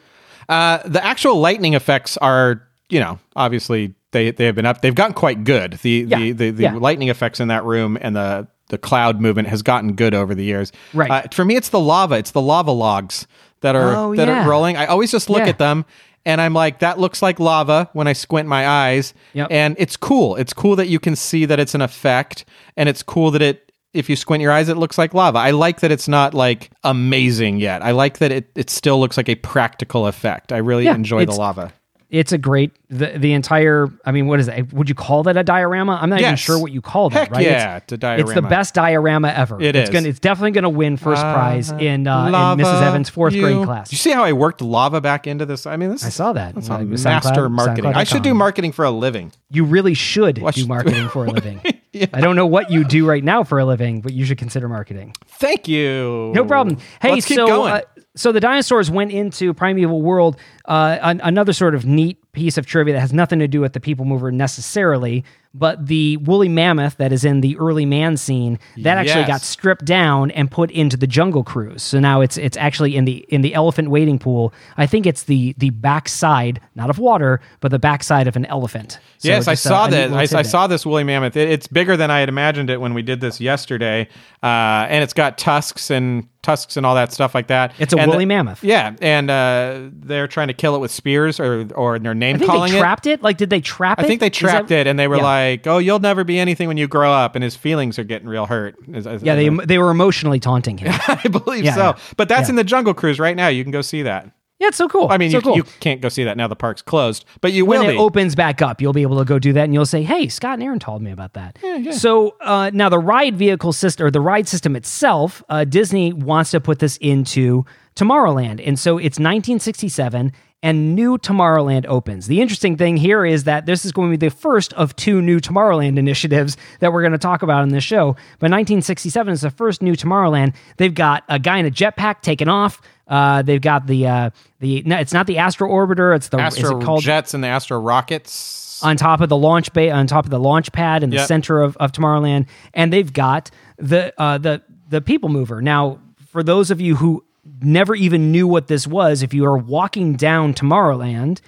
Uh, 0.49 0.78
the 0.88 1.05
actual 1.05 1.36
lightning 1.40 1.74
effects 1.74 2.16
are, 2.18 2.62
you 2.88 3.01
know, 3.01 3.18
obviously 3.36 3.95
they 4.12 4.30
they 4.30 4.47
have 4.47 4.55
been 4.55 4.66
up. 4.66 4.82
They've 4.82 4.95
gotten 4.95 5.14
quite 5.14 5.45
good. 5.45 5.74
The 5.82 6.07
Yeah, 6.09 6.18
the 6.18 6.32
the, 6.32 6.51
the 6.51 6.62
yeah. 6.64 6.74
lightning 6.74 7.09
effects 7.09 7.40
in 7.40 7.49
that 7.49 7.64
room 7.64 7.99
and 8.01 8.14
the 8.16 8.47
the 8.68 8.78
cloud 8.78 9.20
movement 9.20 9.49
has 9.49 9.62
gotten 9.62 9.95
good 9.95 10.14
over 10.14 10.34
the 10.34 10.45
years. 10.45 10.72
Right. 10.95 11.11
Uh, 11.11 11.22
for 11.32 11.45
me, 11.45 11.57
it's 11.57 11.68
the 11.70 11.80
lava. 11.80 12.14
It's 12.16 12.30
the 12.30 12.40
lava 12.40 12.70
logs 12.70 13.26
that 13.61 13.74
are 13.76 13.95
Oh, 13.95 14.14
that 14.16 14.28
yeah. 14.28 14.45
are 14.47 14.49
rolling. 14.49 14.76
I 14.76 14.86
always 14.86 15.11
just 15.11 15.28
look 15.28 15.43
at 15.43 15.59
them. 15.59 15.84
And 16.24 16.40
I'm 16.40 16.55
like, 16.55 16.78
that 16.78 17.01
looks 17.01 17.20
like 17.20 17.40
lava 17.40 17.90
when 17.95 18.07
I 18.07 18.12
squint 18.12 18.49
my 18.49 18.66
eyes. 18.68 19.12
Yep. 19.32 19.49
And 19.51 19.74
it's 19.78 19.97
cool. 19.97 20.36
It's 20.36 20.53
cool 20.53 20.76
that 20.76 20.86
you 20.86 21.01
can 21.01 21.16
see 21.16 21.45
that 21.47 21.59
it's 21.59 21.74
an 21.74 21.80
effect. 21.82 22.45
And 22.76 22.88
it's 22.88 23.03
cool 23.03 23.32
that 23.32 23.43
it, 23.43 23.72
if 23.95 24.09
you 24.09 24.16
squint 24.16 24.40
your 24.43 24.53
eyes, 24.53 24.68
it 24.68 24.76
looks 24.76 24.99
like 24.99 25.14
lava. 25.14 25.38
I 25.38 25.51
like 25.51 25.80
that 25.80 25.90
it's 25.90 26.09
not 26.09 26.34
like 26.34 26.70
amazing 26.84 27.59
yet. 27.59 27.82
I 27.82 27.90
like 27.90 28.18
that 28.18 28.32
it, 28.32 28.51
it 28.55 28.70
still 28.70 28.99
looks 29.01 29.16
like 29.16 29.28
a 29.28 29.34
practical 29.36 30.07
effect. 30.07 30.53
I 30.53 30.59
really 30.59 30.84
Yeah, 30.84 30.95
enjoy 30.95 31.26
the 31.26 31.32
lava. 31.32 31.72
It's 32.13 32.31
a 32.31 32.37
great 32.37 32.73
the 32.91 33.07
the 33.17 33.33
entire. 33.33 33.89
I 34.05 34.13
mean, 34.13 34.27
what 34.27 34.39
is 34.39 34.47
it? 34.47 34.71
Would 34.75 34.91
you 34.91 34.95
call 34.95 35.23
that 35.23 35.39
a 35.39 35.43
diorama? 35.43 35.99
I'm 36.01 36.11
not 36.11 36.21
even 36.21 36.37
sure 36.37 36.59
what 36.59 36.71
you 36.71 36.83
call 36.83 37.09
that. 37.09 37.19
Heck 37.19 37.31
right? 37.31 37.43
yeah, 37.47 37.79
it's 37.79 37.91
a 37.91 38.19
It's 38.21 38.35
the 38.35 38.43
best 38.43 38.75
diorama 38.75 39.29
ever. 39.29 39.59
It 39.59 39.75
it's 39.75 39.89
is. 39.89 39.93
Gonna, 39.95 40.09
it's 40.09 40.21
definitely 40.21 40.51
going 40.51 40.65
to 40.65 40.69
win 40.69 40.99
first 40.99 41.23
prize 41.23 41.71
in 41.73 42.07
uh, 42.07 42.27
in 42.27 42.33
Mrs. 42.35 42.83
Evans' 42.83 43.09
fourth 43.09 43.33
you. 43.33 43.41
grade 43.41 43.65
class. 43.65 43.91
You 43.93 43.97
see 43.97 44.11
how 44.11 44.25
I 44.25 44.35
worked 44.35 44.61
lava 44.61 45.01
back 45.01 45.27
into 45.27 45.47
this? 45.47 45.65
I 45.65 45.79
mean, 45.79 45.89
this 45.91 46.05
I 46.05 46.11
saw 46.11 46.35
that. 46.35 46.55
that's 46.55 46.69
Uh, 46.69 46.75
a 46.75 46.79
SoundCloud- 46.81 47.05
master 47.05 47.49
marketing. 47.49 47.95
I 47.95 48.05
should 48.05 48.23
do 48.23 48.35
marketing 48.35 48.73
for 48.73 48.85
a 48.85 48.91
living. 48.91 49.33
You 49.51 49.65
really 49.65 49.95
should 49.95 50.37
Watch- 50.37 50.57
do 50.57 50.67
marketing 50.77 51.09
for 51.09 51.25
a 51.25 51.31
living. 51.31 51.63
I 52.13 52.21
don't 52.21 52.37
know 52.37 52.47
what 52.47 52.71
you 52.71 52.85
do 52.85 53.07
right 53.07 53.25
now 53.25 53.43
for 53.45 53.59
a 53.59 53.65
living, 53.65 54.01
but 54.03 54.13
you 54.13 54.25
should 54.27 54.39
consider 54.39 54.69
marketing. 54.69 55.15
Thank 55.27 55.67
you. 55.69 56.33
No 56.35 56.45
problem. 56.45 56.79
Hey, 57.01 57.13
Let's 57.13 57.27
keep 57.27 57.37
so 57.37 57.47
going. 57.47 57.73
Uh, 57.73 57.81
so 58.15 58.33
the 58.33 58.41
dinosaurs 58.41 58.91
went 58.91 59.11
into 59.13 59.55
Primeval 59.55 60.03
World. 60.03 60.37
Uh, 60.65 60.97
an- 61.03 61.21
another 61.25 61.53
sort 61.53 61.75
of 61.75 61.85
neat 61.85 62.19
piece 62.33 62.57
of 62.57 62.65
trivia 62.67 62.95
that 62.95 63.01
has 63.01 63.13
nothing 63.13 63.41
to 63.41 63.49
do 63.49 63.61
with 63.61 63.73
the 63.73 63.81
People 63.81 64.05
Mover 64.05 64.31
necessarily, 64.31 65.25
But 65.55 65.87
the 65.87 66.17
woolly 66.19 66.49
mammoth 66.49 66.97
that 66.97 67.13
is 67.13 67.27
in 67.27 67.43
the 67.43 67.59
early 67.59 67.85
man 67.85 68.17
scene 68.17 68.59
that 68.79 68.97
actually 68.97 69.21
Yes. 69.23 69.29
got 69.29 69.41
stripped 69.43 69.85
down 69.85 70.31
and 70.31 70.51
put 70.51 70.71
into 70.71 70.97
the 70.97 71.07
Jungle 71.07 71.45
Cruise. 71.45 71.83
So 71.83 72.01
now 72.01 72.23
it's 72.23 72.39
it's 72.39 72.57
actually 72.57 72.97
in 72.97 73.05
the 73.05 73.27
in 73.29 73.43
the 73.43 73.53
elephant 73.55 73.91
wading 73.91 74.19
pool. 74.19 74.55
I 74.79 74.87
think 74.87 75.05
it's 75.05 75.25
the 75.25 75.55
the 75.59 75.69
backside, 75.71 76.59
not 76.75 76.89
of 76.89 76.99
water, 76.99 77.41
but 77.61 77.71
the 77.71 77.79
backside 77.79 78.29
of 78.29 78.37
an 78.37 78.47
elephant. 78.47 78.99
So 79.19 79.29
yes, 79.29 79.47
I 79.47 79.53
saw 79.55 79.89
a 79.89 79.91
that. 79.91 80.13
I 80.13 80.43
saw 80.43 80.67
this 80.69 80.87
woolly 80.87 81.05
mammoth. 81.05 81.37
It, 81.37 81.51
it's 81.51 81.67
bigger 81.67 81.99
than 81.99 82.11
I 82.11 82.21
had 82.21 82.31
imagined 82.31 82.71
it 82.71 82.81
when 82.81 82.95
we 82.95 83.03
did 83.03 83.21
this 83.21 83.39
yesterday, 83.39 84.09
uh, 84.43 84.87
and 84.89 85.05
it's 85.05 85.13
got 85.13 85.37
tusks 85.37 85.91
and 85.91 86.29
tusks 86.43 86.76
and 86.76 86.84
all 86.84 86.95
that 86.95 87.12
stuff 87.12 87.34
like 87.34 87.47
that. 87.47 87.72
It's 87.78 87.93
a 87.93 87.99
And 87.99 88.11
woolly 88.11 88.24
the- 88.24 88.28
mammoth. 88.28 88.62
Yeah, 88.64 88.95
and 89.01 89.30
uh, 89.30 89.88
they're 89.93 90.26
trying 90.28 90.49
to 90.49 90.55
kill 90.55 90.74
it 90.74 90.80
with 90.80 90.90
spears, 90.90 91.38
or 91.40 91.66
or 91.74 91.99
they're 91.99 92.14
name 92.14 92.38
calling 92.40 92.72
they 92.72 92.78
trapped 92.78 93.07
it. 93.07 93.22
Like, 93.22 93.36
did 93.38 93.51
they 93.51 93.61
trap 93.61 93.99
it? 94.01 94.05
I 94.05 94.09
think 94.09 94.20
they 94.20 94.26
Is 94.26 94.32
that- 94.32 94.38
trapped 94.40 94.70
it, 94.70 94.86
and 94.86 94.99
they 94.99 95.09
were 95.09 95.16
Yeah. 95.16 95.22
like, 95.22 95.66
"Oh, 95.66 95.78
you'll 95.78 95.99
never 96.01 96.24
be 96.24 96.38
anything 96.38 96.68
when 96.68 96.76
you 96.76 96.88
grow 96.88 97.12
up," 97.12 97.34
and 97.34 97.43
his 97.45 97.55
feelings 97.57 97.99
are 97.99 98.05
getting 98.05 98.28
real 98.28 98.47
hurt. 98.47 98.74
As- 98.95 99.07
as- 99.07 99.22
Yeah, 99.22 99.34
they 99.36 99.49
they 99.49 99.78
were 99.78 99.90
emotionally 99.90 100.40
taunting 100.40 100.78
him. 100.78 100.93
I 101.09 101.28
believe 101.28 101.64
Yeah, 101.64 101.74
so. 101.74 101.95
But 102.16 102.28
that's 102.28 102.49
in 102.49 102.57
the 102.57 102.64
Jungle 102.64 102.95
Cruise 102.95 103.18
right 103.20 103.36
now. 103.36 103.49
You 103.49 103.62
can 103.64 103.72
go 103.72 103.80
see 103.82 104.03
that. 104.03 104.28
Yeah, 104.63 104.69
it's 104.69 104.77
so 104.77 104.87
cool. 104.87 105.09
I 105.11 105.19
mean, 105.19 105.33
so 105.33 105.39
you, 105.39 105.43
cool. 105.43 105.57
you 105.57 105.65
can't 105.81 106.01
go 106.01 106.09
see 106.09 106.23
that 106.23 106.37
now. 106.37 106.47
The 106.47 106.55
park's 106.55 106.83
closed, 106.83 107.25
but 107.41 107.53
you 107.53 107.67
when 107.67 107.81
will 107.81 107.89
it 107.89 107.93
be. 107.95 107.99
opens 107.99 108.37
back 108.37 108.63
up, 108.63 108.81
you'll 108.81 108.93
be 108.93 109.03
able 109.03 109.19
to 109.19 109.25
go 109.25 109.41
do 109.41 109.53
that, 109.55 109.65
and 109.65 109.75
you'll 109.75 109.85
say, 109.85 110.05
"Hey, 110.05 110.29
Scott 110.29 110.55
and 110.55 110.63
Aaron 110.63 110.79
told 110.79 111.03
me 111.03 111.11
about 111.11 111.33
that." 111.33 111.59
So 111.95 112.37
uh, 112.41 112.71
now 112.73 112.89
the 112.89 113.01
ride 113.01 113.35
vehicle 113.35 113.73
system, 113.73 114.07
or 114.07 114.13
the 114.13 114.21
ride 114.21 114.47
system 114.47 114.77
itself, 114.77 115.43
uh, 115.49 115.65
Disney 115.65 116.13
wants 116.13 116.53
to 116.53 116.61
put 116.61 116.79
this 116.79 116.97
into 116.99 117.65
Tomorrowland, 117.97 118.65
and 118.65 118.79
so 118.79 118.99
it's 118.99 119.19
1967. 119.19 120.33
And 120.65 120.95
new 120.95 121.19
Tomorrowland 121.19 121.87
opens. 121.89 122.29
The 122.29 122.41
interesting 122.41 122.77
thing 122.77 122.97
here 122.97 123.27
is 123.27 123.43
that 123.45 123.67
this 123.67 123.85
is 123.85 123.91
going 123.91 124.13
to 124.13 124.17
be 124.17 124.29
the 124.29 124.33
first 124.33 124.73
of 124.75 124.95
two 124.95 125.21
new 125.21 125.41
Tomorrowland 125.41 125.99
initiatives 125.99 126.57
that 126.79 126.93
we're 126.93 127.03
going 127.03 127.11
to 127.11 127.19
talk 127.19 127.43
about 127.43 127.65
in 127.65 127.71
this 127.71 127.83
show. 127.83 128.13
But 128.39 128.53
1967 128.53 129.33
is 129.33 129.41
the 129.41 129.51
first 129.51 129.83
new 129.83 129.97
Tomorrowland. 129.97 130.55
They've 130.77 130.95
got 130.95 131.25
a 131.29 131.41
guy 131.41 131.59
in 131.59 131.67
a 131.67 131.71
jetpack 131.73 132.21
taking 132.23 132.49
off. 132.49 132.81
Uh, 133.09 133.42
they've 133.42 133.61
got 133.61 133.86
the 133.86 134.07
uh, 134.07 134.30
the 134.61 134.82
no, 134.86 134.96
it's 134.98 135.12
not 135.12 135.26
the 135.26 135.38
Astro 135.38 135.68
Orbiter. 135.68 136.14
It's 136.14 136.28
the 136.28 136.38
is 136.46 136.59
it 136.59 136.80
called 136.82 137.03
Jets 137.03 137.34
and 137.34 137.42
the 137.42 137.48
Astro 137.48 137.78
Rockets. 137.80 138.82
on 138.82 138.96
top 138.96 139.20
of 139.20 139.28
the 139.28 139.36
launch 139.36 139.72
bay 139.72 139.90
on 139.90 140.07
top 140.07 140.24
of 140.24 140.30
the 140.30 140.40
launch 140.40 140.72
pad 140.72 141.03
in 141.03 141.11
the 141.11 141.16
Yep. 141.16 141.26
center 141.28 141.61
of, 141.62 141.76
of 141.78 141.92
Tomorrowland, 141.92 142.46
and 142.74 142.92
they've 142.92 143.12
got 143.12 143.50
the 143.76 144.12
uh, 144.20 144.38
the 144.38 144.62
the 144.88 145.00
People 145.00 145.28
Mover. 145.28 145.61
Now, 145.61 145.98
for 146.30 146.42
those 146.42 146.70
of 146.70 146.80
you 146.80 146.96
who 146.96 147.24
never 147.61 147.94
even 147.94 148.30
knew 148.30 148.46
what 148.46 148.68
this 148.68 148.86
was, 148.86 149.22
if 149.22 149.34
you 149.34 149.44
are 149.46 149.59
walking 149.59 150.14
down 150.14 150.55
Tomorrowland, 150.55 151.40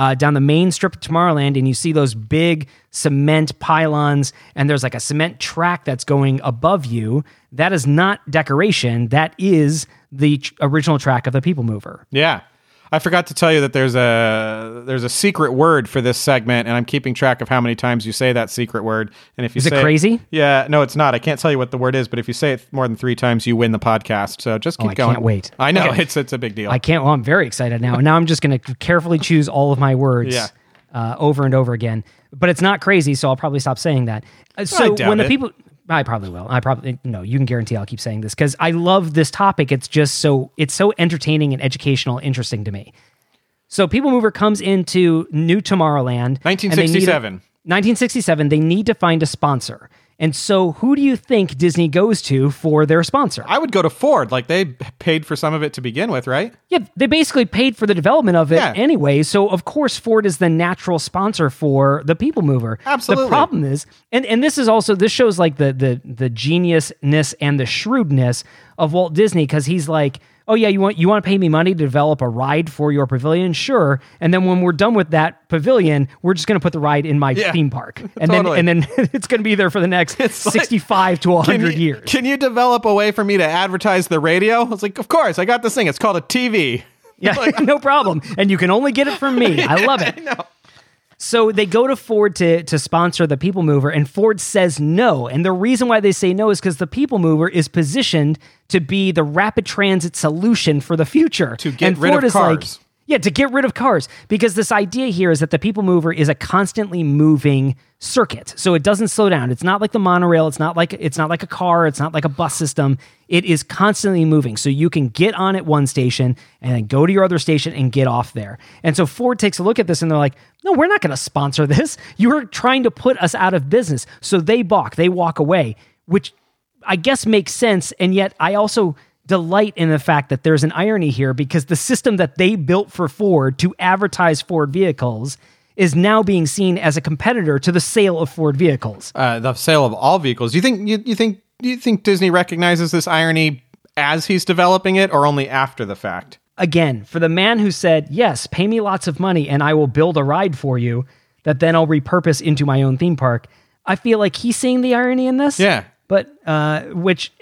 uh, 0.00 0.14
down 0.14 0.32
the 0.32 0.40
main 0.40 0.70
strip 0.70 0.94
of 0.94 1.00
Tomorrowland, 1.02 1.58
and 1.58 1.68
you 1.68 1.74
see 1.74 1.92
those 1.92 2.14
big 2.14 2.68
cement 2.90 3.56
pylons, 3.58 4.32
and 4.54 4.68
there's 4.70 4.82
like 4.82 4.94
a 4.94 5.00
cement 5.00 5.38
track 5.38 5.84
that's 5.84 6.04
going 6.04 6.40
above 6.42 6.86
you, 6.86 7.22
that 7.52 7.74
is 7.74 7.86
not 7.86 8.18
decoration. 8.30 9.08
That 9.08 9.34
is 9.36 9.86
the 10.10 10.42
original 10.62 10.98
track 10.98 11.26
of 11.26 11.34
the 11.34 11.42
People 11.42 11.64
Mover. 11.64 12.06
Yeah. 12.10 12.40
I 12.92 12.98
forgot 12.98 13.28
to 13.28 13.34
tell 13.34 13.52
you 13.52 13.60
that 13.60 13.72
there's 13.72 13.94
a 13.94 14.82
there's 14.84 15.04
a 15.04 15.08
secret 15.08 15.52
word 15.52 15.88
for 15.88 16.00
this 16.00 16.18
segment, 16.18 16.66
and 16.66 16.76
I'm 16.76 16.84
keeping 16.84 17.14
track 17.14 17.40
of 17.40 17.48
how 17.48 17.60
many 17.60 17.74
times 17.76 18.04
you 18.04 18.12
say 18.12 18.32
that 18.32 18.50
secret 18.50 18.82
word. 18.82 19.12
And 19.36 19.44
if 19.46 19.54
you 19.54 19.60
Is 19.60 19.66
it 19.66 19.70
say 19.70 19.80
crazy? 19.82 20.20
yeah, 20.30 20.66
no, 20.68 20.82
it's 20.82 20.96
not. 20.96 21.14
I 21.14 21.20
can't 21.20 21.38
tell 21.38 21.52
you 21.52 21.58
what 21.58 21.70
the 21.70 21.78
word 21.78 21.94
is, 21.94 22.08
but 22.08 22.18
if 22.18 22.26
you 22.26 22.34
say 22.34 22.52
it 22.54 22.66
more 22.72 22.88
than 22.88 22.96
three 22.96 23.14
times, 23.14 23.46
you 23.46 23.54
win 23.54 23.70
the 23.72 23.78
podcast. 23.78 24.40
So 24.40 24.58
just 24.58 24.78
keep 24.78 24.88
Oh, 24.88 24.90
I 24.90 24.94
going. 24.94 25.14
can't 25.14 25.24
wait. 25.24 25.50
I 25.58 25.70
know 25.70 25.88
Okay. 25.90 26.02
it's 26.02 26.16
it's 26.16 26.32
a 26.32 26.38
big 26.38 26.54
deal. 26.56 26.70
I 26.70 26.78
can't. 26.80 27.04
Well, 27.04 27.12
I'm 27.12 27.22
very 27.22 27.46
excited 27.46 27.80
now. 27.80 27.94
And 27.94 28.04
now 28.04 28.16
I'm 28.16 28.26
just 28.26 28.42
going 28.42 28.58
to 28.58 28.74
carefully 28.76 29.18
choose 29.18 29.48
all 29.48 29.70
of 29.72 29.78
my 29.78 29.94
words 29.94 30.34
Yeah. 30.34 30.48
uh, 30.92 31.14
over 31.18 31.44
and 31.44 31.54
over 31.54 31.72
again. 31.72 32.02
But 32.32 32.48
it's 32.48 32.60
not 32.62 32.80
crazy, 32.80 33.14
so 33.14 33.28
I'll 33.28 33.36
probably 33.36 33.60
stop 33.60 33.78
saying 33.78 34.06
that. 34.06 34.24
Uh, 34.58 34.64
So 34.64 34.94
when 35.08 35.18
the 35.18 35.24
it. 35.24 35.28
people, 35.28 35.50
I 35.90 36.02
probably 36.04 36.30
will. 36.30 36.46
I 36.48 36.60
probably 36.60 36.92
eh, 36.92 36.96
no. 37.04 37.22
You 37.22 37.36
can 37.38 37.46
guarantee 37.46 37.76
I'll 37.76 37.84
keep 37.86 38.00
saying 38.00 38.20
this 38.20 38.34
because 38.34 38.54
I 38.60 38.70
love 38.70 39.14
this 39.14 39.30
topic. 39.30 39.72
It's 39.72 39.88
just 39.88 40.20
so 40.20 40.50
it's 40.56 40.72
so 40.72 40.92
entertaining 40.98 41.52
and 41.52 41.62
educational, 41.62 42.18
interesting 42.18 42.64
to 42.64 42.70
me. 42.72 42.92
So 43.68 43.86
People 43.86 44.10
Mover 44.10 44.30
comes 44.30 44.60
into 44.60 45.26
New 45.30 45.60
Tomorrowland. 45.60 46.38
and 46.44 46.44
they 46.44 46.50
a- 46.50 46.56
1967. 46.56 47.32
1967. 47.64 48.48
They 48.48 48.60
need 48.60 48.86
to 48.86 48.94
find 48.94 49.22
a 49.22 49.26
sponsor. 49.26 49.90
And 50.20 50.36
so, 50.36 50.72
who 50.72 50.94
do 50.94 51.00
you 51.00 51.16
think 51.16 51.56
Disney 51.56 51.88
goes 51.88 52.20
to 52.22 52.50
for 52.50 52.84
their 52.84 53.02
sponsor? 53.02 53.42
I 53.48 53.58
would 53.58 53.72
go 53.72 53.80
to 53.80 53.88
Ford. 53.88 54.30
Like 54.30 54.48
they 54.48 54.66
paid 54.98 55.24
for 55.24 55.34
some 55.34 55.54
of 55.54 55.62
it 55.62 55.72
to 55.72 55.80
begin 55.80 56.10
with, 56.12 56.26
right? 56.26 56.52
Yeah, 56.68 56.80
they 56.94 57.06
basically 57.06 57.46
paid 57.46 57.74
for 57.74 57.86
the 57.86 57.94
development 57.94 58.36
of 58.36 58.52
it 58.52 58.56
Yeah. 58.56 58.74
anyway. 58.76 59.22
So 59.22 59.48
of 59.48 59.64
course 59.64 59.96
Ford 59.96 60.26
is 60.26 60.36
the 60.36 60.50
natural 60.50 60.98
sponsor 60.98 61.48
for 61.48 62.02
the 62.04 62.14
People 62.14 62.42
Mover. 62.42 62.78
Absolutely. 62.84 63.24
The 63.24 63.28
problem 63.30 63.64
is, 63.64 63.86
and 64.12 64.26
and 64.26 64.44
this 64.44 64.58
is 64.58 64.68
also 64.68 64.94
this 64.94 65.10
shows 65.10 65.38
like 65.38 65.56
the 65.56 65.72
the 65.72 66.00
the 66.04 66.28
geniusness 66.28 67.34
and 67.40 67.58
the 67.58 67.66
shrewdness 67.66 68.44
of 68.78 68.92
Walt 68.92 69.14
Disney 69.14 69.44
because 69.44 69.64
he's 69.66 69.88
like, 69.88 70.20
oh 70.50 70.54
yeah, 70.56 70.68
you 70.68 70.80
want 70.80 70.98
you 70.98 71.08
want 71.08 71.24
to 71.24 71.28
pay 71.28 71.38
me 71.38 71.48
money 71.48 71.70
to 71.70 71.78
develop 71.78 72.20
a 72.20 72.28
ride 72.28 72.70
for 72.70 72.92
your 72.92 73.06
pavilion, 73.06 73.52
sure. 73.52 74.00
And 74.20 74.34
then 74.34 74.44
when 74.44 74.60
we're 74.60 74.72
done 74.72 74.94
with 74.94 75.10
that 75.10 75.48
pavilion, 75.48 76.08
we're 76.22 76.34
just 76.34 76.46
going 76.46 76.58
to 76.58 76.62
put 76.62 76.72
the 76.72 76.80
ride 76.80 77.06
in 77.06 77.18
my 77.18 77.30
Yeah. 77.30 77.52
theme 77.52 77.70
park, 77.70 78.02
and 78.20 78.30
Totally. 78.30 78.56
then 78.56 78.68
and 78.68 78.82
then 78.82 79.08
it's 79.12 79.26
going 79.26 79.38
to 79.38 79.44
be 79.44 79.54
there 79.54 79.70
for 79.70 79.80
the 79.80 79.86
next 79.86 80.18
like- 80.20 80.30
sixty-five 80.32 81.20
to 81.20 81.28
Can 81.28 81.44
hundred 81.44 81.74
years. 81.76 82.02
Can 82.10 82.24
you 82.24 82.36
develop 82.36 82.84
a 82.84 82.92
way 82.92 83.12
for 83.12 83.24
me 83.24 83.36
to 83.38 83.44
advertise 83.44 84.08
the 84.08 84.20
radio? 84.20 84.60
I 84.60 84.64
was 84.64 84.82
like, 84.82 84.98
of 84.98 85.08
course. 85.08 85.38
I 85.38 85.44
got 85.44 85.62
this 85.62 85.74
thing. 85.74 85.86
It's 85.86 85.98
called 85.98 86.16
a 86.16 86.20
TV. 86.20 86.82
Yeah, 87.18 87.34
no 87.62 87.78
problem. 87.78 88.20
And 88.36 88.50
you 88.50 88.58
can 88.58 88.70
only 88.70 88.92
get 88.92 89.06
it 89.06 89.18
from 89.18 89.38
me. 89.38 89.62
I 89.62 89.84
love 89.84 90.02
it. 90.02 90.18
So 91.22 91.52
they 91.52 91.66
go 91.66 91.86
to 91.86 91.96
Ford 91.96 92.34
to 92.36 92.62
to 92.62 92.78
sponsor 92.78 93.26
the 93.26 93.36
People 93.36 93.62
Mover, 93.62 93.90
and 93.90 94.08
Ford 94.08 94.40
says 94.40 94.80
no. 94.80 95.28
And 95.28 95.44
the 95.44 95.52
reason 95.52 95.86
why 95.86 96.00
they 96.00 96.12
say 96.12 96.32
no 96.32 96.48
is 96.48 96.60
because 96.60 96.78
the 96.78 96.86
People 96.86 97.18
Mover 97.18 97.46
is 97.46 97.68
positioned 97.68 98.38
to 98.68 98.80
be 98.80 99.12
the 99.12 99.22
rapid 99.22 99.66
transit 99.66 100.16
solution 100.16 100.80
for 100.80 100.96
the 100.96 101.04
future. 101.04 101.56
To 101.56 101.72
get 101.72 101.88
and 101.88 101.98
rid 101.98 102.12
Ford 102.12 102.24
of 102.24 102.28
is 102.28 102.34
like, 102.34 102.60
cars. 102.60 102.80
Yeah, 103.10 103.18
to 103.18 103.30
get 103.30 103.50
rid 103.50 103.64
of 103.64 103.74
cars. 103.74 104.08
Because 104.28 104.54
this 104.54 104.70
idea 104.70 105.08
here 105.08 105.32
is 105.32 105.40
that 105.40 105.50
the 105.50 105.58
People 105.58 105.82
Mover 105.82 106.12
is 106.12 106.28
a 106.28 106.34
constantly 106.34 107.02
moving 107.02 107.74
circuit. 107.98 108.54
So 108.56 108.74
it 108.74 108.84
doesn't 108.84 109.08
slow 109.08 109.28
down. 109.28 109.50
It's 109.50 109.64
not 109.64 109.80
like 109.80 109.90
the 109.90 109.98
monorail. 109.98 110.46
It's 110.46 110.60
not 110.60 110.76
like 110.76 110.92
it's 110.92 111.18
not 111.18 111.28
like 111.28 111.42
a 111.42 111.48
car. 111.48 111.88
It's 111.88 111.98
not 111.98 112.14
like 112.14 112.24
a 112.24 112.28
bus 112.28 112.54
system. 112.54 112.98
It 113.26 113.44
is 113.44 113.64
constantly 113.64 114.24
moving. 114.24 114.56
So 114.56 114.68
you 114.68 114.88
can 114.88 115.08
get 115.08 115.34
on 115.34 115.56
at 115.56 115.66
one 115.66 115.88
station 115.88 116.36
and 116.60 116.72
then 116.72 116.86
go 116.86 117.04
to 117.04 117.12
your 117.12 117.24
other 117.24 117.40
station 117.40 117.72
and 117.74 117.90
get 117.90 118.06
off 118.06 118.32
there. 118.32 118.58
And 118.84 118.96
so 118.96 119.06
Ford 119.06 119.40
takes 119.40 119.58
a 119.58 119.64
look 119.64 119.80
at 119.80 119.88
this 119.88 120.02
and 120.02 120.10
they're 120.10 120.16
like, 120.16 120.36
no, 120.64 120.72
we're 120.72 120.86
not 120.86 121.00
going 121.00 121.10
to 121.10 121.16
sponsor 121.16 121.66
this. 121.66 121.96
You're 122.16 122.44
trying 122.44 122.84
to 122.84 122.92
put 122.92 123.18
us 123.18 123.34
out 123.34 123.54
of 123.54 123.68
business. 123.68 124.06
So 124.20 124.40
they 124.40 124.62
balk, 124.62 124.94
they 124.94 125.08
walk 125.08 125.40
away, 125.40 125.74
which 126.06 126.32
I 126.86 126.94
guess 126.94 127.26
makes 127.26 127.52
sense. 127.52 127.90
And 127.98 128.14
yet 128.14 128.34
I 128.38 128.54
also 128.54 128.94
delight 129.30 129.72
in 129.76 129.88
the 129.88 129.98
fact 130.00 130.28
that 130.28 130.42
there's 130.42 130.64
an 130.64 130.72
irony 130.72 131.10
here 131.10 131.32
because 131.32 131.66
the 131.66 131.76
system 131.76 132.16
that 132.16 132.36
they 132.36 132.56
built 132.56 132.90
for 132.90 133.08
Ford 133.08 133.58
to 133.60 133.72
advertise 133.78 134.42
Ford 134.42 134.72
vehicles 134.72 135.38
is 135.76 135.94
now 135.94 136.22
being 136.22 136.46
seen 136.46 136.76
as 136.76 136.96
a 136.96 137.00
competitor 137.00 137.60
to 137.60 137.70
the 137.70 137.80
sale 137.80 138.18
of 138.18 138.28
Ford 138.28 138.56
vehicles. 138.56 139.12
Uh, 139.14 139.38
the 139.38 139.54
sale 139.54 139.86
of 139.86 139.94
all 139.94 140.18
vehicles. 140.18 140.52
You 140.52 140.60
think 140.60 140.88
you, 140.88 141.00
you 141.06 141.14
think 141.14 141.40
you 141.62 141.76
think 141.76 142.02
Disney 142.02 142.28
recognizes 142.28 142.90
this 142.90 143.06
irony 143.06 143.62
as 143.96 144.26
he's 144.26 144.44
developing 144.44 144.96
it, 144.96 145.12
or 145.12 145.26
only 145.26 145.48
after 145.48 145.84
the 145.84 145.96
fact? 145.96 146.38
Again, 146.58 147.04
for 147.04 147.20
the 147.20 147.28
man 147.28 147.60
who 147.60 147.70
said, 147.70 148.08
Yes, 148.10 148.48
pay 148.48 148.66
me 148.66 148.80
lots 148.80 149.06
of 149.06 149.20
money 149.20 149.48
and 149.48 149.62
I 149.62 149.74
will 149.74 149.86
build 149.86 150.16
a 150.16 150.24
ride 150.24 150.58
for 150.58 150.76
you 150.76 151.06
that 151.44 151.60
then 151.60 151.76
I'll 151.76 151.86
repurpose 151.86 152.42
into 152.42 152.66
my 152.66 152.82
own 152.82 152.98
theme 152.98 153.16
park, 153.16 153.46
I 153.86 153.96
feel 153.96 154.18
like 154.18 154.36
he's 154.36 154.56
seeing 154.56 154.80
the 154.80 154.94
irony 154.94 155.26
in 155.28 155.36
this. 155.36 155.58
Yeah. 155.58 155.84
But 156.08 156.28
uh, 156.44 156.82
which 156.86 157.32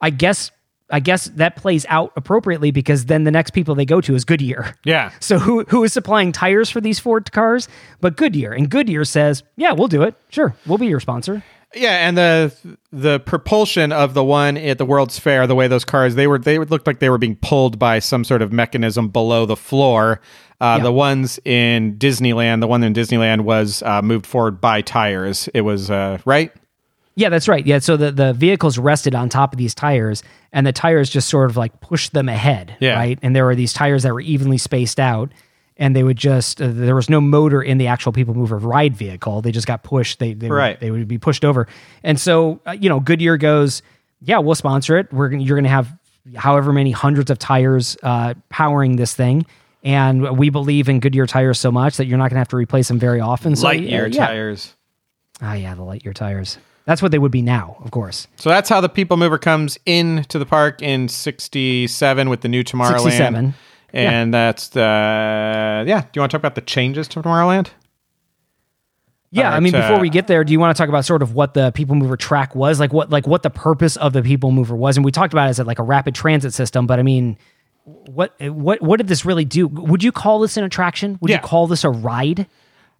I 0.00 0.10
guess 0.10 0.50
I 0.90 1.00
guess 1.00 1.26
that 1.36 1.56
plays 1.56 1.84
out 1.88 2.12
appropriately 2.16 2.70
because 2.70 3.04
then 3.06 3.24
the 3.24 3.30
next 3.30 3.50
people 3.50 3.74
they 3.74 3.84
go 3.84 4.00
to 4.00 4.14
is 4.14 4.24
Goodyear. 4.24 4.74
Yeah. 4.84 5.10
So 5.20 5.38
who 5.38 5.64
who 5.68 5.84
is 5.84 5.92
supplying 5.92 6.32
tires 6.32 6.70
for 6.70 6.80
these 6.80 6.98
Ford 6.98 7.30
cars? 7.32 7.68
But 8.00 8.16
Goodyear. 8.16 8.52
And 8.52 8.70
Goodyear 8.70 9.04
says, 9.04 9.42
"Yeah, 9.56 9.72
we'll 9.72 9.88
do 9.88 10.02
it. 10.02 10.14
Sure, 10.30 10.54
we'll 10.66 10.78
be 10.78 10.86
your 10.86 11.00
sponsor." 11.00 11.42
Yeah, 11.74 12.08
and 12.08 12.16
the 12.16 12.54
the 12.92 13.20
propulsion 13.20 13.92
of 13.92 14.14
the 14.14 14.24
one 14.24 14.56
at 14.56 14.78
the 14.78 14.86
World's 14.86 15.18
Fair, 15.18 15.46
the 15.46 15.54
way 15.54 15.68
those 15.68 15.84
cars 15.84 16.14
they 16.14 16.26
were 16.26 16.38
they 16.38 16.58
looked 16.58 16.86
like 16.86 16.98
they 17.00 17.10
were 17.10 17.18
being 17.18 17.36
pulled 17.36 17.78
by 17.78 17.98
some 17.98 18.24
sort 18.24 18.40
of 18.40 18.52
mechanism 18.52 19.08
below 19.10 19.44
the 19.44 19.56
floor. 19.56 20.20
Uh, 20.60 20.76
Yeah. 20.78 20.84
The 20.84 20.92
ones 20.92 21.38
in 21.44 21.98
Disneyland, 21.98 22.60
the 22.60 22.66
one 22.66 22.82
in 22.82 22.94
Disneyland 22.94 23.42
was 23.42 23.82
uh, 23.82 24.00
moved 24.00 24.24
forward 24.26 24.60
by 24.62 24.80
tires. 24.80 25.48
It 25.52 25.60
was 25.60 25.90
uh, 25.90 26.18
right. 26.24 26.50
Yeah, 27.18 27.30
that's 27.30 27.48
right. 27.48 27.66
Yeah, 27.66 27.80
so 27.80 27.96
the 27.96 28.12
the 28.12 28.32
vehicles 28.32 28.78
rested 28.78 29.14
on 29.14 29.28
top 29.28 29.52
of 29.52 29.58
these 29.58 29.74
tires, 29.74 30.22
and 30.52 30.64
the 30.64 30.72
tires 30.72 31.10
just 31.10 31.28
sort 31.28 31.50
of 31.50 31.56
like 31.56 31.80
pushed 31.80 32.12
them 32.12 32.28
ahead. 32.28 32.76
Yeah. 32.78 32.94
Right, 32.94 33.18
and 33.22 33.34
there 33.34 33.44
were 33.44 33.56
these 33.56 33.72
tires 33.72 34.04
that 34.04 34.12
were 34.14 34.20
evenly 34.20 34.56
spaced 34.56 35.00
out, 35.00 35.32
and 35.76 35.96
they 35.96 36.04
would 36.04 36.16
just 36.16 36.62
uh, 36.62 36.68
there 36.70 36.94
was 36.94 37.10
no 37.10 37.20
motor 37.20 37.60
in 37.60 37.78
the 37.78 37.88
actual 37.88 38.12
people 38.12 38.34
mover 38.34 38.56
ride 38.56 38.96
vehicle. 38.96 39.42
They 39.42 39.50
just 39.50 39.66
got 39.66 39.82
pushed. 39.82 40.20
They 40.20 40.32
they 40.34 40.48
Right. 40.48 40.76
would, 40.76 40.80
they 40.80 40.90
would 40.92 41.08
be 41.08 41.18
pushed 41.18 41.44
over, 41.44 41.66
and 42.04 42.20
so 42.20 42.60
uh, 42.64 42.70
you 42.70 42.88
know 42.88 43.00
Goodyear 43.00 43.36
goes, 43.36 43.82
yeah, 44.20 44.38
we'll 44.38 44.54
sponsor 44.54 44.96
it. 44.96 45.12
We're 45.12 45.28
gonna, 45.28 45.42
you're 45.42 45.56
going 45.56 45.64
to 45.64 45.70
have 45.70 45.92
however 46.36 46.72
many 46.72 46.92
hundreds 46.92 47.32
of 47.32 47.38
tires 47.40 47.96
uh, 48.04 48.34
powering 48.48 48.94
this 48.94 49.12
thing. 49.14 49.44
And 49.82 50.36
we 50.38 50.50
believe 50.50 50.88
in 50.88 51.00
Goodyear 51.00 51.26
tires 51.26 51.58
so 51.58 51.72
much 51.72 51.96
that 51.96 52.06
you're 52.06 52.18
not 52.18 52.24
going 52.30 52.34
to 52.36 52.40
have 52.40 52.48
to 52.48 52.56
replace 52.56 52.88
them 52.88 52.98
very 52.98 53.20
often. 53.20 53.56
So, 53.56 53.66
Lightyear 53.68 54.12
yeah, 54.12 54.26
tires. 54.26 54.74
Ah, 55.40 55.54
yeah, 55.54 55.74
the 55.74 55.82
Lightyear 55.82 56.12
tires. 56.14 56.58
That's 56.88 57.02
what 57.02 57.12
they 57.12 57.18
would 57.18 57.30
be 57.30 57.42
now, 57.42 57.76
of 57.84 57.90
course. 57.90 58.26
So 58.36 58.48
that's 58.48 58.70
how 58.70 58.80
the 58.80 58.88
People 58.88 59.18
Mover 59.18 59.36
comes 59.36 59.78
into 59.84 60.38
the 60.38 60.46
park 60.46 60.80
in 60.80 61.06
'67 61.08 62.30
with 62.30 62.40
the 62.40 62.48
new 62.48 62.64
Tomorrowland. 62.64 63.02
67. 63.02 63.52
And 63.92 64.32
that's 64.32 64.68
the 64.68 65.84
yeah. 65.86 66.00
Do 66.00 66.08
you 66.14 66.20
want 66.22 66.30
to 66.30 66.34
talk 66.36 66.40
about 66.40 66.54
the 66.54 66.62
changes 66.62 67.06
to 67.08 67.20
Tomorrowland? 67.20 67.68
Yeah, 69.30 69.50
All 69.50 69.56
I 69.56 69.60
mean, 69.60 69.74
right, 69.74 69.82
before 69.82 69.96
uh, 69.96 70.00
we 70.00 70.08
get 70.08 70.28
there, 70.28 70.42
do 70.44 70.52
you 70.54 70.58
want 70.58 70.74
to 70.74 70.80
talk 70.80 70.88
about 70.88 71.04
sort 71.04 71.20
of 71.20 71.34
what 71.34 71.52
the 71.52 71.72
People 71.72 71.94
Mover 71.94 72.16
track 72.16 72.54
was, 72.54 72.80
like 72.80 72.94
what 72.94 73.10
like 73.10 73.26
what 73.26 73.42
the 73.42 73.50
purpose 73.50 73.96
of 73.98 74.14
the 74.14 74.22
People 74.22 74.50
Mover 74.50 74.74
was? 74.74 74.96
And 74.96 75.04
we 75.04 75.12
talked 75.12 75.34
about 75.34 75.48
it 75.48 75.50
as 75.50 75.58
like 75.58 75.78
a 75.78 75.82
rapid 75.82 76.14
transit 76.14 76.54
system, 76.54 76.86
but 76.86 76.98
I 76.98 77.02
mean, 77.02 77.36
what 77.84 78.32
what 78.40 78.80
what 78.80 78.96
did 78.96 79.08
this 79.08 79.26
really 79.26 79.44
do? 79.44 79.68
Would 79.68 80.02
you 80.02 80.10
call 80.12 80.38
this 80.40 80.56
an 80.56 80.64
attraction? 80.64 81.18
Would 81.20 81.30
Yeah. 81.30 81.36
you 81.36 81.42
call 81.42 81.66
this 81.66 81.84
a 81.84 81.90
ride? 81.90 82.46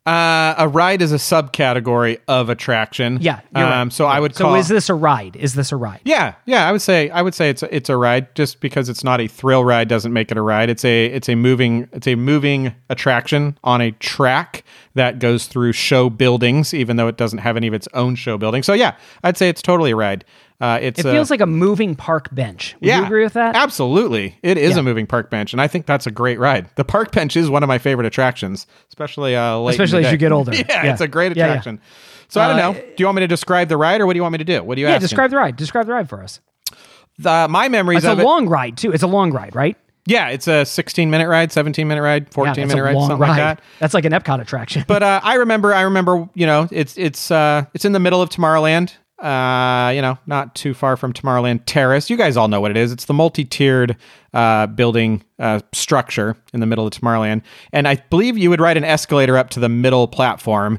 Uh, 0.09 0.55
a 0.57 0.67
ride 0.67 1.03
is 1.03 1.13
a 1.13 1.17
subcategory 1.17 2.19
of 2.29 2.49
attraction. 2.49 3.19
Yeah, 3.21 3.41
you're 3.55 3.65
right. 3.65 3.81
Um, 3.81 3.91
so 3.91 4.07
I 4.07 4.21
would 4.21 4.35
So 4.35 4.55
is 4.55 4.69
this 4.69 4.89
a 4.89 4.95
ride? 4.95 5.37
Is 5.37 5.53
this 5.53 5.71
a 5.71 5.77
ride? 5.77 6.01
Yeah, 6.05 6.35
yeah, 6.47 6.67
I 6.67 6.73
would 6.73 6.81
say 6.81 7.11
I 7.11 7.21
would 7.21 7.35
say 7.35 7.51
it's 7.51 7.63
a, 7.63 7.75
it's 7.75 7.91
a 7.91 7.97
ride. 7.97 8.35
Just 8.35 8.61
because 8.61 8.89
it's 8.89 9.05
not 9.05 9.21
a 9.21 9.27
thrill 9.27 9.67
ride 9.67 9.87
doesn't 9.87 10.15
make 10.15 10.31
it 10.31 10.39
a 10.39 10.43
ride. 10.43 10.71
It's 10.71 10.83
a 10.83 11.07
it's 11.07 11.29
a 11.29 11.35
moving 11.35 11.91
it's 11.93 12.07
a 12.07 12.15
moving 12.15 12.75
attraction 12.89 13.59
on 13.63 13.83
a 13.83 13.91
track 13.93 14.65
that 14.95 15.19
goes 15.19 15.47
through 15.47 15.73
show 15.75 16.09
buildings, 16.09 16.73
even 16.73 16.97
though 16.97 17.09
it 17.09 17.19
doesn't 17.19 17.41
have 17.41 17.59
any 17.59 17.67
of 17.67 17.75
its 17.75 17.87
own 17.93 18.15
show 18.15 18.39
buildings. 18.39 18.65
So 18.65 18.73
yeah, 18.73 18.97
I'd 19.23 19.37
say 19.37 19.51
it's 19.51 19.61
totally 19.61 19.91
a 19.91 19.97
ride. 19.97 20.25
Uh, 20.61 20.79
it's 20.83 20.99
It 20.99 21.07
a- 21.07 21.13
feels 21.13 21.31
like 21.31 21.41
a 21.41 21.47
moving 21.47 21.95
park 21.95 22.35
bench. 22.35 22.75
Would 22.81 22.89
yeah, 22.89 22.99
you 23.01 23.05
agree 23.07 23.23
with 23.23 23.35
that? 23.35 23.55
Absolutely, 23.55 24.37
it 24.43 24.59
is 24.59 24.75
Yeah. 24.75 24.81
a 24.81 24.83
moving 24.83 25.07
park 25.07 25.31
bench, 25.31 25.53
and 25.53 25.61
I 25.63 25.69
think 25.69 25.87
that's 25.87 26.07
a 26.07 26.11
great 26.11 26.39
ride. 26.41 26.67
The 26.75 26.85
park 26.85 27.13
bench 27.13 27.37
is 27.37 27.49
one 27.49 27.63
of 27.63 27.69
my 27.69 27.79
favorite 27.79 28.07
attractions, 28.07 28.67
especially 28.89 29.37
uh, 29.37 29.61
Especially 29.61 30.05
as 30.05 30.11
you 30.11 30.19
get 30.19 30.33
older. 30.33 30.53
yeah, 30.57 30.65
Yeah. 30.69 30.93
it's 30.93 31.01
a 31.01 31.07
great 31.09 31.37
Yeah, 31.37 31.45
yeah. 31.47 31.51
attraction. 31.53 31.81
So 32.29 32.41
I 32.41 32.49
don't 32.49 32.59
Uh, 32.59 32.73
know. 32.73 32.75
Do 32.75 32.95
you 32.99 33.07
want 33.07 33.17
me 33.17 33.21
to 33.21 33.29
describe 33.29 33.69
the 33.69 33.77
ride, 33.77 34.01
or 34.01 34.07
what 34.07 34.15
do 34.15 34.19
you 34.19 34.23
want 34.23 34.33
me 34.33 34.39
to 34.39 34.45
do? 34.45 34.63
What 34.65 34.75
do 34.75 34.81
you 34.81 34.89
Yeah, 34.89 34.95
asking? 34.95 35.05
describe 35.05 35.31
the 35.31 35.37
ride. 35.37 35.55
Describe 35.57 35.87
the 35.87 35.93
ride 35.93 36.09
for 36.09 36.23
us. 36.23 36.41
the, 37.21 37.47
my 37.49 37.69
memories 37.69 37.99
It's 38.05 38.07
a 38.07 38.21
it. 38.21 38.25
long 38.25 38.49
ride 38.49 38.77
too. 38.77 38.93
It's 38.93 39.03
a 39.03 39.07
long 39.09 39.33
ride, 39.33 39.55
right? 39.55 39.77
Yeah, 40.07 40.29
it's 40.29 40.47
a 40.49 40.65
16 40.65 41.11
minute 41.11 41.29
ride, 41.29 41.53
17 41.53 41.87
minute 41.89 42.03
ride, 42.03 42.33
14 42.33 42.55
that's 42.55 42.69
minute 42.75 42.83
ride, 42.83 42.95
something 42.99 43.19
ride. 43.19 43.29
like 43.29 43.37
that. 43.39 43.61
That's 43.79 43.93
like 43.95 44.05
an 44.07 44.13
Epcot 44.13 44.41
attraction. 44.41 44.85
But 44.87 45.03
uh, 45.03 45.21
I 45.23 45.35
remember, 45.35 45.75
I 45.75 45.83
remember, 45.83 46.29
you 46.35 46.47
know, 46.47 46.67
it's 46.71 46.97
it's 46.97 47.31
uh, 47.31 47.65
it's 47.75 47.85
in 47.85 47.93
the 47.93 47.99
middle 48.01 48.23
of 48.23 48.29
Tomorrowland. 48.31 48.95
Uh, 49.19 49.91
you 49.95 50.01
know, 50.01 50.17
not 50.27 50.55
too 50.55 50.75
far 50.75 50.97
from 50.97 51.13
Tomorrowland 51.13 51.63
Terrace. 51.67 52.09
You 52.09 52.17
guys 52.17 52.37
all 52.37 52.47
know 52.47 52.61
what 52.61 52.71
it 52.71 52.77
is. 52.77 52.93
It's 52.93 53.07
the 53.07 53.15
multi-tiered 53.15 53.97
uh, 54.33 54.69
building 54.69 55.25
uh, 55.41 55.61
structure 55.73 56.37
in 56.53 56.61
the 56.61 56.67
middle 56.67 56.87
of 56.87 56.93
Tomorrowland, 56.93 57.43
and 57.73 57.89
I 57.89 57.97
believe 57.97 58.39
you 58.39 58.49
would 58.51 58.61
ride 58.61 58.77
an 58.77 58.85
escalator 58.85 59.37
up 59.37 59.51
to 59.51 59.61
the 59.61 59.69
middle 59.69 60.07
platform. 60.07 60.79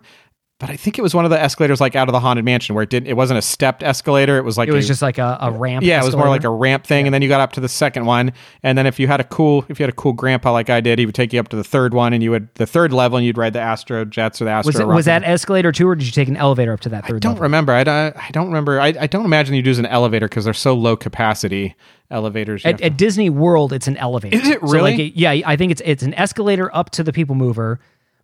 But 0.59 0.69
I 0.69 0.75
think 0.75 0.99
it 0.99 1.01
was 1.01 1.15
one 1.15 1.23
of 1.23 1.31
the 1.31 1.41
escalators 1.41 1.79
like 1.79 1.95
out 1.95 2.09
of 2.09 2.11
the 2.11 2.19
haunted 2.19 2.43
mansion 2.43 2.75
where 2.75 2.83
it 2.83 2.89
didn't. 2.89 3.07
It 3.07 3.15
wasn't 3.15 3.37
a 3.37 3.41
stepped 3.41 3.81
escalator. 3.81 4.37
It 4.37 4.43
was 4.43 4.57
like 4.57 4.67
it 4.67 4.73
was 4.73 4.83
a- 4.83 4.87
just 4.89 5.01
like 5.01 5.17
a, 5.17 5.37
a 5.39 5.51
ramp. 5.51 5.85
yeah, 5.85 6.01
it 6.01 6.05
was 6.05 6.17
more 6.17 6.27
like 6.27 6.43
a 6.43 6.49
ramp 6.49 6.85
thing, 6.85 7.07
and 7.07 7.13
then 7.13 7.21
you 7.21 7.29
got 7.29 7.39
up 7.39 7.53
to 7.53 7.61
the 7.61 7.69
second 7.69 8.05
one, 8.05 8.33
and 8.61 8.77
then 8.77 8.85
if 8.85 8.99
you 8.99 9.07
had 9.07 9.21
a 9.21 9.23
cool, 9.23 9.63
if 9.69 9.79
you 9.79 9.83
had 9.83 9.89
a 9.89 9.95
cool 9.95 10.11
grandpa 10.11 10.51
like 10.51 10.69
I 10.69 10.81
did, 10.81 10.99
he 10.99 11.05
would 11.05 11.15
take 11.15 11.31
you 11.31 11.39
up 11.39 11.47
to 11.47 11.55
the 11.55 11.63
third 11.63 11.93
one, 11.93 12.11
and 12.11 12.21
you 12.21 12.31
would 12.31 12.53
the 12.55 12.65
third 12.67 12.91
level, 12.91 13.17
and 13.17 13.25
you'd 13.25 13.37
ride 13.37 13.53
the 13.53 13.61
Astro 13.61 14.03
Jets 14.03 14.41
or 14.41 14.45
the 14.45 14.51
Astro. 14.51 14.67
Was 14.73 14.79
it 14.81 14.87
was 14.87 15.05
that 15.05 15.23
escalator 15.23 15.71
too, 15.71 15.87
or 15.87 15.95
did 15.95 16.05
you 16.05 16.11
take 16.11 16.27
an 16.27 16.35
elevator 16.35 16.73
up 16.73 16.81
to 16.81 16.89
that 16.89 17.07
third 17.07 17.15
I 17.15 17.19
don't 17.19 17.31
level? 17.35 17.43
remember. 17.43 17.71
I 17.71 17.85
don't. 17.85 18.17
I 18.17 18.29
don't 18.31 18.47
remember. 18.47 18.81
I, 18.81 18.93
I 18.99 19.07
don't 19.07 19.23
imagine 19.23 19.55
you'd 19.55 19.65
use 19.65 19.79
an 19.79 19.85
elevator 19.85 20.27
because 20.27 20.43
they're 20.43 20.53
so 20.53 20.73
low 20.73 20.97
capacity 20.97 21.73
elevators. 22.11 22.65
At, 22.65 22.81
at 22.81 22.97
Disney 22.97 23.29
World, 23.29 23.71
it's 23.71 23.87
an 23.87 23.95
elevator. 23.95 24.35
Is 24.35 24.47
it 24.47 24.59
So, 24.59 24.65
like, 24.67 24.97
really? 24.97 25.13
yeah, 25.15 25.31
I 25.45 25.55
think 25.55 25.71
it's 25.71 25.81
it's 25.85 26.03
an 26.03 26.13
escalator 26.15 26.69
up 26.75 26.89
to 26.91 27.03
the 27.03 27.13
People 27.13 27.35
Mover. 27.35 27.79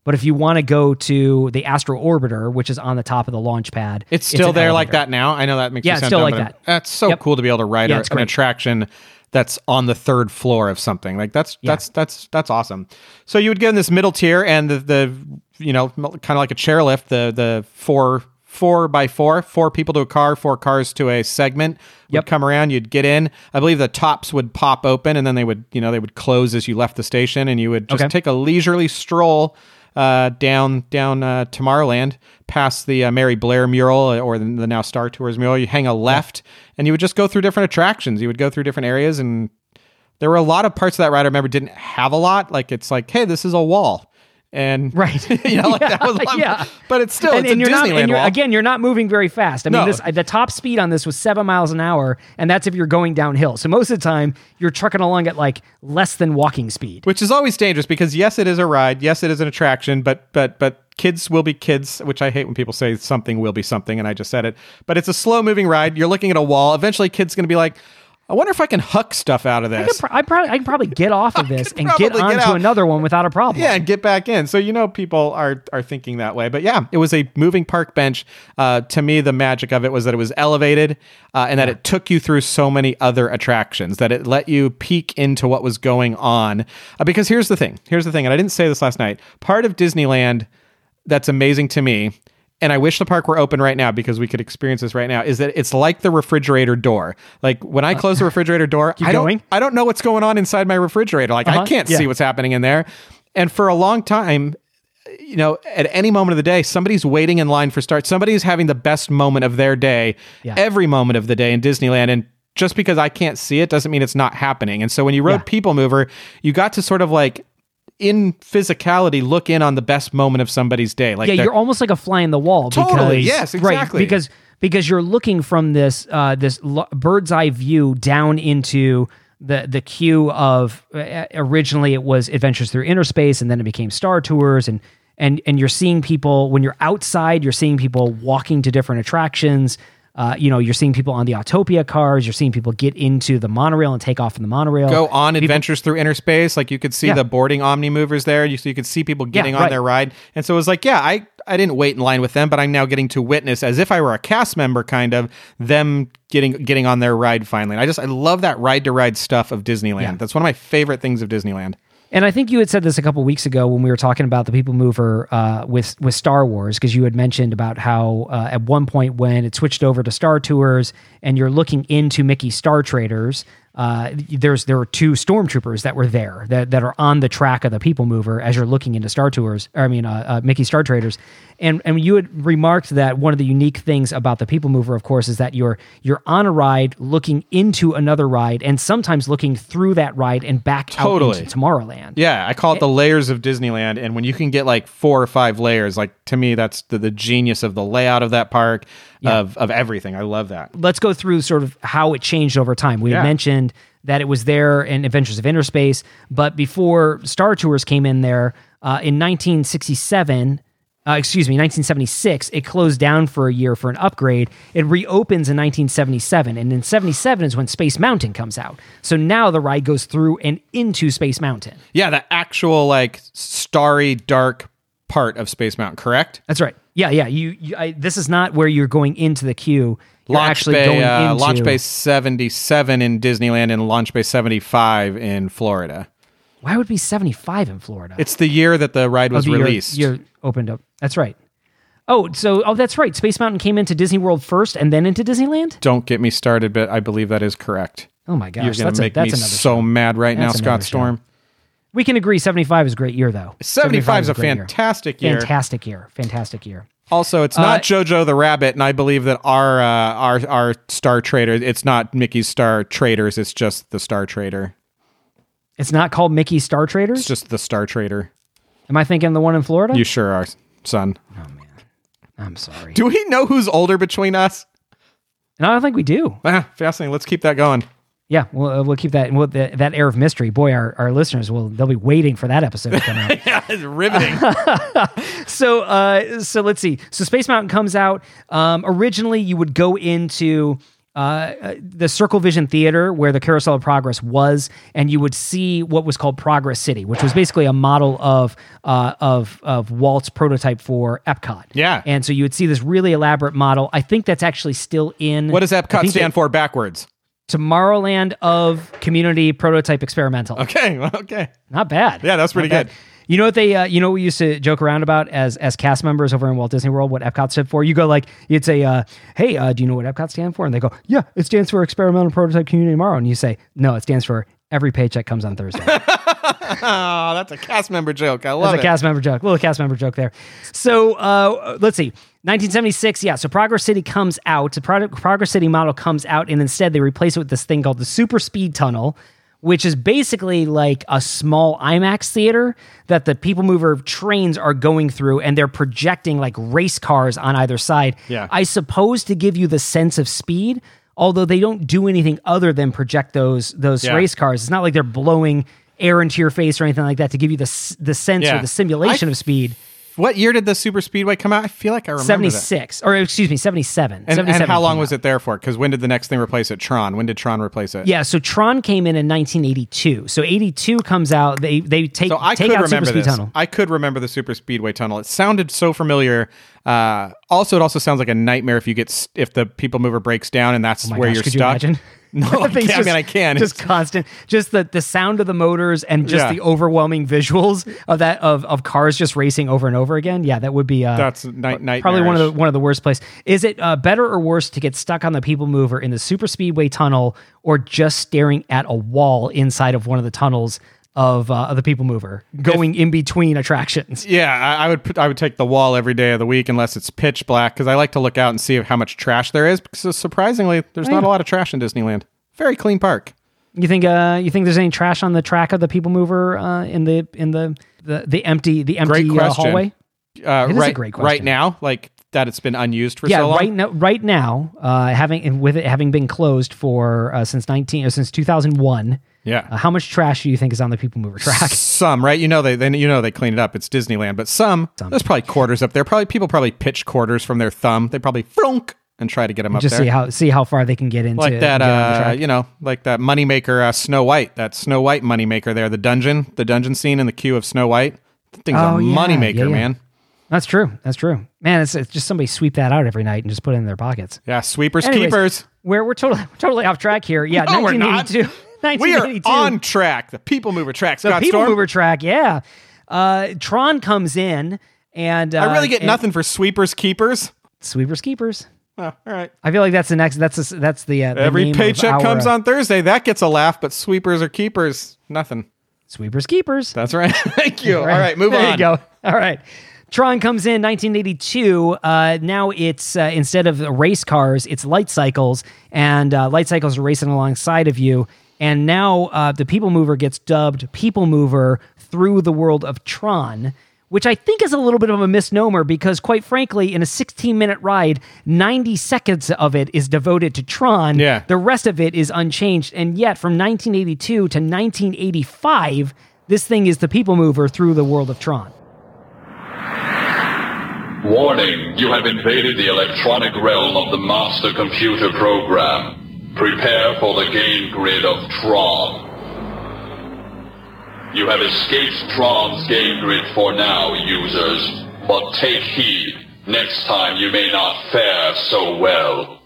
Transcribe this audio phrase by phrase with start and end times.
[0.06, 3.28] But if you want to go to the Astro Orbiter, which is on the top
[3.28, 5.34] of the launch pad, it's still an there like that now.
[5.34, 5.94] I know that makes sense.
[5.96, 6.60] Yeah, it's still dumb, like that.
[6.66, 7.20] That's so Yep.
[7.20, 8.88] cool to be able to ride Yeah, a- an attraction
[9.32, 11.18] that's on the third floor of something.
[11.18, 12.88] Like that's that's that's that's awesome.
[13.26, 15.12] So you would get in this middle tier, and the the
[15.58, 19.92] you know kind of like a chairlift, the the four four by four, four people
[19.94, 21.78] to a car, four cars to a segment
[22.10, 22.26] would Yep.
[22.28, 22.70] come around.
[22.70, 23.30] You'd get in.
[23.54, 26.14] I believe the tops would pop open, and then they would you know they would
[26.16, 28.10] close as you left the station, and you would just Okay.
[28.10, 29.58] take a leisurely stroll
[29.96, 32.18] uh, down down uh, Tomorrowland
[32.48, 35.58] past the uh, Mary Blair mural uh, or the, the now Star Tours mural.
[35.58, 36.44] You hang a left,
[36.78, 38.22] and you would just go through different attractions.
[38.22, 39.50] You would go through different areas, and
[40.20, 42.52] there were a lot of parts of that ride I remember didn't have a lot.
[42.52, 44.12] Like it's like, hey, this is a wall.
[44.56, 45.30] And Right.
[45.46, 46.64] you know, like that was lot, Yeah.
[46.88, 48.80] but it's still and, it's and a you're not, Disneyland and you're, again, you're not
[48.80, 49.68] moving very fast.
[49.68, 49.86] I mean, No.
[49.86, 52.88] this the top speed on this was seven miles an hour, and that's if you're
[52.88, 53.58] going downhill.
[53.58, 57.06] So most of the time, you're trucking along at like less than walking speed.
[57.06, 60.02] which is always dangerous because yes, it is a ride, yes, it is an attraction,
[60.02, 63.52] but but but kids will be kids, which I hate when people say something will
[63.52, 64.56] be something, and I just said it.
[64.86, 65.98] But it's a slow moving ride.
[65.98, 66.74] You're looking at a wall.
[66.74, 67.76] Eventually, kids going to be like,
[68.28, 69.88] I wonder if I can huck stuff out of this.
[69.88, 72.40] could pro- I, probably, I can probably get off of this and get probably get
[72.48, 73.62] onto another one without a problem.
[73.62, 74.48] yeah, and get back in.
[74.48, 76.50] So you know people are are thinking that way.
[76.50, 78.26] But yeah, it was a moving park bench.
[78.58, 80.98] Uh, to me, the magic of it was that it was elevated
[81.34, 83.98] uh, and that it took you through so many other attractions.
[83.98, 86.66] That it let you peek into what was going on.
[87.00, 87.80] Uh, because here's the thing.
[87.88, 89.20] Here's the thing, and I didn't say this last night.
[89.40, 90.48] Part of Disneyland
[91.06, 92.12] that's amazing to me.
[92.62, 95.08] And I wish the park were open right now because we could experience this right
[95.08, 95.22] now.
[95.22, 97.16] Is that it's like the refrigerator door.
[97.44, 99.44] Like when I close the refrigerator door, I don't, going?
[99.52, 101.34] I don't know what's going on inside my refrigerator.
[101.34, 101.98] Like I Uh-huh, can't yeah.
[101.98, 102.86] see what's happening in there.
[103.36, 104.56] And for a long time,
[105.20, 108.08] you know, at any moment of the day, somebody's waiting in line for start.
[108.08, 110.56] Somebody's having the best moment of their day, Yeah.
[110.58, 112.10] every moment of the day in Disneyland.
[112.10, 112.26] And
[112.56, 114.82] just because I can't see it doesn't mean it's not happening.
[114.82, 115.44] And so when you rode Yeah.
[115.46, 116.08] People Mover,
[116.42, 117.46] you got to sort of like
[118.00, 121.16] in physicality look in on the best moment of somebody's day.
[121.16, 122.70] Like yeah, you're almost like a fly in the wall.
[122.70, 124.00] Totally, Because, yes, Right, exactly.
[124.04, 124.30] because
[124.60, 129.08] because you're looking from this uh, this lo- bird's eye view down into
[129.42, 133.64] the the queue of uh, originally it was Adventures Through Inner Space, and then it
[133.64, 134.80] became Star Tours, and
[135.18, 139.78] and and you're seeing people when you're outside, you're seeing people walking to different attractions.
[140.16, 142.26] Uh, you know, you're seeing people on the Autopia cars.
[142.26, 144.88] You're seeing people get into the monorail and take off in the monorail.
[144.90, 146.56] go on adventures through inner space.
[146.56, 147.16] Like you could see Yeah.
[147.16, 148.46] the boarding Omni movers there.
[148.46, 149.70] You so you could see people getting on right.
[149.70, 150.14] their ride.
[150.34, 152.60] And so it was like, yeah, I I didn't wait in line with them, but
[152.60, 156.10] I'm now getting to witness as if I were a cast member, kind of them
[156.32, 157.76] getting getting on their ride finally.
[157.76, 160.02] And I just I love that ride to ride stuff of Disneyland.
[160.02, 160.16] Yeah.
[160.16, 161.76] That's one of my favorite things of Disneyland.
[162.16, 164.24] And I think you had said this a couple weeks ago when we were talking
[164.24, 168.28] about the People Mover uh, with with Star Wars, because you had mentioned about how
[168.30, 172.24] uh, at one point when it switched over to Star Tours and you're looking into
[172.24, 173.44] Mickey Star Traders,
[173.76, 177.66] uh, there's there were two stormtroopers that were there that, that are on the track
[177.66, 179.68] of the People Mover as you're looking into Star Tours.
[179.74, 181.18] Or I mean, uh, uh, Mickey Star Traders,
[181.60, 184.96] and and you had remarked that one of the unique things about the People Mover,
[184.96, 189.28] of course, is that you're you're on a ride looking into another ride, and sometimes
[189.28, 191.32] looking through that ride and back Totally.
[191.32, 192.14] out into Tomorrowland.
[192.16, 193.98] Yeah, I call it the layers of Disneyland.
[193.98, 196.98] And when you can get like four or five layers, like to me, that's the,
[196.98, 198.86] the genius of the layout of that park,
[199.24, 200.16] of, of everything.
[200.16, 200.80] I love that.
[200.80, 203.00] let's go through sort of how it changed over time.
[203.02, 203.24] We Yeah.
[203.24, 208.06] mentioned that it was there in Adventures of Inner Space, but before Star Tours came
[208.06, 208.54] in there
[208.84, 210.62] uh, in 1967,
[211.08, 214.50] uh, excuse me, 1976, it closed down for a year for an upgrade.
[214.74, 218.80] It reopens in 1977, and in 77 is when Space Mountain comes out.
[219.04, 221.78] So now the ride goes through and into Space Mountain.
[221.94, 224.70] Yeah, the actual like starry, dark
[225.08, 226.42] part of Space Mountain, correct?
[226.48, 226.76] That's right.
[226.96, 227.28] Yeah, yeah.
[227.28, 230.00] You, you I, this is not where you're going into the queue.
[230.28, 234.24] You're Launch actually Bay, going uh, into Launch Bay 77 in Disneyland and Launch Bay
[234.24, 236.08] 75 in Florida.
[236.62, 238.16] Why would it be 75 in Florida?
[238.18, 239.98] It's the year that the ride was Oh, the released.
[239.98, 240.82] Year, opened up.
[241.00, 241.38] That's right.
[242.08, 243.16] Oh, so oh, that's right.
[243.16, 245.80] Space Mountain came into Disney World first, and then into Disneyland.
[245.82, 248.08] Don't get me started, but I believe that is correct.
[248.28, 249.82] Oh my gosh, You're going that's to a, make that's me so show.
[249.82, 251.20] mad right That's now, Scott show.
[251.96, 253.56] We can agree 75 is a great year, though.
[253.62, 254.56] 75 is a great year.
[254.58, 255.40] fantastic year.
[255.40, 256.88] fantastic year, fantastic year.
[257.10, 260.76] Also, it's Uh, not JoJo the Rabbit, and I believe that our uh, our our
[260.90, 261.54] Star Trader.
[261.54, 263.38] It's not Mickey's Star Traders.
[263.38, 264.76] It's just the Star Trader.
[265.78, 267.20] It's not called Mickey Star Traders.
[267.20, 268.32] It's just the Star Trader.
[268.90, 269.98] Am I thinking the one in Florida?
[269.98, 270.46] You sure are,
[270.84, 271.18] son.
[271.34, 271.68] Oh man,
[272.38, 272.94] I'm sorry.
[272.94, 274.66] Do we know who's older between us?
[275.60, 276.38] no, I don't think we do.
[276.44, 277.12] Ah, fascinating.
[277.12, 277.84] Let's keep that going.
[278.28, 280.50] Yeah, we'll, uh, we'll keep that we'll, that that air of mystery.
[280.50, 283.30] Boy, our, our listeners will they'll be waiting for that episode to come out.
[283.46, 284.36] yeah, it's riveting.
[285.48, 289.96] so uh so let's see so space mountain comes out um originally you would go
[289.96, 290.80] into
[291.16, 291.20] uh,
[291.62, 295.82] uh, the Circle Vision Theater, where the Carousel of Progress was, and you would see
[295.82, 300.28] what was called Progress City, which was basically a model of uh, of of Walt's
[300.28, 301.64] prototype for Epcot.
[301.74, 302.04] Yeah.
[302.06, 303.90] and so you would see this really elaborate model.
[303.94, 305.52] I think that's actually still in.
[305.52, 307.08] what does Epcot stand that- for backwards?
[307.48, 310.60] Tomorrowland of Community Prototype Experimental.
[310.62, 311.50] Okay, okay.
[311.70, 312.24] Not bad.
[312.24, 312.90] Yeah, that's pretty good.
[313.28, 315.58] You know what they, uh, you know, what we used to joke around about as
[315.58, 317.10] as cast members over in Walt Disney World.
[317.10, 317.84] What Epcot stood for?
[317.84, 319.04] You go like, you'd say, uh,
[319.36, 321.72] "Hey, uh, do you know what Epcot stands for?" And they go, "Yeah, it stands
[321.72, 325.46] for Experimental Prototype Community Tomorrow." And you say, "No, it stands for Every Paycheck Comes
[325.46, 325.86] on Thursday."
[326.82, 328.46] Oh, that's a cast member joke.
[328.46, 328.78] I love it.
[328.78, 329.44] That's a cast member joke.
[329.44, 330.32] Little cast member joke there.
[330.74, 332.08] So uh, let's see.
[332.44, 333.36] 1976, yeah.
[333.36, 334.74] So Progress City comes out.
[334.74, 337.84] The Pro- Progress City model comes out, and instead they replace it with this thing
[337.84, 339.18] called the Super Speed Tunnel,
[339.62, 342.76] which is basically like a small IMAX theater
[343.08, 347.56] that the People Mover trains are going through, and they're projecting like race cars on
[347.56, 348.16] either side.
[348.28, 348.48] Yeah.
[348.52, 350.82] I suppose to give you the sense of speed.
[351.18, 354.16] Although they don't do anything other than project those those Yeah.
[354.16, 355.66] race cars, it's not like they're blowing
[356.00, 358.58] air into your face or anything like that to give you the the sense Yeah.
[358.58, 359.76] or the simulation I- of speed.
[360.16, 361.66] What year did the Super Speedway come out?
[361.66, 364.24] I feel like I remember seventy six, or excuse me, seventy seven.
[364.28, 365.58] And, and how long was it there for?
[365.58, 366.80] Because when did the next thing replace it?
[366.80, 367.18] Tron.
[367.18, 368.08] When did Tron replace it?
[368.08, 370.28] Yeah, so Tron came in in 1982.
[370.28, 371.62] So 82 comes out.
[371.62, 373.26] They they take So I take could out Super remember Speed this.
[373.28, 373.52] Tunnel.
[373.54, 375.20] I could remember the Super Speedway tunnel.
[375.20, 376.50] It sounded so familiar.
[376.86, 380.00] Uh, also, it also sounds like a nightmare if you get s- if the people
[380.00, 381.54] mover breaks down and that's Oh where gosh, you're stuck.
[381.84, 382.00] you imagine?
[382.42, 382.98] No, I, can't.
[382.98, 383.58] I mean I can.
[383.58, 386.52] Just It's- constant, just the the sound of the motors and just Yeah.
[386.54, 390.44] the overwhelming visuals of that of, of cars just racing over and over again.
[390.44, 392.02] Yeah, that would be uh, That's night night.
[392.02, 393.26] probably one of the one of the worst places.
[393.46, 396.20] Is it uh, better or worse to get stuck on the people mover in the
[396.20, 400.80] super speedway tunnel or just staring at a wall inside of one of the tunnels
[401.16, 404.26] of, uh, of the people mover, going in between attractions?
[404.26, 406.70] Yeah, I, I would put, I would take the wall every day of the week
[406.70, 409.52] unless it's pitch black because I like to look out and see how much trash
[409.52, 409.80] there is.
[409.80, 412.24] Because surprisingly, there's not a lot of trash in Disneyland.
[412.56, 413.34] Very clean park.
[413.74, 416.58] You think uh you think there's any trash on the track of the people mover
[416.58, 419.92] uh, in the in the the, the empty the empty uh, hallway?
[420.46, 423.58] Uh, It right, great right now, like that, it's been unused for Yeah, so long.
[423.58, 428.06] right now, right now, uh, having with it having been closed for uh, since nineteen
[428.06, 429.20] or since two thousand one.
[429.46, 429.68] Yeah.
[429.72, 431.70] Uh, how much trash do you think is on the people mover track?
[431.72, 433.76] Some right, you know they then you know they clean it up.
[433.76, 436.04] It's Disneyland, but some, there's probably quarters up there.
[436.04, 438.10] Probably people probably pitch quarters from their thumb.
[438.10, 440.06] They probably flunk and try to get them up Just there.
[440.06, 442.32] see how see how far they can get into like that, get on the uh,
[442.34, 446.52] you know, like that moneymaker uh, Snow White, that Snow White moneymaker there, the dungeon,
[446.56, 448.16] the dungeon scene in the queue of Snow White.
[448.66, 449.70] Thing's Oh, a yeah, moneymaker, yeah, yeah.
[449.70, 450.00] man.
[450.50, 450.92] That's true.
[451.04, 451.46] That's true.
[451.60, 453.86] Man, it's, it's just somebody sweep that out every night and just put it in
[453.86, 454.40] their pockets.
[454.46, 455.66] Yeah, sweepers, Anyways, keepers.
[455.84, 457.46] We're we're totally totally off track here.
[457.46, 458.30] Yeah, No, we're not.
[458.32, 458.65] 1982.
[459.00, 460.32] We are on track.
[460.32, 461.20] The people mover track.
[461.22, 461.70] the people Storm.
[461.70, 462.24] mover track.
[462.24, 462.62] Yeah,
[463.08, 464.80] uh, Tron comes in
[465.14, 467.52] and uh, I really get and- nothing for sweepers, keepers.
[467.82, 468.68] Sweepers keepers.
[468.98, 469.52] Well, all right.
[469.62, 470.38] I feel like that's the next.
[470.38, 473.02] That's the, that's the, uh, the Every paycheck comes uh, on Thursday.
[473.02, 475.70] That gets a laugh, but sweepers or keepers, nothing.
[476.08, 476.94] Sweepers Keepers.
[476.94, 477.36] That's right.
[477.36, 477.98] Thank you.
[478.00, 478.72] All right, move there on.
[478.74, 478.98] you go.
[479.24, 479.60] All right.
[480.12, 481.98] Tron comes in 1982.
[482.04, 486.98] Uh, now it's uh, instead of race cars, it's light cycles, and uh, light cycles
[486.98, 488.28] are racing alongside of you.
[488.60, 493.74] And now uh, the People Mover gets dubbed People Mover through the world of Tron,
[494.10, 497.06] which I think is a little bit of a misnomer because, quite frankly, in a
[497.06, 501.20] 16 minute ride, 90 seconds of it is devoted to Tron.
[501.20, 501.44] Yeah.
[501.48, 502.94] The rest of it is unchanged.
[502.94, 506.14] And yet, from 1982 to 1985,
[506.48, 508.72] this thing is the People Mover through the world of Tron.
[511.26, 516.25] Warning, you have invaded the electronic realm of the master computer program.
[516.56, 519.26] Prepare for the game grid of Tron.
[521.36, 525.06] You have escaped Tron's game grid for now, users.
[525.28, 526.34] But take heed.
[526.66, 529.62] Next time you may not fare so well.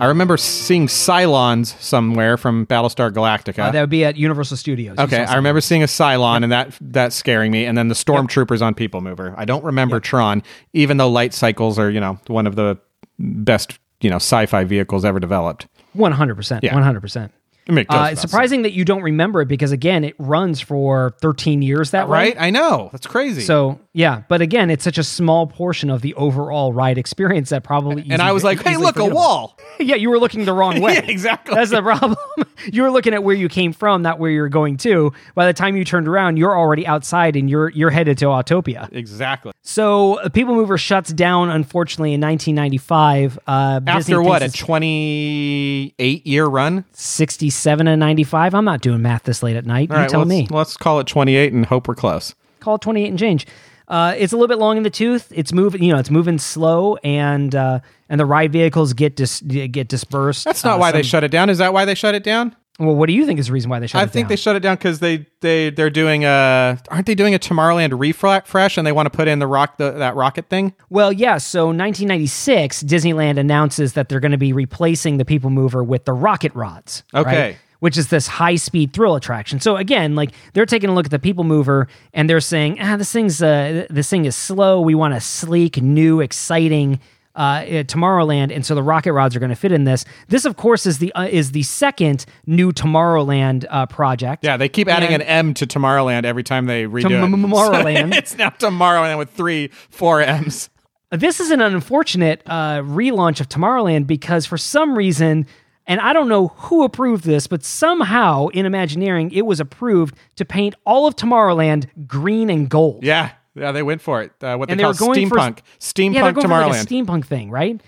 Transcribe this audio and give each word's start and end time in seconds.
I 0.00 0.06
remember 0.06 0.36
seeing 0.36 0.88
Cylons 0.88 1.78
somewhere 1.80 2.36
from 2.36 2.66
Battlestar 2.66 3.12
Galactica. 3.12 3.60
Uh, 3.60 3.70
that 3.70 3.80
would 3.80 3.90
be 3.90 4.04
at 4.04 4.16
Universal 4.16 4.56
Studios. 4.56 4.98
Okay, 4.98 5.24
I 5.24 5.36
remember 5.36 5.60
seeing 5.60 5.84
a 5.84 5.86
Cylon 5.86 6.42
and 6.42 6.50
that 6.50 6.76
that 6.80 7.12
scaring 7.12 7.52
me, 7.52 7.64
and 7.64 7.78
then 7.78 7.86
the 7.86 7.94
Stormtroopers 7.94 8.60
on 8.60 8.74
People 8.74 9.00
Mover. 9.00 9.32
I 9.36 9.44
don't 9.44 9.62
remember 9.62 10.00
Tron, 10.00 10.42
even 10.72 10.96
though 10.96 11.08
light 11.08 11.32
cycles 11.32 11.78
are 11.78 11.88
you 11.88 12.00
know 12.00 12.18
one 12.26 12.48
of 12.48 12.56
the 12.56 12.76
best 13.20 13.78
you 14.04 14.10
know 14.10 14.16
sci-fi 14.16 14.62
vehicles 14.64 15.04
ever 15.04 15.18
developed. 15.18 15.66
One 15.94 16.12
hundred 16.12 16.36
percent. 16.36 16.62
Yeah. 16.62 16.74
One 16.74 16.82
hundred 16.82 17.00
percent. 17.00 17.32
Uh, 17.66 18.10
It's 18.12 18.20
surprising 18.20 18.62
that 18.62 18.72
you 18.72 18.84
don't 18.84 19.02
remember 19.02 19.40
it 19.40 19.48
because 19.48 19.72
again, 19.72 20.04
it 20.04 20.14
runs 20.18 20.60
for 20.60 21.14
thirteen 21.20 21.62
years 21.62 21.92
that 21.92 22.02
saying. 22.02 22.10
right? 22.10 22.34
way. 22.36 22.40
I 22.46 22.50
know 22.50 22.90
that's 22.92 23.06
crazy. 23.06 23.40
So 23.40 23.80
yeah, 23.96 24.24
but 24.26 24.40
again, 24.40 24.70
it's 24.70 24.82
such 24.82 24.98
a 24.98 25.04
small 25.04 25.46
portion 25.46 25.88
of 25.88 26.02
the 26.02 26.14
overall 26.14 26.72
ride 26.72 26.98
experience 26.98 27.50
that 27.50 27.62
probably. 27.62 28.04
and 28.10 28.20
I 28.20 28.32
was 28.32 28.42
like, 28.42 28.60
"Hey, 28.60 28.76
look, 28.76 28.98
a 28.98 29.04
wall!" 29.04 29.56
yeah, 29.78 29.94
you 29.94 30.10
were 30.10 30.18
looking 30.18 30.44
the 30.44 30.52
wrong 30.52 30.80
way. 30.82 30.94
Yeah, 30.94 31.04
exactly. 31.04 31.54
That's 31.54 31.70
the 31.70 31.80
problem. 31.80 32.16
you 32.72 32.82
were 32.82 32.90
looking 32.90 33.14
at 33.14 33.22
where 33.22 33.36
you 33.36 33.48
came 33.48 33.72
from, 33.72 34.02
not 34.02 34.18
where 34.18 34.32
you're 34.32 34.48
going 34.48 34.78
to. 34.78 35.12
By 35.36 35.46
the 35.46 35.52
time 35.52 35.76
you 35.76 35.84
turned 35.84 36.08
around, 36.08 36.38
you're 36.38 36.58
already 36.58 36.84
outside 36.84 37.36
and 37.36 37.48
you're 37.48 37.68
you're 37.70 37.90
headed 37.90 38.18
to 38.18 38.24
Autopia. 38.24 38.92
Exactly. 38.92 39.52
So, 39.62 40.18
People 40.32 40.56
Mover 40.56 40.76
shuts 40.76 41.12
down, 41.12 41.50
unfortunately, 41.50 42.14
in 42.14 42.20
1995. 42.20 43.38
Uh, 43.46 43.78
Disney 43.78 44.14
After 44.14 44.22
what 44.22 44.42
a 44.42 44.50
twenty-eight 44.50 46.26
year 46.26 46.46
run. 46.46 46.84
67 46.94 47.86
and 47.86 48.00
95. 48.00 48.56
I'm 48.56 48.64
not 48.64 48.80
doing 48.80 49.02
math 49.02 49.22
this 49.22 49.40
late 49.40 49.54
at 49.54 49.66
night. 49.66 49.92
All 49.92 49.96
you 49.96 50.02
right, 50.02 50.10
tell 50.10 50.20
let's, 50.20 50.28
me. 50.28 50.48
Let's 50.50 50.76
call 50.76 50.98
it 50.98 51.06
twenty-eight 51.06 51.52
and 51.52 51.64
hope 51.66 51.86
we're 51.86 51.94
close. 51.94 52.34
Call 52.58 52.76
it 52.76 52.80
28 52.80 53.08
and 53.08 53.18
change. 53.18 53.46
Uh, 53.88 54.14
it's 54.16 54.32
a 54.32 54.36
little 54.36 54.48
bit 54.48 54.58
long 54.58 54.76
in 54.76 54.82
the 54.82 54.90
tooth. 54.90 55.30
It's 55.34 55.52
moving, 55.52 55.82
you 55.82 55.92
know, 55.92 55.98
it's 55.98 56.10
moving 56.10 56.38
slow, 56.38 56.96
and 57.04 57.54
uh, 57.54 57.80
and 58.08 58.18
the 58.20 58.26
ride 58.26 58.52
vehicles 58.52 58.92
get 58.94 59.16
dis- 59.16 59.40
get 59.40 59.88
dispersed. 59.88 60.44
That's 60.44 60.64
not 60.64 60.76
Uh, 60.76 60.80
why 60.80 60.92
they 60.92 61.02
shut 61.02 61.24
it 61.24 61.30
down. 61.30 61.50
Is 61.50 61.58
that 61.58 61.72
why 61.72 61.84
they 61.84 61.94
shut 61.94 62.14
it 62.14 62.24
down? 62.24 62.56
Well, 62.80 62.96
what 62.96 63.06
do 63.06 63.12
you 63.12 63.24
think 63.24 63.38
is 63.38 63.46
the 63.46 63.52
reason 63.52 63.70
why 63.70 63.78
they 63.78 63.86
shut 63.86 64.00
I 64.00 64.02
it 64.02 64.06
down? 64.06 64.10
I 64.10 64.12
think 64.12 64.28
they 64.28 64.36
shut 64.36 64.56
it 64.56 64.60
down 64.60 64.74
because 64.74 64.98
they 64.98 65.26
they 65.42 65.70
they're 65.70 65.90
doing 65.90 66.24
a 66.24 66.76
aren't 66.88 67.06
they 67.06 67.14
doing 67.14 67.32
a 67.32 67.38
Tomorrowland 67.38 67.96
refresh 67.96 68.76
and 68.76 68.84
they 68.84 68.90
want 68.90 69.06
to 69.06 69.10
put 69.16 69.28
in 69.28 69.38
the 69.38 69.46
rock 69.46 69.76
the, 69.78 69.92
that 69.92 70.16
rocket 70.16 70.48
thing? 70.48 70.74
Well, 70.90 71.12
yeah. 71.12 71.38
So 71.38 71.66
1996, 71.66 72.82
Disneyland 72.82 73.38
announces 73.38 73.92
that 73.92 74.08
they're 74.08 74.18
going 74.18 74.32
to 74.32 74.38
be 74.38 74.52
replacing 74.52 75.18
the 75.18 75.24
People 75.24 75.50
Mover 75.50 75.84
with 75.84 76.04
the 76.04 76.12
Rocket 76.12 76.52
Rods. 76.54 77.04
right? 77.12 77.58
Which 77.84 77.98
is 77.98 78.08
this 78.08 78.26
high 78.26 78.56
speed 78.56 78.94
thrill 78.94 79.14
attraction. 79.14 79.60
So 79.60 79.76
again, 79.76 80.14
like 80.14 80.30
they're 80.54 80.64
taking 80.64 80.88
a 80.88 80.94
look 80.94 81.04
at 81.04 81.10
the 81.10 81.18
People 81.18 81.44
Mover 81.44 81.86
and 82.14 82.30
they're 82.30 82.40
saying, 82.40 82.78
ah, 82.80 82.96
this 82.96 83.12
thing's 83.12 83.42
uh, 83.42 83.84
this 83.90 84.08
thing 84.08 84.24
is 84.24 84.34
slow. 84.34 84.80
We 84.80 84.94
want 84.94 85.12
a 85.12 85.20
sleek, 85.20 85.82
new, 85.82 86.20
exciting 86.22 86.98
uh, 87.36 87.38
uh, 87.38 87.64
Tomorrowland, 87.84 88.54
and 88.54 88.64
so 88.64 88.74
the 88.74 88.82
rocket 88.82 89.12
rods 89.12 89.36
are 89.36 89.38
going 89.38 89.50
to 89.50 89.56
fit 89.56 89.70
in 89.70 89.84
this. 89.84 90.06
This, 90.28 90.46
of 90.46 90.56
course, 90.56 90.86
is 90.86 90.96
the 90.96 91.12
uh, 91.12 91.26
is 91.26 91.52
the 91.52 91.62
second 91.62 92.24
new 92.46 92.72
Tomorrowland 92.72 93.66
uh, 93.68 93.84
project. 93.84 94.44
Yeah, 94.44 94.56
they 94.56 94.70
keep 94.70 94.88
adding 94.88 95.12
And- 95.12 95.22
an 95.22 95.28
M 95.28 95.52
to 95.54 95.66
Tomorrowland 95.66 96.24
every 96.24 96.42
time 96.42 96.64
they 96.64 96.84
redo 96.84 97.04
it. 97.06 97.10
Tomorrowland. 97.10 98.12
So 98.14 98.18
it's 98.18 98.38
now 98.38 98.48
Tomorrowland 98.48 99.18
with 99.18 99.28
three, 99.30 99.68
four 99.90 100.22
M's. 100.22 100.70
This 101.10 101.38
is 101.38 101.50
an 101.50 101.60
unfortunate 101.60 102.40
uh, 102.46 102.80
relaunch 102.80 103.40
of 103.40 103.48
Tomorrowland 103.48 104.06
because 104.06 104.46
for 104.46 104.56
some 104.56 104.96
reason, 104.96 105.46
and 105.86 106.00
I 106.00 106.12
don't 106.12 106.28
know 106.28 106.48
who 106.48 106.84
approved 106.84 107.24
this, 107.24 107.46
but 107.46 107.64
somehow 107.64 108.48
in 108.48 108.66
Imagineering 108.66 109.30
it 109.32 109.42
was 109.42 109.60
approved 109.60 110.16
to 110.36 110.44
paint 110.44 110.74
all 110.86 111.06
of 111.06 111.16
Tomorrowland 111.16 111.88
green 112.06 112.50
and 112.50 112.68
gold. 112.68 113.04
Yeah, 113.04 113.32
yeah, 113.54 113.72
they 113.72 113.82
went 113.82 114.00
for 114.02 114.22
it. 114.22 114.32
Uh, 114.40 114.56
what 114.56 114.70
and 114.70 114.78
they 114.78 114.82
they 114.84 114.92
call 114.92 114.94
going 114.94 115.28
for 115.28 115.36
steampunk, 115.36 115.58
steampunk 115.78 116.14
yeah, 116.14 116.22
they're 116.22 116.32
going 116.32 116.46
Tomorrowland. 116.46 116.64
for 116.64 116.70
like 116.70 116.82
a 116.82 116.86
steampunk 116.86 117.26
thing, 117.26 117.50
right? 117.50 117.80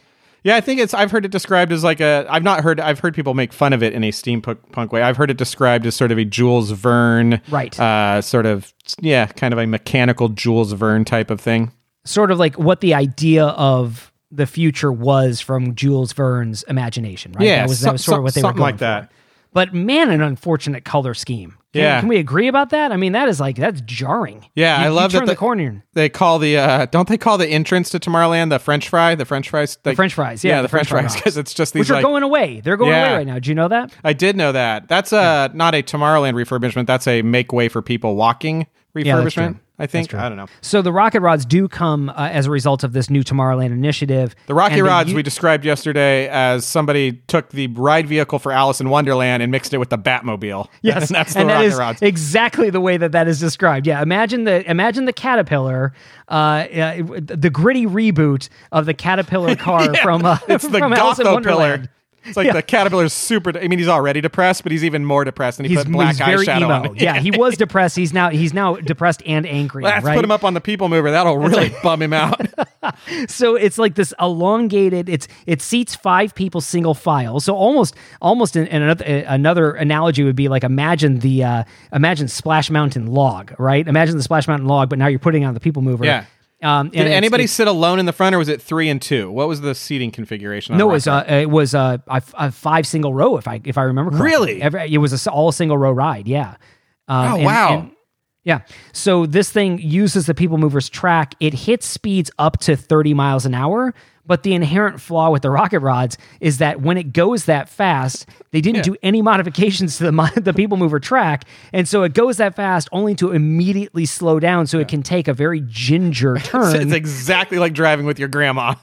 Yeah, 0.45 0.55
I 0.55 0.61
think 0.61 0.79
it's. 0.79 0.95
I've 0.95 1.11
heard 1.11 1.25
it 1.25 1.33
described 1.33 1.73
as 1.73 1.83
like 1.83 1.99
a. 2.01 2.25
I've 2.29 2.45
not 2.45 2.63
heard. 2.63 2.79
I've 2.79 3.01
heard 3.01 3.17
people 3.17 3.35
make 3.35 3.53
fun 3.53 3.73
of 3.73 3.83
it 3.83 3.93
in 3.95 4.05
a 4.05 4.13
steampunk 4.13 4.59
punk 4.71 4.93
way. 4.93 5.03
I've 5.03 5.17
heard 5.17 5.29
it 5.29 5.37
described 5.37 5.87
as 5.87 5.97
sort 5.97 6.13
of 6.13 6.19
a 6.19 6.25
Jules 6.25 6.71
Verne, 6.71 7.41
Right. 7.49 7.79
Uh, 7.81 8.23
sort 8.23 8.47
of, 8.47 8.73
yeah, 9.01 9.27
kind 9.27 9.53
of 9.53 9.59
a 9.59 9.67
mechanical 9.67 10.29
Jules 10.29 10.71
Verne 10.73 11.05
type 11.05 11.33
of 11.33 11.41
thing. 11.41 11.73
Sort 12.05 12.31
of 12.31 12.39
like 12.39 12.57
what 12.61 12.81
the 12.81 12.95
idea 12.95 13.47
of 13.47 14.13
the 14.37 14.47
future 14.47 14.93
was 14.93 15.41
from 15.41 15.75
Jules 15.75 16.13
Verne's 16.13 16.63
imagination, 16.65 17.33
right? 17.33 17.47
Yeah, 17.47 17.57
that 17.63 17.69
was, 17.69 17.81
that 17.81 17.93
was 17.93 18.05
sort 18.05 18.19
of 18.19 18.25
what 18.25 18.35
they 18.35 18.41
were 18.41 18.49
something 18.49 18.59
going 18.59 18.73
like 18.73 18.79
that. 18.81 19.05
for. 19.11 19.17
But 19.53 19.73
man, 19.73 20.11
an 20.11 20.21
unfortunate 20.21 20.85
color 20.85 21.15
scheme. 21.15 21.57
Can, 21.73 21.83
Yeah. 21.83 22.01
can 22.01 22.09
we 22.09 22.19
agree 22.19 22.49
about 22.49 22.71
that? 22.71 22.93
I 22.93 22.97
mean, 22.97 23.13
that 23.13 23.29
is 23.29 23.41
like 23.41 23.57
that's 23.57 23.81
jarring. 23.83 24.45
Yeah, 24.55 24.79
You- 24.81 24.87
I 24.87 24.89
love 24.89 25.13
that 25.13 25.21
turn 25.21 25.27
the, 25.27 25.37
corner. 25.37 25.83
They 25.95 26.09
call 26.11 26.39
the 26.39 26.59
uh 26.59 26.87
don't 26.87 27.09
they 27.09 27.17
call 27.19 27.39
the 27.39 27.47
entrance 27.49 27.89
to 27.91 27.99
Tomorrowland 27.99 28.51
the 28.51 28.59
French 28.59 28.89
fry? 28.91 29.15
The 29.15 29.25
French 29.25 29.49
fries. 29.49 29.79
The 29.83 29.95
French 29.95 30.13
fries, 30.15 30.45
yeah, 30.45 30.57
the, 30.57 30.63
the 30.63 30.69
French 30.69 30.89
French 30.89 31.11
fries 31.13 31.17
because 31.17 31.37
it's 31.39 31.55
just 31.55 31.73
these 31.73 31.81
which 31.81 31.91
are 31.91 31.95
like, 31.95 32.05
going 32.05 32.23
away. 32.23 32.61
They're 32.61 32.77
going 32.77 32.91
Yeah. 32.91 33.07
away 33.09 33.17
right 33.19 33.27
now. 33.27 33.39
Do 33.39 33.49
you 33.51 33.55
know 33.55 33.69
that? 33.69 33.95
I 34.05 34.13
did 34.13 34.37
know 34.37 34.53
that. 34.53 34.89
That's 34.89 35.13
uh 35.15 35.49
not 35.55 35.75
a 35.75 35.83
Tomorrowland 35.83 36.35
refurbishment. 36.35 36.87
That's 36.87 37.07
a 37.07 37.23
make 37.23 37.51
way 37.53 37.69
for 37.69 37.81
people 37.81 38.15
walking 38.17 38.67
Yeah, 38.95 39.15
refurbishment. 39.15 39.61
True. 39.77 39.85
I 39.85 39.87
think. 39.87 40.05
That's 40.09 40.11
true. 40.11 40.21
I 40.21 40.29
don't 40.29 40.39
know. 40.39 40.47
So 40.61 40.83
the 40.83 40.93
rocket 40.93 41.21
rods 41.21 41.45
do 41.45 41.69
come 41.69 42.09
uh, 42.11 42.15
as 42.33 42.47
a 42.47 42.51
result 42.51 42.83
of 42.85 42.93
this 42.93 43.11
new 43.11 43.23
Tomorrowland 43.23 43.67
initiative. 43.73 44.35
The 44.47 44.55
Rocky 44.55 44.75
And 44.75 44.79
they 44.87 44.89
Rods 44.89 45.11
u- 45.11 45.17
we 45.17 45.23
described 45.23 45.65
yesterday 45.65 46.29
as 46.29 46.65
somebody 46.65 47.13
took 47.27 47.51
the 47.51 47.67
ride 47.69 48.07
vehicle 48.07 48.39
for 48.39 48.53
Alice 48.53 48.81
in 48.81 48.89
Wonderland 48.91 49.43
and 49.43 49.53
mixed 49.53 49.73
it 49.75 49.79
with 49.79 49.91
the 49.91 49.99
Batmobile. 49.99 50.69
Yes, 50.83 51.09
and 51.09 51.17
that's 51.17 51.35
the 51.35 51.41
and 51.41 51.51
that 51.51 51.63
Rocky 51.65 51.75
Rods. 51.77 52.03
exactly 52.03 52.71
the 52.71 52.81
way 52.81 52.97
that 52.97 53.13
that 53.13 53.27
is 53.29 53.41
described. 53.41 53.87
Yeah, 53.87 54.03
imagine 54.03 54.45
the 54.45 54.69
imagine 54.71 55.05
the 55.05 55.13
caterpillar, 55.13 55.93
uh, 56.29 56.33
uh, 56.33 57.03
the 57.19 57.51
gritty 57.53 57.87
reboot 57.87 58.49
of 58.73 58.87
the 58.87 58.95
caterpillar 58.95 59.57
car 59.57 59.93
Yeah, 59.93 60.03
from 60.03 60.25
uh, 60.25 60.39
it's 60.49 60.67
the 60.69 60.79
from 60.79 60.93
Alice 60.93 61.19
in 61.19 61.27
Gotho 61.27 61.33
Wonderland. 61.35 61.83
pillar. 61.83 61.93
It's 62.27 62.37
like 62.37 62.53
the 62.53 62.63
caterpillar's 62.63 63.13
super. 63.13 63.57
I 63.57 63.69
mean, 63.69 63.79
he's 63.79 63.89
already 63.89 64.21
depressed, 64.21 64.63
but 64.63 64.73
he's 64.73 64.85
even 64.85 65.05
more 65.05 65.25
depressed, 65.25 65.59
and 65.59 65.67
he 65.67 65.75
He's, 65.75 65.85
put 65.85 65.93
black 65.93 66.17
he's 66.17 66.49
emo. 66.49 66.69
on 66.71 66.87
it. 66.87 67.01
Yeah, 67.01 67.19
he 67.19 67.31
was 67.31 67.57
depressed. 67.57 67.97
He's 67.97 68.13
now 68.13 68.31
he's 68.31 68.53
now 68.53 68.77
depressed 68.77 69.23
and 69.27 69.47
angry. 69.47 69.83
Let's 69.85 70.05
right? 70.05 70.15
put 70.17 70.25
him 70.25 70.31
up 70.31 70.45
on 70.45 70.55
the 70.55 70.61
people 70.61 70.89
mover. 70.89 71.11
That'll 71.11 71.39
really 71.39 71.75
bum 71.83 72.03
him 72.03 72.13
out. 72.13 72.41
so 73.29 73.57
it's 73.57 73.79
like 73.79 73.95
this 73.95 74.15
elongated 74.21 75.09
it's 75.09 75.27
it 75.47 75.61
seats 75.61 75.95
five 75.97 76.35
people 76.35 76.61
single 76.61 76.95
file 76.95 77.41
so 77.41 77.55
almost 77.57 77.97
almost 78.23 78.55
in, 78.55 78.67
in 78.69 78.83
another 78.83 79.05
another 79.05 79.73
analogy 79.73 80.23
would 80.23 80.37
be 80.37 80.49
like 80.49 80.63
imagine 80.63 81.19
the 81.19 81.43
uh 81.43 81.65
imagine 81.93 82.29
splash 82.29 82.71
mountain 82.71 83.07
log 83.07 83.53
right 83.59 83.89
imagine 83.89 84.17
the 84.17 84.23
splash 84.23 84.47
mountain 84.47 84.69
log 84.69 84.89
but 84.89 84.99
now 84.99 85.07
you're 85.09 85.19
putting 85.19 85.45
on 85.45 85.55
the 85.55 85.61
people 85.61 85.83
mover 85.83 86.05
Yeah. 86.05 86.25
Um 86.63 86.89
Did 86.91 87.01
it's- 87.03 87.15
anybody 87.17 87.45
it's- 87.45 87.55
sit 87.55 87.69
alone 87.69 87.99
in 87.99 88.07
the 88.07 88.13
front, 88.13 88.35
or 88.35 88.39
was 88.39 88.49
it 88.49 88.63
three 88.63 88.89
and 88.89 89.01
two? 89.01 89.31
What 89.31 89.49
was 89.49 89.61
the 89.61 89.75
seating 89.75 90.11
configuration? 90.11 90.73
on 90.75 90.79
no, 90.79 90.89
it 90.89 90.93
was 90.93 91.07
uh, 91.07 91.25
it 91.29 91.51
was 91.51 91.75
uh, 91.75 91.99
a, 92.09 92.23
a 92.35 92.51
five 92.53 92.87
single 92.87 93.13
row 93.15 93.37
if 93.37 93.47
I 93.47 93.61
if 93.65 93.77
I 93.79 93.83
remember 93.83 94.11
correctly. 94.11 94.31
Really? 94.55 94.63
Every, 94.63 94.93
it 94.95 94.99
was 94.99 95.27
a 95.27 95.31
all 95.31 95.53
single 95.53 95.77
row 95.79 95.93
ride. 95.93 96.27
Yeah. 96.29 96.57
Um, 97.09 97.33
Oh, 97.33 97.37
and- 97.37 97.45
wow. 97.45 97.79
and- 97.79 97.91
yeah. 98.47 98.61
So 98.93 99.27
this 99.27 99.51
thing 99.51 99.79
uses 99.81 100.27
the 100.27 100.35
People 100.35 100.57
Mover's 100.57 100.89
track. 100.89 101.35
It 101.41 101.53
hits 101.53 101.85
speeds 101.85 102.31
up 102.39 102.59
to 102.61 102.77
30 102.77 103.13
miles 103.13 103.45
an 103.45 103.55
hour. 103.55 103.93
But 104.25 104.43
the 104.43 104.55
inherent 104.55 105.01
flaw 105.01 105.31
with 105.31 105.43
the 105.43 105.51
rocket 105.51 105.81
rods 105.81 106.17
is 106.41 106.59
that 106.59 106.81
when 106.81 106.97
it 106.97 107.13
goes 107.13 107.45
that 107.45 107.69
fast, 107.69 108.27
they 108.51 108.61
didn't 108.61 108.83
do 108.83 108.97
any 109.03 109.23
modifications 109.23 109.99
to 109.99 110.05
the 110.11 110.33
the 110.41 110.53
People 110.53 110.77
Mover 110.77 110.99
track, 110.99 111.45
and 111.73 111.87
so 111.87 112.03
it 112.03 112.13
goes 112.13 112.39
that 112.39 112.57
fast 112.57 112.89
only 112.91 113.15
to 113.17 113.31
immediately 113.31 114.05
slow 114.05 114.41
down, 114.41 114.67
so 114.67 114.81
it 114.81 114.89
can 114.89 115.05
take 115.05 115.29
a 115.29 115.33
very 115.33 115.63
ginger 115.65 116.37
turn. 116.43 116.75
it's 116.75 116.93
exactly 116.93 117.61
like 117.61 117.73
driving 117.73 118.05
with 118.05 118.19
your 118.19 118.29
grandma. 118.29 118.75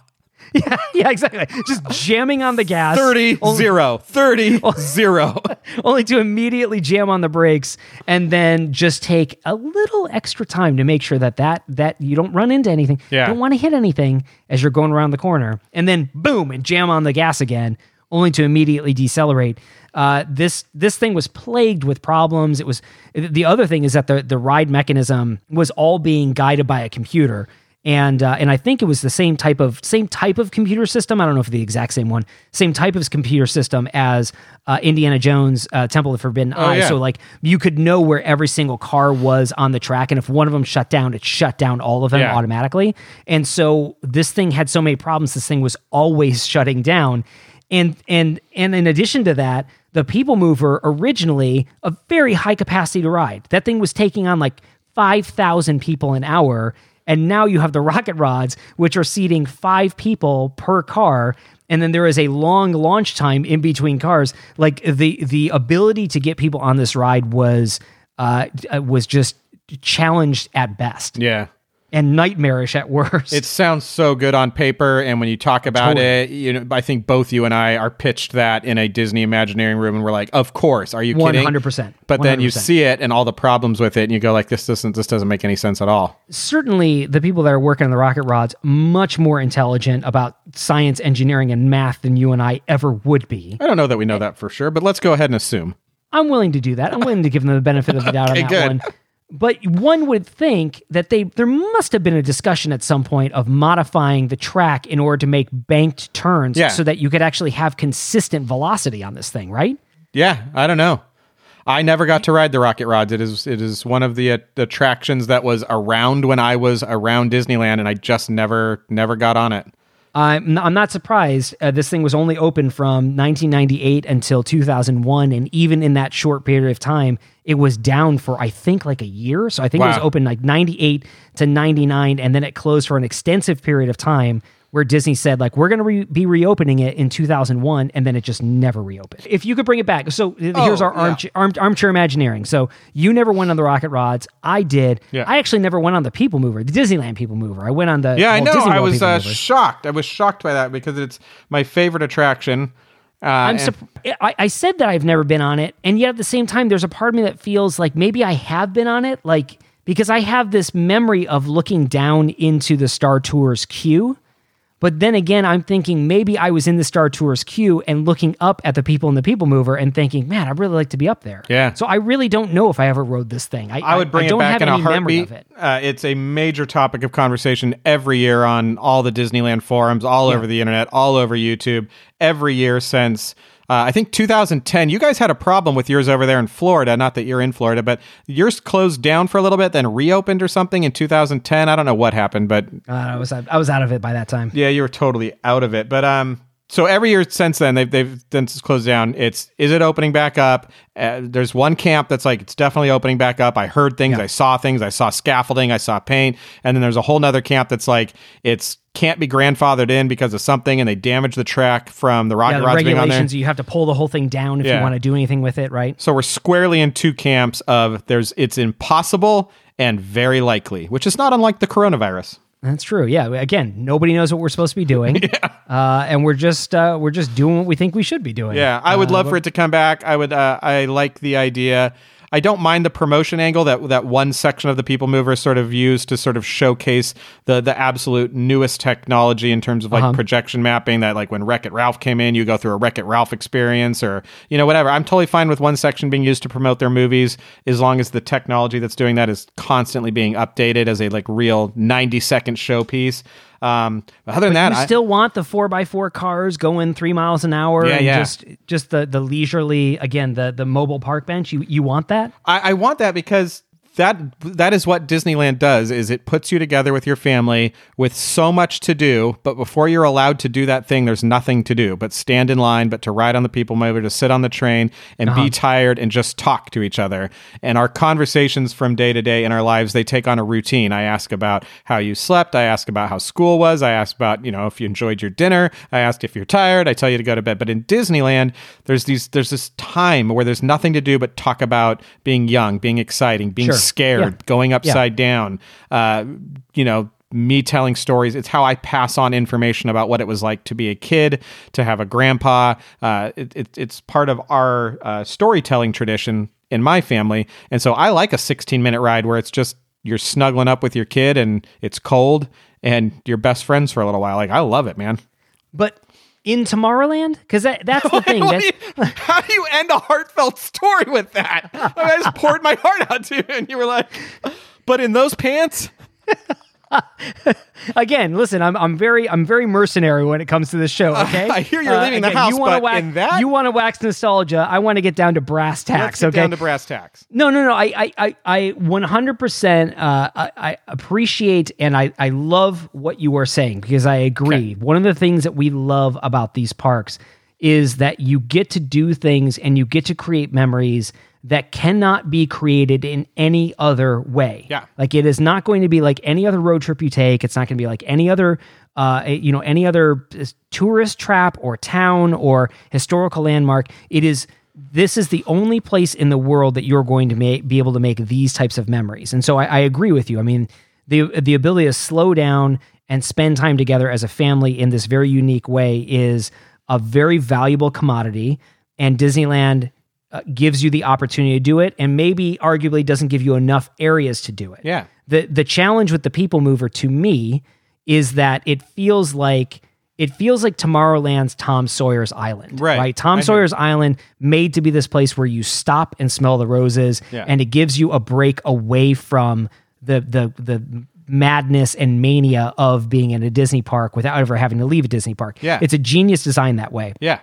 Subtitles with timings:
[0.54, 1.46] yeah, yeah, exactly.
[1.68, 2.98] Just jamming on the gas.
[2.98, 5.42] 30 only, 0 30 0
[5.84, 7.78] only to immediately jam on the brakes
[8.08, 12.16] and then just take a little extra time to make sure that that that you
[12.16, 13.02] don't run into anything.
[13.10, 13.28] Yeah.
[13.28, 15.60] Don't want to hit anything as you're going around the corner.
[15.74, 17.78] And then boom, and jam on the gas again,
[18.12, 19.60] only to immediately decelerate.
[19.94, 22.60] Uh, this this thing was plagued with problems.
[22.60, 22.82] It was
[23.14, 26.90] the other thing is that the the ride mechanism was all being guided by a
[26.90, 27.48] computer
[27.86, 30.86] and uh, and I think it was the same type of same type of computer
[30.86, 31.20] system.
[31.20, 34.32] I don't know if the exact same one, same type of computer system as
[34.68, 36.78] uh, Indiana Jones uh, Temple of the Forbidden Eye.
[36.78, 36.88] yeah.
[36.88, 40.30] So like you could know where every single car was on the track, and if
[40.30, 42.34] one of them shut down, it shut down all of them Yeah.
[42.36, 42.96] automatically.
[43.28, 45.34] And so this thing had so many problems.
[45.34, 47.26] This thing was always shutting down.
[47.70, 53.02] And and and in addition to that, the People Mover originally a very high capacity
[53.02, 53.44] to ride.
[53.50, 54.62] That thing was taking on like
[54.96, 56.76] five thousand people an hour,
[57.08, 61.36] and now you have the rocket rods, which are seating five people per car.
[61.70, 64.34] And then there is a long launch time in between cars.
[64.58, 67.80] Like the the ability to get people on this ride was
[68.18, 68.48] uh,
[68.86, 69.36] was just
[69.82, 71.48] challenged at best Yeah.
[71.94, 73.32] And nightmarish at worst.
[73.32, 76.06] It sounds so good on paper, and when you talk about Totally.
[76.06, 79.22] it, you know, I think both you and I are pitched that in a Disney
[79.22, 81.94] Imagineering room, and we're like, "Of course, are you kidding?" 100%.
[82.08, 82.52] But then you 100%.
[82.60, 85.08] see it and all the problems with it, and you go like, "This doesn't, this
[85.08, 88.24] doesn't make any sense at all." certainly the people that are working on the rocket
[88.24, 93.28] rods much more intelligent about science engineering and math than you and i ever would
[93.28, 95.36] be I don't know that we know that for sure, but let's go ahead and
[95.36, 95.76] assume.
[96.12, 98.32] i'm willing to do that i'm willing to give them the benefit of the doubt
[98.32, 98.68] Okay, on that good.
[98.84, 98.94] one
[99.34, 103.34] but one would think that they there must have been a discussion at some point
[103.34, 106.68] of modifying the track in order to make banked turns Yeah.
[106.70, 109.78] so that you could actually have consistent velocity on this thing right
[110.14, 111.02] Yeah, I don't know.
[111.66, 113.12] I never got to ride the rocket rods.
[113.14, 116.84] It is it is one of the uh, attractions that was around when I was
[116.84, 119.66] around Disneyland, and I just never never got on it.
[120.16, 121.56] I'm I'm not surprised.
[121.60, 126.46] Uh, this thing was only open from 1998 until 2001, and even in that short
[126.46, 129.50] period of time, it was down for I think like a year.
[129.50, 131.06] So I think it was open like 98
[131.38, 134.44] to 99, and then it closed for an extensive period of time.
[134.74, 138.16] Where Disney said like we're going to re- be reopening it in 2001, and then
[138.16, 139.28] it just never reopened.
[139.30, 141.00] If you could bring it back, so uh, here's Oh, our yeah.
[141.02, 142.44] armchair, arm, armchair imagineering.
[142.46, 144.28] So you never went on the rocket rods.
[144.42, 145.00] I did.
[145.12, 145.26] Yeah.
[145.28, 147.68] I actually never went on the People Mover, the Disneyland People Mover.
[147.68, 148.52] I went on the Yeah, I know.
[148.52, 149.86] I was uh, shocked.
[149.86, 151.20] I was shocked by that because it's
[151.52, 152.74] my favorite attraction.
[153.22, 156.18] Uh, I'm and- I, I said that I've never been on it, and yet at
[156.18, 158.88] the same time, there's a part of me that feels like maybe I have been
[158.88, 163.66] on it, like because I have this memory of looking down into the Star Tours
[163.68, 164.18] queue.
[164.84, 168.36] But then again, I'm thinking maybe I was in the Star Tours queue and looking
[168.42, 170.98] up at the people in the People Mover and thinking, man, I'd really like to
[170.98, 171.42] be up there.
[171.48, 171.72] Yeah.
[171.72, 173.72] So I really don't know if I ever rode this thing.
[173.72, 175.24] I, I would bring I it don't back in a heartbeat.
[175.24, 175.48] of it.
[175.56, 180.28] Uh, it's a major topic of conversation every year on all the Disneyland forums, all
[180.28, 181.88] over the internet, all over YouTube.
[182.20, 183.36] Every year since
[183.70, 184.90] uh, I think 2010.
[184.90, 186.96] You guys had a problem with yours over there in Florida.
[186.98, 190.42] Not that you're in Florida, but yours closed down for a little bit, then reopened
[190.44, 191.70] or something in 2010.
[191.70, 194.14] I don't know what happened, but Uh, I was I was out of it by
[194.14, 194.52] that time.
[194.54, 195.88] yeah, you were totally out of it.
[195.90, 196.42] But um,
[196.74, 199.14] so every year since then, they've they've since it's closed down.
[199.14, 200.72] It's is it opening back up?
[200.96, 203.60] Uh, there's one camp that's like it's definitely opening back up.
[203.60, 206.96] I heard things, I saw things, I saw scaffolding, I saw paint, and then there's
[206.96, 210.90] a whole nother camp that's like it's can't be grandfathered in because of something, and
[210.90, 213.18] they damaged the track from the rocket Yeah, the rods being on there.
[213.18, 215.44] regulations, you have to pull the whole thing down if you want to do anything
[215.44, 216.00] with it, right?
[216.02, 221.20] So we're squarely in two camps of there's it's impossible and very likely, which is
[221.20, 222.40] not unlike the coronavirus.
[222.64, 223.06] That's true.
[223.06, 223.28] Yeah.
[223.28, 225.22] Again, nobody knows what we're supposed to be doing,
[225.70, 228.56] uh, and we're just uh, we're just doing what we think we should be doing.
[228.58, 230.04] Yeah, I would Uh, love for it to come back.
[230.06, 230.32] I would.
[230.32, 231.94] Uh, I like the idea.
[232.34, 235.60] I don't mind the promotion angle that that one section of the People Mover sort
[235.60, 237.14] of used to sort of showcase
[237.46, 240.14] the the absolute newest technology in terms of like Uh-huh.
[240.14, 241.02] projection mapping.
[241.02, 243.34] That like when Wreck It Ralph came in, you go through a Wreck It Ralph
[243.34, 244.90] experience, or you know whatever.
[244.90, 248.10] I'm totally fine with one section being used to promote their movies as long as
[248.10, 252.58] the technology that's doing that is constantly being updated as a like real 90 second
[252.58, 253.22] showpiece.
[253.64, 256.94] Um, but other than that, you I- still want the four x four cars going
[256.94, 257.86] three miles an hour.
[257.86, 258.20] Yeah, and yeah.
[258.20, 261.54] Just just the the leisurely again the the mobile park bench.
[261.54, 262.34] You you want that?
[262.46, 263.64] I, I want that because
[263.96, 268.16] that that is what Disneyland does is it puts you together with your family with
[268.16, 271.76] so much to do, but before you're allowed to do that thing, there's nothing to
[271.76, 274.42] do but stand in line, but to ride on the people mover, to sit on
[274.42, 274.90] the train
[275.20, 275.44] and Uh-huh.
[275.44, 277.30] be tired and just talk to each other.
[277.62, 280.92] And our conversations from day to day in our lives, they take on a routine.
[280.92, 284.44] I ask about how you slept, I ask about how school was, I ask about,
[284.44, 287.18] you know, if you enjoyed your dinner, I asked if you're tired, I tell you
[287.18, 287.60] to go to bed.
[287.60, 288.54] But in Disneyland,
[288.86, 292.80] there's these there's this time where there's nothing to do but talk about being young,
[292.80, 293.76] being exciting, being Sure.
[293.84, 294.32] Scared, Yeah.
[294.46, 295.60] going upside down,
[295.92, 296.26] uh,
[296.74, 298.36] you know, me telling stories.
[298.36, 301.44] It's how I pass on information about what it was like to be a kid,
[301.72, 302.76] to have a grandpa.
[303.02, 307.48] Uh, it, it, it's part of our uh, storytelling tradition in my family.
[307.72, 310.96] And so I like a 16 minute ride where it's just you're snuggling up with
[310.96, 312.48] your kid and it's cold
[312.84, 314.36] and you're best friends for a little while.
[314.36, 315.18] Like, I love it, man.
[315.74, 316.03] But
[316.44, 318.46] in Tomorrowland, because that, that's the thing.
[318.46, 321.70] That's, do you- how do you end a heartfelt story with that?
[321.74, 324.08] I just poured my heart out to you, and you were like,
[324.86, 325.90] "But in those pants."
[327.96, 331.16] again, listen, I'm I'm very I'm very mercenary when it comes to this show.
[331.16, 333.66] Okay, Uh, I hear you're leaving the house, you but wax, in that- you want
[333.66, 334.66] to wax nostalgia.
[334.70, 336.20] I want to get down to brass Let's tacks.
[336.22, 337.26] get okay, down to brass tacks.
[337.30, 337.74] No, no, no.
[337.74, 343.36] I, I, I, I 100% uh, I, I appreciate and I, I love what you
[343.38, 344.74] are saying because I agree.
[344.76, 347.20] One of the things that we love about these parks
[347.60, 351.14] is that you get to do things and you get to create memories
[351.46, 354.66] that cannot be created in any other way.
[354.70, 354.86] Yeah.
[354.98, 357.44] Like it is not going to be like any other road trip you take.
[357.44, 358.60] It's not going to be like any other,
[358.96, 363.88] uh, you know, any other uh, tourist trap or town or historical landmark.
[364.10, 364.48] It is.
[364.76, 367.94] This is the only place in the world that you're going to make, be able
[367.94, 369.32] to make these types of memories.
[369.32, 370.40] And so I, I agree with you.
[370.40, 370.68] I mean,
[371.08, 375.06] the the ability to slow down and spend time together as a family in this
[375.06, 376.50] very unique way is
[376.90, 378.60] a very valuable commodity.
[378.98, 379.92] And Disneyland
[380.34, 383.90] uh, gives you the opportunity to do it and maybe arguably doesn't give you enough
[384.00, 384.82] areas to do it.
[384.84, 385.06] Yeah.
[385.28, 387.64] The the challenge with the people mover to me
[388.06, 389.82] is that it feels like
[390.18, 392.82] it feels like Tomorrowland's Tom Sawyer's Island.
[392.82, 392.98] Right.
[393.00, 393.16] Right.
[393.16, 396.68] Tom I Sawyer's Island made to be this place where you stop and smell the
[396.68, 397.46] roses Yeah.
[397.48, 399.70] and it gives you a break away from
[400.02, 404.78] the the the madness and mania of being in a Disney park without ever having
[404.80, 405.58] to leave a Disney park.
[405.64, 405.80] Yeah.
[405.82, 407.14] It's a genius design that way.
[407.22, 407.40] Yeah.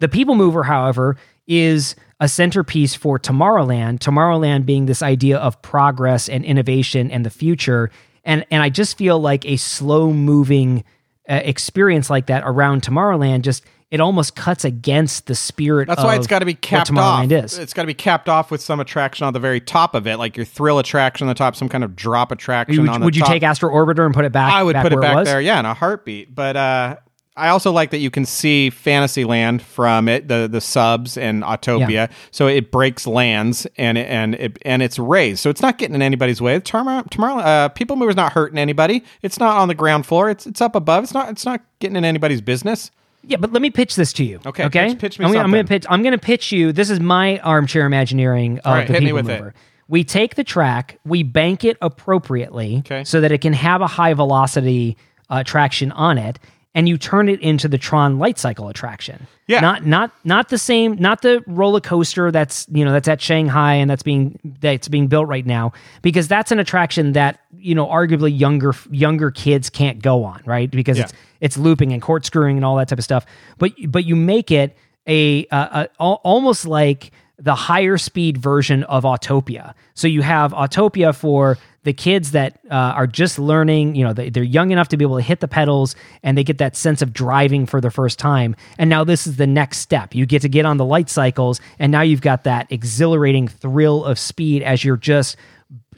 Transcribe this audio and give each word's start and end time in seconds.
The 0.00 0.08
People 0.08 0.34
Mover, 0.34 0.62
however, 0.62 1.16
is 1.50 1.96
a 2.20 2.28
centerpiece 2.28 2.94
for 2.94 3.18
Tomorrowland. 3.18 3.98
Tomorrowland 3.98 4.64
being 4.64 4.86
this 4.86 5.02
idea 5.02 5.38
of 5.38 5.60
progress 5.62 6.28
and 6.28 6.44
innovation 6.44 7.10
and 7.10 7.26
the 7.26 7.30
future. 7.30 7.90
And 8.24 8.46
and 8.50 8.62
I 8.62 8.70
just 8.70 8.96
feel 8.96 9.18
like 9.18 9.44
a 9.44 9.56
slow 9.56 10.12
moving 10.12 10.84
uh, 11.28 11.40
experience 11.42 12.08
like 12.08 12.26
that 12.26 12.44
around 12.46 12.82
Tomorrowland 12.82 13.42
just 13.42 13.64
it 13.90 13.98
almost 13.98 14.36
cuts 14.36 14.64
against 14.64 15.26
the 15.26 15.34
spirit. 15.34 15.88
That's 15.88 16.04
why 16.04 16.14
it's 16.14 16.28
got 16.28 16.38
to 16.38 16.44
be 16.44 16.54
capped 16.54 16.92
off. 16.92 17.28
Is. 17.32 17.58
It's 17.58 17.72
got 17.72 17.82
to 17.82 17.86
be 17.86 17.94
capped 17.94 18.28
off 18.28 18.52
with 18.52 18.60
some 18.60 18.78
attraction 18.78 19.26
on 19.26 19.32
the 19.32 19.40
very 19.40 19.60
top 19.60 19.96
of 19.96 20.06
it, 20.06 20.16
like 20.16 20.36
your 20.36 20.46
thrill 20.46 20.78
attraction 20.78 21.24
on 21.24 21.28
the 21.28 21.34
top, 21.34 21.56
some 21.56 21.68
kind 21.68 21.82
of 21.82 21.96
drop 21.96 22.30
attraction 22.30 22.82
Would, 22.82 22.90
on 22.90 23.00
the 23.00 23.04
would 23.06 23.16
you 23.16 23.22
top. 23.22 23.30
take 23.30 23.42
Astro 23.42 23.72
Orbiter 23.72 24.06
and 24.06 24.14
put 24.14 24.24
it 24.24 24.30
back? 24.30 24.52
I 24.52 24.62
would 24.62 24.76
put 24.76 24.92
it 24.92 25.00
back 25.00 25.16
was? 25.16 25.26
there, 25.26 25.40
yeah, 25.40 25.58
in 25.58 25.66
a 25.66 25.74
heartbeat. 25.74 26.32
But 26.32 26.56
uh, 26.56 26.96
I 27.40 27.48
also 27.48 27.72
like 27.72 27.90
that 27.90 27.98
you 27.98 28.10
can 28.10 28.24
see 28.24 28.70
Fantasyland 28.70 29.62
from 29.62 30.08
it, 30.08 30.28
the 30.28 30.48
the 30.50 30.60
subs 30.60 31.16
and 31.16 31.42
Autopia. 31.42 31.90
Yeah. 31.90 32.06
So 32.30 32.46
it 32.46 32.70
breaks 32.70 33.06
lands 33.06 33.66
and 33.76 33.96
it, 33.98 34.06
and 34.08 34.34
it, 34.34 34.58
and 34.62 34.82
it's 34.82 34.98
raised, 34.98 35.40
so 35.40 35.50
it's 35.50 35.62
not 35.62 35.78
getting 35.78 35.94
in 35.94 36.02
anybody's 36.02 36.40
way. 36.40 36.60
Tomorrow, 36.60 37.04
tomorrow, 37.10 37.40
uh, 37.40 37.68
People 37.68 37.96
Mover's 37.96 38.16
not 38.16 38.32
hurting 38.32 38.58
anybody. 38.58 39.02
It's 39.22 39.38
not 39.40 39.56
on 39.56 39.68
the 39.68 39.74
ground 39.74 40.06
floor. 40.06 40.30
It's 40.30 40.46
it's 40.46 40.60
up 40.60 40.74
above. 40.76 41.04
It's 41.04 41.14
not 41.14 41.28
it's 41.30 41.44
not 41.46 41.60
getting 41.78 41.96
in 41.96 42.04
anybody's 42.04 42.40
business. 42.40 42.90
Yeah, 43.22 43.36
but 43.36 43.52
let 43.52 43.60
me 43.60 43.70
pitch 43.70 43.96
this 43.96 44.12
to 44.14 44.24
you. 44.24 44.40
Okay, 44.46 44.64
Okay. 44.64 44.88
pitch- 44.90 44.98
pitch 44.98 45.18
me 45.18 45.26
I'm 45.26 45.32
gonna, 45.32 45.44
I'm 45.44 45.50
gonna 45.50 45.64
pitch. 45.64 45.84
I'm 45.90 46.02
gonna 46.02 46.16
pitch 46.18 46.52
you. 46.52 46.72
This 46.72 46.88
is 46.90 47.00
my 47.00 47.38
armchair 47.40 47.84
imagineering 47.86 48.58
of 48.60 48.64
right, 48.74 48.86
the 48.86 48.92
hit 48.94 49.02
me 49.02 49.06
people 49.08 49.16
with 49.22 49.30
it. 49.30 49.38
mover. 49.40 49.54
We 49.88 50.04
take 50.04 50.36
the 50.36 50.44
track, 50.44 50.98
we 51.04 51.22
bank 51.24 51.64
it 51.64 51.76
appropriately, 51.82 52.78
Okay. 52.86 53.04
so 53.04 53.20
that 53.20 53.32
it 53.32 53.38
can 53.40 53.52
have 53.52 53.80
a 53.80 53.86
high 53.86 54.14
velocity 54.14 54.96
uh, 55.28 55.42
traction 55.44 55.90
on 55.92 56.16
it, 56.18 56.38
and 56.74 56.88
you 56.88 56.96
turn 56.96 57.28
it 57.28 57.40
into 57.40 57.66
the 57.66 57.78
Tron 57.78 58.18
light 58.18 58.38
cycle 58.38 58.68
attraction. 58.68 59.26
Yeah. 59.48 59.60
Not 59.60 59.84
not 59.84 60.12
not 60.24 60.48
the 60.50 60.58
same. 60.58 60.94
Not 60.96 61.22
the 61.22 61.42
roller 61.46 61.80
coaster 61.80 62.30
that's 62.30 62.66
you 62.70 62.84
know 62.84 62.92
that's 62.92 63.08
at 63.08 63.20
Shanghai 63.20 63.74
and 63.74 63.90
that's 63.90 64.02
being 64.04 64.38
that's 64.60 64.86
being 64.88 65.08
built 65.08 65.26
right 65.26 65.44
now 65.44 65.72
because 66.02 66.28
that's 66.28 66.52
an 66.52 66.58
attraction 66.60 67.12
that 67.12 67.40
you 67.58 67.74
know 67.74 67.86
arguably 67.86 68.36
younger 68.38 68.72
younger 68.90 69.30
kids 69.32 69.68
can't 69.70 70.00
go 70.00 70.22
on 70.22 70.40
right 70.44 70.70
because 70.70 70.98
Yeah. 70.98 71.04
it's 71.04 71.12
it's 71.40 71.56
looping 71.58 71.92
and 71.92 72.00
corkscrewing 72.00 72.56
and 72.56 72.64
all 72.64 72.76
that 72.76 72.88
type 72.88 72.98
of 72.98 73.04
stuff. 73.04 73.26
But 73.58 73.72
but 73.88 74.04
you 74.04 74.14
make 74.14 74.50
it 74.52 74.76
a, 75.08 75.46
a, 75.50 75.88
a 75.98 76.04
almost 76.04 76.66
like 76.66 77.10
the 77.40 77.54
higher 77.54 77.96
speed 77.96 78.36
version 78.36 78.84
of 78.84 79.04
Autopia. 79.04 79.74
So 79.94 80.06
you 80.06 80.22
have 80.22 80.52
Autopia 80.52 81.14
for 81.14 81.58
the 81.82 81.94
kids 81.94 82.32
that 82.32 82.60
uh, 82.70 82.74
are 82.74 83.06
just 83.06 83.38
learning. 83.38 83.94
You 83.94 84.04
know, 84.04 84.12
they, 84.12 84.28
they're 84.28 84.42
young 84.42 84.70
enough 84.70 84.88
to 84.88 84.98
be 84.98 85.04
able 85.04 85.16
to 85.16 85.22
hit 85.22 85.40
the 85.40 85.48
pedals 85.48 85.96
and 86.22 86.36
they 86.36 86.44
get 86.44 86.58
that 86.58 86.76
sense 86.76 87.00
of 87.00 87.14
driving 87.14 87.64
for 87.64 87.80
the 87.80 87.90
first 87.90 88.18
time. 88.18 88.54
And 88.78 88.90
now 88.90 89.04
this 89.04 89.26
is 89.26 89.36
the 89.36 89.46
next 89.46 89.78
step. 89.78 90.14
You 90.14 90.26
get 90.26 90.42
to 90.42 90.48
get 90.48 90.66
on 90.66 90.76
the 90.76 90.84
light 90.84 91.08
cycles, 91.08 91.60
and 91.78 91.90
now 91.90 92.02
you've 92.02 92.20
got 92.20 92.44
that 92.44 92.70
exhilarating 92.70 93.48
thrill 93.48 94.04
of 94.04 94.18
speed 94.18 94.62
as 94.62 94.84
you're 94.84 94.96
just 94.96 95.36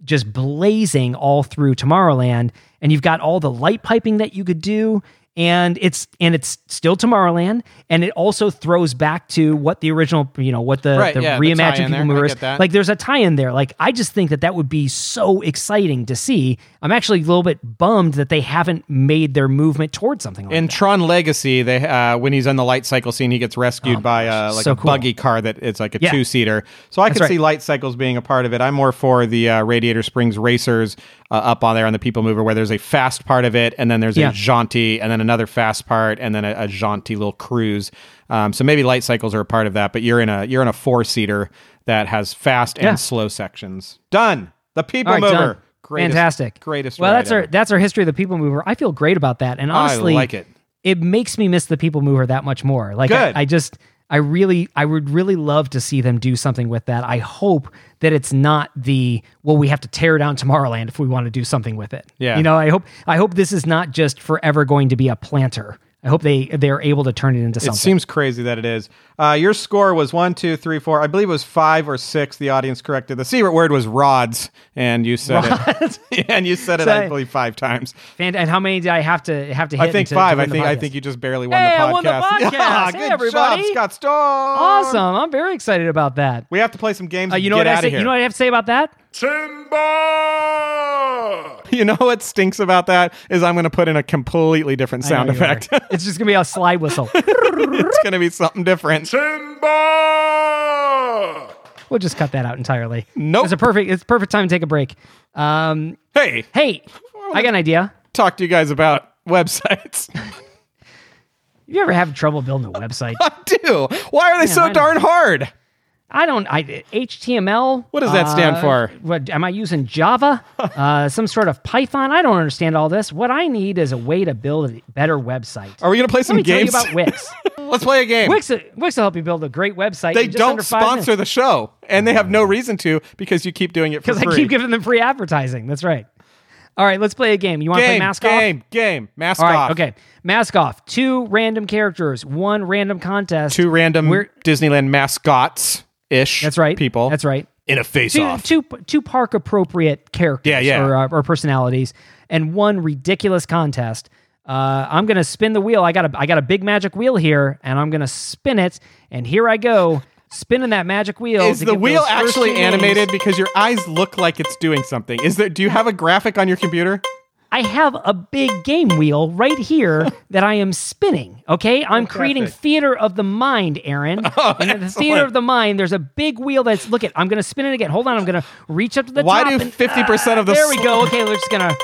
just 0.05 0.33
blazing 0.33 1.15
all 1.15 1.45
through 1.45 1.77
Tomorrowland 1.77 2.51
and 2.81 2.91
you've 2.91 3.03
got 3.03 3.21
all 3.21 3.39
the 3.39 3.51
light 3.51 3.85
piping 3.85 4.17
that 4.17 4.35
you 4.35 4.45
could 4.45 4.61
do 4.61 5.01
and 5.37 5.79
it's 5.81 6.07
and 6.21 6.35
it's 6.35 6.59
still 6.67 6.95
Tomorrowland 6.97 7.63
and 7.89 8.05
it 8.05 8.11
also 8.11 8.51
throws 8.51 8.93
back 8.93 9.29
to 9.29 9.57
what 9.57 9.81
the 9.81 9.91
original 9.91 10.31
you 10.37 10.53
know 10.53 10.61
what 10.61 10.83
the, 10.83 10.99
Right, 10.99 11.15
the 11.15 11.23
yeah, 11.23 11.39
reimagined 11.39 11.57
tie-in 11.57 11.77
people 11.77 11.89
there. 11.91 12.01
I 12.01 12.05
movers 12.05 12.43
like 12.43 12.73
there's 12.73 12.91
a 12.91 12.97
tie 12.97 13.19
in 13.19 13.37
there 13.37 13.51
like 13.53 13.73
I 13.81 13.93
just 13.93 14.13
think 14.13 14.29
that 14.31 14.43
that 14.43 14.55
would 14.55 14.69
be 14.69 14.89
so 14.89 15.41
exciting 15.41 16.05
to 16.07 16.17
see 16.17 16.59
I'm 16.83 16.93
actually 16.93 17.21
a 17.21 17.25
little 17.25 17.43
bit 17.43 17.61
bummed 17.79 18.15
that 18.15 18.29
they 18.29 18.41
haven't 18.43 18.85
made 18.91 19.35
their 19.35 19.49
movement 19.49 19.93
towards 19.93 20.23
something 20.25 20.47
like 20.47 20.51
that. 20.51 20.57
In 20.59 20.67
that 20.67 20.73
Tron 20.73 21.01
Legacy, 21.01 21.63
they 21.63 21.87
uh, 21.87 22.19
when 22.19 22.33
he's 22.33 22.47
on 22.47 22.57
the 22.57 22.65
light 22.65 22.85
cycle 22.85 23.13
scene, 23.13 23.31
he 23.31 23.39
gets 23.39 23.57
rescued 23.57 24.03
by 24.03 24.27
uh, 24.29 24.53
like 24.53 24.59
Oh, 24.59 24.63
so 24.63 24.73
a 24.73 24.77
cool. 24.77 24.91
buggy 24.91 25.15
car 25.15 25.41
that 25.41 25.59
it's 25.63 25.79
like 25.81 25.95
a 25.95 25.99
Yeah. 26.03 26.11
two 26.11 26.25
seater. 26.25 26.65
So 26.91 27.01
I 27.01 27.09
That's 27.09 27.19
could 27.19 27.23
right. 27.25 27.29
see 27.29 27.39
light 27.39 27.63
cycles 27.63 27.95
being 27.97 28.17
a 28.17 28.23
part 28.23 28.45
of 28.47 28.53
it. 28.53 28.61
I'm 28.61 28.75
more 28.75 28.91
for 28.93 29.25
the 29.27 29.49
uh, 29.49 29.63
Radiator 29.63 30.03
Springs 30.03 30.37
Racers 30.37 30.97
uh, 31.31 31.35
up 31.37 31.63
on 31.65 31.77
there 31.77 31.87
on 31.87 31.93
the 31.95 31.99
People 32.01 32.23
Mover, 32.25 32.43
where 32.43 32.55
there's 32.55 32.73
a 32.73 32.79
fast 32.79 33.25
part 33.25 33.45
of 33.45 33.55
it, 33.57 33.75
and 33.79 33.89
then 33.91 34.01
there's 34.01 34.17
Yeah. 34.17 34.31
a 34.31 34.33
jaunty, 34.33 35.01
and 35.01 35.11
then 35.11 35.21
another 35.23 35.47
fast 35.47 35.87
part, 35.87 36.19
and 36.21 36.35
then 36.35 36.45
a, 36.45 36.55
a 36.59 36.69
jaunty 36.69 37.17
little 37.17 37.33
cruise. 37.33 37.91
Um, 38.29 38.53
so 38.53 38.65
maybe 38.65 38.83
light 38.83 39.05
cycles 39.05 39.35
are 39.35 39.41
a 39.41 39.45
part 39.45 39.67
of 39.67 39.73
that, 39.73 39.93
but 39.95 40.03
you're 40.03 40.21
in 40.21 40.29
a 40.29 40.45
you're 40.45 40.63
in 40.63 40.69
a 40.69 40.73
four 40.75 41.05
seater 41.05 41.51
that 41.87 42.07
has 42.09 42.35
fast 42.35 42.79
and 42.79 43.01
slow 43.01 43.29
sections. 43.29 43.99
Done. 44.11 44.53
The 44.75 44.83
People 44.83 45.15
right, 45.15 45.21
Mover. 45.21 45.35
done. 45.35 45.57
Greatest, 45.83 46.15
Fantastic. 46.15 46.61
Greatest. 46.61 46.99
Well, 46.99 47.13
that's 47.13 47.31
our 47.31 47.47
that's 47.47 47.71
our 47.71 47.79
history 47.79 48.03
of 48.03 48.07
the 48.07 48.13
People 48.13 48.39
Mover. 48.39 48.63
I 48.67 48.75
feel 48.75 48.93
great 48.93 49.17
about 49.17 49.41
that, 49.41 49.59
and 49.59 49.71
honestly, 49.71 50.13
I 50.13 50.17
like 50.17 50.35
it. 50.35 50.47
It 50.85 51.01
makes 51.01 51.39
me 51.39 51.49
miss 51.49 51.67
the 51.67 51.77
People 51.77 52.03
Mover 52.03 52.27
that 52.27 52.45
much 52.45 52.65
more. 52.65 52.95
Like 52.95 53.11
I, 53.11 53.33
I 53.37 53.45
just, 53.45 53.79
I 54.13 54.19
really, 54.19 54.69
I 54.77 54.85
would 54.85 55.09
really 55.09 55.37
love 55.37 55.71
to 55.71 55.81
see 55.81 56.03
them 56.03 56.21
do 56.21 56.37
something 56.37 56.69
with 56.69 56.85
that. 56.85 57.03
I 57.03 57.17
hope 57.17 57.73
that 58.01 58.13
it's 58.13 58.31
not 58.31 58.71
the 58.77 59.23
well, 59.43 59.57
we 59.57 59.69
have 59.69 59.81
to 59.81 59.89
tear 59.89 60.19
down 60.19 60.37
Tomorrowland 60.37 60.89
if 60.89 60.99
we 60.99 61.09
want 61.09 61.25
to 61.25 61.31
do 61.31 61.45
something 61.45 61.77
with 61.77 61.95
it. 61.95 62.13
Yeah. 62.19 62.37
you 62.37 62.43
know, 62.43 62.55
I 62.55 62.69
hope, 62.69 62.85
I 63.07 63.17
hope 63.17 63.35
this 63.35 63.53
is 63.53 63.65
not 63.65 63.91
just 63.91 64.21
forever 64.21 64.67
going 64.67 64.91
to 64.91 64.97
be 64.97 65.09
a 65.09 65.17
planter. 65.17 65.79
I 66.05 66.09
hope 66.09 66.23
they 66.23 66.47
they're 66.47 66.83
able 66.83 67.05
to 67.05 67.13
turn 67.13 67.37
it 67.37 67.45
into 67.45 67.61
something. 67.61 67.75
It 67.75 67.81
seems 67.81 68.05
crazy 68.05 68.43
that 68.43 68.59
it 68.59 68.65
is. 68.65 68.89
Uh, 69.21 69.37
your 69.39 69.55
score 69.55 69.95
was 69.95 70.13
one, 70.13 70.35
two, 70.35 70.57
three, 70.57 70.81
four. 70.81 71.01
I 71.01 71.07
believe 71.07 71.29
it 71.29 71.33
was 71.33 71.45
five 71.45 71.89
or 71.89 71.97
six. 71.97 72.39
The 72.39 72.51
audience 72.51 72.83
corrected. 72.83 73.19
The 73.19 73.25
secret 73.25 73.53
word 73.53 73.71
was 73.71 73.87
rods, 73.87 74.51
and 74.75 75.07
you 75.07 75.17
said 75.17 75.45
it. 75.81 76.27
and 76.29 76.45
you 76.45 76.57
said 76.57 76.81
it, 76.81 76.89
I 76.89 77.07
believe, 77.07 77.31
five 77.31 77.55
times. 77.55 77.95
And 78.19 78.35
how 78.35 78.59
many 78.59 78.81
did 78.81 78.89
I 78.91 78.99
have 79.01 79.23
to 79.25 79.55
have 79.55 79.69
to 79.69 79.77
hit? 79.77 79.89
I 79.89 79.93
think 79.93 80.09
to- 80.09 80.15
to 80.17 80.21
five. 80.21 80.39
I 80.41 80.43
win 80.43 80.51
the 80.51 80.55
think 80.57 80.67
I 80.67 80.75
think 80.75 80.95
you 80.95 81.01
just 81.01 81.21
barely 81.21 81.47
won 81.47 81.57
Hey, 81.57 81.71
the 81.71 81.77
podcast. 81.77 81.87
I 81.87 81.93
won 81.93 82.03
the 82.05 82.11
podcast. 82.11 82.53
Yeah, 82.53 82.87
Hey, 82.87 82.93
good 82.99 83.13
everybody. 83.13 83.63
job, 83.63 83.71
Scott 83.73 83.93
Storm. 83.93 84.13
awesome. 84.59 85.15
I'm 85.15 85.31
very 85.31 85.55
excited 85.55 85.87
about 85.87 86.17
that. 86.17 86.47
We 86.51 86.59
have 86.59 86.73
to 86.73 86.79
play 86.79 86.95
some 86.95 87.07
games. 87.07 87.33
Uh, 87.33 87.37
and 87.37 87.45
you 87.45 87.51
know 87.51 87.57
get 87.57 87.61
what 87.61 87.67
I 87.69 87.73
out 87.75 87.81
say? 87.83 87.87
of 87.87 87.91
here. 87.93 88.01
You 88.01 88.05
know 88.05 88.11
what 88.11 88.19
I 88.19 88.23
have 88.23 88.33
to 88.33 88.37
say 88.39 88.49
about 88.49 88.67
that? 88.67 88.93
Simba! 89.13 89.69
You 91.73 91.87
know 91.87 91.97
what 91.97 92.23
stinks 92.23 92.59
about 92.61 92.85
that 92.89 93.15
is 93.31 93.43
I'm 93.43 93.55
going 93.55 93.65
to 93.65 93.71
put 93.71 93.89
in 93.89 93.97
a 93.97 94.03
completely 94.03 94.77
different 94.77 95.05
sound 95.07 95.31
effect. 95.31 95.71
it's 95.91 96.05
just 96.05 96.19
gonna 96.19 96.29
be 96.29 96.35
a 96.35 96.45
slide 96.45 96.83
whistle. 96.83 97.09
it's 97.15 97.99
going 98.03 98.13
to 98.13 98.19
be 98.19 98.29
something 98.29 98.63
different. 98.63 99.09
Simba! 99.09 99.59
We'll 101.89 101.99
just 101.99 102.19
cut 102.19 102.33
that 102.33 102.45
out 102.45 102.59
entirely. 102.59 103.07
Nope. 103.17 103.45
It's 103.45 103.55
a 103.55 103.57
perfect. 103.57 103.91
It's 103.91 104.03
a 104.03 104.07
perfect 104.07 104.31
time 104.33 104.47
to 104.47 104.55
take 104.55 104.63
a 104.63 104.67
break. 104.67 104.95
Um, 105.35 105.97
Hey, 106.13 106.45
hey, 106.53 106.83
I 107.33 107.41
got 107.41 107.49
an 107.51 107.55
idea. 107.55 107.91
talk 108.13 108.37
to 108.37 108.45
you 108.45 108.49
guys 108.49 108.71
about 108.71 109.09
websites. 109.27 110.11
You 111.67 111.81
ever 111.81 111.93
have 111.93 112.13
trouble 112.13 112.43
building 112.43 112.67
a 112.67 112.73
website? 112.79 113.15
I 113.19 113.33
do. 113.47 113.89
Why 114.11 114.33
are 114.33 114.39
they 114.41 114.45
Man, 114.45 114.55
so 114.55 114.61
I 114.61 114.65
don't- 114.67 114.75
darn 114.75 114.97
hard? 114.99 115.51
I 116.13 116.27
don't. 116.27 116.47
I 116.53 116.63
HTML. 116.63 117.87
What 117.91 118.01
does 118.01 118.13
that 118.13 118.29
stand 118.29 118.57
uh, 118.57 118.61
for? 118.61 118.93
What 119.01 119.31
am 119.31 119.45
I 119.45 119.49
using? 119.49 119.87
Java? 119.87 120.45
uh, 120.59 121.09
some 121.09 121.27
sort 121.27 121.49
of 121.49 121.63
Python? 121.65 122.13
I 122.13 122.21
don't 122.21 122.37
understand 122.37 122.77
all 122.77 122.91
this. 122.91 123.13
What 123.13 123.31
I 123.31 123.49
need 123.49 123.79
is 123.79 123.93
a 123.93 123.97
way 123.97 124.25
to 124.25 124.35
build 124.35 124.71
a 124.71 124.83
better 124.93 125.19
website. 125.19 125.83
Are 125.83 125.91
we 125.91 125.97
going 125.97 126.07
to 126.07 126.13
play 126.13 126.19
Let 126.21 126.27
some 126.27 126.37
me 126.37 126.43
games? 126.43 126.73
tell 126.73 126.85
you 126.87 126.93
about 126.93 127.07
Wix. 127.07 127.33
Let's 127.59 127.85
play 127.85 128.03
a 128.03 128.07
game. 128.07 128.29
Wix, 128.29 128.51
Wix 128.77 128.97
will 128.97 129.05
help 129.05 129.17
you 129.17 129.23
build 129.23 129.43
a 129.43 129.49
great 129.49 129.75
website. 129.75 130.15
they 130.15 130.29
don't 130.29 130.63
sponsor 130.63 131.17
the 131.17 131.25
show, 131.25 131.73
and 131.89 132.07
they 132.07 132.13
have 132.13 132.29
no 132.31 132.43
reason 132.45 132.77
to 132.79 133.01
because 133.17 133.47
you 133.47 133.53
keep 133.53 133.73
doing 133.73 133.95
it 133.95 134.05
for 134.05 134.15
because. 134.15 134.35
I 134.35 134.37
keep 134.37 134.51
giving 134.51 134.71
them 134.71 134.83
free 134.83 135.01
advertising. 135.01 135.67
That's 135.67 135.83
right. 135.83 136.07
All 136.77 136.87
right, 136.87 136.99
let's 137.01 137.13
play 137.15 137.35
a 137.35 137.37
game. 137.37 137.61
You 137.61 137.71
want 137.71 137.81
to 137.81 137.87
play 137.87 137.99
game, 137.99 138.09
Mascoff? 138.09 138.21
game, 138.41 138.65
game, 138.71 139.09
mask 139.17 139.41
All 139.43 139.47
right, 139.47 139.57
off. 139.57 139.71
okay. 139.73 139.95
Mascoff. 140.25 140.85
Two 140.87 141.27
random 141.27 141.67
characters, 141.67 142.25
one 142.25 142.65
random 142.65 142.99
contest. 142.99 143.57
Two 143.57 143.69
random 143.69 144.09
We're- 144.09 144.29
Disneyland 144.43 144.89
mascots 144.89 145.85
ish. 146.13 146.43
That's 146.43 146.59
right. 146.59 146.77
People. 146.77 147.11
That's 147.11 147.25
right. 147.25 147.47
In 147.67 147.79
a 147.79 147.85
face 147.85 148.13
Two, 148.13 148.23
off. 148.23 148.43
two, 148.43 148.63
two 148.87 149.01
park 149.01 149.35
appropriate 149.35 150.11
characters 150.13 150.51
Yeah, 150.51 150.59
yeah. 150.59 150.85
Or, 150.85 150.97
uh, 150.97 151.09
or 151.11 151.23
personalities, 151.23 151.95
and 152.29 152.55
one 152.55 152.81
ridiculous 152.81 153.47
contest. 153.47 154.11
Uh, 154.45 154.87
I'm 154.91 155.07
gonna 155.07 155.23
spin 155.23 155.53
the 155.53 155.61
wheel. 155.61 155.85
I 155.85 155.93
got 155.93 156.07
a 156.07 156.19
I 156.19 156.27
got 156.27 156.39
a 156.39 156.43
big 156.43 156.65
magic 156.65 156.97
wheel 156.97 157.15
here, 157.15 157.61
and 157.63 157.79
I'm 157.79 157.91
gonna 157.91 158.09
spin 158.09 158.59
it. 158.59 158.81
And 159.13 159.25
here 159.25 159.49
I 159.49 159.57
go, 159.57 160.03
spinning 160.33 160.71
that 160.71 160.87
magic 160.87 161.21
wheel. 161.21 161.43
Is 161.43 161.61
the 161.61 161.75
wheel 161.75 162.05
actually 162.09 162.57
animated? 162.57 163.11
Because 163.13 163.39
your 163.39 163.49
eyes 163.55 163.87
look 163.87 164.19
like 164.19 164.41
it's 164.41 164.57
doing 164.57 164.83
something. 164.83 165.23
Is 165.23 165.37
there? 165.37 165.49
Do 165.49 165.63
you 165.63 165.71
have 165.71 165.87
a 165.87 165.93
graphic 165.93 166.39
on 166.39 166.49
your 166.49 166.57
computer? 166.57 167.01
I 167.53 167.61
have 167.61 167.95
a 168.05 168.15
big 168.15 168.51
game 168.65 168.89
wheel 168.89 169.31
right 169.31 169.59
here 169.59 170.09
that 170.31 170.43
I 170.43 170.55
am 170.55 170.73
spinning. 170.73 171.43
Okay, 171.47 171.85
I'm 171.85 172.07
creating 172.07 172.47
theater 172.47 172.97
of 172.97 173.15
the 173.15 173.23
mind, 173.23 173.81
Aaron. 173.85 174.21
Oh, 174.35 174.57
and 174.59 174.71
in 174.71 174.81
the 174.81 174.89
theater 174.89 175.25
of 175.25 175.35
the 175.35 175.43
mind, 175.43 175.79
there's 175.79 175.93
a 175.93 175.99
big 175.99 176.39
wheel 176.39 176.65
that's 176.65 176.89
look 176.89 177.05
at. 177.05 177.13
I'm 177.15 177.29
gonna 177.29 177.43
spin 177.43 177.67
it 177.67 177.75
again. 177.75 177.91
Hold 177.91 178.07
on, 178.07 178.17
I'm 178.17 178.25
gonna 178.25 178.43
reach 178.67 178.97
up 178.97 179.07
to 179.07 179.13
the 179.13 179.23
Why 179.23 179.43
top. 179.43 179.53
Why 179.53 179.59
do 179.59 179.71
50% 179.71 180.39
of 180.39 180.47
the 180.47 180.55
There 180.55 180.69
we 180.69 180.83
go. 180.83 181.03
Okay, 181.05 181.23
we're 181.23 181.35
just 181.35 181.51
gonna 181.51 181.75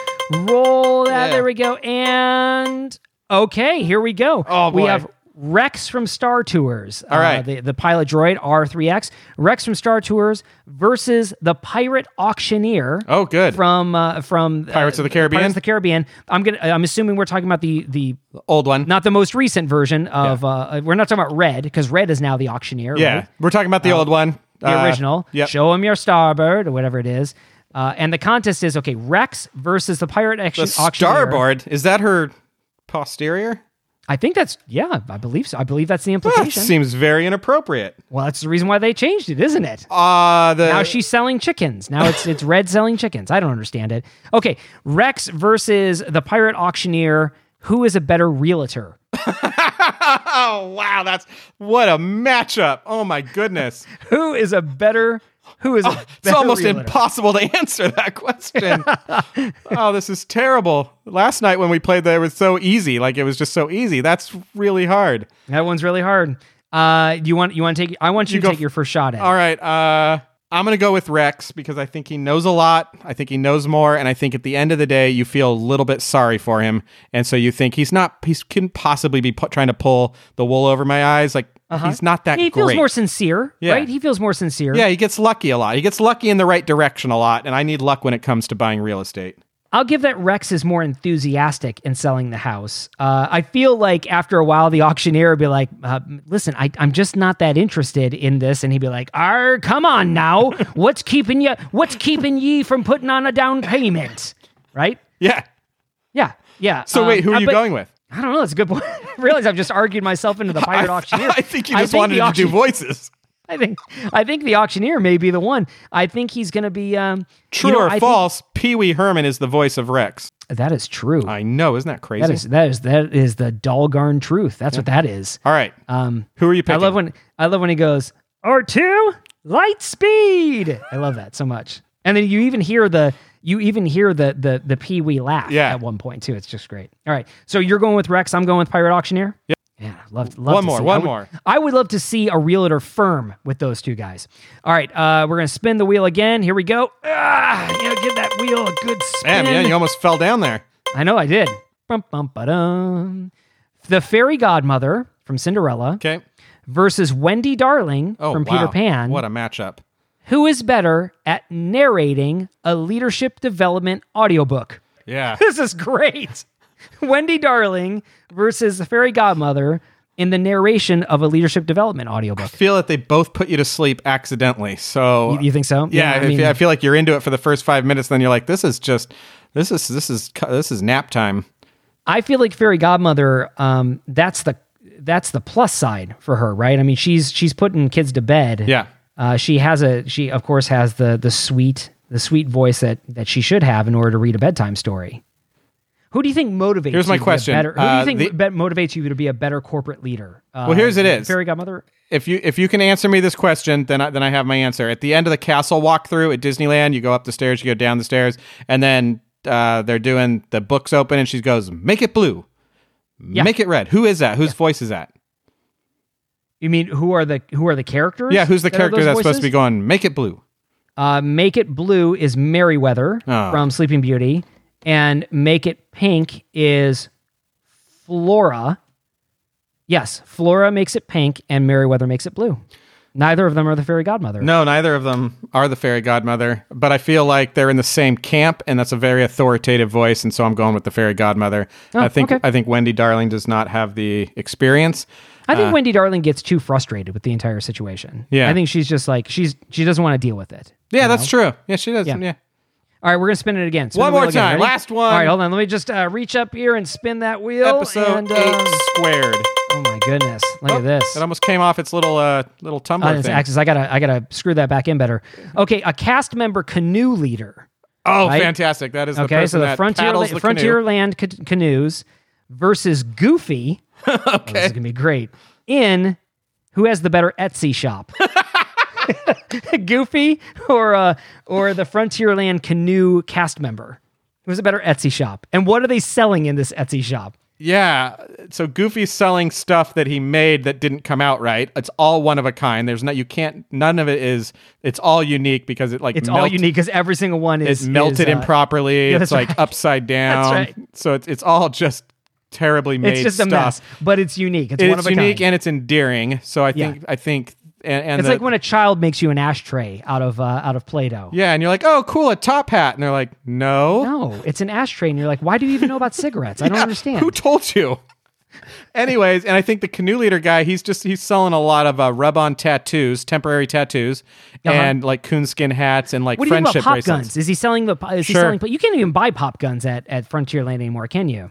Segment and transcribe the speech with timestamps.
[0.51, 1.27] roll that.
[1.27, 1.33] Yeah.
[1.33, 1.75] There we go.
[1.77, 2.99] And
[3.31, 4.45] okay, here we go.
[4.49, 4.89] Oh, we boy.
[4.89, 5.07] have.
[5.41, 7.05] Rex from Star Tours.
[7.09, 7.43] All right.
[7.43, 9.11] the, the pilot droid R3X.
[9.37, 13.55] Rex from Star Tours versus the pirate auctioneer Oh, good.
[13.55, 15.41] from uh, from uh, Pirates of the Caribbean?
[15.41, 16.07] Pirates of the Caribbean.
[16.29, 16.59] I'm gonna.
[16.61, 18.17] I'm assuming we're talking about the the
[18.49, 18.85] Old one.
[18.87, 20.45] not the most recent version of.
[20.45, 22.97] Uh, we're not talking about Red because Red is now the auctioneer.
[22.99, 23.29] yeah, right?
[23.39, 24.39] we're talking about the old one.
[24.59, 25.29] the Uh, original.
[25.33, 25.49] Yep.
[25.51, 27.35] Show him your starboard or whatever it is.
[27.75, 28.95] Uh, and the contest is okay.
[28.97, 31.13] Rex versus the pirate action the auctioneer.
[31.13, 32.31] starboard is that her
[32.89, 33.63] posterior?
[34.09, 35.01] I think that's yeah.
[35.09, 35.59] I believe so.
[35.59, 36.61] I believe that's the implication.
[36.61, 37.95] That seems very inappropriate.
[38.09, 39.87] well, that's the reason why they changed it, isn't it?
[39.91, 41.91] Uh the now she's selling chickens.
[41.91, 43.31] Now it's it's red selling chickens.
[43.31, 44.05] I don't understand it.
[44.33, 47.35] Okay, Rex versus the pirate auctioneer.
[47.63, 48.99] Who is a better realtor?
[49.27, 51.27] oh wow, that's
[51.59, 52.81] what a matchup.
[52.87, 53.87] Oh my goodness.
[54.09, 55.21] Who is a better?
[55.61, 56.81] Who is better It's almost realtor?
[56.81, 58.85] impossible to answer that question.
[59.71, 60.93] oh, this is terrible.
[61.05, 62.99] Last night when we played that, it was so easy.
[62.99, 64.01] Like it was just so easy.
[64.01, 65.27] That's really hard.
[65.49, 66.37] That one's really hard.
[66.73, 67.97] Uh, you want you want to take?
[68.01, 69.21] I want you, You to take your first shot at.
[69.21, 69.25] it.
[69.25, 69.61] All right.
[69.63, 70.21] Uh,
[70.51, 72.95] I'm going to go with Rex because I think he knows a lot.
[73.05, 73.97] I think he knows more.
[73.99, 76.39] And I think at the end of the day, you feel a little bit sorry
[76.39, 76.83] for him.
[77.13, 80.47] And so you think he's not, he can possibly be pu- trying to pull the
[80.47, 81.35] wool over my eyes.
[81.35, 82.45] Like he's not that Uh-huh.
[82.45, 82.61] He great.
[82.63, 83.75] feels more sincere, Yeah.
[83.75, 83.89] right?
[83.89, 84.75] He feels more sincere.
[84.75, 85.75] yeah, he gets lucky a lot.
[85.77, 87.45] He gets lucky in the right direction a lot.
[87.47, 89.37] And I need luck when it comes to buying real estate.
[89.71, 92.89] I'll give that Rex is more enthusiastic in selling the house.
[92.99, 96.71] Uh, I feel like after a while, the auctioneer would be like, uh, "Listen, I,
[96.79, 100.53] I'm just not that interested in this," and he'd be like, "Ar, come on now,
[100.75, 101.51] what's keeping you?
[101.71, 104.33] What's keeping ye from putting on a down payment?"
[104.73, 104.99] Right?
[105.21, 105.43] Yeah.
[106.15, 106.85] Yeah, yeah.
[106.85, 107.93] So Um, wait, who uh, are you but- going with?
[108.11, 108.41] I don't know.
[108.41, 108.85] That's a good point.
[108.87, 111.31] I realize I've just argued myself into the pirate auctioneer.
[111.31, 113.11] I think you just wanted the to do voices.
[113.51, 113.79] I think
[114.13, 115.67] I think the auctioneer may be the one.
[115.91, 118.75] I think he's going to be um, True you know, or I think- false, Pee
[118.75, 120.29] Wee Herman is the voice of Rex.
[120.51, 121.27] that is true.
[121.27, 121.77] I know.
[121.77, 122.27] Isn't that crazy?
[122.27, 124.59] that is that is that is the doggone truth.
[124.59, 125.39] That's what that is.
[125.47, 125.73] All right.
[125.89, 128.13] Um, Who are you I love when I love when he goes
[128.45, 129.13] R two
[129.45, 130.81] light speed.
[130.93, 131.81] I love that so much.
[132.05, 133.13] And then you even hear the
[133.43, 135.71] you even hear the the the pee wee laugh Yeah.
[135.71, 136.35] at one point too.
[136.35, 136.91] It's just great.
[137.07, 138.35] All right, so you're going with Rex.
[138.35, 139.37] I'm going with Pirate Auctioneer.
[139.49, 139.59] Yep.
[139.81, 141.29] Yeah, love, love One to more, see- one I would- more.
[141.47, 144.27] I would love to see a realtor firm with those two guys.
[144.65, 146.43] All right, uh, we're gonna spin the wheel again.
[146.43, 146.91] Here we go.
[147.05, 149.45] Ah, you know, give that wheel a good spin.
[149.45, 150.65] Damn, yeah, you almost fell down there.
[150.97, 151.49] I know I did.
[151.89, 153.31] Bum, bum, ba-dum.
[153.89, 156.21] The fairy godmother from Cinderella Okay.
[156.67, 158.53] versus Wendy Darling Oh, from wow.
[158.59, 159.11] Peter Pan.
[159.11, 159.79] What a matchup.
[160.29, 164.81] Who is better at narrating a leadership development audiobook?
[165.07, 165.37] Yeah.
[165.41, 166.45] This is great.
[167.01, 168.03] Wendy Darling
[168.33, 169.81] versus the fairy godmother
[170.17, 172.45] in the narration of a leadership development audiobook.
[172.45, 174.77] I feel that they both put you to sleep accidentally.
[174.77, 175.89] So You, you think so?
[175.91, 178.21] yeah, I mean, I feel like you're into it for the first five minutes, then
[178.21, 179.15] you're like, this is just
[179.55, 181.45] this is this is this is nap time.
[182.07, 183.51] I feel like fairy godmother.
[183.59, 184.57] Um, that's the
[185.01, 186.79] that's the plus side for her, right?
[186.79, 188.65] I mean, she's she's putting kids to bed.
[188.67, 188.87] Yeah.
[189.19, 193.01] Uh, she has a she of course has the the sweet the sweet voice that
[193.09, 195.25] that she should have in order to read a bedtime story.
[196.13, 196.93] Who do you think motivates?
[196.93, 197.55] Here's you my to be a question.
[197.55, 200.43] better- who do Uh, you think the- motivates you to be a better corporate leader?
[200.55, 201.27] Uh, Well, here's it is.
[201.29, 201.85] Fairy godmother.
[202.11, 204.57] if you if you can answer me this question, then I, then I have my
[204.57, 204.89] answer.
[204.89, 207.69] At the end of the castle walkthrough at Disneyland, you go up the stairs, you
[207.71, 208.39] go down the stairs,
[208.69, 212.47] and then uh, they're doing the books open, and she goes, "Make it blue,
[213.21, 213.43] Yeah.
[213.43, 214.39] make it red." Who is that?
[214.39, 215.13] Whose voice is that?
[216.61, 218.35] You mean who are the who are the characters?
[218.35, 220.43] Yeah, who's the that character that's supposed to be going, "Make it blue"?
[220.97, 223.51] Uh, Make It Blue is Merryweather Oh.
[223.53, 224.45] from Sleeping Beauty,
[224.85, 227.09] and Make It Pink is
[228.05, 228.79] Flora.
[229.87, 232.59] Yes, Flora makes it pink, and Merryweather makes it blue.
[233.15, 234.43] Neither of them are the fairy godmother.
[234.43, 237.83] No, neither of them are the fairy godmother, but I feel like they're in the
[237.83, 241.15] same camp, and that's a very authoritative voice, and so I'm going with the fairy
[241.15, 241.69] godmother.
[241.95, 242.41] Oh, I think okay.
[242.47, 245.07] I think Wendy Darling does not have the experience.
[245.49, 248.27] I think Uh, Wendy Darling gets too frustrated with the entire situation.
[248.31, 248.51] Yeah.
[248.51, 250.73] I think she's just like she's she doesn't want to deal with it.
[250.93, 251.51] Yeah, that's know?
[251.51, 251.59] true.
[251.67, 252.07] Yeah, she does.
[252.07, 252.19] Yeah.
[252.19, 252.35] Yeah.
[253.01, 253.91] All right, we're gonna spin it again.
[253.93, 254.55] Spin One more time.
[254.55, 254.63] Ready?
[254.63, 255.07] Last one.
[255.13, 255.51] All right, hold on.
[255.53, 257.65] Let me just uh, reach up here and spin that wheel.
[257.65, 258.67] Episode and, eight uh,
[258.97, 259.37] squared.
[259.71, 260.43] oh my goodness!
[260.63, 261.17] Look at this.
[261.17, 263.31] It almost came off its little uh little tumbler Uh, thing.
[263.31, 263.57] Axis.
[263.57, 265.23] I gotta I gotta screw that back in better.
[265.57, 267.69] Okay, a cast member canoe leader.
[268.05, 268.43] oh, right?
[268.43, 268.91] fantastic!
[268.93, 272.05] That is the Okay, so the frontier paddles the Frontierland ca- canoes
[272.51, 273.81] versus Goofy.
[274.07, 275.31] Okay, oh, this is gonna be great.
[275.67, 276.17] In
[276.73, 278.13] who has the better Etsy shop?
[279.87, 281.15] Goofy or uh,
[281.47, 284.01] or the Frontierland canoe cast member?
[284.45, 285.47] Who's a better Etsy shop?
[285.53, 287.37] And what are they selling in this Etsy shop?
[287.61, 288.17] Yeah.
[288.51, 291.71] So Goofy's selling stuff that he made that didn't come out right.
[291.75, 292.89] It's all one of a kind.
[292.89, 294.53] There's no you can't none of it is
[294.83, 297.89] it's all unique because it like It's all unique because every single one is It's
[297.89, 299.11] melted is, uh, improperly.
[299.11, 300.55] yeah, it's that's like upside down.
[300.55, 300.75] right.
[300.95, 302.05] So it's it's all just
[302.51, 303.49] terribly made It's just stuff.
[303.49, 304.73] a mess, but it's unique.
[304.73, 306.41] It's, It's, one of a unique and it's endearing.
[306.43, 306.93] So I Yeah.
[306.93, 307.55] think I think
[307.85, 310.61] and, and It's the- like when a child makes you an ashtray out of uh,
[310.65, 311.31] out of Play-Doh.
[311.33, 314.61] yeah, and you're like, oh, cool, a top hat, and they're like, no, No, it's
[314.61, 316.61] an ashtray, and you're like, why do you even know about cigarettes?
[316.61, 317.21] I don't understand.
[317.21, 318.01] Who told you?
[318.95, 322.01] Anyways, and I think the canoe leader guy, he's just he's selling a lot of
[322.01, 324.25] uh, rub-on tattoos, temporary tattoos,
[324.67, 324.73] Uh-huh.
[324.75, 327.07] and like coonskin hats and like what do you think about pop bracelets.
[327.07, 327.37] guns?
[327.37, 327.97] Is he selling the?
[328.13, 328.43] Is he Sure.
[328.43, 328.61] selling?
[328.67, 331.51] You can't even buy pop guns at at Frontierland anymore, can you?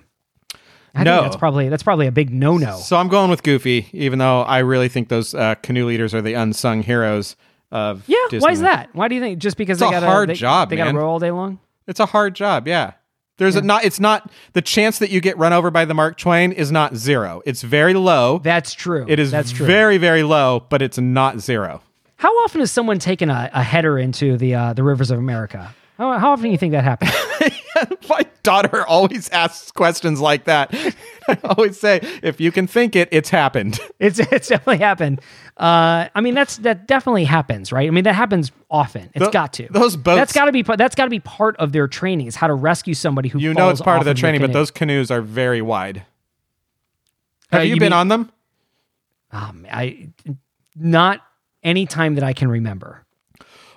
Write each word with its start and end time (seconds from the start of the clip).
I 0.97 1.03
No. 1.03 1.17
think 1.19 1.23
that's 1.31 1.35
probably 1.39 1.69
that's 1.69 1.83
probably 1.83 2.07
a 2.07 2.11
big 2.11 2.31
no 2.33 2.57
no. 2.57 2.77
So 2.77 2.97
I'm 2.97 3.07
going 3.07 3.29
with 3.29 3.43
Goofy, 3.43 3.87
even 3.93 4.19
though 4.19 4.41
I 4.41 4.59
really 4.59 4.89
think 4.89 5.09
those 5.09 5.33
uh, 5.33 5.55
canoe 5.55 5.85
leaders 5.85 6.13
are 6.13 6.21
the 6.21 6.33
unsung 6.33 6.83
heroes 6.83 7.35
of 7.71 8.03
Yeah, 8.07 8.17
why 8.39 8.51
is 8.51 8.61
that? 8.61 8.89
Why 8.93 9.07
do 9.07 9.15
you 9.15 9.21
think? 9.21 9.39
Just 9.39 9.57
because 9.57 9.81
It's 9.81 9.89
they 9.91 9.95
a 9.97 9.99
got 10.01 10.07
hard 10.07 10.29
they, 10.29 10.33
job, 10.33 10.69
They 10.69 10.75
got 10.77 10.91
to 10.91 10.97
row 10.97 11.09
all 11.09 11.19
day 11.19 11.31
long. 11.31 11.59
It's 11.87 11.99
a 11.99 12.05
hard 12.05 12.33
job, 12.35 12.67
yeah. 12.67 12.93
There's 13.37 13.55
a 13.55 13.61
not. 13.61 13.85
It's 13.85 13.99
not 13.99 14.31
the 14.53 14.63
chance 14.63 14.97
that 14.97 15.11
you 15.11 15.21
get 15.21 15.37
run 15.37 15.53
over 15.53 15.69
by 15.69 15.85
the 15.85 15.93
Mark 15.93 16.17
Twain 16.17 16.51
is 16.51 16.71
not 16.71 16.95
zero. 16.95 17.43
It's 17.45 17.61
very 17.61 17.93
low. 17.93 18.39
That's 18.39 18.73
true. 18.73 19.05
It 19.07 19.19
is 19.19 19.29
That's 19.29 19.51
true. 19.51 19.67
very 19.67 19.99
very 19.99 20.23
low, 20.23 20.65
but 20.69 20.81
it's 20.81 20.97
not 20.97 21.39
zero. 21.39 21.81
How 22.15 22.29
often 22.43 22.61
has 22.61 22.71
someone 22.71 22.97
taken 22.97 23.29
a, 23.29 23.51
a 23.53 23.61
header 23.61 23.99
into 23.99 24.37
the 24.37 24.55
uh, 24.55 24.73
the 24.73 24.81
rivers 24.83 25.11
of 25.11 25.19
America? 25.19 25.71
How, 25.99 26.17
how 26.17 26.31
often 26.31 26.45
do 26.45 26.49
you 26.51 26.57
think 26.57 26.71
that 26.71 26.83
happens? 26.83 27.11
My 28.09 28.25
daughter 28.43 28.85
always 28.85 29.29
asks 29.29 29.71
questions 29.71 30.19
like 30.21 30.45
that. 30.45 30.73
I 31.27 31.37
always 31.43 31.79
say, 31.79 31.99
if 32.23 32.39
you 32.39 32.51
can 32.51 32.67
think 32.67 32.95
it, 32.95 33.09
it's 33.11 33.29
happened. 33.29 33.79
It's 33.99 34.19
it's 34.19 34.47
definitely 34.49 34.77
happened. 34.77 35.21
Uh, 35.57 36.07
I 36.13 36.21
mean, 36.21 36.35
that's 36.35 36.57
that 36.57 36.87
definitely 36.87 37.23
happens, 37.23 37.71
right? 37.71 37.87
I 37.87 37.91
mean, 37.91 38.03
that 38.03 38.13
happens 38.13 38.51
often. 38.69 39.09
It's 39.15 39.25
Tho- 39.25 39.31
got 39.31 39.53
to. 39.53 39.67
those 39.71 39.95
boats- 39.97 40.17
That's 40.17 40.33
got 40.33 40.45
to 40.45 40.51
be. 40.51 40.63
part- 40.63 40.77
That's 40.77 40.93
got 40.95 41.05
to 41.05 41.09
be 41.09 41.19
part 41.19 41.55
of 41.57 41.71
their 41.71 41.87
training. 41.87 42.27
Is 42.27 42.35
how 42.35 42.47
to 42.47 42.53
rescue 42.53 42.93
somebody 42.93 43.29
who 43.29 43.39
You 43.39 43.53
know 43.55 43.69
it's 43.69 43.81
part 43.81 43.99
of 43.99 44.05
the 44.05 44.13
training, 44.13 44.41
but 44.41 44.53
those 44.53 44.69
canoes 44.71 45.09
are 45.09 45.21
very 45.21 45.61
wide. 45.61 46.05
Have 47.51 47.61
Uh, 47.61 47.63
you, 47.63 47.73
you 47.73 47.79
been 47.79 47.87
mean- 47.87 47.93
on 47.93 48.07
them? 48.09 48.31
Um, 49.31 49.65
I 49.71 50.09
not 50.75 51.21
any 51.63 51.85
time 51.87 52.15
that 52.15 52.23
I 52.23 52.33
can 52.33 52.49
remember. 52.49 53.03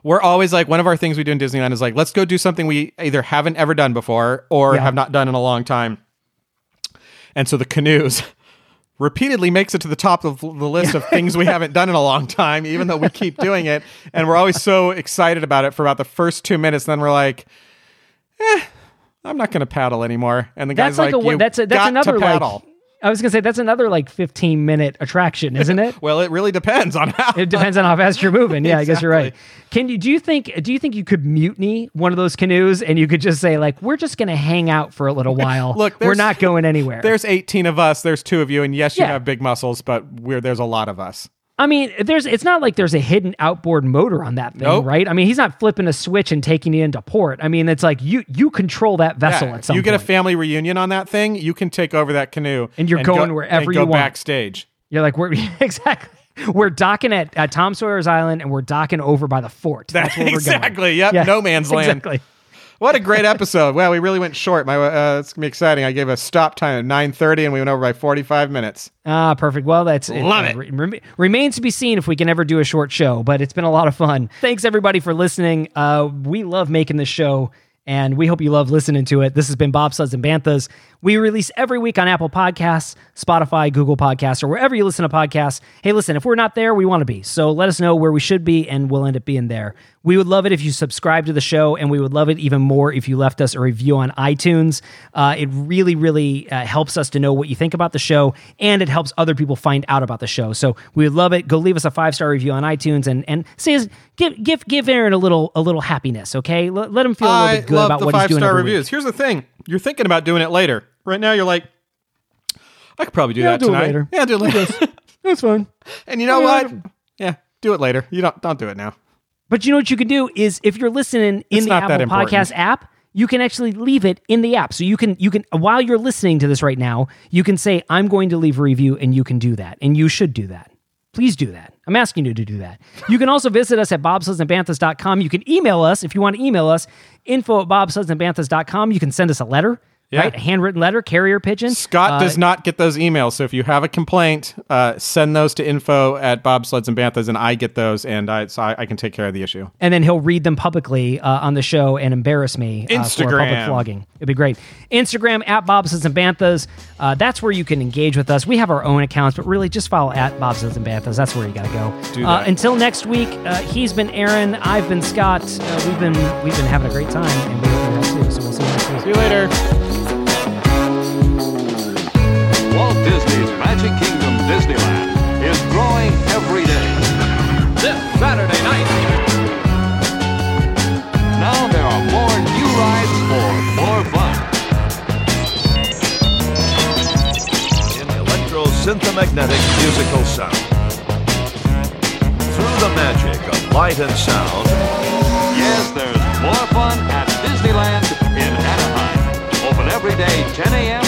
We're 0.02 0.20
always 0.20 0.52
like 0.52 0.66
one 0.68 0.80
of 0.80 0.86
our 0.86 0.96
things 0.96 1.16
we 1.18 1.24
do 1.24 1.32
in 1.32 1.38
Disneyland 1.38 1.72
is 1.72 1.80
like, 1.80 1.94
let's 1.94 2.12
go 2.12 2.24
do 2.24 2.38
something 2.38 2.66
we 2.66 2.92
either 2.98 3.22
haven't 3.22 3.56
ever 3.56 3.74
done 3.74 3.92
before 3.92 4.46
or 4.50 4.74
Yeah. 4.74 4.82
have 4.82 4.94
not 4.94 5.12
done 5.12 5.28
in 5.28 5.34
a 5.34 5.40
long 5.40 5.62
time. 5.64 5.98
And 7.34 7.46
so 7.46 7.56
the 7.56 7.64
canoes 7.64 8.22
repeatedly 8.98 9.50
makes 9.50 9.74
it 9.74 9.80
to 9.82 9.88
the 9.88 9.96
top 9.96 10.24
of 10.24 10.40
the 10.40 10.46
list 10.68 10.94
of 10.94 11.04
things 11.10 11.36
we 11.36 11.44
haven't 11.46 11.72
done 11.72 11.88
in 11.88 11.94
a 11.94 12.02
long 12.02 12.26
time, 12.26 12.64
even 12.66 12.86
though 12.86 12.96
we 12.96 13.08
keep 13.10 13.36
doing 13.38 13.66
it. 13.66 13.82
And 14.12 14.26
we're 14.26 14.36
always 14.36 14.60
so 14.60 14.90
excited 14.90 15.44
about 15.44 15.64
it 15.64 15.74
for 15.74 15.82
about 15.84 15.98
the 15.98 16.04
first 16.04 16.44
two 16.44 16.58
minutes. 16.58 16.84
Then 16.86 17.00
we're 17.00 17.12
like, 17.12 17.46
eh, 18.40 18.60
I'm 19.24 19.36
not 19.36 19.50
going 19.50 19.60
to 19.60 19.66
paddle 19.66 20.02
anymore. 20.02 20.50
And 20.56 20.70
the 20.70 20.74
guy's 20.74 20.96
That's 20.96 21.12
like, 21.12 21.14
like, 21.14 21.24
a 21.24 21.32
you 21.32 21.38
that's 21.38 21.58
a, 21.58 21.66
that's 21.66 21.78
got 21.78 21.88
another 21.88 22.12
to 22.12 22.18
like. 22.18 22.62
I 23.02 23.10
was 23.10 23.22
gonna 23.22 23.30
say 23.30 23.40
that's 23.40 23.58
another 23.58 23.88
like 23.88 24.10
15 24.10 24.64
minute 24.66 24.96
attraction, 25.00 25.56
isn't 25.56 25.78
it? 25.78 26.00
well, 26.02 26.20
it 26.20 26.30
really 26.30 26.52
depends 26.52 26.96
on 26.96 27.08
how. 27.10 27.32
It 27.36 27.48
depends 27.48 27.76
on 27.76 27.84
how 27.84 27.96
fast 27.96 28.22
you're 28.22 28.32
moving. 28.32 28.64
Yeah, 28.64 28.78
I 28.78 28.84
guess 28.84 29.00
you're 29.02 29.10
right. 29.10 29.34
Can 29.70 29.88
you 29.88 29.96
do 29.98 30.10
you 30.10 30.20
think 30.20 30.52
do 30.62 30.72
you 30.72 30.78
think 30.78 30.94
you 30.94 31.04
could 31.04 31.24
mutiny 31.24 31.88
one 31.92 32.12
of 32.12 32.16
those 32.16 32.36
canoes 32.36 32.82
and 32.82 32.98
you 32.98 33.06
could 33.06 33.20
just 33.20 33.40
say 33.40 33.56
like 33.58 33.80
we're 33.80 33.96
just 33.96 34.18
gonna 34.18 34.36
hang 34.36 34.68
out 34.70 34.92
for 34.92 35.06
a 35.06 35.12
little 35.12 35.34
while. 35.46 35.74
Look, 35.76 35.98
we're 36.00 36.14
not 36.14 36.38
going 36.38 36.64
anywhere. 36.64 37.00
There's 37.02 37.24
18 37.24 37.66
of 37.66 37.78
us. 37.78 38.02
There's 38.02 38.22
two 38.22 38.42
of 38.42 38.50
you, 38.50 38.62
and 38.62 38.74
yes, 38.74 38.96
you 38.98 39.04
Yeah. 39.04 39.12
have 39.12 39.24
big 39.24 39.40
muscles, 39.40 39.80
but 39.82 40.04
we're 40.20 40.40
there's 40.40 40.58
a 40.58 40.64
lot 40.64 40.88
of 40.88 41.00
us. 41.00 41.28
I 41.60 41.66
mean, 41.66 41.92
there's 42.00 42.24
it's 42.26 42.42
not 42.42 42.62
like 42.62 42.76
there's 42.76 42.94
a 42.94 42.98
hidden 42.98 43.36
outboard 43.38 43.84
motor 43.84 44.24
on 44.24 44.36
that 44.36 44.52
thing, 44.54 44.62
Nope. 44.62 44.86
right? 44.86 45.06
I 45.06 45.12
mean, 45.12 45.26
he's 45.26 45.36
not 45.36 45.60
flipping 45.60 45.86
a 45.86 45.92
switch 45.92 46.32
and 46.32 46.42
taking 46.42 46.72
it 46.72 46.80
into 46.82 47.02
port. 47.02 47.38
I 47.42 47.48
mean, 47.48 47.68
it's 47.68 47.82
like 47.82 48.00
you 48.02 48.24
you 48.28 48.50
control 48.50 48.96
that 48.96 49.18
vessel 49.18 49.48
Yeah, 49.48 49.54
at 49.56 49.64
some 49.66 49.76
you 49.76 49.82
get 49.82 49.94
a 49.94 49.98
family 49.98 50.34
reunion 50.34 50.76
on 50.78 50.88
that 50.88 51.08
thing, 51.08 51.36
you 51.36 51.52
can 51.54 51.68
take 51.68 51.92
over 51.94 52.12
that 52.14 52.32
canoe, 52.32 52.68
And 52.78 52.88
you're 52.88 53.02
go- 53.02 53.14
going 53.16 53.34
wherever 53.34 53.56
and 53.56 53.66
you 53.66 53.72
go 53.74 53.80
want. 53.82 53.92
backstage. 53.92 54.68
You're 54.88 55.02
like 55.02 55.18
we're 55.18 55.32
exactly 55.60 56.18
we're 56.54 56.70
docking 56.70 57.12
at, 57.12 57.36
at 57.36 57.52
Tom 57.52 57.74
Sawyer's 57.74 58.06
Island 58.06 58.40
and 58.40 58.50
we're 58.50 58.62
docking 58.62 59.00
over 59.02 59.26
by 59.28 59.42
the 59.42 59.50
fort. 59.50 59.88
That's 59.88 60.16
where 60.16 60.24
we're 60.26 60.30
going. 60.30 60.34
exactly. 60.56 60.94
Yep. 60.94 61.12
Yeah, 61.12 61.22
No 61.24 61.42
man's 61.42 61.70
land. 61.72 61.88
Exactly. 61.98 62.20
What 62.80 62.94
a 62.94 62.98
great 62.98 63.26
episode! 63.26 63.74
Well, 63.74 63.90
we 63.90 63.98
really 63.98 64.18
went 64.18 64.34
short. 64.34 64.64
My, 64.64 64.76
uh, 64.76 65.18
it's 65.18 65.34
gonna 65.34 65.42
be 65.44 65.48
exciting. 65.48 65.84
I 65.84 65.92
gave 65.92 66.08
a 66.08 66.16
stop 66.16 66.54
time 66.54 66.78
at 66.78 66.84
nine 66.86 67.12
thirty, 67.12 67.44
and 67.44 67.52
we 67.52 67.60
went 67.60 67.68
over 67.68 67.78
by 67.82 67.92
forty 67.92 68.22
five 68.22 68.50
minutes. 68.50 68.90
Ah, 69.04 69.34
perfect. 69.34 69.66
Well, 69.66 69.84
that's 69.84 70.08
Love 70.08 70.46
it. 70.46 70.56
re- 70.56 71.02
remains 71.18 71.56
to 71.56 71.60
be 71.60 71.70
seen 71.70 71.98
if 71.98 72.08
we 72.08 72.16
can 72.16 72.30
ever 72.30 72.42
do 72.42 72.58
a 72.58 72.64
short 72.64 72.90
show, 72.90 73.22
but 73.22 73.42
it's 73.42 73.52
been 73.52 73.64
a 73.64 73.70
lot 73.70 73.86
of 73.86 73.94
fun. 73.94 74.30
Thanks 74.40 74.64
everybody 74.64 74.98
for 74.98 75.12
listening. 75.12 75.68
Uh, 75.76 76.08
we 76.22 76.42
love 76.42 76.70
making 76.70 76.96
this 76.96 77.06
show, 77.10 77.50
and 77.90 78.16
we 78.16 78.28
hope 78.28 78.40
you 78.40 78.52
love 78.52 78.70
listening 78.70 79.04
to 79.04 79.20
it. 79.22 79.34
This 79.34 79.48
has 79.48 79.56
been 79.56 79.72
Bobsleds 79.72 80.14
and 80.14 80.22
Banthas. 80.22 80.68
We 81.02 81.16
release 81.16 81.50
every 81.56 81.80
week 81.80 81.98
on 81.98 82.06
Apple 82.06 82.30
Podcasts, 82.30 82.94
Spotify, 83.16 83.72
Google 83.72 83.96
Podcasts, 83.96 84.44
or 84.44 84.48
wherever 84.48 84.76
you 84.76 84.84
listen 84.84 85.02
to 85.02 85.08
podcasts. 85.08 85.60
Hey, 85.82 85.90
listen, 85.90 86.14
if 86.14 86.24
we're 86.24 86.36
not 86.36 86.54
there, 86.54 86.72
we 86.72 86.84
want 86.84 87.00
to 87.00 87.04
be. 87.04 87.24
So 87.24 87.50
let 87.50 87.68
us 87.68 87.80
know 87.80 87.96
where 87.96 88.12
we 88.12 88.20
should 88.20 88.44
be, 88.44 88.68
and 88.68 88.92
we'll 88.92 89.06
end 89.06 89.16
up 89.16 89.24
being 89.24 89.48
there. 89.48 89.74
We 90.02 90.16
would 90.16 90.28
love 90.28 90.46
it 90.46 90.52
if 90.52 90.62
you 90.62 90.70
subscribe 90.70 91.26
to 91.26 91.32
the 91.32 91.40
show, 91.40 91.76
and 91.76 91.90
we 91.90 92.00
would 92.00 92.14
love 92.14 92.30
it 92.30 92.38
even 92.38 92.62
more 92.62 92.92
if 92.92 93.08
you 93.08 93.18
left 93.18 93.40
us 93.40 93.54
a 93.54 93.60
review 93.60 93.96
on 93.96 94.10
iTunes. 94.12 94.82
Uh, 95.12 95.34
it 95.36 95.48
really, 95.52 95.94
really 95.94 96.50
uh, 96.50 96.64
helps 96.64 96.96
us 96.96 97.10
to 97.10 97.18
know 97.18 97.32
what 97.32 97.48
you 97.48 97.56
think 97.56 97.74
about 97.74 97.92
the 97.92 97.98
show, 97.98 98.34
and 98.58 98.80
it 98.80 98.88
helps 98.88 99.12
other 99.18 99.34
people 99.34 99.56
find 99.56 99.84
out 99.88 100.02
about 100.02 100.20
the 100.20 100.26
show. 100.26 100.52
So 100.52 100.76
we 100.94 101.04
would 101.04 101.12
love 101.12 101.32
it. 101.32 101.48
Go 101.48 101.58
leave 101.58 101.76
us 101.76 101.84
a 101.84 101.90
five 101.90 102.14
star 102.14 102.30
review 102.30 102.52
on 102.52 102.62
iTunes, 102.62 103.06
and 103.06 103.28
and 103.28 103.44
say 103.56 103.88
give 104.16 104.42
give 104.42 104.64
give 104.66 104.88
Aaron 104.88 105.12
a 105.12 105.18
little 105.18 105.52
a 105.54 105.60
little 105.60 105.80
happiness. 105.80 106.34
Okay, 106.34 106.70
let, 106.70 106.92
let 106.92 107.04
him 107.04 107.14
feel 107.14 107.28
a 107.28 107.30
little 107.30 107.46
I 107.46 107.56
bit 107.56 107.66
good 107.66 107.79
love 107.80 107.86
about 107.88 108.00
the 108.00 108.06
what 108.06 108.14
he's 108.14 108.20
five 108.22 108.28
doing 108.30 108.40
star 108.40 108.50
every 108.50 108.62
week. 108.62 108.66
reviews. 108.72 108.88
Here's 108.88 109.04
the 109.04 109.12
thing: 109.12 109.44
you're 109.66 109.78
thinking 109.78 110.06
about 110.06 110.24
doing 110.24 110.42
it 110.42 110.50
later. 110.50 110.84
Right 111.04 111.20
now, 111.20 111.32
you're 111.32 111.44
like, 111.44 111.64
I 112.98 113.04
could 113.04 113.14
probably 113.14 113.34
do 113.34 113.40
Yeah, 113.42 113.52
I'll 113.52 113.58
that 113.58 113.64
do 113.66 113.74
it 113.74 113.78
later. 113.78 114.08
Yeah, 114.12 114.24
do 114.24 114.34
it 114.34 114.38
later. 114.40 114.88
That's 115.22 115.40
fine. 115.40 115.66
and 116.06 116.20
you 116.20 116.26
know 116.26 116.40
Yeah. 116.40 116.62
what? 116.62 116.72
Yeah, 117.18 117.34
do 117.60 117.74
it 117.74 117.80
later. 117.80 118.06
You 118.10 118.22
don't 118.22 118.40
don't 118.42 118.58
do 118.58 118.68
it 118.68 118.76
now. 118.76 118.94
But 119.48 119.64
you 119.64 119.70
know 119.72 119.78
what 119.78 119.90
you 119.90 119.96
can 119.96 120.08
do 120.08 120.30
is 120.36 120.60
if 120.62 120.76
you're 120.76 120.90
listening 120.90 121.40
in 121.50 121.58
It's 121.58 121.66
the 121.66 121.72
Apple. 121.72 122.06
Podcast 122.06 122.52
app, 122.54 122.90
you 123.12 123.26
can 123.26 123.40
actually 123.40 123.72
leave 123.72 124.04
it 124.04 124.20
in 124.28 124.42
the 124.42 124.54
app. 124.56 124.72
So 124.72 124.84
you 124.84 124.96
can 124.96 125.16
you 125.18 125.30
can 125.30 125.44
while 125.50 125.80
you're 125.80 125.98
listening 125.98 126.38
to 126.40 126.46
this 126.46 126.62
right 126.62 126.78
now, 126.78 127.08
you 127.30 127.42
can 127.42 127.56
say 127.56 127.82
I'm 127.90 128.06
going 128.06 128.28
to 128.28 128.36
leave 128.36 128.58
a 128.58 128.62
review 128.62 128.96
and 128.96 129.14
you 129.14 129.24
can 129.24 129.38
do 129.38 129.56
that. 129.56 129.76
And 129.82 129.96
you 129.96 130.08
should 130.08 130.32
do 130.34 130.46
that. 130.48 130.69
Please 131.12 131.34
do 131.34 131.46
that. 131.46 131.74
I'm 131.86 131.96
asking 131.96 132.24
you 132.24 132.34
to 132.34 132.44
do 132.44 132.58
that. 132.58 132.80
You 133.08 133.18
can 133.18 133.28
also 133.28 133.50
visit 133.50 133.78
us 133.78 133.90
at 133.90 134.00
bobsledsandbanthas.com. 134.00 135.20
You 135.20 135.28
can 135.28 135.48
email 135.50 135.82
us 135.82 136.04
if 136.04 136.14
you 136.14 136.20
want 136.20 136.36
to 136.36 136.42
email 136.42 136.68
us, 136.68 136.86
info 137.24 137.62
at 137.62 137.68
bobsledsandbanthas.com. 137.68 138.92
You 138.92 139.00
can 139.00 139.10
send 139.10 139.30
us 139.30 139.40
a 139.40 139.44
letter, 139.44 139.80
Yeah. 140.10 140.20
right? 140.22 140.34
A 140.34 140.38
handwritten 140.40 140.80
letter, 140.80 141.02
carrier 141.02 141.38
pigeon. 141.38 141.70
Scott 141.72 142.12
Uh, 142.14 142.18
does 142.20 142.36
not 142.36 142.64
get 142.64 142.78
those 142.78 142.96
emails. 142.96 143.32
So 143.34 143.44
if 143.44 143.52
you 143.54 143.62
have 143.62 143.84
a 143.84 143.88
complaint, 143.88 144.54
uh, 144.68 144.98
send 144.98 145.36
those 145.36 145.54
to 145.54 145.64
info 145.66 146.16
at 146.16 146.42
bobsleds 146.42 146.88
and 146.88 146.96
banthas, 146.96 147.28
and 147.28 147.38
I 147.38 147.54
get 147.54 147.76
those, 147.76 148.04
and 148.04 148.28
I 148.28 148.46
so 148.46 148.60
I, 148.62 148.74
I 148.78 148.86
can 148.86 148.96
take 148.96 149.12
care 149.12 149.28
of 149.28 149.34
the 149.34 149.42
issue. 149.44 149.68
and 149.80 149.94
then 149.94 150.02
he'll 150.02 150.20
read 150.20 150.42
them 150.42 150.56
publicly 150.56 151.20
uh, 151.20 151.38
on 151.46 151.54
the 151.54 151.62
show 151.62 151.96
and 151.96 152.12
embarrass 152.12 152.58
me 152.58 152.86
uh, 152.90 153.04
for 153.04 153.22
public 153.24 153.40
Instagram. 153.48 153.66
flogging. 153.66 154.06
It'd 154.16 154.26
be 154.26 154.34
great. 154.34 154.58
Instagram 154.90 155.48
at 155.48 155.64
Bobsleds 155.64 156.04
and 156.04 156.14
Banthas. 156.14 156.66
Uh, 156.98 157.14
that's 157.14 157.40
where 157.40 157.52
you 157.52 157.64
can 157.64 157.80
engage 157.80 158.16
with 158.16 158.30
us. 158.30 158.44
We 158.46 158.56
have 158.58 158.68
our 158.70 158.82
own 158.84 159.02
accounts, 159.02 159.36
but 159.36 159.46
really 159.46 159.68
just 159.68 159.88
follow 159.88 160.12
at 160.12 160.38
Bobsleds 160.40 160.76
and 160.76 160.84
Banthas. 160.84 161.16
That's 161.16 161.36
where 161.36 161.46
you 161.46 161.54
got 161.54 161.66
to 161.66 161.72
go. 161.72 162.12
Do 162.14 162.26
Uh, 162.26 162.42
until 162.46 162.74
next 162.74 163.06
week, 163.06 163.28
uh, 163.46 163.54
he's 163.62 163.92
been 163.92 164.10
Aaron. 164.10 164.56
I've 164.56 164.88
been 164.88 165.02
Scott. 165.02 165.42
Uh, 165.42 165.82
we've 165.86 166.00
been 166.00 166.14
we've 166.42 166.56
been 166.56 166.66
having 166.66 166.88
a 166.90 166.92
great 166.92 167.10
time, 167.10 167.24
and 167.50 167.62
we 167.62 167.68
hope 167.68 167.90
you 167.90 167.94
have 167.94 168.24
too. 168.24 168.30
So 168.32 168.42
we'll 168.42 168.52
see 168.52 168.62
you 168.64 168.68
next 168.70 168.90
week. 168.90 169.00
See 169.02 169.08
you 169.10 169.14
later. 169.14 169.79
Magic 173.80 174.08
Kingdom 174.08 174.36
Disneyland 174.44 175.08
is 175.40 175.58
growing 175.72 176.12
every 176.36 176.66
day. 176.66 176.88
This 177.80 177.96
Saturday 178.20 178.62
night. 178.62 178.84
Now 181.40 181.66
there 181.72 181.86
are 181.88 182.04
more 182.12 182.34
new 182.52 182.68
rides 182.76 183.16
for 183.30 183.48
more 183.80 184.04
fun. 184.12 184.36
in 187.96 188.06
electro-synthomagnetic 188.20 189.60
musical 189.80 190.24
sound. 190.26 190.60
Through 192.52 192.76
the 192.84 192.92
magic 193.00 193.40
of 193.48 193.72
light 193.72 193.98
and 193.98 194.12
sound, 194.12 194.68
Yes, 195.56 195.90
there's 195.92 196.24
more 196.42 196.66
fun 196.76 196.98
at 197.08 197.28
Disneyland 197.40 198.04
in 198.36 198.52
Anaheim. 198.74 199.72
Open 199.72 199.88
every 199.88 200.14
day, 200.16 200.44
10 200.52 200.74
a.m. 200.74 200.99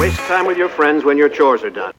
waste 0.00 0.18
time 0.20 0.46
with 0.46 0.56
your 0.56 0.70
friends 0.70 1.04
when 1.04 1.18
your 1.18 1.28
chores 1.28 1.62
are 1.62 1.68
done. 1.68 1.92